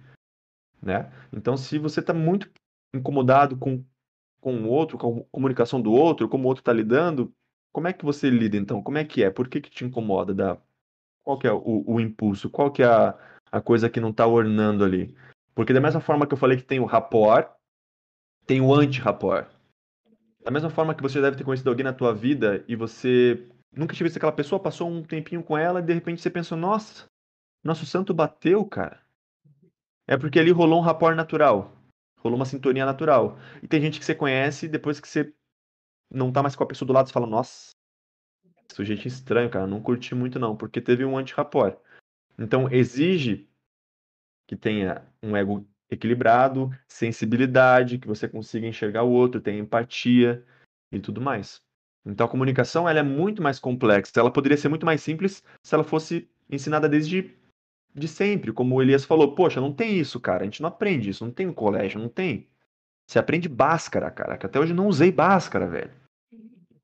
né? 0.82 1.12
Então, 1.32 1.56
se 1.56 1.78
você 1.78 2.00
está 2.00 2.12
muito 2.12 2.50
incomodado 2.94 3.56
com, 3.56 3.84
com 4.40 4.62
o 4.62 4.68
outro, 4.68 4.98
com 4.98 5.20
a 5.20 5.24
comunicação 5.30 5.80
do 5.80 5.92
outro, 5.92 6.28
como 6.28 6.44
o 6.44 6.48
outro 6.48 6.62
está 6.62 6.72
lidando, 6.72 7.32
como 7.72 7.88
é 7.88 7.92
que 7.92 8.04
você 8.04 8.28
lida 8.28 8.56
então? 8.56 8.82
Como 8.82 8.98
é 8.98 9.04
que 9.04 9.22
é? 9.22 9.30
Por 9.30 9.48
que, 9.48 9.60
que 9.60 9.70
te 9.70 9.84
incomoda? 9.84 10.34
Da... 10.34 10.58
Qual 11.22 11.38
que 11.38 11.46
é 11.46 11.52
o, 11.52 11.84
o 11.86 12.00
impulso? 12.00 12.50
Qual 12.50 12.70
que 12.70 12.82
é 12.82 12.86
a, 12.86 13.16
a 13.52 13.60
coisa 13.60 13.88
que 13.88 14.00
não 14.00 14.10
está 14.10 14.26
ornando 14.26 14.84
ali? 14.84 15.14
Porque 15.54 15.72
da 15.72 15.80
mesma 15.80 16.00
forma 16.00 16.26
que 16.26 16.34
eu 16.34 16.38
falei 16.38 16.56
que 16.56 16.64
tem 16.64 16.80
o 16.80 16.86
rapport, 16.86 17.50
tem 18.46 18.60
o 18.60 18.74
anti-rapport. 18.74 19.48
Da 20.42 20.50
mesma 20.50 20.70
forma 20.70 20.94
que 20.94 21.02
você 21.02 21.20
deve 21.20 21.36
ter 21.36 21.44
conhecido 21.44 21.68
alguém 21.68 21.84
na 21.84 21.92
tua 21.92 22.14
vida 22.14 22.64
e 22.66 22.74
você 22.74 23.46
nunca 23.72 23.94
tinha 23.94 24.04
visto 24.04 24.16
aquela 24.16 24.32
pessoa, 24.32 24.60
passou 24.60 24.90
um 24.90 25.02
tempinho 25.02 25.42
com 25.42 25.56
ela 25.56 25.80
e 25.80 25.82
de 25.82 25.92
repente 25.92 26.20
você 26.20 26.30
pensou, 26.30 26.56
nossa, 26.56 27.06
nosso 27.62 27.84
santo 27.86 28.14
bateu, 28.14 28.64
cara. 28.64 29.00
É 30.10 30.16
porque 30.18 30.40
ali 30.40 30.50
rolou 30.50 30.80
um 30.80 30.82
rapport 30.82 31.14
natural. 31.14 31.70
Rolou 32.18 32.36
uma 32.36 32.44
sintonia 32.44 32.84
natural. 32.84 33.38
E 33.62 33.68
tem 33.68 33.80
gente 33.80 34.00
que 34.00 34.04
você 34.04 34.12
conhece, 34.12 34.66
depois 34.66 34.98
que 34.98 35.06
você 35.06 35.32
não 36.10 36.32
tá 36.32 36.42
mais 36.42 36.56
com 36.56 36.64
a 36.64 36.66
pessoa 36.66 36.84
do 36.84 36.92
lado, 36.92 37.06
você 37.06 37.12
fala, 37.12 37.28
nossa, 37.28 37.70
sujeito 38.72 39.06
estranho, 39.06 39.48
cara, 39.48 39.68
não 39.68 39.80
curti 39.80 40.12
muito 40.12 40.36
não, 40.36 40.56
porque 40.56 40.80
teve 40.80 41.04
um 41.04 41.16
anti-rapport. 41.16 41.78
Então, 42.36 42.68
exige 42.68 43.48
que 44.48 44.56
tenha 44.56 45.06
um 45.22 45.36
ego 45.36 45.64
equilibrado, 45.88 46.70
sensibilidade, 46.88 47.98
que 47.98 48.08
você 48.08 48.28
consiga 48.28 48.66
enxergar 48.66 49.04
o 49.04 49.12
outro, 49.12 49.40
tenha 49.40 49.60
empatia 49.60 50.44
e 50.90 50.98
tudo 50.98 51.20
mais. 51.20 51.62
Então, 52.04 52.26
a 52.26 52.30
comunicação 52.30 52.88
ela 52.88 52.98
é 52.98 53.04
muito 53.04 53.40
mais 53.40 53.60
complexa. 53.60 54.18
Ela 54.18 54.32
poderia 54.32 54.58
ser 54.58 54.68
muito 54.68 54.84
mais 54.84 55.02
simples 55.02 55.40
se 55.62 55.72
ela 55.72 55.84
fosse 55.84 56.28
ensinada 56.50 56.88
desde 56.88 57.38
de 57.94 58.08
sempre, 58.08 58.52
como 58.52 58.74
o 58.74 58.82
Elias 58.82 59.04
falou, 59.04 59.34
poxa, 59.34 59.60
não 59.60 59.72
tem 59.72 59.98
isso, 59.98 60.20
cara, 60.20 60.42
a 60.42 60.44
gente 60.44 60.62
não 60.62 60.68
aprende 60.68 61.10
isso, 61.10 61.24
não 61.24 61.32
tem 61.32 61.46
no 61.46 61.54
colégio, 61.54 62.00
não 62.00 62.08
tem. 62.08 62.46
Você 63.06 63.18
aprende 63.18 63.48
Bhaskara, 63.48 64.10
cara, 64.10 64.38
que 64.38 64.46
até 64.46 64.60
hoje 64.60 64.72
eu 64.72 64.76
não 64.76 64.86
usei 64.86 65.10
Bhaskara, 65.10 65.66
velho. 65.66 65.90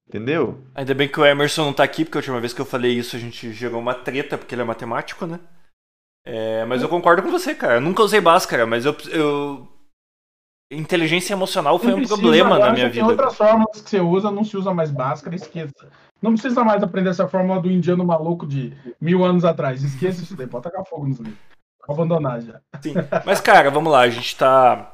Entendeu? 0.09 0.61
Ainda 0.75 0.95
bem 0.95 1.09
que 1.09 1.19
o 1.19 1.25
Emerson 1.25 1.65
não 1.65 1.73
tá 1.73 1.83
aqui, 1.83 2.05
porque 2.05 2.19
a 2.19 2.21
última 2.21 2.41
vez 2.41 2.53
que 2.53 2.61
eu 2.61 2.67
falei 2.67 2.93
isso 2.93 3.17
a 3.17 3.19
gente 3.19 3.53
gerou 3.53 3.81
uma 3.81 3.95
treta, 3.95 4.39
porque 4.39 4.55
ele 4.55 4.63
é 4.63 4.65
matemático, 4.65 5.27
né? 5.27 5.41
É, 6.25 6.65
mas 6.65 6.83
eu 6.83 6.89
concordo 6.89 7.23
com 7.23 7.31
você, 7.31 7.55
cara. 7.55 7.75
Eu 7.75 7.81
nunca 7.81 8.03
usei 8.03 8.21
Bhaskara, 8.21 8.67
mas 8.67 8.85
eu, 8.85 8.97
eu... 9.11 9.69
Inteligência 10.73 11.33
emocional 11.33 11.79
foi 11.79 11.95
um 11.95 12.05
problema 12.05 12.59
na 12.59 12.73
minha 12.73 12.89
vida. 12.89 13.07
Tem 13.07 13.11
outras 13.11 13.37
fórmulas 13.37 13.81
que 13.81 13.91
você 13.91 14.01
usa, 14.01 14.31
não 14.31 14.43
se 14.43 14.57
usa 14.57 14.75
mais 14.75 14.91
Bhaskara, 14.91 15.37
esqueça. 15.37 15.89
Não 16.21 16.33
precisa 16.33 16.65
mais 16.65 16.83
aprender 16.83 17.11
essa 17.11 17.29
fórmula 17.29 17.61
do 17.61 17.71
indiano 17.71 18.05
maluco 18.05 18.47
de 18.47 18.73
mil 19.01 19.25
anos 19.25 19.45
atrás. 19.45 19.83
Esqueça 19.83 20.23
isso 20.23 20.37
daí, 20.37 20.47
pode 20.47 20.65
tacar 20.65 20.85
fogo 20.85 21.07
nos 21.07 21.19
livros. 21.19 21.39
Vou 21.87 21.95
abandonar 21.95 22.41
já. 22.41 22.61
Sim. 22.83 22.95
Mas, 23.25 23.41
cara, 23.41 23.71
vamos 23.71 23.93
lá, 23.93 24.01
a 24.01 24.09
gente 24.09 24.37
tá. 24.37 24.93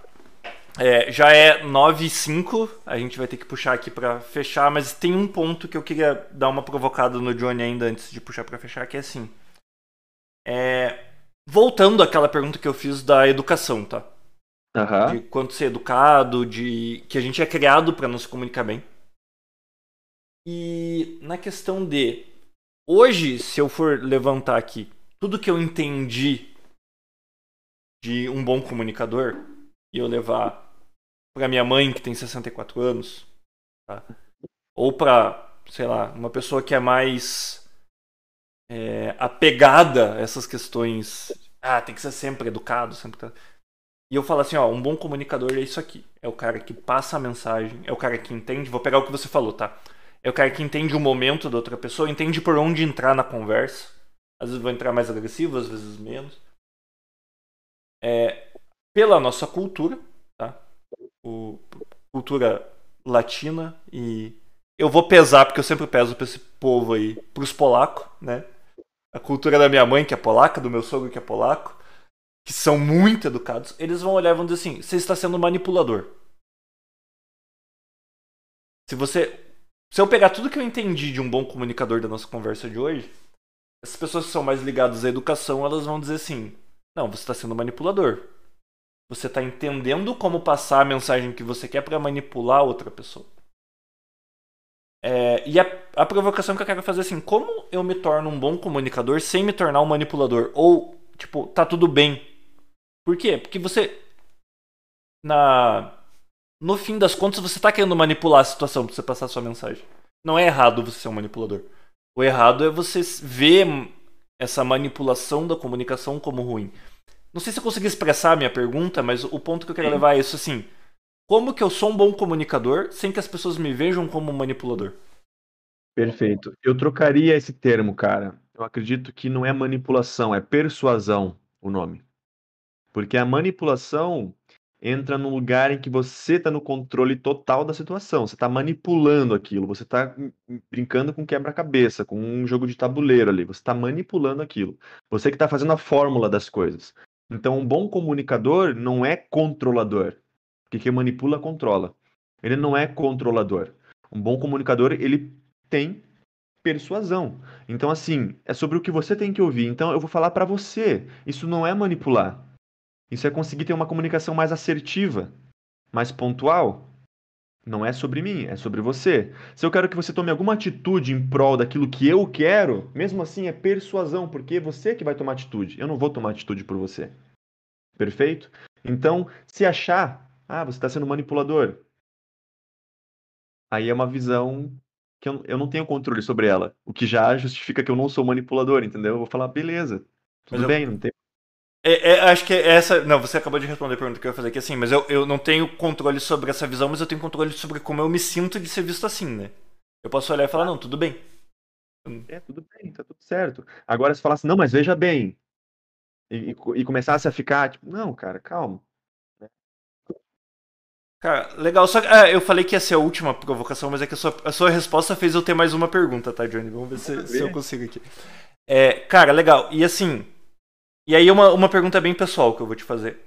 É, 0.78 1.12
já 1.12 1.30
é 1.32 1.62
9 1.62 2.06
e 2.06 2.10
5, 2.10 2.68
a 2.86 2.96
gente 2.96 3.18
vai 3.18 3.26
ter 3.26 3.36
que 3.36 3.44
puxar 3.44 3.74
aqui 3.74 3.90
para 3.90 4.20
fechar, 4.20 4.70
mas 4.70 4.94
tem 4.94 5.14
um 5.14 5.28
ponto 5.28 5.68
que 5.68 5.76
eu 5.76 5.82
queria 5.82 6.26
dar 6.32 6.48
uma 6.48 6.62
provocada 6.62 7.18
no 7.18 7.34
Johnny 7.34 7.62
ainda 7.62 7.84
antes 7.84 8.10
de 8.10 8.20
puxar 8.20 8.42
para 8.44 8.58
fechar, 8.58 8.86
que 8.86 8.96
é 8.96 9.00
assim. 9.00 9.28
É, 10.46 10.98
voltando 11.46 12.02
àquela 12.02 12.28
pergunta 12.28 12.58
que 12.58 12.66
eu 12.66 12.72
fiz 12.72 13.02
da 13.02 13.28
educação, 13.28 13.84
tá? 13.84 14.02
Uhum. 14.74 15.12
De 15.12 15.20
quanto 15.28 15.52
ser 15.52 15.66
educado, 15.66 16.46
de 16.46 17.04
que 17.08 17.18
a 17.18 17.20
gente 17.20 17.42
é 17.42 17.46
criado 17.46 17.92
para 17.92 18.08
não 18.08 18.18
se 18.18 18.26
comunicar 18.26 18.64
bem. 18.64 18.82
E 20.46 21.18
na 21.22 21.38
questão 21.38 21.86
de 21.86 22.26
hoje, 22.88 23.38
se 23.38 23.60
eu 23.60 23.68
for 23.68 24.02
levantar 24.02 24.56
aqui 24.56 24.90
tudo 25.20 25.38
que 25.38 25.48
eu 25.48 25.60
entendi 25.60 26.52
de 28.02 28.28
um 28.28 28.44
bom 28.44 28.60
comunicador 28.60 29.36
e 29.94 29.98
eu 29.98 30.08
levar 30.08 30.74
para 31.36 31.46
minha 31.46 31.64
mãe 31.64 31.92
que 31.92 32.02
tem 32.02 32.12
64 32.12 32.80
anos, 32.80 33.24
tá? 33.88 34.02
ou 34.76 34.92
para, 34.92 35.54
sei 35.70 35.86
lá, 35.86 36.10
uma 36.12 36.28
pessoa 36.28 36.62
que 36.62 36.74
é 36.74 36.80
mais 36.80 37.70
é, 38.70 39.10
apegada 39.18 40.14
a 40.14 40.20
essas 40.20 40.46
questões 40.46 41.30
ah, 41.62 41.80
tem 41.80 41.94
que 41.94 42.00
ser 42.00 42.10
sempre 42.10 42.48
educado, 42.48 42.94
sempre. 42.96 43.30
E 44.10 44.16
eu 44.16 44.22
falo 44.22 44.40
assim, 44.40 44.56
ó, 44.56 44.68
um 44.68 44.82
bom 44.82 44.96
comunicador 44.96 45.52
é 45.52 45.60
isso 45.60 45.78
aqui. 45.78 46.04
É 46.20 46.26
o 46.26 46.32
cara 46.32 46.58
que 46.58 46.74
passa 46.74 47.16
a 47.16 47.20
mensagem, 47.20 47.80
é 47.84 47.92
o 47.92 47.96
cara 47.96 48.18
que 48.18 48.34
entende. 48.34 48.68
Vou 48.68 48.80
pegar 48.80 48.98
o 48.98 49.06
que 49.06 49.12
você 49.12 49.28
falou, 49.28 49.52
tá? 49.52 49.78
É 50.24 50.30
o 50.30 50.32
cara 50.32 50.50
que 50.50 50.62
entende 50.62 50.94
o 50.94 51.00
momento 51.00 51.50
da 51.50 51.56
outra 51.56 51.76
pessoa, 51.76 52.08
entende 52.08 52.40
por 52.40 52.56
onde 52.56 52.84
entrar 52.84 53.14
na 53.14 53.24
conversa. 53.24 53.92
Às 54.40 54.50
vezes 54.50 54.62
vou 54.62 54.70
entrar 54.70 54.92
mais 54.92 55.10
agressivo, 55.10 55.58
às 55.58 55.68
vezes 55.68 55.98
menos. 55.98 56.40
É, 58.02 58.52
pela 58.94 59.18
nossa 59.18 59.46
cultura, 59.46 59.98
tá? 60.36 60.60
O, 61.24 61.58
cultura 62.14 62.68
latina 63.04 63.80
e 63.92 64.36
eu 64.78 64.88
vou 64.88 65.08
pesar 65.08 65.46
porque 65.46 65.60
eu 65.60 65.64
sempre 65.64 65.86
peso 65.86 66.14
para 66.14 66.24
esse 66.24 66.38
povo 66.38 66.94
aí, 66.94 67.20
pros 67.32 67.52
polacos, 67.52 68.06
né? 68.20 68.44
A 69.14 69.20
cultura 69.20 69.58
da 69.58 69.68
minha 69.68 69.84
mãe 69.84 70.04
que 70.04 70.14
é 70.14 70.16
polaca, 70.16 70.60
do 70.60 70.70
meu 70.70 70.82
sogro 70.82 71.10
que 71.10 71.18
é 71.18 71.20
polaco, 71.20 71.76
que 72.46 72.52
são 72.52 72.78
muito 72.78 73.26
educados, 73.26 73.74
eles 73.78 74.02
vão 74.02 74.14
olhar 74.14 74.30
e 74.30 74.34
vão 74.34 74.46
dizer 74.46 74.60
assim: 74.60 74.82
você 74.82 74.96
está 74.96 75.14
sendo 75.14 75.38
manipulador. 75.38 76.08
Se 78.88 78.96
você 78.96 79.51
se 79.92 80.00
eu 80.00 80.08
pegar 80.08 80.30
tudo 80.30 80.48
que 80.48 80.58
eu 80.58 80.62
entendi 80.62 81.12
de 81.12 81.20
um 81.20 81.28
bom 81.28 81.44
comunicador 81.44 82.00
da 82.00 82.08
nossa 82.08 82.26
conversa 82.26 82.70
de 82.70 82.78
hoje, 82.78 83.12
as 83.84 83.94
pessoas 83.94 84.24
que 84.24 84.32
são 84.32 84.42
mais 84.42 84.62
ligadas 84.62 85.04
à 85.04 85.08
educação, 85.10 85.66
elas 85.66 85.84
vão 85.84 86.00
dizer 86.00 86.14
assim: 86.14 86.56
não, 86.96 87.10
você 87.10 87.20
está 87.22 87.34
sendo 87.34 87.54
manipulador. 87.54 88.26
Você 89.10 89.26
está 89.26 89.42
entendendo 89.42 90.14
como 90.14 90.40
passar 90.40 90.80
a 90.80 90.84
mensagem 90.86 91.34
que 91.34 91.42
você 91.42 91.68
quer 91.68 91.82
para 91.82 91.98
manipular 91.98 92.64
outra 92.64 92.90
pessoa. 92.90 93.26
É, 95.04 95.46
e 95.46 95.60
a, 95.60 95.64
a, 95.94 96.06
provocação 96.06 96.56
que 96.56 96.62
eu 96.62 96.66
quero 96.66 96.82
fazer 96.82 97.00
é 97.00 97.02
assim: 97.02 97.20
como 97.20 97.68
eu 97.70 97.84
me 97.84 97.94
torno 97.94 98.30
um 98.30 98.40
bom 98.40 98.56
comunicador 98.56 99.20
sem 99.20 99.44
me 99.44 99.52
tornar 99.52 99.82
um 99.82 99.86
manipulador? 99.86 100.52
Ou, 100.54 100.98
tipo, 101.18 101.48
tá 101.48 101.66
tudo 101.66 101.86
bem. 101.86 102.26
Por 103.04 103.14
quê? 103.18 103.36
Porque 103.36 103.58
você. 103.58 104.00
Na. 105.22 106.01
No 106.62 106.76
fim 106.76 106.96
das 106.96 107.12
contas, 107.12 107.40
você 107.40 107.58
está 107.58 107.72
querendo 107.72 107.96
manipular 107.96 108.40
a 108.40 108.44
situação 108.44 108.86
para 108.86 108.94
você 108.94 109.02
passar 109.02 109.26
a 109.26 109.28
sua 109.28 109.42
mensagem. 109.42 109.84
Não 110.24 110.38
é 110.38 110.46
errado 110.46 110.84
você 110.84 111.00
ser 111.00 111.08
um 111.08 111.12
manipulador. 111.12 111.62
O 112.16 112.22
errado 112.22 112.64
é 112.64 112.70
você 112.70 113.00
ver 113.20 113.66
essa 114.40 114.62
manipulação 114.62 115.44
da 115.44 115.56
comunicação 115.56 116.20
como 116.20 116.40
ruim. 116.40 116.70
Não 117.34 117.40
sei 117.40 117.52
se 117.52 117.58
eu 117.58 117.64
consegui 117.64 117.88
expressar 117.88 118.30
a 118.30 118.36
minha 118.36 118.48
pergunta, 118.48 119.02
mas 119.02 119.24
o 119.24 119.40
ponto 119.40 119.66
que 119.66 119.72
eu 119.72 119.74
quero 119.74 119.88
Sim. 119.88 119.94
levar 119.94 120.14
é 120.14 120.20
isso 120.20 120.36
assim. 120.36 120.64
Como 121.28 121.52
que 121.52 121.64
eu 121.64 121.70
sou 121.70 121.90
um 121.90 121.96
bom 121.96 122.12
comunicador 122.12 122.92
sem 122.92 123.10
que 123.10 123.18
as 123.18 123.26
pessoas 123.26 123.58
me 123.58 123.72
vejam 123.72 124.06
como 124.06 124.30
um 124.30 124.36
manipulador? 124.36 124.92
Perfeito. 125.96 126.56
Eu 126.62 126.76
trocaria 126.76 127.34
esse 127.34 127.52
termo, 127.52 127.92
cara. 127.92 128.40
Eu 128.54 128.62
acredito 128.62 129.12
que 129.12 129.28
não 129.28 129.44
é 129.44 129.52
manipulação, 129.52 130.32
é 130.32 130.40
persuasão 130.40 131.36
o 131.60 131.68
nome. 131.68 132.04
Porque 132.92 133.16
a 133.16 133.24
manipulação 133.24 134.32
entra 134.82 135.16
num 135.16 135.30
lugar 135.30 135.70
em 135.70 135.80
que 135.80 135.88
você 135.88 136.34
está 136.34 136.50
no 136.50 136.60
controle 136.60 137.14
total 137.14 137.64
da 137.64 137.72
situação. 137.72 138.26
Você 138.26 138.34
está 138.34 138.48
manipulando 138.48 139.32
aquilo, 139.32 139.64
você 139.64 139.84
está 139.84 140.12
brincando 140.68 141.14
com 141.14 141.24
quebra-cabeça, 141.24 142.04
com 142.04 142.20
um 142.20 142.44
jogo 142.48 142.66
de 142.66 142.76
tabuleiro 142.76 143.30
ali. 143.30 143.44
Você 143.44 143.60
está 143.60 143.72
manipulando 143.72 144.42
aquilo. 144.42 144.76
Você 145.08 145.30
que 145.30 145.36
está 145.36 145.46
fazendo 145.46 145.72
a 145.72 145.76
fórmula 145.78 146.28
das 146.28 146.50
coisas. 146.50 146.92
Então, 147.30 147.60
um 147.60 147.64
bom 147.64 147.88
comunicador 147.88 148.74
não 148.74 149.06
é 149.06 149.16
controlador. 149.16 150.16
Porque 150.64 150.80
quem 150.80 150.90
manipula, 150.90 151.38
controla. 151.38 151.94
Ele 152.42 152.56
não 152.56 152.76
é 152.76 152.88
controlador. 152.88 153.72
Um 154.10 154.20
bom 154.20 154.36
comunicador, 154.38 154.92
ele 154.92 155.32
tem 155.70 156.02
persuasão. 156.60 157.40
Então, 157.68 157.88
assim, 157.88 158.34
é 158.44 158.52
sobre 158.52 158.76
o 158.78 158.80
que 158.80 158.90
você 158.90 159.14
tem 159.14 159.32
que 159.32 159.40
ouvir. 159.40 159.68
Então, 159.68 159.92
eu 159.92 160.00
vou 160.00 160.08
falar 160.08 160.32
para 160.32 160.44
você. 160.44 161.06
Isso 161.24 161.46
não 161.46 161.64
é 161.64 161.72
manipular. 161.72 162.51
Isso 163.12 163.26
é 163.26 163.30
conseguir 163.30 163.66
ter 163.66 163.74
uma 163.74 163.84
comunicação 163.84 164.34
mais 164.34 164.52
assertiva, 164.52 165.30
mais 165.92 166.10
pontual. 166.10 166.88
Não 167.64 167.84
é 167.84 167.92
sobre 167.92 168.22
mim, 168.22 168.46
é 168.46 168.56
sobre 168.56 168.80
você. 168.80 169.34
Se 169.54 169.66
eu 169.66 169.70
quero 169.70 169.86
que 169.86 169.94
você 169.94 170.14
tome 170.14 170.30
alguma 170.30 170.54
atitude 170.54 171.12
em 171.12 171.28
prol 171.28 171.58
daquilo 171.58 171.90
que 171.90 172.08
eu 172.08 172.26
quero, 172.26 172.90
mesmo 172.94 173.20
assim 173.20 173.48
é 173.48 173.52
persuasão, 173.52 174.26
porque 174.26 174.54
é 174.54 174.60
você 174.60 174.94
que 174.94 175.04
vai 175.04 175.14
tomar 175.14 175.32
atitude. 175.32 175.78
Eu 175.78 175.86
não 175.86 175.98
vou 175.98 176.08
tomar 176.08 176.30
atitude 176.30 176.64
por 176.64 176.78
você. 176.78 177.12
Perfeito? 177.98 178.50
Então, 178.82 179.28
se 179.46 179.66
achar, 179.66 180.32
ah, 180.48 180.64
você 180.64 180.78
está 180.78 180.88
sendo 180.88 181.06
manipulador, 181.06 181.80
aí 183.70 183.90
é 183.90 183.94
uma 183.94 184.06
visão 184.06 184.74
que 185.20 185.28
eu, 185.28 185.44
eu 185.44 185.58
não 185.58 185.68
tenho 185.68 185.84
controle 185.84 186.22
sobre 186.22 186.46
ela. 186.46 186.74
O 186.82 186.94
que 186.94 187.06
já 187.06 187.36
justifica 187.36 187.84
que 187.84 187.90
eu 187.90 187.96
não 187.96 188.08
sou 188.08 188.24
manipulador, 188.24 188.82
entendeu? 188.82 189.12
Eu 189.12 189.18
vou 189.18 189.26
falar, 189.26 189.48
beleza, 189.48 190.02
tudo 190.46 190.66
bem, 190.66 190.86
não 190.86 190.96
tem 190.96 191.12
é, 191.84 192.10
é, 192.12 192.20
acho 192.20 192.44
que 192.44 192.54
essa. 192.54 193.04
Não, 193.04 193.20
você 193.20 193.38
acabou 193.38 193.58
de 193.58 193.66
responder 193.66 193.94
a 193.94 193.96
pergunta 193.96 194.20
que 194.20 194.26
eu 194.26 194.30
ia 194.30 194.36
fazer 194.36 194.48
aqui, 194.48 194.58
assim, 194.58 194.76
mas 194.76 194.92
eu, 194.92 195.04
eu 195.08 195.26
não 195.26 195.38
tenho 195.38 195.76
controle 195.76 196.20
sobre 196.20 196.50
essa 196.50 196.66
visão, 196.66 196.88
mas 196.88 197.00
eu 197.00 197.06
tenho 197.06 197.20
controle 197.20 197.52
sobre 197.52 197.80
como 197.80 198.00
eu 198.00 198.08
me 198.08 198.18
sinto 198.18 198.60
de 198.60 198.68
ser 198.68 198.82
visto 198.82 199.04
assim, 199.06 199.26
né? 199.26 199.50
Eu 200.04 200.10
posso 200.10 200.32
olhar 200.32 200.44
e 200.44 200.48
falar, 200.48 200.64
não, 200.64 200.78
tudo 200.78 200.96
bem. 200.96 201.20
É, 202.28 202.40
tudo 202.40 202.66
bem, 202.74 202.92
tá 202.92 203.04
tudo 203.04 203.18
certo. 203.20 203.64
Agora, 203.86 204.14
se 204.14 204.20
falasse, 204.20 204.46
não, 204.46 204.56
mas 204.56 204.72
veja 204.72 204.94
bem, 204.96 205.36
e, 206.30 206.56
e 206.76 206.84
começasse 206.84 207.28
a 207.28 207.32
ficar, 207.32 207.70
tipo, 207.70 207.88
não, 207.90 208.14
cara, 208.14 208.40
calma. 208.40 208.80
Cara, 211.20 211.54
legal. 211.56 211.86
Só 211.86 212.00
que 212.00 212.06
é, 212.08 212.34
eu 212.34 212.40
falei 212.40 212.64
que 212.64 212.74
ia 212.74 212.80
ser 212.80 212.94
a 212.94 212.98
última 212.98 213.32
provocação, 213.32 213.90
mas 213.90 214.02
é 214.02 214.06
que 214.06 214.14
a 214.14 214.16
sua, 214.16 214.34
a 214.44 214.50
sua 214.50 214.70
resposta 214.70 215.14
fez 215.14 215.34
eu 215.34 215.42
ter 215.42 215.54
mais 215.54 215.72
uma 215.72 215.86
pergunta, 215.86 216.32
tá, 216.32 216.46
Johnny? 216.46 216.70
Vamos 216.70 216.88
ver 216.88 216.98
se, 216.98 217.28
se 217.28 217.38
eu 217.38 217.52
consigo 217.52 217.84
aqui. 217.84 218.02
É, 218.66 218.92
cara, 218.92 219.30
legal. 219.30 219.68
E 219.70 219.84
assim, 219.84 220.26
e 221.06 221.16
aí 221.16 221.30
uma, 221.30 221.52
uma 221.52 221.68
pergunta 221.68 222.00
bem 222.00 222.14
pessoal 222.14 222.54
que 222.54 222.62
eu 222.62 222.66
vou 222.66 222.76
te 222.76 222.84
fazer. 222.84 223.20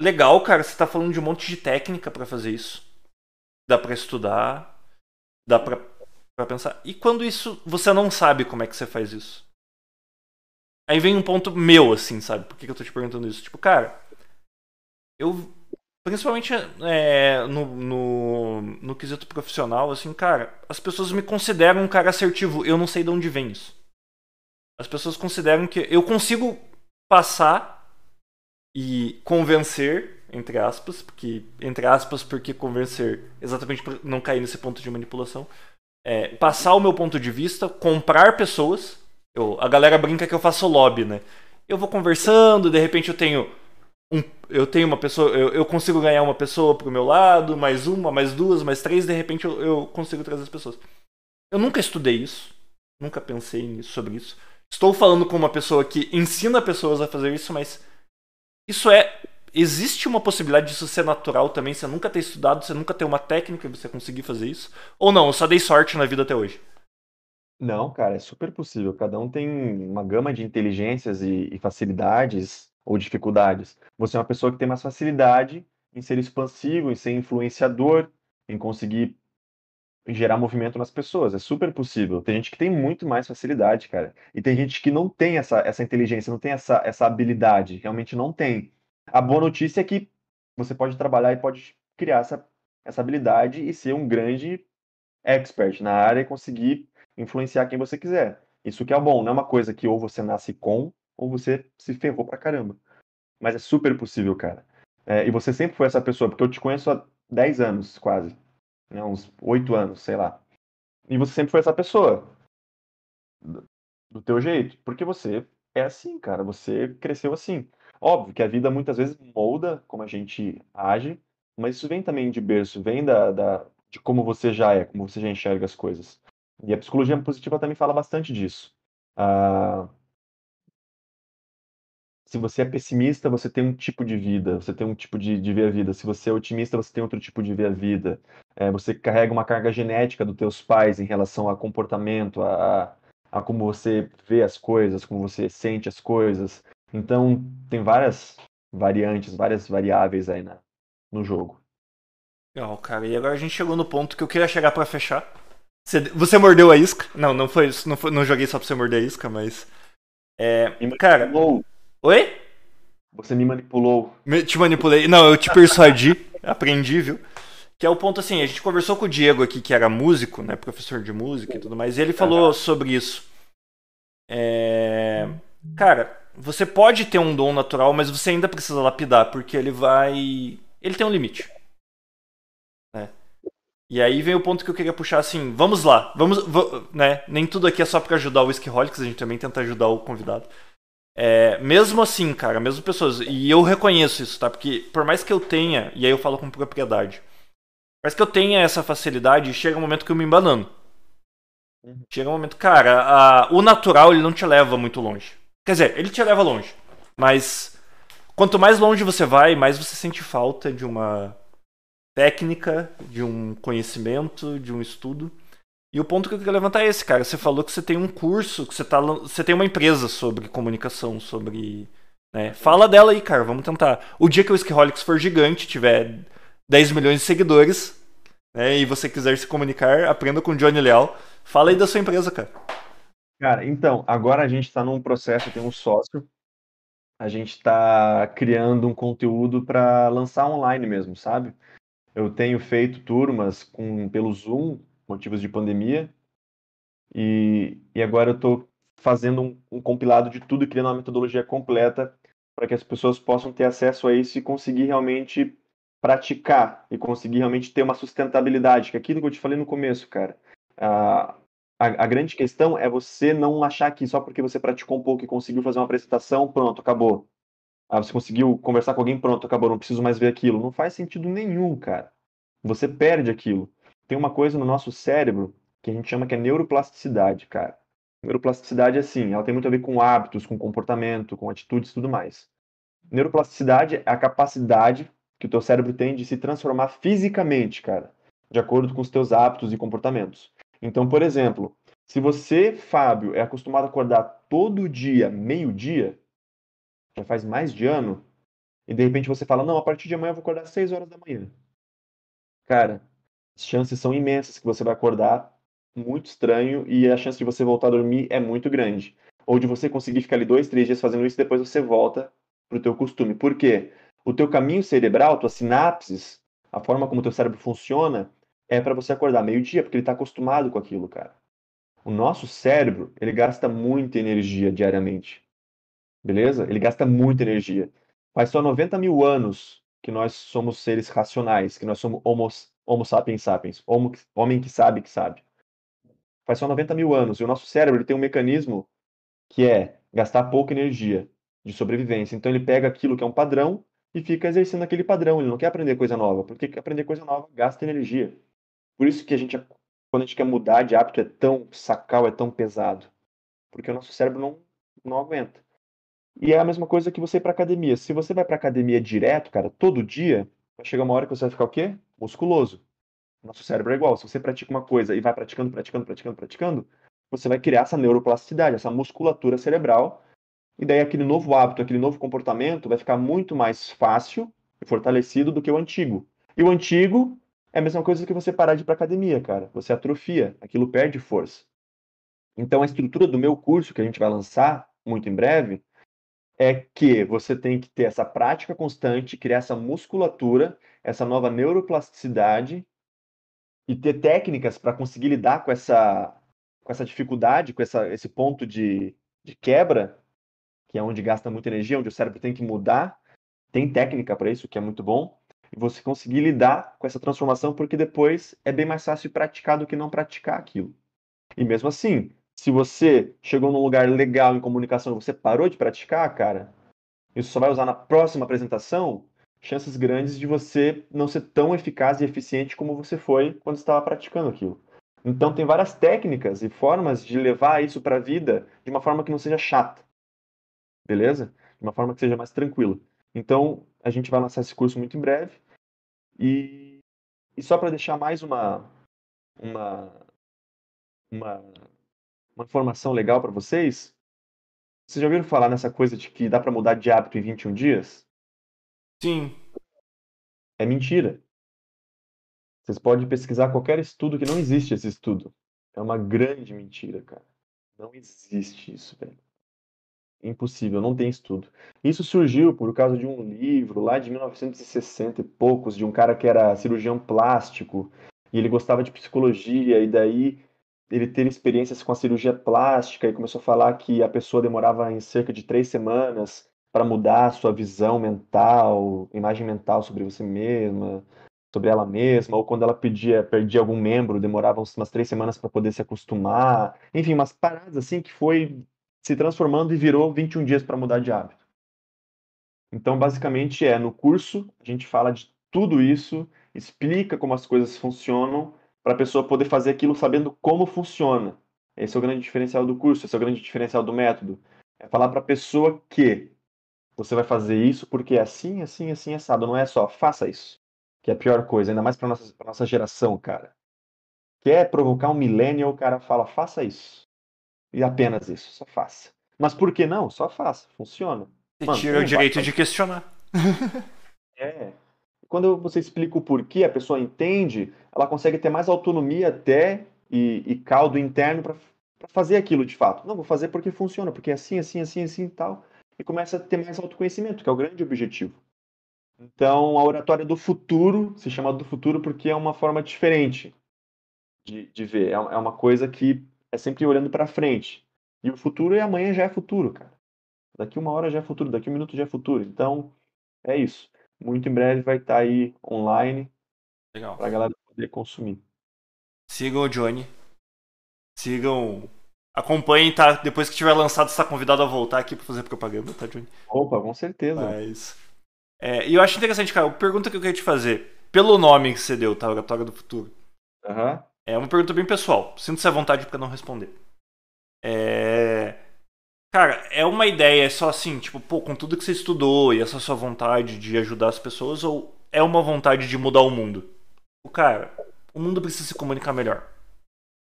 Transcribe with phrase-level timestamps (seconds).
[0.00, 2.84] Legal, cara, você tá falando de um monte de técnica para fazer isso.
[3.68, 4.82] Dá para estudar,
[5.46, 5.76] dá pra,
[6.36, 6.80] pra pensar.
[6.84, 9.46] E quando isso você não sabe como é que você faz isso?
[10.88, 12.44] Aí vem um ponto meu, assim, sabe?
[12.44, 13.42] Por que, que eu tô te perguntando isso?
[13.42, 14.00] Tipo, cara,
[15.18, 15.52] eu.
[16.04, 22.10] Principalmente é, no, no, no quesito profissional, assim, cara, as pessoas me consideram um cara
[22.10, 22.66] assertivo.
[22.66, 23.72] Eu não sei de onde vem isso.
[24.82, 26.58] As pessoas consideram que eu consigo
[27.08, 27.88] passar
[28.74, 34.82] e convencer, entre aspas, porque entre aspas, porque convencer, exatamente para não cair nesse ponto
[34.82, 35.46] de manipulação,
[36.04, 38.98] é, passar o meu ponto de vista, comprar pessoas.
[39.36, 41.20] Eu, a galera brinca que eu faço lobby, né?
[41.68, 43.48] Eu vou conversando, de repente eu tenho
[44.12, 47.86] um, eu tenho uma pessoa, eu, eu consigo ganhar uma pessoa pro meu lado, mais
[47.86, 50.76] uma, mais duas, mais três, de repente eu, eu consigo trazer as pessoas.
[51.52, 52.52] Eu nunca estudei isso,
[53.00, 54.36] nunca pensei nisso, sobre isso.
[54.72, 57.84] Estou falando com uma pessoa que ensina pessoas a fazer isso, mas
[58.66, 59.20] isso é.
[59.54, 63.18] Existe uma possibilidade disso ser natural também, você nunca ter estudado, você nunca ter uma
[63.18, 64.70] técnica e você conseguir fazer isso?
[64.98, 66.58] Ou não, eu só dei sorte na vida até hoje?
[67.60, 68.94] Não, cara, é super possível.
[68.94, 69.48] Cada um tem
[69.88, 73.78] uma gama de inteligências e, e facilidades ou dificuldades.
[73.98, 78.10] Você é uma pessoa que tem mais facilidade em ser expansivo, em ser influenciador,
[78.48, 79.16] em conseguir
[80.08, 81.34] gerar movimento nas pessoas.
[81.34, 82.22] É super possível.
[82.22, 84.14] Tem gente que tem muito mais facilidade, cara.
[84.34, 87.76] E tem gente que não tem essa, essa inteligência, não tem essa, essa habilidade.
[87.76, 88.72] Realmente não tem.
[89.06, 90.10] A boa notícia é que
[90.56, 92.46] você pode trabalhar e pode criar essa,
[92.84, 94.64] essa habilidade e ser um grande
[95.24, 98.42] expert na área e conseguir influenciar quem você quiser.
[98.64, 101.64] Isso que é bom, não é uma coisa que ou você nasce com ou você
[101.78, 102.76] se ferrou pra caramba.
[103.40, 104.64] Mas é super possível, cara.
[105.04, 108.36] É, e você sempre foi essa pessoa, porque eu te conheço há 10 anos, quase
[108.92, 110.40] né, uns oito anos, sei lá.
[111.08, 112.28] E você sempre foi essa pessoa.
[114.10, 114.78] Do, teu jeito.
[114.84, 116.44] Porque você é assim, cara.
[116.44, 117.68] Você cresceu assim.
[118.00, 121.20] Óbvio que a vida muitas vezes molda como a gente age,
[121.56, 125.08] mas isso vem também de berço, vem da, da, de como você já é, como
[125.08, 126.20] você já enxerga as coisas.
[126.64, 128.74] E a psicologia positiva também fala bastante disso.
[129.16, 129.88] Ah,
[132.32, 135.38] se você é pessimista, você tem um tipo de vida, você tem um tipo de,
[135.38, 135.92] de ver a vida.
[135.92, 138.18] Se você é otimista, você tem outro tipo de ver a vida.
[138.56, 142.96] É, você carrega uma carga genética dos teus pais em relação a comportamento, a,
[143.30, 146.64] a como você vê as coisas, como você sente as coisas.
[146.90, 148.38] Então, tem várias
[148.72, 150.56] variantes, várias variáveis aí na,
[151.12, 151.60] no jogo.
[152.56, 153.06] Legal, cara.
[153.06, 155.30] E agora a gente chegou no ponto que eu queria chegar para fechar.
[155.86, 157.06] Você, você, mordeu a isca?
[157.14, 157.86] Não, não foi isso.
[157.86, 159.66] Não, foi, não joguei só pra você morder a isca, mas.
[160.40, 161.30] É, cara.
[162.04, 162.36] Oi?
[163.12, 164.12] Você me manipulou.
[164.26, 165.06] Me, te manipulei.
[165.06, 166.16] Não, eu te persuadi.
[166.42, 167.20] aprendi, viu?
[167.78, 170.42] Que é o ponto assim, a gente conversou com o Diego aqui, que era músico,
[170.42, 170.56] né?
[170.56, 173.24] Professor de música e tudo mais, e ele falou sobre isso.
[174.28, 175.28] É...
[175.76, 180.58] Cara, você pode ter um dom natural, mas você ainda precisa lapidar, porque ele vai.
[180.80, 181.48] Ele tem um limite.
[182.94, 183.08] Né?
[183.90, 186.38] E aí vem o ponto que eu queria puxar assim, vamos lá, vamos,
[186.92, 187.22] né?
[187.28, 190.00] Nem tudo aqui é só para ajudar o Whiskyholics, a gente também tenta ajudar o
[190.00, 190.48] convidado.
[191.14, 193.20] É, mesmo assim, cara, mesmo pessoas.
[193.20, 194.48] E eu reconheço isso, tá?
[194.48, 198.22] Porque por mais que eu tenha, e aí eu falo com propriedade, por mais que
[198.22, 200.68] eu tenha essa facilidade, chega um momento que eu me embanando.
[201.84, 202.02] Uhum.
[202.10, 205.32] Chega um momento, cara, a, o natural ele não te leva muito longe.
[205.66, 206.74] Quer dizer, ele te leva longe.
[207.16, 207.78] Mas
[208.34, 211.36] quanto mais longe você vai, mais você sente falta de uma
[212.14, 215.30] técnica, de um conhecimento, de um estudo.
[215.92, 217.22] E o ponto que eu queria levantar é esse, cara.
[217.22, 220.48] Você falou que você tem um curso, que você, tá, você tem uma empresa sobre
[220.48, 221.86] comunicação, sobre.
[222.34, 222.54] Né?
[222.54, 223.44] Fala dela aí, cara.
[223.44, 224.16] Vamos tentar.
[224.18, 226.24] O dia que o Skiholics for gigante, tiver
[226.70, 228.02] 10 milhões de seguidores,
[228.56, 231.16] né, e você quiser se comunicar, aprenda com o Johnny Leal.
[231.44, 232.50] Fala aí da sua empresa, cara.
[233.38, 236.26] Cara, então, agora a gente está num processo, tem um sócio,
[237.18, 241.52] a gente está criando um conteúdo para lançar online mesmo, sabe?
[242.14, 244.78] Eu tenho feito turmas com, pelo Zoom
[245.08, 246.12] motivos de pandemia.
[247.14, 251.42] E, e agora eu estou fazendo um, um, compilado de tudo e criando uma metodologia
[251.42, 252.14] completa
[252.54, 255.56] para que as pessoas possam ter acesso a isso e conseguir realmente
[256.00, 259.66] praticar e conseguir realmente ter uma sustentabilidade, que é aquilo que eu te falei no
[259.66, 260.38] começo, cara.
[260.76, 261.34] A,
[261.78, 265.24] a, a, grande questão é você não achar que só porque você praticou um pouco
[265.24, 267.28] e conseguiu fazer uma apresentação, pronto, acabou.
[267.88, 270.60] Ah, você conseguiu conversar com alguém, pronto, acabou, não preciso mais ver aquilo.
[270.60, 272.12] Não faz sentido nenhum, cara.
[272.62, 273.70] Você perde aquilo
[274.06, 277.78] tem uma coisa no nosso cérebro que a gente chama que é neuroplasticidade, cara.
[278.22, 282.08] Neuroplasticidade, assim, ela tem muito a ver com hábitos, com comportamento, com atitudes e tudo
[282.08, 282.48] mais.
[283.10, 285.10] Neuroplasticidade é a capacidade
[285.40, 288.14] que o teu cérebro tem de se transformar fisicamente, cara,
[288.48, 290.52] de acordo com os teus hábitos e comportamentos.
[290.80, 291.76] Então, por exemplo,
[292.06, 296.18] se você, Fábio, é acostumado a acordar todo dia, meio-dia,
[297.16, 298.24] já faz mais de ano,
[298.86, 300.92] e de repente você fala, não, a partir de amanhã eu vou acordar às 6
[300.92, 301.50] horas da manhã.
[302.66, 303.02] Cara,
[303.56, 305.52] as chances são imensas que você vai acordar
[305.94, 309.16] muito estranho e a chance de você voltar a dormir é muito grande.
[309.46, 312.32] Ou de você conseguir ficar ali dois, três dias fazendo isso e depois você volta
[312.68, 313.34] para o teu costume.
[313.34, 313.92] Por quê?
[314.24, 318.30] O teu caminho cerebral, tuas sinapses, a forma como o teu cérebro funciona,
[318.68, 321.34] é para você acordar meio-dia, porque ele está acostumado com aquilo, cara.
[322.04, 325.42] O nosso cérebro, ele gasta muita energia diariamente.
[326.24, 326.64] Beleza?
[326.64, 327.90] Ele gasta muita energia.
[328.32, 333.04] Faz só 90 mil anos que nós somos seres racionais, que nós somos homos Homo
[333.04, 335.42] sapiens sapiens, homo, homem que sabe que sabe.
[336.44, 337.38] Faz só 90 mil anos.
[337.38, 338.88] E o nosso cérebro ele tem um mecanismo
[339.48, 341.28] que é gastar pouca energia
[341.64, 342.34] de sobrevivência.
[342.36, 343.84] Então ele pega aquilo que é um padrão
[344.14, 345.40] e fica exercendo aquele padrão.
[345.40, 348.36] Ele não quer aprender coisa nova, porque aprender coisa nova gasta energia.
[348.96, 349.58] Por isso que a gente,
[350.10, 353.06] quando a gente quer mudar de hábito, é tão sacal, é tão pesado.
[353.70, 354.58] Porque o nosso cérebro não,
[355.04, 355.60] não aguenta.
[356.40, 357.96] E é a mesma coisa que você ir para academia.
[357.96, 361.44] Se você vai para academia direto, cara, todo dia, vai chegar uma hora que você
[361.44, 361.96] vai ficar o quê?
[362.22, 362.80] Musculoso.
[363.42, 364.16] Nosso cérebro é igual.
[364.16, 366.88] Se você pratica uma coisa e vai praticando, praticando, praticando, praticando,
[367.30, 370.24] você vai criar essa neuroplasticidade, essa musculatura cerebral.
[370.78, 375.50] E daí aquele novo hábito, aquele novo comportamento vai ficar muito mais fácil e fortalecido
[375.50, 376.26] do que o antigo.
[376.56, 377.38] E o antigo
[377.72, 379.68] é a mesma coisa que você parar de ir para academia, cara.
[379.74, 381.64] Você atrofia, aquilo perde força.
[382.56, 385.82] Então a estrutura do meu curso que a gente vai lançar muito em breve
[386.62, 392.86] é que você tem que ter essa prática constante, criar essa musculatura, essa nova neuroplasticidade
[393.88, 396.40] e ter técnicas para conseguir lidar com essa,
[396.84, 399.12] com essa dificuldade, com essa, esse ponto de,
[399.42, 400.22] de quebra,
[400.88, 403.20] que é onde gasta muita energia, onde o cérebro tem que mudar.
[403.72, 405.36] Tem técnica para isso, que é muito bom.
[405.74, 409.86] E você conseguir lidar com essa transformação, porque depois é bem mais fácil praticar do
[409.86, 410.94] que não praticar aquilo.
[411.56, 415.76] E mesmo assim, Se você chegou num lugar legal em comunicação e você parou de
[415.76, 416.72] praticar, cara,
[417.34, 419.24] isso só vai usar na próxima apresentação,
[419.60, 424.02] chances grandes de você não ser tão eficaz e eficiente como você foi quando estava
[424.02, 424.80] praticando aquilo.
[425.24, 429.22] Então tem várias técnicas e formas de levar isso para a vida de uma forma
[429.22, 430.02] que não seja chata.
[431.06, 431.54] Beleza?
[431.78, 432.98] De uma forma que seja mais tranquila.
[433.34, 435.58] Então, a gente vai lançar esse curso muito em breve.
[436.38, 436.98] E,
[437.56, 438.90] e só para deixar mais uma,
[439.58, 440.12] uma,
[441.30, 441.64] uma,
[442.62, 444.14] uma informação legal para vocês,
[445.06, 447.74] vocês já ouviram falar nessa coisa de que dá para mudar de hábito em 21
[447.74, 448.26] dias?
[449.22, 449.54] Sim.
[450.78, 451.42] É mentira.
[452.82, 455.52] Vocês podem pesquisar qualquer estudo que não existe esse estudo.
[455.94, 457.44] É uma grande mentira, cara.
[457.98, 459.38] Não existe isso, velho.
[460.42, 461.68] Impossível, não tem estudo.
[462.02, 466.34] Isso surgiu por causa de um livro lá de 1960 e poucos, de um cara
[466.34, 468.10] que era cirurgião plástico
[468.52, 470.58] e ele gostava de psicologia, e daí
[471.12, 475.12] ele teve experiências com a cirurgia plástica e começou a falar que a pessoa demorava
[475.12, 480.42] em cerca de três semanas para mudar a sua visão mental, imagem mental sobre você
[480.42, 481.22] mesma,
[481.72, 485.68] sobre ela mesma, ou quando ela pedia, perdia algum membro, demorava umas três semanas para
[485.68, 486.98] poder se acostumar.
[487.12, 488.82] Enfim, umas paradas assim que foi
[489.22, 491.66] se transformando e virou 21 dias para mudar de hábito.
[492.90, 497.98] Então, basicamente, é no curso a gente fala de tudo isso, explica como as coisas
[497.98, 501.56] funcionam, para a pessoa poder fazer aquilo sabendo como funciona.
[501.96, 504.58] Esse é o grande diferencial do curso, esse é o grande diferencial do método.
[504.98, 506.52] É falar para a pessoa que
[507.16, 509.66] você vai fazer isso porque é assim, assim, assim, assado.
[509.66, 510.80] Não é só faça isso,
[511.22, 513.74] que é a pior coisa, ainda mais para nossa, nossa geração, cara.
[514.60, 517.28] Quer provocar um millennial, o cara fala, faça isso.
[517.92, 519.30] E apenas isso, só faça.
[519.58, 520.30] Mas por que não?
[520.30, 521.46] Só faça, funciona.
[521.78, 523.34] Você tira o direito de questionar.
[524.56, 524.92] é.
[525.52, 530.62] Quando você explica o porquê, a pessoa entende, ela consegue ter mais autonomia até e,
[530.66, 531.76] e caldo interno para
[532.28, 533.28] fazer aquilo de fato.
[533.28, 535.84] Não, vou fazer porque funciona, porque é assim, assim, assim, assim e tal.
[536.18, 538.58] E começa a ter mais autoconhecimento, que é o grande objetivo.
[539.38, 543.74] Então, a oratória do futuro se chama do futuro porque é uma forma diferente
[544.66, 545.28] de, de ver.
[545.28, 546.42] É, é uma coisa que
[546.72, 548.02] é sempre olhando para frente.
[548.42, 550.14] E o futuro é amanhã já é futuro, cara.
[550.78, 552.64] Daqui uma hora já é futuro, daqui um minuto já é futuro.
[552.64, 553.12] Então,
[553.62, 554.10] é isso.
[554.44, 556.50] Muito em breve vai estar tá aí online
[557.14, 557.36] Legal.
[557.36, 558.58] pra galera poder consumir.
[559.50, 560.26] Sigam o Johnny.
[561.38, 562.08] Sigam.
[562.54, 563.32] Acompanhem, tá?
[563.32, 566.46] Depois que tiver lançado, você está convidado a voltar aqui para fazer propaganda, tá, Johnny?
[566.68, 567.60] Opa, com certeza.
[567.60, 568.16] Mas.
[568.80, 571.16] É, e eu acho interessante, cara, a pergunta que eu queria te fazer.
[571.30, 572.50] Pelo nome que você deu, tá?
[572.50, 573.32] Oratória do Futuro.
[573.84, 574.22] Uhum.
[574.46, 575.54] É uma pergunta bem pessoal.
[575.56, 576.90] Sinto-se à vontade para não responder.
[577.82, 578.61] É...
[579.54, 582.98] Cara, é uma ideia só assim, tipo, pô, com tudo que você estudou e essa
[582.98, 586.88] sua vontade de ajudar as pessoas, ou é uma vontade de mudar o mundo?
[587.44, 587.94] O cara,
[588.32, 589.70] o mundo precisa se comunicar melhor.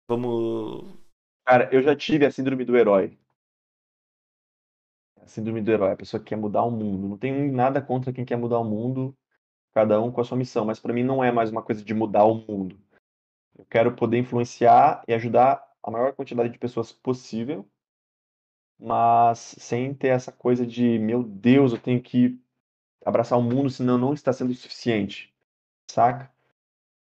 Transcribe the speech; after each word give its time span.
Vamos. 0.08 0.94
Cara, 1.44 1.68
eu 1.74 1.82
já 1.82 1.96
tive 1.96 2.24
a 2.24 2.32
síndrome 2.32 2.64
do 2.64 2.78
herói. 2.78 3.18
A 5.20 5.26
síndrome 5.26 5.62
do 5.62 5.72
herói, 5.72 5.94
a 5.94 5.98
pessoa 5.98 6.22
que 6.22 6.30
quer 6.30 6.36
mudar 6.36 6.64
o 6.64 6.70
mundo. 6.70 7.08
Não 7.08 7.18
tem 7.18 7.52
nada 7.52 7.82
contra 7.82 8.14
quem 8.14 8.24
quer 8.24 8.38
mudar 8.38 8.60
o 8.60 8.64
mundo, 8.64 9.18
cada 9.74 10.00
um 10.00 10.12
com 10.12 10.22
a 10.22 10.24
sua 10.24 10.38
missão, 10.38 10.66
mas 10.66 10.80
para 10.80 10.94
mim 10.94 11.04
não 11.04 11.24
é 11.24 11.32
mais 11.32 11.50
uma 11.50 11.64
coisa 11.64 11.84
de 11.84 11.94
mudar 11.96 12.26
o 12.26 12.36
mundo. 12.36 12.80
Eu 13.58 13.66
quero 13.66 13.96
poder 13.96 14.20
influenciar 14.20 15.04
e 15.08 15.14
ajudar 15.16 15.68
a 15.82 15.90
maior 15.90 16.14
quantidade 16.14 16.50
de 16.50 16.60
pessoas 16.60 16.92
possível, 16.92 17.68
mas 18.80 19.56
sem 19.60 19.94
ter 19.94 20.10
essa 20.10 20.32
coisa 20.32 20.66
de, 20.66 20.98
meu 21.00 21.24
Deus, 21.24 21.74
eu 21.74 21.80
tenho 21.80 22.02
que 22.02 22.40
abraçar 23.06 23.38
o 23.38 23.44
mundo, 23.44 23.70
senão 23.70 23.98
não 23.98 24.14
está 24.14 24.32
sendo 24.34 24.54
suficiente. 24.54 25.34
Saca? 25.90 26.32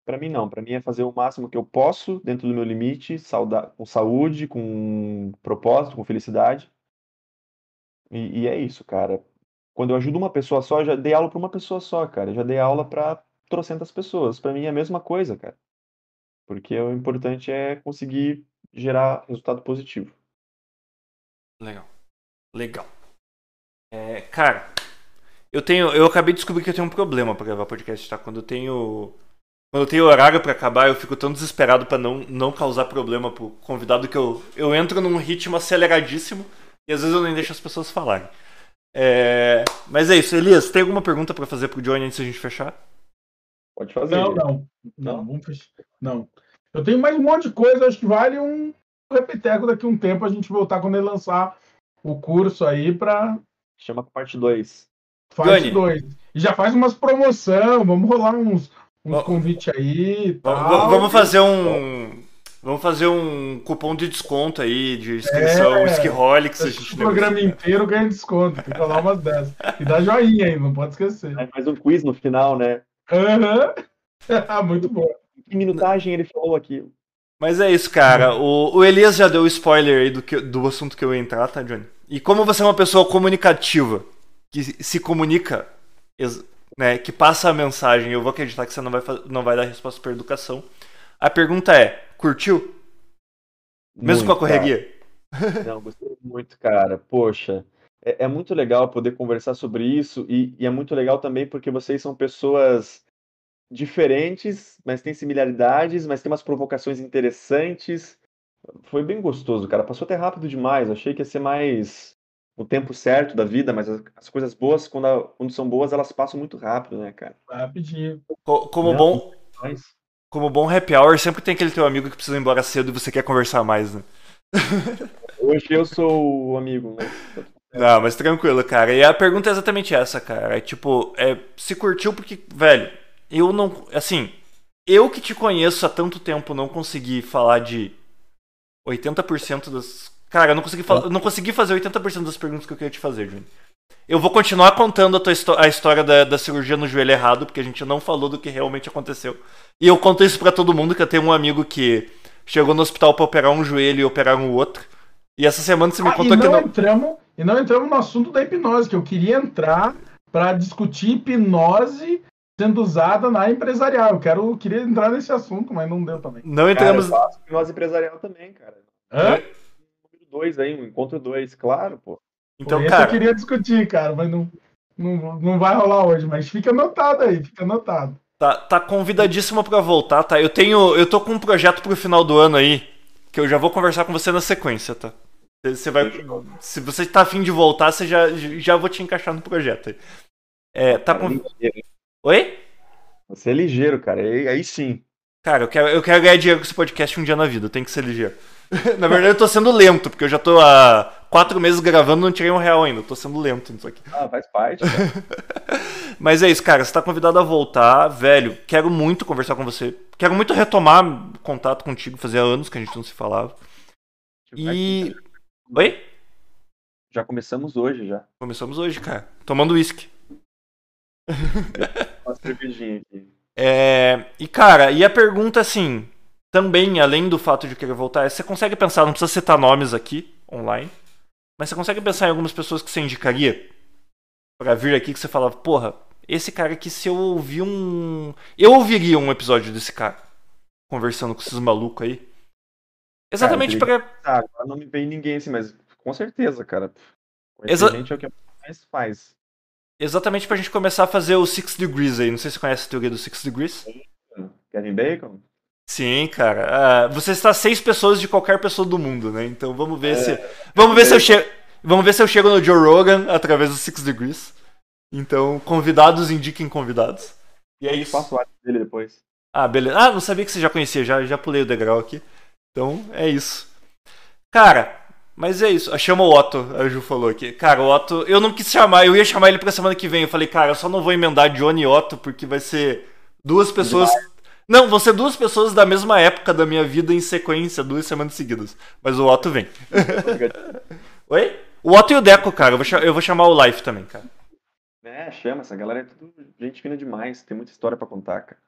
Para 0.06 0.18
mim 0.18 0.30
não, 0.30 0.50
para 0.50 0.62
mim 0.62 0.74
é 0.74 0.82
fazer 0.82 1.04
o 1.04 1.12
máximo 1.12 1.50
que 1.50 1.58
eu 1.58 1.66
posso 1.66 2.22
dentro 2.24 2.48
do 2.48 2.54
meu 2.54 2.64
limite, 2.64 3.18
com 3.78 3.86
saúde, 3.86 4.48
com 4.48 5.34
propósito, 5.44 5.98
com 5.98 6.06
felicidade. 6.06 6.72
E, 8.10 8.42
e, 8.42 8.48
é 8.48 8.58
isso, 8.58 8.86
cara. 8.86 9.22
Quando 9.74 9.92
eu 9.92 9.98
ajudo 9.98 10.18
uma 10.18 10.30
pessoa 10.30 10.62
só, 10.62 10.82
eu 10.82 10.86
já 10.86 10.96
dei 10.96 11.14
aula 11.14 11.30
para 11.30 11.38
uma 11.38 11.50
pessoa 11.50 11.80
só, 11.82 12.08
cara. 12.08 12.32
Eu 12.32 12.36
já 12.36 12.44
dei 12.44 12.58
aula 12.60 12.86
para 12.88 13.24
trocentas 13.50 13.92
pessoas. 13.92 14.40
Para 14.40 14.54
mim 14.54 14.64
é 14.64 14.70
a 14.70 14.74
mesma 14.74 15.00
coisa, 15.02 15.38
cara. 15.38 15.58
Porque 16.46 16.80
o 16.80 16.94
importante 16.94 17.52
é 17.52 17.76
conseguir 17.78 18.46
gerar 18.74 19.26
resultado 19.28 19.62
positivo. 19.62 20.17
Legal. 21.62 21.88
Legal. 22.56 22.88
É, 23.92 24.22
cara, 24.22 24.70
eu 25.52 25.62
tenho. 25.62 25.90
Eu 25.92 26.06
acabei 26.06 26.34
de 26.34 26.38
descobrir 26.38 26.64
que 26.64 26.70
eu 26.70 26.74
tenho 26.74 26.88
um 26.88 26.90
problema 26.90 27.36
para 27.36 27.46
gravar 27.46 27.66
podcast, 27.66 28.10
tá? 28.10 28.18
Quando 28.18 28.38
eu 28.38 28.44
tenho. 28.44 29.14
Quando 29.72 29.84
eu 29.84 29.90
tenho 29.90 30.06
horário 30.06 30.42
para 30.42 30.54
acabar, 30.54 30.88
eu 30.88 30.96
fico 30.96 31.16
tão 31.16 31.32
desesperado 31.32 31.86
para 31.86 31.98
não, 31.98 32.20
não 32.20 32.52
causar 32.52 32.86
problema 32.86 33.32
pro 33.32 33.50
convidado 33.62 34.08
que 34.08 34.18
eu, 34.18 34.42
eu 34.56 34.74
entro 34.74 35.02
num 35.02 35.18
ritmo 35.18 35.58
aceleradíssimo 35.58 36.46
e 36.88 36.94
às 36.94 37.02
vezes 37.02 37.14
eu 37.14 37.22
nem 37.22 37.34
deixo 37.34 37.52
as 37.52 37.60
pessoas 37.60 37.92
falarem. 37.92 38.30
É, 38.96 39.66
mas 39.88 40.10
é 40.10 40.16
isso, 40.16 40.36
Elias, 40.36 40.72
tem 40.72 40.82
alguma 40.82 41.02
pergunta 41.02 41.34
para 41.34 41.46
fazer 41.46 41.68
pro 41.68 41.82
Johnny 41.82 42.06
antes 42.06 42.16
de 42.18 42.24
a 42.24 42.26
gente 42.26 42.40
fechar? 42.40 42.74
Pode 43.76 43.94
fazer. 43.94 44.16
Não, 44.16 44.34
não. 44.34 44.68
Não. 44.98 45.42
Não. 46.02 46.30
Eu 46.74 46.84
tenho 46.84 46.98
mais 46.98 47.16
um 47.18 47.22
monte 47.22 47.50
de 47.50 47.54
coisa, 47.54 47.86
acho 47.88 48.00
que 48.00 48.06
vale 48.06 48.40
um 48.40 48.74
repeteco 49.12 49.68
daqui 49.68 49.86
a 49.86 49.90
um 49.90 49.98
tempo 49.98 50.26
a 50.26 50.30
gente 50.30 50.50
voltar 50.50 50.82
quando 50.82 50.96
ele 50.96 51.06
lançar 51.06 51.58
o 52.04 52.20
curso 52.20 52.66
aí 52.66 52.94
para 52.94 53.38
Chama 53.78 54.04
parte 54.04 54.38
2. 54.38 54.88
Parte 55.36 55.70
2. 55.70 56.04
E 56.34 56.40
já 56.40 56.54
faz 56.54 56.74
umas 56.74 56.94
promoção, 56.94 57.86
vamos 57.86 58.10
rolar 58.10 58.34
uns, 58.36 58.72
uns 59.06 59.24
convites 59.24 59.74
aí. 59.74 60.34
Tal. 60.42 60.90
Vamos 60.90 61.12
fazer 61.12 61.40
um. 61.40 62.26
Vamos 62.64 62.82
fazer 62.82 63.06
um 63.06 63.60
cupom 63.60 63.96
de 63.96 64.10
desconto 64.10 64.62
aí, 64.62 64.98
de 64.98 65.18
inscrição 65.18 65.78
é, 65.78 65.86
Skiholics. 65.86 66.62
A 66.62 66.70
gente 66.70 66.96
o 66.96 66.98
programa 66.98 67.40
inteiro 67.40 67.86
ganha 67.86 68.10
desconto. 68.10 68.62
Tem 68.62 68.74
que 68.74 68.80
rolar 68.80 69.00
umas 69.00 69.20
dessas. 69.20 69.54
E 69.80 69.86
dá 69.86 70.02
joinha 70.02 70.48
aí, 70.48 70.60
não 70.60 70.74
pode 70.74 70.92
esquecer. 70.92 71.38
Aí 71.40 71.48
faz 71.48 71.68
um 71.68 71.76
quiz 71.76 72.04
no 72.04 72.14
final, 72.16 72.58
né? 72.58 72.82
Aham. 73.12 73.74
Uhum. 74.28 74.64
Muito 74.66 74.90
bom. 74.90 75.08
Que 75.48 75.56
minutagem 75.56 76.16
ele 76.16 76.26
falou 76.26 76.56
aquilo. 76.56 76.92
Mas 77.40 77.60
é 77.60 77.72
isso, 77.72 77.90
cara. 77.90 78.36
O, 78.36 78.78
o 78.78 78.84
Elias 78.84 79.16
já 79.16 79.28
deu 79.28 79.46
spoiler 79.46 80.02
aí 80.02 80.10
do, 80.10 80.22
que, 80.22 80.40
do 80.40 80.68
assunto 80.68 80.98
que 80.98 81.06
eu 81.06 81.14
ia 81.14 81.20
entrar, 81.20 81.48
tá, 81.48 81.62
Johnny? 81.62 81.86
E 82.08 82.20
como 82.20 82.46
você 82.46 82.64
é 82.64 82.66
uma 82.66 82.74
pessoa 82.74 83.08
comunicativa, 83.08 84.04
que 84.52 84.64
se 84.64 85.00
comunica, 85.00 85.68
né, 86.78 86.98
que 86.98 87.12
passa 87.12 87.50
a 87.50 87.54
mensagem, 87.54 88.12
eu 88.12 88.22
vou 88.22 88.32
acreditar 88.32 88.66
que 88.66 88.74
você 88.74 88.82
não 88.82 88.92
vai, 88.92 89.02
não 89.28 89.44
vai 89.44 89.56
dar 89.56 89.64
resposta 89.64 90.02
para 90.02 90.12
educação. 90.12 90.64
A 91.20 91.30
pergunta 91.30 91.76
é: 91.76 92.06
curtiu? 92.18 92.76
Mesmo 93.96 94.26
Muito, 94.26 94.26
com 94.26 94.32
a 94.32 94.40
correria? 94.40 94.96
Não, 95.66 95.82
gostei 95.82 96.16
muito, 96.24 96.58
cara. 96.60 97.00
Poxa, 97.00 97.66
é, 98.06 98.26
é 98.26 98.28
muito 98.28 98.54
legal 98.54 98.88
poder 98.90 99.16
conversar 99.16 99.56
sobre 99.56 99.84
isso 99.84 100.26
e, 100.30 100.56
e 100.58 100.66
é 100.66 100.70
muito 100.70 100.94
legal 100.94 101.18
também 101.20 101.48
porque 101.48 101.72
vocês 101.72 102.02
são 102.02 102.16
pessoas 102.16 103.04
diferentes, 103.72 104.80
mas 104.86 105.02
têm 105.02 105.14
similaridades, 105.14 106.08
mas 106.08 106.22
têm 106.22 106.32
umas 106.32 106.44
provocações 106.44 107.00
interessantes. 107.00 108.18
Foi 108.84 109.04
bem 109.04 109.22
gostoso, 109.22 109.68
cara. 109.68 109.84
Passou 109.84 110.06
até 110.06 110.16
rápido 110.16 110.48
demais. 110.50 110.90
Achei 110.92 111.14
que 111.14 111.22
ia 111.22 111.26
ser 111.26 111.40
mais 111.40 112.18
o 112.58 112.66
tempo 112.66 112.94
certo 112.94 113.36
da 113.36 113.46
vida, 113.46 113.74
mas 113.74 113.90
as, 113.90 114.04
as 114.16 114.30
coisas 114.30 114.54
boas, 114.54 114.88
quando, 114.88 115.08
a- 115.08 115.28
quando 115.30 115.54
são 115.54 115.70
boas, 115.70 115.94
elas 115.94 116.12
passam 116.12 116.40
muito 116.40 116.58
rápido, 116.58 117.00
né, 117.00 117.12
cara? 117.14 117.38
Rapidinho. 117.50 118.24
Co- 118.44 118.68
Como 118.70 118.94
Não. 118.94 118.96
bom, 118.96 119.32
Mas, 119.62 119.96
como 120.30 120.50
bom 120.50 120.70
happy 120.70 120.96
hour, 120.96 121.20
sempre 121.20 121.42
tem 121.42 121.56
aquele 121.56 121.72
teu 121.72 121.86
amigo 121.86 122.10
que 122.10 122.16
precisa 122.16 122.38
ir 122.38 122.42
embora 122.42 122.64
cedo 122.64 122.90
e 122.90 122.94
você 122.94 123.12
quer 123.12 123.24
conversar 123.24 123.64
mais, 123.64 123.94
né? 123.96 124.04
hoje 125.38 125.68
eu 125.70 125.86
sou 125.86 126.52
o 126.52 126.58
amigo, 126.58 126.94
né? 126.96 127.12
Não, 127.74 128.02
mas 128.02 128.16
tranquilo, 128.16 128.64
cara. 128.64 128.94
E 128.94 129.04
a 129.04 129.14
pergunta 129.14 129.50
é 129.50 129.52
exatamente 129.52 129.94
essa, 129.94 130.20
cara. 130.20 130.58
É 130.58 130.62
tipo, 130.62 131.14
é, 131.18 131.38
se 131.58 131.76
curtiu 131.76 132.14
porque, 132.14 132.40
velho, 132.54 132.92
eu 133.30 133.52
não. 133.54 133.86
Assim, 133.94 134.32
eu 134.88 135.10
que 135.10 135.22
te 135.22 135.36
conheço 135.36 135.86
há 135.86 135.90
tanto 135.90 136.20
tempo 136.20 136.54
não 136.54 136.68
consegui 136.68 137.22
falar 137.22 137.60
de 137.60 137.92
80% 138.88 139.70
das. 139.70 140.12
Cara, 140.30 140.52
eu 140.52 140.56
não 140.56 140.62
consegui, 140.64 140.84
falar, 140.84 141.02
eu 141.06 141.10
não 141.10 141.22
consegui 141.22 141.54
fazer 141.54 141.80
80% 141.80 142.24
das 142.24 142.38
perguntas 142.38 142.66
que 142.66 142.74
eu 142.74 142.78
queria 142.78 142.92
te 142.92 143.00
fazer, 143.00 143.26
Júnior. 143.26 143.46
Eu 144.08 144.20
vou 144.20 144.30
continuar 144.30 144.72
contando 144.72 145.18
a, 145.18 145.20
tua 145.20 145.34
a 145.58 145.68
história 145.68 146.04
da, 146.04 146.24
da 146.24 146.38
cirurgia 146.38 146.76
no 146.78 146.88
joelho 146.88 147.12
errado, 147.12 147.46
porque 147.46 147.60
a 147.60 147.64
gente 147.64 147.84
não 147.86 148.00
falou 148.00 148.30
do 148.30 148.38
que 148.40 148.50
realmente 148.50 148.90
aconteceu. 148.90 149.38
E 149.82 149.88
eu 149.88 149.98
conto 149.98 150.24
isso 150.24 150.40
pra 150.40 150.52
todo 150.52 150.74
mundo, 150.74 150.96
que 150.96 151.02
eu 151.02 151.08
tenho 151.08 151.24
um 151.24 151.32
amigo 151.32 151.64
que 151.64 152.10
chegou 152.46 152.74
no 152.74 152.82
hospital 152.82 153.14
pra 153.14 153.26
operar 153.26 153.52
um 153.52 153.64
joelho 153.64 154.02
e 154.02 154.06
operar 154.06 154.38
um 154.38 154.52
outro. 154.52 154.84
E 155.38 155.46
essa 155.46 155.62
semana 155.62 155.94
você 155.94 156.02
me 156.02 156.10
Ah, 156.10 156.14
e, 156.14 156.16
contou 156.16 156.38
que 156.38 156.44
não 156.46 156.52
não. 156.54 156.60
entramos, 156.62 157.16
e 157.38 157.44
não 157.44 157.60
entramos 157.60 157.90
no 157.90 157.96
assunto 157.96 158.32
da 158.32 158.42
hipnose, 158.42 158.90
que 158.90 158.96
eu 158.96 159.04
queria 159.04 159.38
entrar 159.38 159.96
para 160.32 160.54
discutir 160.54 161.12
hipnose 161.12 162.22
sendo 162.60 162.82
usada 162.82 163.30
na 163.30 163.50
empresarial. 163.50 164.12
Eu 164.12 164.20
quero, 164.20 164.52
eu 164.52 164.58
queria 164.58 164.82
entrar 164.82 165.10
nesse 165.10 165.32
assunto, 165.32 165.74
mas 165.74 165.90
não 165.90 166.04
deu 166.04 166.20
também. 166.20 166.42
Não 166.46 166.64
Cara, 166.64 166.72
entramos. 166.72 167.06
eu 167.06 167.12
faço 167.12 167.40
hipnose 167.40 167.72
empresarial 167.72 168.20
também, 168.20 168.54
cara. 168.54 168.78
Hã? 169.12 169.30
Número 169.32 169.46
dois 170.32 170.60
aí, 170.60 170.80
um 170.80 170.86
encontro 170.86 171.20
dois, 171.20 171.56
claro, 171.56 172.00
pô. 172.04 172.20
Então, 172.60 172.80
Esse 172.82 172.90
cara. 172.90 173.04
eu 173.04 173.10
queria 173.10 173.36
discutir, 173.36 173.88
cara, 173.88 174.16
mas 174.16 174.30
não, 174.30 174.52
não, 174.98 175.40
não 175.40 175.60
vai 175.60 175.76
rolar 175.76 176.08
hoje. 176.08 176.26
Mas 176.26 176.50
fica 176.50 176.72
anotado 176.72 177.24
aí, 177.24 177.44
fica 177.44 177.64
anotado. 177.64 178.20
Tá, 178.40 178.56
tá 178.56 178.80
convidadíssimo 178.80 179.64
pra 179.64 179.80
voltar, 179.80 180.24
tá? 180.24 180.42
Eu 180.42 180.50
tenho. 180.50 180.96
Eu 180.96 181.08
tô 181.08 181.22
com 181.22 181.34
um 181.34 181.40
projeto 181.40 181.82
pro 181.82 181.96
final 181.96 182.24
do 182.24 182.38
ano 182.38 182.58
aí. 182.58 182.88
Que 183.32 183.40
eu 183.40 183.48
já 183.48 183.58
vou 183.58 183.70
conversar 183.70 184.06
com 184.06 184.14
você 184.14 184.32
na 184.32 184.42
sequência, 184.42 184.96
tá? 184.96 185.14
Você 185.66 185.92
vai. 185.92 186.12
Se 186.60 186.80
você 186.80 187.06
tá 187.06 187.22
afim 187.22 187.42
de 187.44 187.52
voltar, 187.52 187.92
você 187.92 188.08
já, 188.08 188.30
já 188.30 188.76
vou 188.76 188.90
te 188.90 189.04
encaixar 189.04 189.34
no 189.34 189.42
projeto 189.42 189.90
aí. 189.90 189.98
É, 190.74 190.98
tá 190.98 191.14
com. 191.16 191.42
Oi? 192.24 192.60
Você 193.30 193.52
é 193.52 193.54
ligeiro, 193.54 194.00
cara. 194.00 194.22
Aí, 194.22 194.48
aí 194.48 194.64
sim. 194.64 195.04
Cara, 195.44 195.64
eu 195.64 195.68
quero, 195.68 195.88
eu 195.88 196.02
quero 196.02 196.22
ganhar 196.22 196.38
dinheiro 196.38 196.60
com 196.60 196.66
esse 196.66 196.74
podcast 196.74 197.20
um 197.20 197.24
dia 197.24 197.36
na 197.36 197.46
vida, 197.46 197.70
tem 197.70 197.84
que 197.84 197.92
ser 197.92 198.04
ligeiro. 198.04 198.34
na 199.00 199.08
verdade, 199.08 199.28
eu 199.28 199.38
tô 199.38 199.48
sendo 199.48 199.72
lento, 199.72 200.10
porque 200.10 200.26
eu 200.26 200.30
já 200.30 200.38
tô 200.38 200.60
há 200.60 201.26
quatro 201.30 201.60
meses 201.60 201.80
gravando 201.80 202.22
e 202.22 202.26
não 202.26 202.32
tirei 202.32 202.52
um 202.52 202.58
real 202.58 202.84
ainda. 202.84 203.00
Eu 203.00 203.04
tô 203.04 203.16
sendo 203.16 203.40
lento 203.40 203.72
nisso 203.72 203.88
aqui. 203.88 204.02
Ah, 204.12 204.28
faz 204.28 204.46
parte. 204.52 204.84
Mas 206.20 206.44
é 206.44 206.50
isso, 206.50 206.64
cara. 206.64 206.84
Você 206.84 206.92
tá 206.92 207.02
convidado 207.02 207.40
a 207.40 207.44
voltar, 207.44 208.08
velho. 208.10 208.58
Quero 208.68 208.90
muito 208.90 209.24
conversar 209.24 209.56
com 209.56 209.64
você. 209.64 209.96
Quero 210.18 210.34
muito 210.34 210.54
retomar 210.54 211.32
contato 211.44 211.84
contigo. 211.84 212.18
Fazia 212.18 212.42
anos 212.42 212.68
que 212.68 212.78
a 212.78 212.82
gente 212.84 212.96
não 212.96 213.04
se 213.04 213.14
falava. 213.14 213.56
E. 214.54 215.16
Oi? 215.74 216.04
Já 217.12 217.24
começamos 217.24 217.78
hoje, 217.78 218.08
já. 218.08 218.26
Começamos 218.40 218.78
hoje, 218.78 219.00
cara. 219.00 219.30
Tomando 219.46 219.76
uísque. 219.76 220.10
Uma 222.26 222.36
cervejinha 222.36 223.02
aqui. 223.02 223.28
É... 223.56 224.26
E, 224.40 224.48
cara, 224.48 224.92
e 224.92 225.04
a 225.04 225.10
pergunta, 225.10 225.60
assim, 225.60 226.08
também, 226.52 227.00
além 227.00 227.28
do 227.28 227.38
fato 227.38 227.68
de 227.68 227.76
querer 227.76 227.94
voltar, 227.94 228.26
é: 228.26 228.30
você 228.30 228.44
consegue 228.44 228.76
pensar, 228.76 229.06
não 229.06 229.12
precisa 229.12 229.32
citar 229.32 229.58
nomes 229.58 229.94
aqui, 229.94 230.36
online, 230.52 230.90
mas 231.60 231.70
você 231.70 231.76
consegue 231.76 232.02
pensar 232.02 232.28
em 232.28 232.30
algumas 232.30 232.54
pessoas 232.54 232.82
que 232.82 232.90
você 232.90 233.02
indicaria 233.02 233.70
pra 234.60 234.74
vir 234.76 234.96
aqui 234.96 235.14
que 235.14 235.20
você 235.20 235.28
falava, 235.28 235.56
porra, 235.56 235.94
esse 236.28 236.52
cara 236.52 236.74
aqui, 236.74 236.90
se 236.90 237.08
eu 237.08 237.16
ouvir 237.16 237.62
um. 237.62 238.34
Eu 238.58 238.74
ouviria 238.74 239.18
um 239.18 239.32
episódio 239.32 239.72
desse 239.72 239.94
cara, 239.94 240.18
conversando 240.90 241.34
com 241.34 241.42
esses 241.42 241.60
malucos 241.60 242.08
aí. 242.08 242.28
Exatamente 243.32 243.78
pra. 243.78 243.98
Ah, 244.24 244.40
agora 244.40 244.66
não 244.66 244.78
me 244.78 244.86
veio 244.86 245.08
ninguém 245.08 245.38
assim, 245.38 245.50
mas 245.50 245.76
com 245.98 246.14
certeza, 246.14 246.66
cara. 246.66 246.92
Conhecer 247.56 247.86
Exa- 247.86 247.92
gente 247.92 248.12
é 248.12 248.16
o 248.16 248.20
que 248.20 248.28
mais 248.62 248.84
faz. 248.86 249.37
Exatamente 250.00 250.48
pra 250.48 250.58
gente 250.58 250.70
começar 250.70 251.06
a 251.06 251.08
fazer 251.08 251.36
o 251.36 251.46
Six 251.46 251.76
Degrees 251.76 252.20
aí. 252.20 252.30
Não 252.30 252.38
sei 252.38 252.52
se 252.52 252.56
você 252.56 252.60
conhece 252.62 252.86
a 252.86 252.90
teoria 252.90 253.10
do 253.10 253.18
Six 253.18 253.44
Degrees. 253.44 253.86
Kevin 254.72 254.94
Bacon? 254.94 255.40
Sim, 255.90 256.28
cara. 256.28 257.06
Ah, 257.06 257.08
você 257.08 257.32
está 257.32 257.50
a 257.50 257.54
seis 257.54 257.80
pessoas 257.82 258.20
de 258.20 258.28
qualquer 258.28 258.60
pessoa 258.60 258.88
do 258.88 259.00
mundo, 259.00 259.32
né? 259.32 259.46
Então 259.46 259.74
vamos 259.74 260.00
ver 260.00 260.18
se. 260.18 260.38
Vamos 260.76 260.96
ver 260.96 261.06
se 261.06 261.16
eu 261.16 261.20
chego. 261.20 261.50
Vamos 261.84 262.04
ver 262.06 262.14
se 262.14 262.22
eu 262.22 262.28
chego 262.28 262.50
no 262.50 262.64
Joe 262.64 262.78
Rogan 262.78 263.28
através 263.30 263.70
do 263.70 263.76
Six 263.76 264.04
Degrees. 264.04 264.54
Então, 265.14 265.60
convidados 265.62 266.30
indiquem 266.30 266.68
convidados. 266.68 267.34
E 267.82 267.88
é 267.88 267.94
Eu 267.94 268.00
isso. 268.02 268.12
faço 268.12 268.36
o 268.36 268.40
dele 268.64 268.80
depois. 268.80 269.20
Ah, 269.54 269.68
beleza. 269.68 269.98
Ah, 269.98 270.12
não 270.12 270.20
sabia 270.20 270.44
que 270.44 270.52
você 270.52 270.60
já 270.60 270.70
conhecia, 270.70 271.06
já, 271.06 271.24
já 271.24 271.38
pulei 271.38 271.62
o 271.62 271.66
degrau 271.66 271.98
aqui. 271.98 272.22
Então, 272.72 273.04
é 273.14 273.30
isso. 273.30 273.68
Cara, 274.52 275.07
mas 275.38 275.62
é 275.62 275.70
isso. 275.70 275.98
Chama 276.00 276.24
o 276.24 276.34
Otto, 276.38 276.68
a 276.76 276.90
Ju 276.90 277.00
falou 277.02 277.30
aqui. 277.30 277.52
Cara, 277.54 277.82
o 277.82 277.88
Otto, 277.94 278.24
eu 278.28 278.42
não 278.42 278.52
quis 278.54 278.70
chamar, 278.72 279.06
eu 279.06 279.16
ia 279.16 279.24
chamar 279.24 279.50
ele 279.50 279.60
pra 279.60 279.72
semana 279.72 279.96
que 279.96 280.08
vem. 280.08 280.24
Eu 280.24 280.28
falei, 280.28 280.48
cara, 280.48 280.72
eu 280.72 280.76
só 280.76 280.90
não 280.90 281.02
vou 281.02 281.14
emendar 281.14 281.50
Johnny 281.54 281.84
e 281.84 281.88
Otto, 281.88 282.18
porque 282.18 282.46
vai 282.46 282.60
ser 282.60 283.08
duas 283.46 283.72
pessoas. 283.72 284.10
Não, 284.68 284.90
vão 284.90 285.00
ser 285.00 285.14
duas 285.14 285.36
pessoas 285.38 285.74
da 285.74 285.86
mesma 285.86 286.20
época 286.20 286.54
da 286.54 286.66
minha 286.66 286.84
vida 286.84 287.14
em 287.14 287.22
sequência, 287.22 287.84
duas 287.84 288.06
semanas 288.06 288.34
seguidas. 288.34 288.76
Mas 289.02 289.18
o 289.20 289.26
Otto 289.28 289.50
vem. 289.50 289.68
Oi? 291.30 291.60
O 291.84 291.92
Otto 291.96 292.12
e 292.14 292.16
o 292.18 292.22
Deco, 292.22 292.52
cara. 292.52 292.74
Eu 292.74 292.78
vou, 292.78 292.86
cha- 292.86 293.00
eu 293.00 293.14
vou 293.14 293.22
chamar 293.22 293.48
o 293.48 293.66
Life 293.66 293.82
também, 293.84 294.04
cara. 294.06 294.26
É, 295.04 295.32
chama, 295.32 295.62
essa 295.62 295.76
galera 295.76 296.02
é 296.02 296.04
tudo 296.04 296.34
gente 296.60 296.82
fina 296.82 296.98
demais, 296.98 297.42
tem 297.44 297.56
muita 297.56 297.72
história 297.72 297.96
pra 297.96 298.06
contar, 298.08 298.42
cara. 298.42 298.62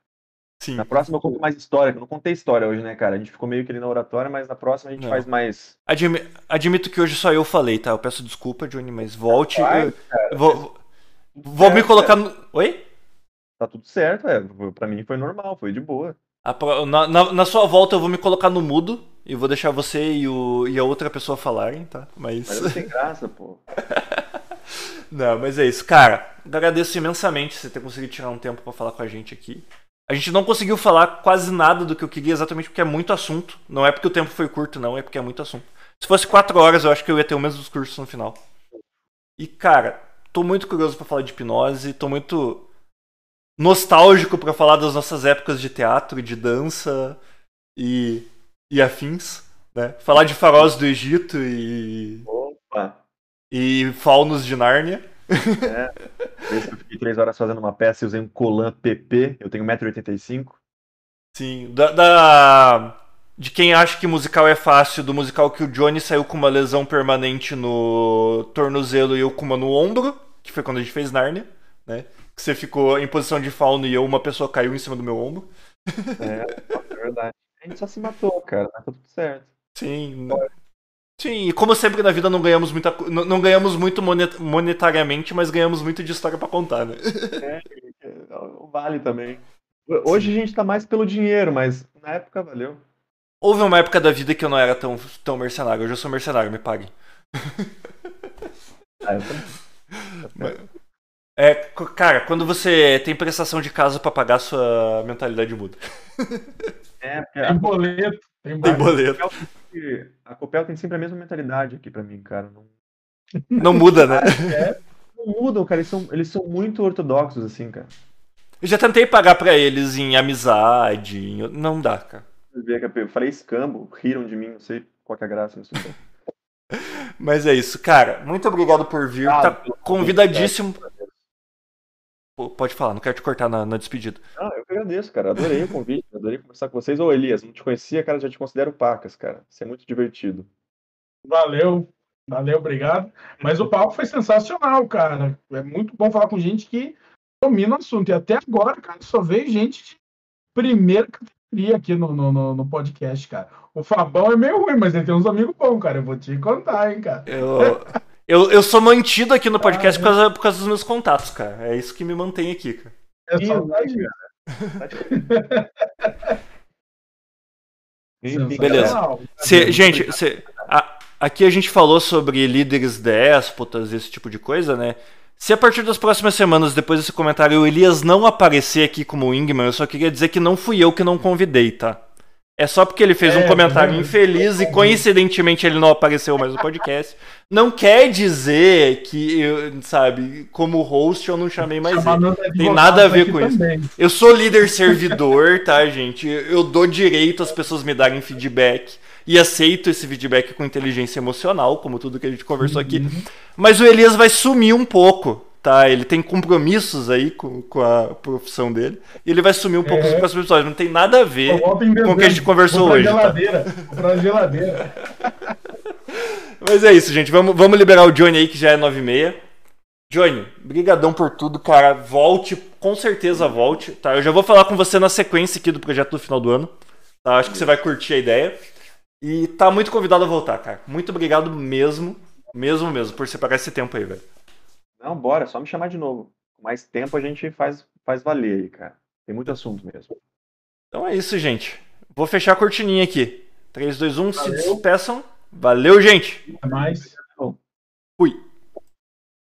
Sim. 0.62 0.76
Na 0.76 0.84
próxima 0.84 1.16
eu 1.18 1.22
conto 1.22 1.40
mais 1.40 1.56
história, 1.56 1.94
que 1.94 1.98
eu 1.98 2.02
não 2.02 2.08
contei 2.08 2.34
história 2.34 2.68
hoje, 2.68 2.82
né, 2.82 2.94
cara? 2.96 3.16
A 3.16 3.18
gente 3.18 3.32
ficou 3.32 3.48
meio 3.48 3.66
que 3.66 3.72
ali 3.72 3.80
na 3.80 3.88
oratória, 3.88 4.30
mas 4.30 4.48
na 4.48 4.56
próxima 4.56 4.92
a 4.92 4.94
gente 4.94 5.04
Não. 5.04 5.10
faz 5.10 5.26
mais. 5.26 5.78
Admi- 5.88 6.28
admito 6.50 6.90
que 6.90 7.00
hoje 7.00 7.16
só 7.16 7.32
eu 7.32 7.46
falei, 7.46 7.80
tá? 7.80 7.92
Eu 7.92 8.00
peço 8.00 8.22
desculpa, 8.22 8.68
Johnny, 8.68 8.92
mas 8.92 9.16
volte. 9.16 9.62
Vai, 9.62 9.88
eu- 9.88 10.38
vou 10.38 10.78
vou 11.34 11.70
me 11.70 11.76
certo, 11.76 11.88
colocar 11.88 12.16
no. 12.18 12.34
Oi? 12.52 12.86
Tá 13.58 13.68
tudo 13.68 13.88
certo, 13.88 14.28
é. 14.28 14.42
Pra 14.76 14.88
mim 14.88 15.04
foi 15.06 15.16
normal, 15.16 15.56
foi 15.58 15.72
de 15.72 15.80
boa. 15.80 16.14
Na, 16.88 17.08
na- 17.08 17.32
na 17.34 17.46
sua 17.46 17.66
volta 17.66 17.96
eu 17.96 18.00
vou 18.00 18.10
me 18.10 18.18
colocar 18.18 18.50
no 18.50 18.62
mudo 18.62 19.02
e 19.26 19.36
vou 19.36 19.48
deixar 19.48 19.72
você 19.72 20.12
e, 20.12 20.28
o, 20.28 20.68
e 20.68 20.78
a 20.78 20.84
outra 20.84 21.10
pessoa 21.10 21.38
falarem, 21.38 21.86
tá? 21.86 22.06
Mas. 22.18 22.48
Mas 22.62 22.74
tem 22.74 22.84
graça, 22.88 23.30
pô. 23.30 23.58
Não, 25.10 25.40
mas 25.40 25.58
é 25.58 25.66
isso. 25.66 25.86
Cara, 25.86 26.30
agradeço 26.46 26.98
imensamente 26.98 27.56
você 27.56 27.70
ter 27.70 27.80
conseguido 27.80 28.12
tirar 28.12 28.30
um 28.30 28.38
tempo 28.38 28.62
pra 28.62 28.74
falar 28.74 28.92
com 28.92 29.02
a 29.02 29.08
gente 29.08 29.34
aqui. 29.34 29.64
A 30.10 30.16
gente 30.16 30.32
não 30.32 30.44
conseguiu 30.44 30.76
falar 30.76 31.22
quase 31.22 31.52
nada 31.52 31.86
do 31.86 31.96
que 31.96 32.04
eu 32.04 32.10
queria, 32.10 32.34
exatamente 32.34 32.68
porque 32.68 32.82
é 32.82 32.86
muito 32.86 33.14
assunto. 33.14 33.60
Não 33.70 33.86
é 33.86 33.92
porque 33.92 34.08
o 34.08 34.12
tempo 34.12 34.32
foi 34.32 34.50
curto, 34.50 34.80
não, 34.80 34.98
é 34.98 35.04
porque 35.04 35.20
é 35.20 35.22
muito 35.22 35.40
assunto. 35.40 35.66
Se 36.02 36.08
fosse 36.08 36.26
quatro 36.26 36.58
horas, 36.58 36.84
eu 36.84 36.92
acho 36.92 37.06
que 37.06 37.12
eu 37.12 37.18
ia 37.20 37.24
ter 37.24 37.36
o 37.36 37.40
mesmo 37.40 37.60
discurso 37.60 38.02
no 38.02 38.08
final. 38.08 38.34
E, 39.38 39.46
cara, 39.46 40.02
tô 40.34 40.44
muito 40.44 40.68
curioso 40.68 40.98
pra 40.98 41.06
falar 41.06 41.22
de 41.22 41.32
hipnose, 41.32 41.94
tô 41.94 42.10
muito 42.10 42.68
nostálgico 43.60 44.36
pra 44.36 44.52
falar 44.52 44.78
das 44.78 44.96
nossas 44.96 45.26
épocas 45.26 45.62
de 45.62 45.70
teatro, 45.70 46.22
de 46.24 46.36
dança 46.36 47.20
e, 47.78 48.28
e 48.72 48.82
afins. 48.82 49.44
Né? 49.76 49.90
Falar 50.00 50.24
de 50.24 50.34
faróis 50.34 50.76
do 50.76 50.88
Egito 50.88 51.38
e, 51.38 52.24
Opa! 52.26 52.98
e 53.52 53.94
faunos 53.94 54.44
de 54.44 54.56
Nárnia. 54.56 55.08
Que 56.48 56.72
eu 56.72 56.78
fiquei 56.78 56.98
três 56.98 57.18
horas 57.18 57.38
fazendo 57.38 57.60
uma 57.60 57.74
peça 57.74 58.06
e 58.06 58.08
usei 58.08 58.20
um 58.20 58.28
Colan 58.28 58.72
PP, 58.72 59.38
eu 59.40 59.50
tenho 59.50 59.64
1,85m. 59.64 60.56
Sim, 61.36 61.74
da, 61.74 61.92
da- 61.92 63.02
de 63.38 63.52
quem 63.52 63.74
acha 63.74 63.98
que 64.00 64.08
musical 64.08 64.48
é 64.48 64.56
fácil, 64.56 65.04
do 65.04 65.14
musical 65.14 65.50
que 65.52 65.64
o 65.64 65.68
Johnny 65.72 66.02
saiu 66.02 66.26
com 66.26 66.38
uma 66.38 66.50
lesão 66.50 66.86
permanente 66.86 67.56
no 67.56 68.44
tornozelo 68.54 69.16
e 69.16 69.22
eu 69.22 69.32
com 69.32 69.46
uma 69.46 69.56
no 69.58 69.72
ombro, 69.72 70.20
que 70.44 70.52
foi 70.52 70.64
quando 70.64 70.78
a 70.78 70.82
gente 70.82 70.92
fez 70.92 71.12
Narnia, 71.12 71.48
né? 71.88 72.06
Que 72.36 72.42
você 72.42 72.54
ficou 72.56 73.00
em 73.00 73.08
posição 73.08 73.40
de 73.40 73.50
fauno 73.52 73.86
e 73.88 73.94
eu, 73.94 74.04
uma 74.06 74.20
pessoa 74.20 74.50
caiu 74.52 74.76
em 74.76 74.80
cima 74.80 74.96
do 74.96 75.04
meu 75.04 75.18
ombro. 75.18 75.50
É, 76.20 76.46
é 76.94 76.96
verdade. 76.96 77.34
A 77.64 77.68
gente 77.68 77.80
só 77.80 77.88
se 77.88 78.00
matou, 78.00 78.42
cara, 78.42 78.70
mas 78.74 78.86
tá 78.86 78.92
tudo 78.92 79.08
certo. 79.08 79.46
Sim. 79.78 80.28
Sim, 81.20 81.50
e 81.50 81.54
como 81.54 81.76
sempre 81.76 82.02
na 82.02 82.12
vida 82.12 82.30
não 82.30 82.42
ganhamos 82.42 82.72
muita 82.72 82.92
não, 83.10 83.26
não 83.26 83.42
ganhamos 83.42 83.76
muito 83.76 84.02
monet- 84.02 84.40
monetariamente, 84.40 85.34
mas 85.34 85.50
ganhamos 85.52 85.82
muito 85.82 86.02
de 86.04 86.12
história 86.14 86.38
pra 86.38 86.48
contar, 86.48 86.86
né? 86.86 86.96
É, 87.42 87.62
vale 88.72 89.00
também. 89.00 89.40
Hoje 90.06 90.32
a 90.32 90.34
gente 90.34 90.54
tá 90.54 90.64
mais 90.64 90.86
pelo 90.86 91.06
dinheiro, 91.06 91.52
mas 91.52 91.86
na 92.02 92.14
época 92.14 92.44
valeu. 92.44 92.78
Houve 93.42 93.62
uma 93.64 93.80
época 93.80 94.00
da 94.00 94.12
vida 94.12 94.34
que 94.34 94.46
eu 94.46 94.50
não 94.50 94.58
era 94.58 94.74
tão, 94.76 94.98
tão 95.24 95.38
mercenário. 95.38 95.84
Hoje 95.84 95.94
eu 95.94 95.98
sou 95.98 96.10
mercenário, 96.12 96.52
me 96.52 96.60
paguem. 96.60 96.90
Ah, 99.06 99.14
eu 99.16 99.22
também. 100.38 100.70
É, 101.42 101.56
cara, 101.96 102.20
quando 102.26 102.46
você 102.46 103.02
tem 103.06 103.16
prestação 103.16 103.62
de 103.62 103.70
casa 103.70 103.98
pra 103.98 104.12
pagar, 104.12 104.40
sua 104.40 105.04
mentalidade 105.06 105.56
muda. 105.56 105.78
É, 107.02 107.22
Tem 107.22 107.44
a, 107.44 107.54
boleto, 107.54 108.20
tem, 108.44 108.60
Tem 108.60 108.74
boleto. 108.74 109.30
a 110.26 110.36
Copel 110.36 110.66
tem 110.66 110.76
sempre 110.76 110.98
a 110.98 111.00
mesma 111.00 111.16
mentalidade 111.16 111.78
aqui 111.78 111.90
pra 111.90 112.04
mim, 112.04 112.22
cara. 112.22 112.52
Não, 112.54 112.66
Não 113.50 113.74
muda, 113.74 114.06
né? 114.06 114.20
não 115.16 115.28
mudam, 115.28 115.64
cara. 115.64 115.80
Eles 115.80 115.88
são, 115.88 116.08
eles 116.12 116.28
são 116.28 116.44
muito 116.46 116.84
ortodoxos, 116.84 117.46
assim, 117.46 117.72
cara. 117.72 117.88
Eu 118.62 118.68
já 118.68 118.78
tentei 118.78 119.06
pagar 119.06 119.36
pra 119.36 119.56
eles 119.56 119.96
em 119.96 120.18
amizade. 120.18 121.20
em- 121.26 121.48
Não 121.48 121.80
dá, 121.80 121.98
cara. 122.00 122.26
Eu 122.96 123.08
falei 123.08 123.30
escambo, 123.30 123.90
riram 123.96 124.28
de 124.28 124.36
mim, 124.36 124.50
não 124.50 124.60
sei 124.60 124.86
qual 125.06 125.18
que 125.18 125.24
é 125.24 125.28
a 125.28 125.30
graça, 125.30 125.56
mas 125.58 125.70
tudo 125.70 125.82
bem. 125.82 125.96
Mas 127.18 127.46
é 127.46 127.54
isso, 127.54 127.80
cara. 127.80 128.24
Muito 128.26 128.46
obrigado 128.48 128.84
por 128.86 129.10
vir. 129.10 129.30
Ah, 129.30 129.42
tá 129.42 129.52
convidadíssimo. 129.84 130.76
Pode 132.48 132.74
falar, 132.74 132.94
não 132.94 133.02
quero 133.02 133.16
te 133.16 133.22
cortar 133.22 133.50
na, 133.50 133.66
na 133.66 133.78
despedida. 133.78 134.20
Ah, 134.38 134.50
eu 134.58 134.66
que 134.66 134.72
agradeço, 134.72 135.12
cara. 135.12 135.32
Adorei 135.32 135.64
o 135.64 135.68
convite, 135.72 136.06
adorei 136.16 136.38
conversar 136.38 136.70
com 136.70 136.80
vocês. 136.80 137.00
Ô, 137.00 137.12
Elias, 137.12 137.44
não 137.44 137.52
te 137.52 137.64
conhecia, 137.64 138.04
cara, 138.04 138.20
já 138.20 138.30
te 138.30 138.38
considero 138.38 138.72
pacas, 138.72 139.16
cara. 139.16 139.44
Isso 139.50 139.64
é 139.64 139.68
muito 139.68 139.86
divertido. 139.86 140.46
Valeu, 141.26 141.90
valeu, 142.30 142.58
obrigado. 142.58 143.12
Mas 143.42 143.60
o 143.60 143.68
papo 143.68 143.92
foi 143.94 144.06
sensacional, 144.06 144.88
cara. 144.88 145.38
É 145.52 145.62
muito 145.62 145.96
bom 145.96 146.10
falar 146.12 146.28
com 146.28 146.40
gente 146.40 146.68
que 146.68 146.96
domina 147.44 147.76
o 147.76 147.80
assunto. 147.80 148.10
E 148.10 148.14
até 148.14 148.36
agora, 148.38 148.80
cara, 148.80 149.00
só 149.02 149.22
veio 149.22 149.50
gente 149.50 149.84
de 149.84 149.98
primeira 150.56 151.08
categoria 151.08 151.76
aqui 151.76 151.96
no, 151.96 152.14
no, 152.14 152.32
no- 152.32 152.56
no 152.56 152.66
podcast, 152.66 153.28
cara. 153.28 153.50
O 153.74 153.84
Fabão 153.84 154.32
é 154.32 154.36
meio 154.36 154.62
ruim, 154.64 154.78
mas 154.78 154.96
ele 154.96 155.06
tem 155.06 155.14
uns 155.14 155.26
amigos 155.26 155.56
bons, 155.56 155.80
cara. 155.80 156.00
Eu 156.00 156.04
vou 156.04 156.18
te 156.18 156.38
contar, 156.38 156.92
hein, 156.94 157.02
cara. 157.02 157.24
Eu, 157.28 157.80
eu, 158.30 158.52
eu 158.52 158.62
sou 158.64 158.80
mantido 158.80 159.34
aqui 159.34 159.50
no 159.50 159.60
podcast 159.60 160.00
por 160.00 160.06
causa, 160.06 160.30
por 160.30 160.40
causa 160.42 160.58
dos 160.60 160.68
meus 160.68 160.84
contatos, 160.84 161.32
cara. 161.32 161.68
É 161.68 161.76
isso 161.76 161.94
que 161.96 162.04
me 162.04 162.14
mantém 162.14 162.52
aqui, 162.52 162.74
cara. 162.74 162.96
É 163.30 163.38
daí. 163.38 163.96
Enfim, 168.24 168.48
Beleza. 168.58 169.18
Cê- 169.38 169.72
gente, 169.72 170.12
cê- 170.14 170.44
a- 170.68 171.00
aqui 171.20 171.44
a 171.46 171.50
gente 171.50 171.70
falou 171.70 172.00
sobre 172.00 172.46
líderes 172.48 172.98
déspotas, 173.00 173.92
esse 173.94 174.10
tipo 174.10 174.30
de 174.30 174.38
coisa, 174.40 174.76
né? 174.76 174.96
Se 175.36 175.54
a 175.54 175.58
partir 175.58 175.84
das 175.84 175.98
próximas 175.98 176.36
semanas, 176.36 176.74
depois 176.74 177.00
desse 177.00 177.14
comentário, 177.14 177.62
o 177.62 177.66
Elias 177.66 178.04
não 178.04 178.26
aparecer 178.26 178.84
aqui 178.84 179.06
como 179.06 179.30
Wingman, 179.30 179.68
eu 179.68 179.74
só 179.74 179.88
queria 179.88 180.12
dizer 180.12 180.28
que 180.28 180.40
não 180.40 180.58
fui 180.58 180.84
eu 180.84 180.92
que 180.92 181.04
não 181.04 181.18
convidei, 181.18 181.72
tá? 181.72 182.00
É 182.60 182.68
só 182.68 182.84
porque 182.84 183.02
ele 183.02 183.14
fez 183.14 183.34
É, 183.34 183.38
um 183.38 183.48
comentário 183.48 183.94
tá 183.94 184.00
infeliz 184.02 184.60
e 184.60 184.66
coincidentemente 184.66 185.66
ele 185.66 185.80
não 185.80 185.92
apareceu 185.92 186.38
mais 186.38 186.52
no 186.52 186.60
podcast. 186.60 187.16
Não 187.50 187.72
quer 187.72 188.12
dizer 188.12 189.02
que, 189.04 189.40
eu, 189.40 189.72
sabe, 189.82 190.50
como 190.52 190.82
host 190.82 191.30
eu 191.30 191.38
não 191.38 191.50
chamei 191.50 191.80
mais 191.80 191.96
ele. 191.96 192.04
Chamar 192.04 192.20
meus 192.20 192.38
advogados 192.38 192.76
nada 192.76 193.06
a 193.06 193.08
ver 193.08 193.22
aqui 193.22 193.32
com 193.32 193.40
isso. 193.40 193.58
também. 193.58 193.82
Eu 193.98 194.10
sou 194.10 194.36
líder 194.36 194.68
servidor, 194.68 195.64
tá, 195.64 195.86
gente? 195.86 196.28
Eu 196.28 196.62
dou 196.62 196.86
direito 196.86 197.42
às 197.42 197.52
pessoas 197.54 197.82
me 197.82 197.94
darem 197.94 198.20
feedback 198.20 198.92
e 199.26 199.40
aceito 199.40 199.90
esse 199.90 200.06
feedback 200.06 200.54
com 200.54 200.66
inteligência 200.66 201.22
emocional, 201.22 201.78
como 201.78 201.98
tudo 201.98 202.20
que 202.20 202.28
a 202.28 202.30
gente 202.30 202.44
conversou 202.44 202.82
aqui. 202.82 202.98
Uhum. 202.98 203.22
Mas 203.56 203.80
o 203.80 203.86
Elias 203.86 204.18
vai 204.18 204.28
sumir 204.28 204.74
um 204.74 204.84
pouco, 204.84 205.46
tá? 205.62 205.90
Ele 205.90 206.06
tem 206.06 206.22
compromissos 206.22 207.10
aí 207.10 207.32
com, 207.32 207.62
com 207.62 207.82
a 207.82 208.16
profissão 208.16 208.72
dele 208.72 209.00
e 209.26 209.32
ele 209.32 209.42
vai 209.42 209.54
sumir 209.54 209.78
um 209.78 209.84
pouco 209.84 210.04
É. 210.04 210.10
nos 210.10 210.20
próximos 210.20 210.44
episódios. 210.46 210.66
Não 210.66 210.74
tem 210.74 210.90
nada 210.90 211.22
a 211.22 211.24
ver 211.24 211.60
com 211.62 212.12
o 212.12 212.18
que 212.18 212.24
a 212.26 212.30
gente 212.30 212.42
conversou 212.42 212.88
Vou 212.88 212.92
hoje. 212.92 213.06
Tá? 213.06 213.12
Geladeira. 213.12 213.66
Vou 213.88 213.96
pra 213.96 214.18
geladeira. 214.18 214.94
Mas 216.62 216.84
é 216.84 216.92
isso, 216.92 217.14
gente. 217.14 217.32
Vamos, 217.32 217.56
vamos 217.56 217.78
liberar 217.78 218.04
o 218.06 218.12
Johnny 218.12 218.38
aí, 218.38 218.48
que 218.48 218.58
já 218.58 218.72
é 218.72 218.78
9 218.78 219.00
e 219.00 219.02
meia. 219.02 219.36
Johnny, 220.12 220.46
brigadão 220.58 221.14
por 221.14 221.32
tudo, 221.32 221.60
cara. 221.60 221.94
Volte, 221.94 222.56
com 222.80 222.96
certeza 222.96 223.48
volte, 223.48 223.92
tá? 223.92 224.16
Eu 224.16 224.22
já 224.22 224.32
vou 224.32 224.44
falar 224.44 224.66
com 224.66 224.76
você 224.76 224.98
na 225.00 225.08
sequência 225.08 225.60
aqui 225.60 225.72
do 225.72 225.80
projeto 225.80 226.12
do 226.12 226.20
final 226.20 226.40
do 226.40 226.50
ano. 226.50 226.70
Tá? 227.24 227.38
Acho 227.38 227.52
que 227.52 227.58
você 227.58 227.66
vai 227.66 227.78
curtir 227.78 228.16
a 228.16 228.18
ideia. 228.18 228.58
E 229.24 229.48
tá 229.48 229.70
muito 229.70 229.92
convidado 229.92 230.24
a 230.24 230.28
voltar, 230.28 230.58
cara. 230.58 230.82
Muito 230.88 231.10
obrigado 231.10 231.52
mesmo, 231.52 232.16
mesmo 232.54 232.90
mesmo, 232.90 233.16
por 233.16 233.28
separar 233.28 233.56
esse 233.56 233.70
tempo 233.70 233.96
aí, 233.98 234.04
velho. 234.06 234.22
Não, 235.00 235.16
bora, 235.16 235.48
só 235.48 235.60
me 235.60 235.66
chamar 235.66 235.88
de 235.88 235.98
novo. 235.98 236.32
Com 236.58 236.64
mais 236.64 236.84
tempo 236.86 237.16
a 237.16 237.22
gente 237.22 237.50
faz, 237.52 237.88
faz 238.06 238.22
valer 238.22 238.64
aí, 238.64 238.70
cara. 238.70 238.98
Tem 239.26 239.36
muito 239.36 239.52
assunto 239.52 239.86
mesmo. 239.86 240.18
Então 240.88 241.08
é 241.08 241.16
isso, 241.16 241.38
gente. 241.38 241.80
Vou 242.16 242.28
fechar 242.28 242.54
a 242.54 242.56
cortininha 242.56 243.04
aqui. 243.04 243.48
3, 243.72 243.98
2, 243.98 244.18
1, 244.18 244.34
se 244.34 244.40
Valeu. 244.40 244.56
despeçam. 244.56 245.24
Valeu, 245.52 246.02
gente! 246.02 246.56
Até 246.58 246.68
mais. 246.68 247.16
Bom, 247.38 247.56